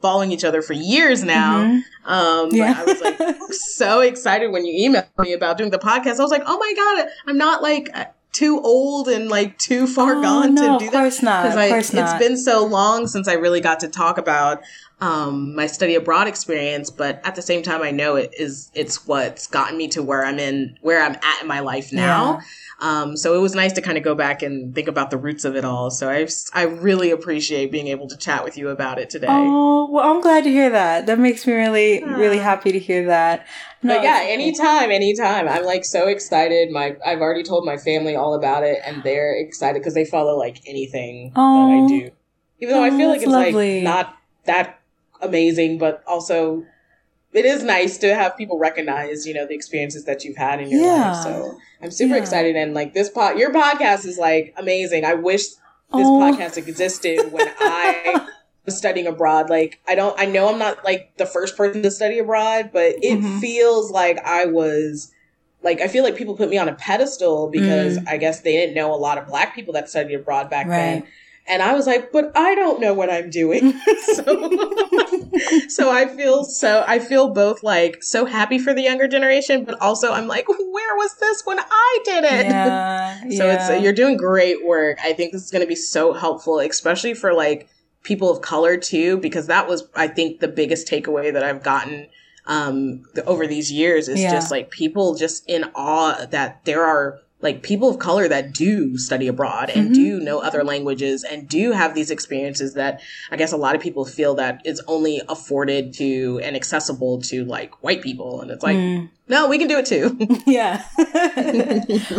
following 0.00 0.32
each 0.32 0.44
other 0.44 0.62
for 0.62 0.72
years 0.72 1.22
now. 1.22 1.62
Mhm. 1.62 1.82
Um, 2.04 2.48
but 2.50 2.56
Yeah. 2.56 2.74
I 2.76 2.84
was 2.84 3.00
like 3.00 3.18
so 3.52 4.00
excited 4.00 4.50
when 4.50 4.64
you 4.66 4.90
emailed 4.90 5.06
me 5.18 5.32
about 5.32 5.56
doing 5.58 5.70
the 5.70 5.78
podcast. 5.78 6.18
I 6.18 6.22
was 6.22 6.30
like, 6.30 6.42
oh 6.46 6.58
my 6.58 6.72
god, 6.74 7.08
I'm 7.26 7.38
not 7.38 7.62
like 7.62 7.88
uh, 7.94 8.06
too 8.32 8.60
old 8.62 9.08
and 9.08 9.28
like 9.28 9.58
too 9.58 9.86
far 9.86 10.16
Oh, 10.16 10.22
gone 10.22 10.54
no, 10.54 10.78
to 10.78 10.84
do 10.84 10.90
that 10.90 10.96
Of 10.96 11.00
course 11.00 11.22
not. 11.22 11.42
Because 11.54 11.88
it's 11.88 11.92
not. 11.94 12.18
been 12.18 12.36
so 12.36 12.64
long 12.64 13.06
since 13.06 13.28
I 13.28 13.34
really 13.34 13.60
got 13.60 13.80
to 13.80 13.88
talk 13.88 14.18
about 14.18 14.62
um, 15.00 15.54
my 15.54 15.66
study 15.66 15.94
abroad 15.96 16.28
experience. 16.28 16.88
But 16.88 17.20
at 17.24 17.34
the 17.34 17.42
same 17.42 17.62
time, 17.62 17.82
I 17.82 17.90
know 17.90 18.16
it 18.16 18.32
is 18.38 18.70
it's 18.74 19.06
what's 19.06 19.46
gotten 19.48 19.76
me 19.76 19.88
to 19.88 20.02
where 20.02 20.24
I'm 20.24 20.38
in 20.38 20.78
where 20.80 21.02
I'm 21.02 21.14
at 21.14 21.42
in 21.42 21.46
my 21.48 21.60
life 21.60 21.92
now. 21.92 22.40
Um, 22.82 23.16
so 23.16 23.36
it 23.36 23.38
was 23.38 23.54
nice 23.54 23.72
to 23.74 23.80
kind 23.80 23.96
of 23.96 24.02
go 24.02 24.16
back 24.16 24.42
and 24.42 24.74
think 24.74 24.88
about 24.88 25.12
the 25.12 25.16
roots 25.16 25.44
of 25.44 25.54
it 25.54 25.64
all. 25.64 25.88
So 25.88 26.10
I 26.10 26.26
I 26.52 26.64
really 26.64 27.12
appreciate 27.12 27.70
being 27.70 27.86
able 27.86 28.08
to 28.08 28.16
chat 28.16 28.42
with 28.42 28.58
you 28.58 28.70
about 28.70 28.98
it 28.98 29.08
today. 29.08 29.28
Oh, 29.30 29.88
well, 29.88 30.10
I'm 30.10 30.20
glad 30.20 30.42
to 30.42 30.50
hear 30.50 30.68
that. 30.68 31.06
That 31.06 31.20
makes 31.20 31.46
me 31.46 31.52
really, 31.52 32.02
really 32.02 32.38
happy 32.38 32.72
to 32.72 32.80
hear 32.80 33.06
that. 33.06 33.46
No, 33.84 33.94
But 33.94 34.02
yeah, 34.02 34.22
anytime, 34.24 34.90
anytime. 34.90 35.46
I'm 35.48 35.64
like 35.64 35.84
so 35.84 36.08
excited. 36.08 36.72
My 36.72 36.96
I've 37.06 37.20
already 37.20 37.44
told 37.44 37.64
my 37.64 37.76
family 37.76 38.16
all 38.16 38.34
about 38.34 38.64
it, 38.64 38.80
and 38.84 39.00
they're 39.04 39.32
excited 39.32 39.78
because 39.78 39.94
they 39.94 40.04
follow 40.04 40.36
like 40.36 40.60
anything 40.66 41.32
Aw. 41.36 41.66
that 41.68 41.84
I 41.84 41.86
do. 41.86 42.10
Even 42.58 42.74
though 42.74 42.84
I 42.84 42.90
feel 42.90 43.08
like 43.08 43.22
it's 43.22 43.30
lovely. 43.30 43.76
like 43.76 43.84
not 43.84 44.16
that 44.46 44.80
amazing, 45.20 45.78
but 45.78 46.02
also 46.08 46.66
it 47.32 47.44
is 47.44 47.62
nice 47.62 47.98
to 47.98 48.14
have 48.14 48.36
people 48.36 48.58
recognize, 48.58 49.26
you 49.26 49.34
know, 49.34 49.46
the 49.46 49.54
experiences 49.54 50.04
that 50.04 50.24
you've 50.24 50.36
had 50.36 50.60
in 50.60 50.68
your 50.70 50.82
Yeah. 50.82 51.12
life. 51.12 51.22
So 51.24 51.58
I'm 51.82 51.90
super 51.90 52.14
Yeah. 52.14 52.20
excited, 52.20 52.56
and 52.56 52.74
like 52.74 52.94
this 52.94 53.08
pod, 53.08 53.38
your 53.38 53.50
podcast 53.52 54.04
is 54.06 54.18
like 54.18 54.54
amazing. 54.56 55.04
I 55.04 55.14
wish 55.14 55.42
this 55.48 55.56
Oh. 55.92 56.20
podcast 56.22 56.56
existed 56.56 57.32
when 57.32 57.48
I 57.60 58.26
was 58.64 58.76
studying 58.78 59.06
abroad. 59.06 59.50
Like 59.50 59.80
I 59.88 59.94
don't 59.94 60.18
I 60.18 60.26
know 60.26 60.48
I'm 60.48 60.58
not 60.58 60.84
like 60.84 61.10
the 61.16 61.26
first 61.26 61.56
person 61.56 61.82
to 61.82 61.90
study 61.90 62.18
abroad, 62.18 62.70
but 62.72 62.94
it 63.02 63.18
Mhm. 63.20 63.40
feels 63.40 63.90
like 63.90 64.18
I 64.24 64.46
was 64.46 65.10
like 65.62 65.80
I 65.80 65.88
feel 65.88 66.02
like 66.04 66.16
people 66.16 66.34
put 66.36 66.48
me 66.50 66.58
on 66.58 66.68
a 66.68 66.74
pedestal 66.74 67.48
because 67.48 67.98
Mm. 67.98 68.08
I 68.08 68.16
guess 68.16 68.40
they 68.40 68.52
didn't 68.52 68.74
know 68.74 68.92
a 68.94 68.96
lot 68.96 69.16
of 69.18 69.26
black 69.26 69.54
people 69.54 69.72
that 69.74 69.88
studied 69.88 70.14
abroad 70.14 70.48
back 70.50 70.68
then. 70.68 71.04
And 71.46 71.60
I 71.62 71.74
was 71.74 71.86
like, 71.88 72.12
but 72.12 72.30
I 72.36 72.54
don't 72.54 72.80
know 72.80 72.94
what 72.94 73.10
I'm 73.10 73.28
doing. 73.30 73.74
so, 74.14 74.22
so 75.68 75.90
I 75.90 76.06
feel 76.08 76.44
so 76.44 76.84
I 76.86 76.98
feel 76.98 77.30
both 77.30 77.62
like 77.62 78.02
so 78.02 78.24
happy 78.24 78.58
for 78.58 78.74
the 78.74 78.82
younger 78.82 79.08
generation, 79.08 79.64
but 79.64 79.80
also 79.80 80.12
I'm 80.12 80.26
like, 80.26 80.48
where 80.48 80.96
was 80.96 81.16
this 81.20 81.42
when 81.44 81.58
I 81.58 81.98
did 82.04 82.24
it? 82.24 82.46
Yeah. 82.46 83.20
So 83.36 83.46
yeah. 83.46 83.72
it's 83.72 83.82
you're 83.82 83.92
doing 83.92 84.16
great 84.16 84.64
work. 84.66 84.98
I 85.02 85.12
think 85.12 85.32
this 85.32 85.44
is 85.44 85.50
going 85.50 85.62
to 85.62 85.68
be 85.68 85.76
so 85.76 86.12
helpful, 86.12 86.58
especially 86.60 87.14
for 87.14 87.32
like 87.32 87.68
people 88.02 88.30
of 88.30 88.42
color 88.42 88.76
too, 88.76 89.18
because 89.18 89.46
that 89.46 89.68
was 89.68 89.88
I 89.94 90.08
think 90.08 90.40
the 90.40 90.48
biggest 90.48 90.88
takeaway 90.88 91.32
that 91.32 91.42
I've 91.44 91.62
gotten 91.62 92.08
um 92.46 93.04
the, 93.14 93.24
over 93.26 93.46
these 93.46 93.70
years 93.70 94.08
is 94.08 94.20
Yeah. 94.20 94.32
just 94.32 94.50
like 94.50 94.70
people 94.70 95.14
just 95.14 95.48
in 95.48 95.64
awe 95.76 96.26
that 96.30 96.64
there 96.64 96.84
are 96.84 97.20
like 97.42 97.62
people 97.62 97.88
of 97.90 97.98
color 97.98 98.28
that 98.28 98.52
do 98.54 98.96
study 98.96 99.26
abroad 99.28 99.70
and 99.74 99.90
Mhm. 99.90 99.94
do 99.94 100.20
know 100.20 100.38
other 100.38 100.62
languages 100.64 101.24
and 101.24 101.48
do 101.48 101.72
have 101.72 101.94
these 101.94 102.10
experiences 102.10 102.74
that 102.74 103.00
I 103.30 103.36
guess 103.36 103.52
a 103.52 103.56
lot 103.56 103.74
of 103.74 103.82
people 103.82 104.04
feel 104.04 104.34
that 104.36 104.60
it's 104.64 104.80
only 104.86 105.20
afforded 105.28 105.92
to 105.94 106.40
and 106.42 106.54
accessible 106.56 107.20
to 107.22 107.44
like 107.44 107.82
white 107.82 108.00
people 108.00 108.40
and 108.40 108.50
it's 108.50 108.62
like 108.62 108.76
Mm. 108.76 109.08
No 109.28 109.48
we 109.48 109.58
can 109.58 109.68
do 109.68 109.78
it 109.78 109.86
too 109.86 110.16
yeah. 110.46 110.84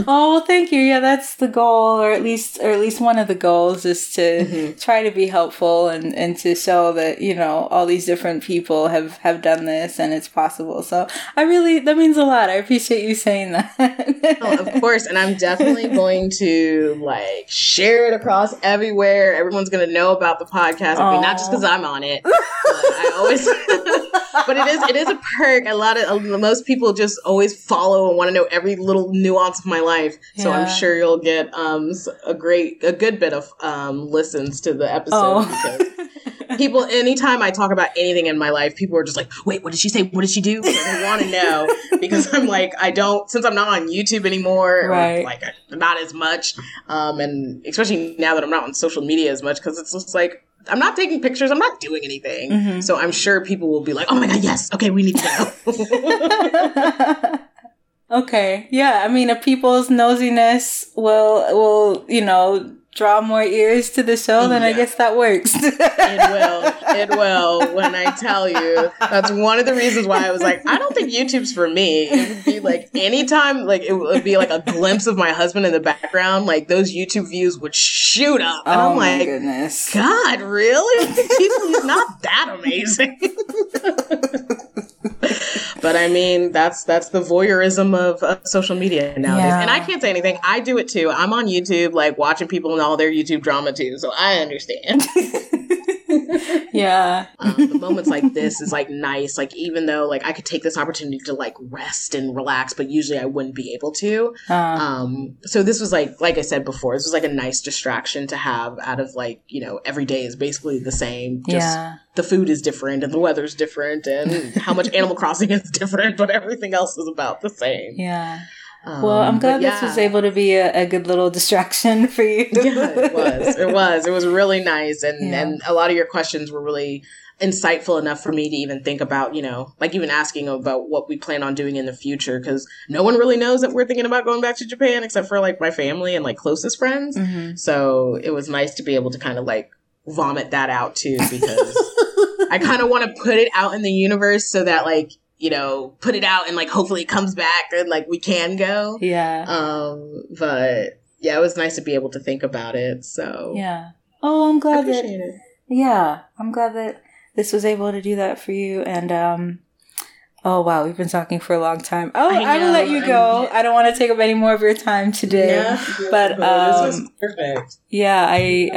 oh, 0.08 0.34
well, 0.34 0.42
thank 0.46 0.72
you. 0.72 0.80
Yeah, 0.80 1.00
that's 1.00 1.36
the 1.36 1.48
goal, 1.48 2.00
or 2.02 2.12
at 2.12 2.24
least, 2.24 2.60
or 2.62 2.72
at 2.72 2.80
least 2.80 3.00
one 3.02 3.18
of 3.18 3.28
the 3.28 3.36
goals, 3.36 3.86
is 3.86 4.12
to 4.14 4.22
Mhm. 4.46 4.82
try 4.82 5.04
to 5.04 5.12
be 5.12 5.28
helpful 5.28 5.90
and 5.90 6.14
and 6.16 6.38
to 6.38 6.56
show 6.56 6.92
that 6.94 7.22
you 7.22 7.36
know 7.36 7.68
all 7.72 7.86
these 7.86 8.06
different 8.06 8.44
people 8.44 8.88
have 8.88 9.18
have 9.18 9.42
done 9.42 9.66
this 9.66 10.00
and 10.00 10.14
it's 10.14 10.28
possible. 10.28 10.82
So 10.84 11.08
I 11.36 11.44
really 11.44 11.80
that 11.80 11.98
means 11.98 12.18
a 12.18 12.24
lot. 12.26 12.50
I 12.50 12.54
appreciate 12.54 13.04
you 13.08 13.16
saying 13.16 13.52
that. 13.54 14.38
Oh, 14.42 14.58
of 14.58 14.82
course, 14.82 15.06
and 15.06 15.18
I'm 15.18 15.36
definitely 15.36 15.88
going 16.02 16.30
to 16.40 16.96
like 17.04 17.46
share 17.48 18.08
it 18.08 18.14
across 18.14 18.56
everywhere. 18.64 19.36
Everyone's 19.36 19.70
going 19.70 19.86
to 19.88 19.94
know 19.94 20.16
about 20.16 20.40
the 20.40 20.46
podcast. 20.46 20.98
I 20.98 21.12
mean, 21.14 21.22
not 21.22 21.38
just 21.38 21.52
because 21.52 21.64
I'm 21.64 21.86
on 21.86 22.04
it. 22.04 22.24
But 22.66 22.76
I 22.76 23.12
always, 23.16 23.46
but 24.48 24.58
it 24.58 24.68
is 24.68 24.84
it 24.90 24.96
is 24.96 25.10
a 25.10 25.20
perk. 25.38 25.66
A 25.68 25.74
lot 25.76 25.98
of 26.02 26.26
uh, 26.26 26.38
most 26.38 26.66
people 26.66 26.94
just 26.94 27.20
always 27.26 27.56
follow 27.66 28.08
and 28.10 28.18
want 28.18 28.30
to 28.30 28.34
know 28.34 28.46
every 28.52 28.76
little 28.76 29.12
nuance 29.14 29.60
of 29.60 29.66
my 29.66 29.80
life. 29.80 30.18
So 30.38 30.52
I'm 30.52 30.68
sure 30.68 30.98
you'll 30.98 31.18
get 31.20 31.54
um 31.54 31.92
a 32.26 32.34
great 32.34 32.84
a 32.84 32.92
good 32.94 33.20
bit 33.20 33.34
of 33.34 33.52
um 33.62 34.10
listens 34.10 34.62
to 34.62 34.74
the 34.74 34.92
episode 34.92 35.46
because 35.46 35.82
Oh. 36.50 36.58
people 36.58 36.84
anytime 36.84 37.42
i 37.42 37.50
talk 37.50 37.72
about 37.72 37.88
anything 37.98 38.28
in 38.28 38.38
my 38.38 38.50
life 38.52 38.76
people 38.76 38.96
are 38.96 39.04
just 39.04 39.18
like 39.18 39.28
wait 39.46 39.64
what 39.64 39.72
did 39.72 39.80
she 39.80 39.90
say 39.90 40.04
what 40.04 40.22
did 40.22 40.30
she 40.30 40.42
do 40.42 40.62
Like, 40.62 40.76
i 40.78 41.04
want 41.04 41.22
to 41.24 41.32
know 41.32 41.68
because 42.00 42.32
i'm 42.34 42.46
like 42.46 42.74
i 42.80 42.92
don't 42.92 43.28
since 43.30 43.44
i'm 43.46 43.56
not 43.56 43.68
on 43.70 43.88
youtube 43.88 44.26
anymore 44.26 44.88
Right. 44.88 45.22
or 45.22 45.24
like 45.24 45.42
not 45.72 45.98
as 46.00 46.14
much 46.14 46.54
um 46.90 47.20
and 47.20 47.66
especially 47.66 48.16
now 48.20 48.36
that 48.36 48.44
i'm 48.44 48.52
not 48.52 48.64
on 48.66 48.74
social 48.76 49.02
media 49.04 49.32
as 49.32 49.42
much 49.42 49.58
because 49.58 49.80
it's 49.80 49.94
just 49.94 50.14
like 50.14 50.46
i'm 50.68 50.80
not 50.80 50.96
taking 50.96 51.22
pictures 51.22 51.52
i'm 51.52 51.60
not 51.60 51.80
doing 51.80 52.02
anything 52.04 52.50
Mhm. 52.52 52.84
so 52.84 52.98
i'm 52.98 53.12
sure 53.12 53.42
people 53.44 53.70
will 53.70 53.84
be 53.84 53.94
like 53.94 54.08
oh 54.10 54.16
my 54.16 54.28
god 54.28 54.44
yes 54.44 54.70
okay 54.74 54.90
we 54.90 55.04
need 55.04 55.18
to 55.18 55.26
know 55.26 57.40
okay. 58.22 58.68
Yeah. 58.70 59.02
I 59.04 59.08
mean, 59.08 59.30
a 59.30 59.36
people's 59.36 59.90
nosiness 59.90 60.86
will 60.96 61.46
will 61.54 62.06
you 62.08 62.24
know 62.24 62.76
draw 62.96 63.22
more 63.22 63.42
ears 63.44 63.90
to 63.92 64.04
the 64.04 64.16
show, 64.16 64.48
then 64.48 64.62
I 64.62 64.74
guess 64.74 64.96
that 64.96 65.18
works. 65.18 65.52
It 65.56 65.64
will. 65.80 66.96
It 66.96 67.10
will. 67.10 67.74
When 67.76 67.96
I 67.96 68.12
tell 68.16 68.48
you, 68.48 68.92
that's 69.00 69.32
one 69.32 69.60
of 69.60 69.66
the 69.66 69.74
reasons 69.74 70.06
why 70.08 70.28
I 70.28 70.32
was 70.32 70.42
like, 70.42 70.62
I 70.68 70.78
don't 70.78 70.94
think 70.94 71.12
YouTube's 71.12 71.52
for 71.54 71.68
me. 71.70 72.04
It 72.10 72.30
would 72.36 72.46
be 72.46 72.60
like 72.60 72.90
anytime, 72.94 73.66
like 73.66 73.82
it 73.82 73.94
would 73.94 74.24
be 74.24 74.38
like 74.38 74.52
a 74.52 74.64
glimpse 74.72 75.08
of 75.08 75.18
my 75.18 75.32
husband 75.32 75.66
in 75.66 75.72
the 75.72 75.80
background, 75.80 76.46
like 76.46 76.68
those 76.68 76.94
YouTube 76.94 77.30
views 77.30 77.58
would 77.58 77.74
shoot 77.76 78.42
up, 78.42 78.64
and 78.68 78.80
oh 78.80 78.92
I'm 78.92 78.96
my 78.98 79.18
like, 79.18 79.28
goodness. 79.28 79.94
God, 79.94 80.42
really? 80.42 81.08
He's 81.08 81.84
not 81.86 82.22
that 82.22 82.58
amazing. 82.60 83.20
but 85.84 85.98
I 85.98 86.08
mean, 86.08 86.54
that's 86.54 86.86
that's 86.86 87.10
the 87.10 87.20
voyeurism 87.20 87.94
of, 87.94 88.24
of 88.24 88.48
social 88.48 88.76
media 88.76 89.20
nowadays. 89.20 89.46
Yeah. 89.46 89.62
And 89.62 89.70
I 89.70 89.82
can't 89.82 90.02
say 90.02 90.10
anything. 90.10 90.40
I 90.42 90.62
do 90.62 90.78
it 90.78 90.88
too. 90.88 91.12
I'm 91.12 91.34
on 91.34 91.46
YouTube, 91.48 91.92
like 91.92 92.18
watching 92.18 92.48
people 92.48 92.72
and 92.72 92.82
all 92.82 92.96
their 92.96 93.12
YouTube 93.12 93.42
drama 93.42 93.74
too. 93.74 94.00
So 94.00 94.12
I 94.18 94.40
understand. 94.40 95.04
yeah. 96.74 97.28
um, 97.40 97.56
but 97.56 97.80
moments 97.80 98.10
like 98.10 98.34
this 98.34 98.62
is 98.62 98.72
like 98.72 98.90
nice. 98.90 99.38
Like 99.38 99.56
even 99.56 99.86
though 99.86 100.08
like 100.08 100.26
I 100.26 100.34
could 100.34 100.46
take 100.46 100.64
this 100.64 100.78
opportunity 100.78 101.20
to 101.26 101.34
like 101.34 101.56
rest 101.60 102.16
and 102.16 102.36
relax, 102.36 102.74
but 102.74 102.90
usually 102.90 103.20
I 103.20 103.26
wouldn't 103.26 103.56
be 103.56 103.74
able 103.74 103.92
to. 103.94 104.36
Uh, 104.50 104.54
Um, 105.04 105.38
so 105.44 105.64
this 105.64 105.80
was 105.80 105.92
like, 105.92 106.20
like 106.22 106.38
I 106.38 106.42
said 106.42 106.66
before, 106.66 106.96
this 106.96 107.06
was 107.06 107.14
like 107.14 107.24
a 107.24 107.34
nice 107.34 107.62
distraction 107.62 108.28
to 108.28 108.38
have 108.38 108.78
out 108.82 109.00
of 109.00 109.14
like, 109.16 109.42
you 109.48 109.62
know, 109.62 109.80
every 109.86 110.06
day 110.06 110.24
is 110.24 110.36
basically 110.36 110.80
the 110.80 110.92
same. 110.92 111.44
Just 111.48 111.78
yeah. 111.78 111.96
the 112.16 112.24
food 112.24 112.50
is 112.50 112.62
different 112.62 113.04
and 113.04 113.14
the 113.14 113.20
weather's 113.20 113.56
different 113.56 114.08
and 114.08 114.56
how 114.56 114.74
much 114.74 114.88
Animal 114.94 115.16
Crossing 115.16 115.52
is 115.52 115.70
different, 115.72 116.18
but 116.18 116.30
everything 116.30 116.74
else 116.74 116.98
is 116.98 117.08
about 117.08 117.42
the 117.42 117.50
same. 117.50 117.94
Yeah. 117.98 118.42
Um, 118.86 119.02
Well, 119.02 119.20
I'm 119.20 119.36
but 119.40 119.60
glad 119.60 119.62
this 119.62 119.82
was 119.82 119.98
able 119.98 120.22
to 120.22 120.32
be 120.32 120.54
a, 120.54 120.84
a 120.84 120.86
good 120.86 121.08
little 121.08 121.30
distraction 121.30 122.08
for 122.16 122.24
you. 122.24 122.48
yeah, 122.52 122.90
it 122.90 123.14
was. 123.14 123.58
It 123.58 123.72
was. 123.74 124.08
It 124.08 124.12
was 124.12 124.26
really 124.26 124.62
nice, 124.64 125.04
and 125.04 125.30
Yeah. 125.30 125.42
and 125.42 125.62
a 125.66 125.74
lot 125.74 125.90
of 125.90 125.96
your 125.96 126.06
questions 126.06 126.52
were 126.52 126.62
really 126.62 127.04
insightful 127.42 128.00
enough 128.00 128.22
for 128.22 128.32
me 128.32 128.50
to 128.50 128.56
even 128.56 128.84
think 128.84 129.02
about. 129.02 129.36
You 129.36 129.42
know, 129.42 129.74
like 129.80 129.96
even 129.96 130.10
asking 130.10 130.48
about 130.50 130.90
what 130.90 131.08
we 131.10 131.18
plan 131.18 131.44
on 131.44 131.56
doing 131.56 131.76
in 131.78 131.86
the 131.86 131.94
future, 131.94 132.40
because 132.40 132.68
no 132.90 133.04
one 133.04 133.16
really 133.18 133.38
knows 133.38 133.62
that 133.62 133.72
we're 133.72 133.86
thinking 133.86 134.06
about 134.06 134.26
going 134.26 134.42
back 134.42 134.58
to 134.58 134.66
Japan 134.68 135.04
except 135.04 135.28
for 135.28 135.40
like 135.40 135.60
my 135.62 135.72
family 135.72 136.16
and 136.16 136.24
like 136.26 136.38
closest 136.38 136.78
friends. 136.78 137.18
hmm 137.18 137.56
So 137.56 138.16
it 138.22 138.32
was 138.32 138.50
nice 138.50 138.76
to 138.76 138.84
be 138.84 138.96
able 138.96 139.12
to 139.12 139.18
kind 139.20 139.38
of 139.40 139.46
like 139.46 139.72
vomit 140.08 140.52
that 140.52 140.70
out 140.70 140.96
too, 140.98 141.18
because 141.30 141.76
I 142.52 142.60
kind 142.62 142.82
of 142.82 142.90
want 142.90 143.06
to 143.16 143.24
put 143.24 143.36
it 143.38 143.50
out 143.56 143.74
in 143.74 143.82
the 143.82 143.92
universe 143.92 144.50
so 144.50 144.64
that 144.66 144.86
like 144.86 145.12
you 145.44 145.50
know 145.50 145.90
put 146.00 146.16
it 146.16 146.24
out 146.24 146.48
and 146.48 146.56
like 146.56 146.70
hopefully 146.70 147.02
it 147.02 147.10
comes 147.10 147.36
back 147.36 147.66
and 147.74 147.90
like 147.90 148.08
we 148.08 148.18
can 148.18 148.56
go. 148.56 148.98
Yeah. 149.02 149.44
Um, 149.46 150.24
but 150.40 151.02
yeah, 151.20 151.38
it 151.38 151.42
was 151.42 151.58
nice 151.58 151.76
to 151.76 151.82
be 151.82 151.96
able 151.96 152.10
to 152.12 152.20
think 152.20 152.44
about 152.44 152.76
it. 152.76 153.04
So 153.04 153.52
yeah. 153.54 153.92
Oh, 154.22 154.50
I'm 154.50 154.62
glad 154.62 154.88
that. 154.88 155.04
it. 155.04 155.36
Yeah, 155.68 156.22
I'm 156.40 156.54
glad 156.54 156.76
that 156.76 157.04
this 157.36 157.52
was 157.52 157.66
able 157.66 157.92
to 157.92 158.02
do 158.02 158.16
that 158.16 158.40
for 158.40 158.54
you. 158.54 158.84
And 158.84 159.12
um, 159.12 159.60
oh 160.46 160.62
wow, 160.62 160.84
we've 160.86 160.98
been 160.98 161.08
talking 161.10 161.40
for 161.40 161.54
a 161.54 161.60
long 161.60 161.80
time. 161.80 162.12
Oh, 162.16 162.30
I 162.30 162.56
I, 162.56 162.58
will 162.60 162.72
let 162.72 162.90
you 162.90 163.02
go. 163.02 163.08
know. 163.08 163.50
I 163.52 163.62
don't 163.62 163.74
want 163.74 163.94
to 163.94 163.98
take 163.98 164.12
up 164.12 164.20
any 164.20 164.34
more 164.34 164.54
of 164.54 164.62
your 164.62 164.74
time 164.74 165.12
today. 165.12 165.56
Yeah, 165.56 165.84
but, 166.12 166.30
this 166.38 166.38
was 166.40 167.00
um, 167.00 167.10
perfect. 167.20 167.78
Yeah, 167.90 168.26
I 168.28 168.70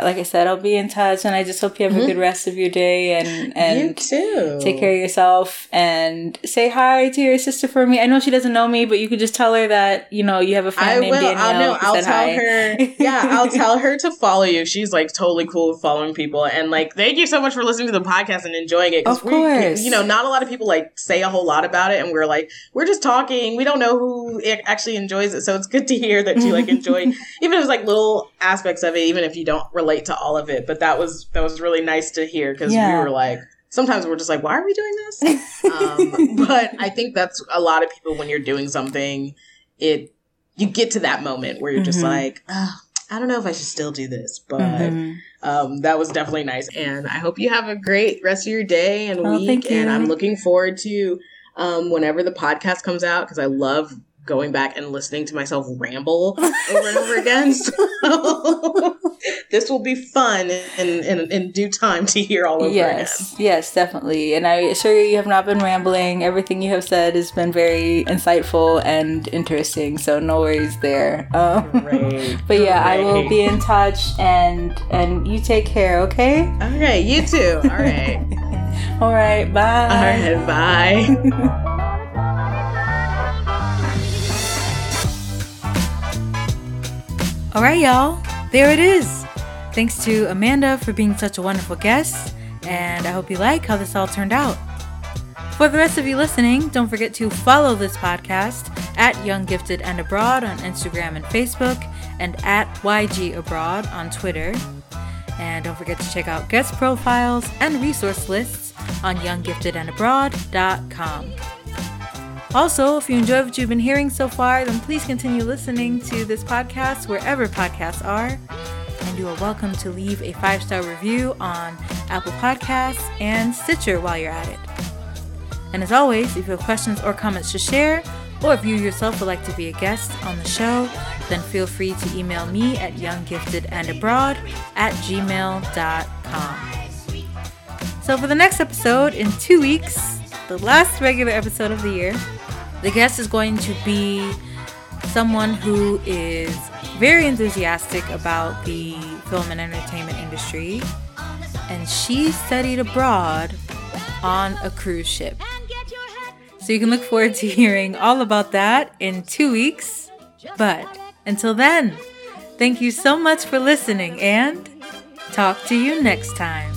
uh, 0.00 0.04
like 0.04 0.16
I 0.16 0.22
said, 0.22 0.46
I'll 0.46 0.56
be 0.60 0.74
in 0.76 0.88
touch, 0.88 1.24
and 1.24 1.34
I 1.34 1.44
just 1.44 1.60
hope 1.60 1.78
you 1.78 1.88
have 1.88 1.96
a 1.96 2.00
Mhm. 2.00 2.06
good 2.06 2.16
rest 2.18 2.46
of 2.46 2.56
your 2.56 2.70
day 2.70 3.14
and 3.14 3.56
and 3.56 3.78
you 3.80 3.94
too. 3.94 4.58
take 4.62 4.78
care 4.78 4.92
of 4.92 4.96
yourself 4.98 5.68
and 5.72 6.38
say 6.44 6.68
hi 6.70 7.10
to 7.10 7.20
your 7.20 7.38
sister 7.38 7.68
for 7.68 7.86
me. 7.86 8.00
I 8.00 8.06
know 8.06 8.18
she 8.18 8.30
doesn't 8.30 8.52
know 8.52 8.66
me, 8.66 8.84
but 8.86 8.98
you 8.98 9.08
could 9.08 9.18
just 9.18 9.34
tell 9.34 9.54
her 9.54 9.68
that 9.68 10.10
you 10.12 10.22
know 10.24 10.40
you 10.40 10.54
have 10.56 10.66
a 10.66 10.72
friend 10.72 10.90
I 10.90 11.00
named 11.00 11.10
will. 11.12 11.20
Danielle. 11.20 11.38
I'll 11.44 11.60
know. 11.60 11.78
I'll 11.80 11.94
tell 12.02 12.04
hi. 12.04 12.32
her. 12.34 12.76
Yeah, 12.98 13.26
I'll 13.30 13.48
tell 13.50 13.78
her 13.78 13.96
to 13.98 14.10
follow 14.12 14.44
you. 14.44 14.64
She's 14.64 14.92
like 14.92 15.12
totally 15.12 15.46
cool 15.46 15.72
with 15.72 15.80
following 15.82 16.14
people, 16.14 16.46
and 16.46 16.70
like 16.70 16.94
thank 16.94 17.18
you 17.18 17.26
so 17.26 17.40
much 17.40 17.52
for 17.54 17.62
listening 17.62 17.88
to 17.92 17.98
the 17.98 18.04
podcast 18.04 18.44
and 18.44 18.54
enjoying 18.54 18.92
it. 18.94 19.06
Of 19.06 19.22
we- 19.24 19.30
course. 19.30 19.82
you 19.82 19.90
know, 19.90 20.02
not 20.02 20.24
a 20.24 20.28
lot 20.28 20.42
of 20.42 20.48
people 20.48 20.66
like 20.66 20.98
say 20.98 21.11
a 21.20 21.28
whole 21.28 21.44
lot 21.44 21.64
about 21.66 21.92
it, 21.92 22.02
and 22.02 22.12
we're 22.12 22.24
like, 22.26 22.50
we're 22.72 22.86
just 22.86 23.02
talking. 23.02 23.56
We 23.56 23.64
don't 23.64 23.78
know 23.78 23.98
who 23.98 24.40
actually 24.64 24.96
enjoys 24.96 25.34
it, 25.34 25.42
so 25.42 25.54
it's 25.54 25.66
good 25.66 25.86
to 25.88 25.98
hear 25.98 26.22
that 26.22 26.38
you 26.38 26.52
like 26.54 26.68
enjoy, 26.68 27.00
even 27.42 27.52
if 27.52 27.60
it's 27.60 27.68
like 27.68 27.84
little 27.84 28.30
aspects 28.40 28.82
of 28.82 28.94
it, 28.96 29.00
even 29.00 29.22
if 29.24 29.36
you 29.36 29.44
don't 29.44 29.66
relate 29.74 30.06
to 30.06 30.16
all 30.16 30.38
of 30.38 30.48
it. 30.48 30.66
But 30.66 30.80
that 30.80 30.98
was 30.98 31.26
that 31.34 31.42
was 31.42 31.60
really 31.60 31.82
nice 31.82 32.10
to 32.12 32.24
hear 32.24 32.52
because 32.54 32.72
Yeah. 32.72 32.88
we 32.98 33.04
were 33.04 33.10
like. 33.10 33.40
Sometimes 33.68 34.04
we're 34.06 34.16
just 34.16 34.28
like, 34.28 34.42
why 34.42 34.52
are 34.58 34.64
we 34.66 34.74
doing 34.74 34.94
this? 34.96 35.64
um, 35.64 36.36
but 36.36 36.72
I 36.78 36.90
think 36.90 37.14
that's 37.14 37.42
a 37.54 37.58
lot 37.58 37.82
of 37.82 37.88
people 37.90 38.14
when 38.16 38.28
you're 38.28 38.38
doing 38.38 38.68
something, 38.68 39.34
it 39.78 40.14
you 40.56 40.66
get 40.66 40.90
to 40.90 41.00
that 41.00 41.22
moment 41.22 41.62
where 41.62 41.72
you're 41.72 41.82
just 41.82 42.00
Mhm. 42.00 42.02
like, 42.02 42.42
oh, 42.50 42.74
I 43.12 43.18
don't 43.18 43.28
know 43.28 43.38
if 43.38 43.44
I 43.46 43.52
should 43.52 43.66
still 43.66 43.92
do 43.92 44.08
this, 44.08 44.38
but 44.38 44.60
Mhm. 44.60 45.18
um, 45.42 45.80
that 45.82 45.98
was 45.98 46.08
definitely 46.08 46.44
nice. 46.44 46.68
And 46.74 47.06
I 47.06 47.18
hope 47.18 47.38
you 47.38 47.50
have 47.50 47.68
a 47.68 47.76
great 47.76 48.20
rest 48.24 48.46
of 48.46 48.52
your 48.52 48.64
day 48.64 49.08
and 49.08 49.20
Oh, 49.20 49.32
week. 49.38 49.70
And 49.70 49.90
I'm 49.90 50.06
looking 50.06 50.36
forward 50.36 50.78
to 50.78 51.20
um, 51.54 51.90
whenever 51.90 52.22
the 52.22 52.32
podcast 52.32 52.82
comes 52.82 53.04
out 53.04 53.26
because 53.26 53.38
I 53.38 53.44
love 53.44 53.92
going 54.24 54.52
back 54.52 54.76
and 54.76 54.90
listening 54.90 55.24
to 55.26 55.34
myself 55.34 55.66
ramble 55.78 56.36
over 56.70 56.88
and 56.88 56.96
over 56.96 57.16
again. 57.16 57.52
So 57.52 58.98
this 59.50 59.68
will 59.70 59.82
be 59.82 59.94
fun 59.94 60.50
in, 60.50 61.04
in, 61.04 61.32
in 61.32 61.50
due 61.50 61.68
time 61.68 62.06
to 62.06 62.22
hear 62.22 62.46
all 62.46 62.62
over 62.62 62.72
Yes, 62.72 63.34
yes, 63.38 63.74
definitely. 63.74 64.34
And 64.34 64.46
I 64.46 64.54
assure 64.54 64.94
you, 64.94 65.08
you 65.08 65.16
have 65.16 65.26
not 65.26 65.44
been 65.44 65.58
rambling. 65.58 66.24
Everything 66.24 66.62
you 66.62 66.70
have 66.70 66.84
said 66.84 67.14
has 67.14 67.30
been 67.32 67.52
very 67.52 68.04
insightful 68.04 68.84
and 68.84 69.28
interesting. 69.28 69.98
So 69.98 70.18
no 70.18 70.40
worries 70.40 70.78
there. 70.80 71.28
Um. 71.34 71.70
Great. 71.70 72.40
but 72.46 72.60
yeah, 72.60 72.82
I 72.82 72.98
will 72.98 73.28
be 73.28 73.42
in 73.42 73.58
touch, 73.58 74.18
and 74.18 74.72
and 74.90 75.26
you 75.26 75.40
take 75.40 75.66
care. 75.66 76.00
Okay. 76.02 76.42
All 76.60 76.78
right, 76.78 77.04
you 77.04 77.26
too. 77.26 77.60
All 77.64 77.70
right. 77.70 78.18
All 79.00 79.12
right. 79.12 79.52
Bye. 79.52 79.88
All 79.88 80.36
right, 80.36 80.46
bye. 80.46 81.68
All 87.54 87.62
right, 87.62 87.78
y'all. 87.78 88.18
There 88.50 88.70
it 88.70 88.78
is. 88.78 89.26
Thanks 89.74 90.02
to 90.04 90.24
Amanda 90.30 90.78
for 90.78 90.94
being 90.94 91.14
such 91.18 91.36
a 91.36 91.42
wonderful 91.42 91.76
guest, 91.76 92.34
and 92.62 93.06
I 93.06 93.10
hope 93.10 93.30
you 93.30 93.36
like 93.36 93.66
how 93.66 93.76
this 93.76 93.94
all 93.94 94.06
turned 94.06 94.32
out. 94.32 94.56
For 95.58 95.68
the 95.68 95.76
rest 95.76 95.98
of 95.98 96.06
you 96.06 96.16
listening, 96.16 96.68
don't 96.68 96.88
forget 96.88 97.12
to 97.14 97.28
follow 97.28 97.74
this 97.74 97.94
podcast 97.98 98.74
at 98.96 99.22
Young 99.24 99.44
Gifted 99.44 99.82
and 99.82 100.00
Abroad 100.00 100.44
on 100.44 100.56
Instagram 100.58 101.14
and 101.14 101.26
Facebook, 101.26 101.78
and 102.20 102.42
at 102.42 102.74
YG 102.76 103.36
Abroad 103.36 103.86
on 103.88 104.08
Twitter. 104.08 104.54
And 105.38 105.64
don't 105.64 105.76
forget 105.76 106.00
to 106.00 106.10
check 106.10 106.28
out 106.28 106.48
guest 106.48 106.72
profiles 106.74 107.46
and 107.60 107.82
resource 107.82 108.30
lists 108.30 108.72
on 109.04 109.16
younggiftedandabroad.com. 109.16 111.32
Also, 112.54 112.98
if 112.98 113.08
you 113.08 113.16
enjoy 113.16 113.42
what 113.42 113.56
you've 113.56 113.70
been 113.70 113.78
hearing 113.78 114.10
so 114.10 114.28
far, 114.28 114.62
then 114.66 114.78
please 114.80 115.02
continue 115.06 115.42
listening 115.42 115.98
to 116.00 116.26
this 116.26 116.44
podcast 116.44 117.08
wherever 117.08 117.46
podcasts 117.46 118.04
are. 118.04 118.38
And 119.00 119.18
you 119.18 119.26
are 119.26 119.34
welcome 119.36 119.72
to 119.76 119.90
leave 119.90 120.20
a 120.20 120.34
five 120.34 120.62
star 120.62 120.82
review 120.82 121.34
on 121.40 121.78
Apple 122.10 122.32
Podcasts 122.32 123.08
and 123.22 123.54
Stitcher 123.54 124.00
while 124.00 124.18
you're 124.18 124.32
at 124.32 124.48
it. 124.48 124.58
And 125.72 125.82
as 125.82 125.92
always, 125.92 126.36
if 126.36 126.46
you 126.46 126.50
have 126.52 126.60
questions 126.60 127.02
or 127.02 127.14
comments 127.14 127.52
to 127.52 127.58
share, 127.58 128.02
or 128.44 128.52
if 128.52 128.66
you 128.66 128.76
yourself 128.76 129.18
would 129.20 129.26
like 129.26 129.44
to 129.46 129.56
be 129.56 129.68
a 129.68 129.72
guest 129.72 130.12
on 130.26 130.36
the 130.36 130.46
show, 130.46 130.90
then 131.30 131.40
feel 131.40 131.66
free 131.66 131.94
to 131.94 132.18
email 132.18 132.44
me 132.46 132.76
at 132.76 132.92
younggiftedandabroad 132.94 134.36
at 134.76 134.92
gmail.com. 135.04 136.68
So 138.02 138.18
for 138.18 138.26
the 138.26 138.34
next 138.34 138.60
episode 138.60 139.14
in 139.14 139.32
two 139.38 139.58
weeks, 139.60 140.18
the 140.48 140.58
last 140.58 141.00
regular 141.00 141.32
episode 141.32 141.70
of 141.70 141.80
the 141.80 141.90
year, 141.90 142.14
the 142.82 142.90
guest 142.90 143.18
is 143.18 143.26
going 143.26 143.56
to 143.58 143.74
be 143.84 144.32
someone 145.08 145.54
who 145.54 146.00
is 146.06 146.54
very 146.98 147.26
enthusiastic 147.26 148.08
about 148.10 148.64
the 148.64 148.94
film 149.30 149.50
and 149.50 149.60
entertainment 149.60 150.18
industry, 150.18 150.80
and 151.70 151.88
she 151.88 152.30
studied 152.32 152.78
abroad 152.78 153.54
on 154.22 154.54
a 154.62 154.70
cruise 154.70 155.08
ship. 155.08 155.40
So 156.60 156.72
you 156.72 156.78
can 156.78 156.90
look 156.90 157.02
forward 157.02 157.34
to 157.36 157.48
hearing 157.48 157.96
all 157.96 158.20
about 158.20 158.52
that 158.52 158.94
in 159.00 159.22
two 159.22 159.50
weeks. 159.50 160.10
But 160.56 160.86
until 161.26 161.54
then, 161.54 161.96
thank 162.56 162.80
you 162.80 162.90
so 162.92 163.18
much 163.18 163.44
for 163.44 163.58
listening 163.58 164.20
and 164.20 164.68
talk 165.32 165.64
to 165.66 165.74
you 165.74 166.02
next 166.02 166.36
time. 166.36 166.72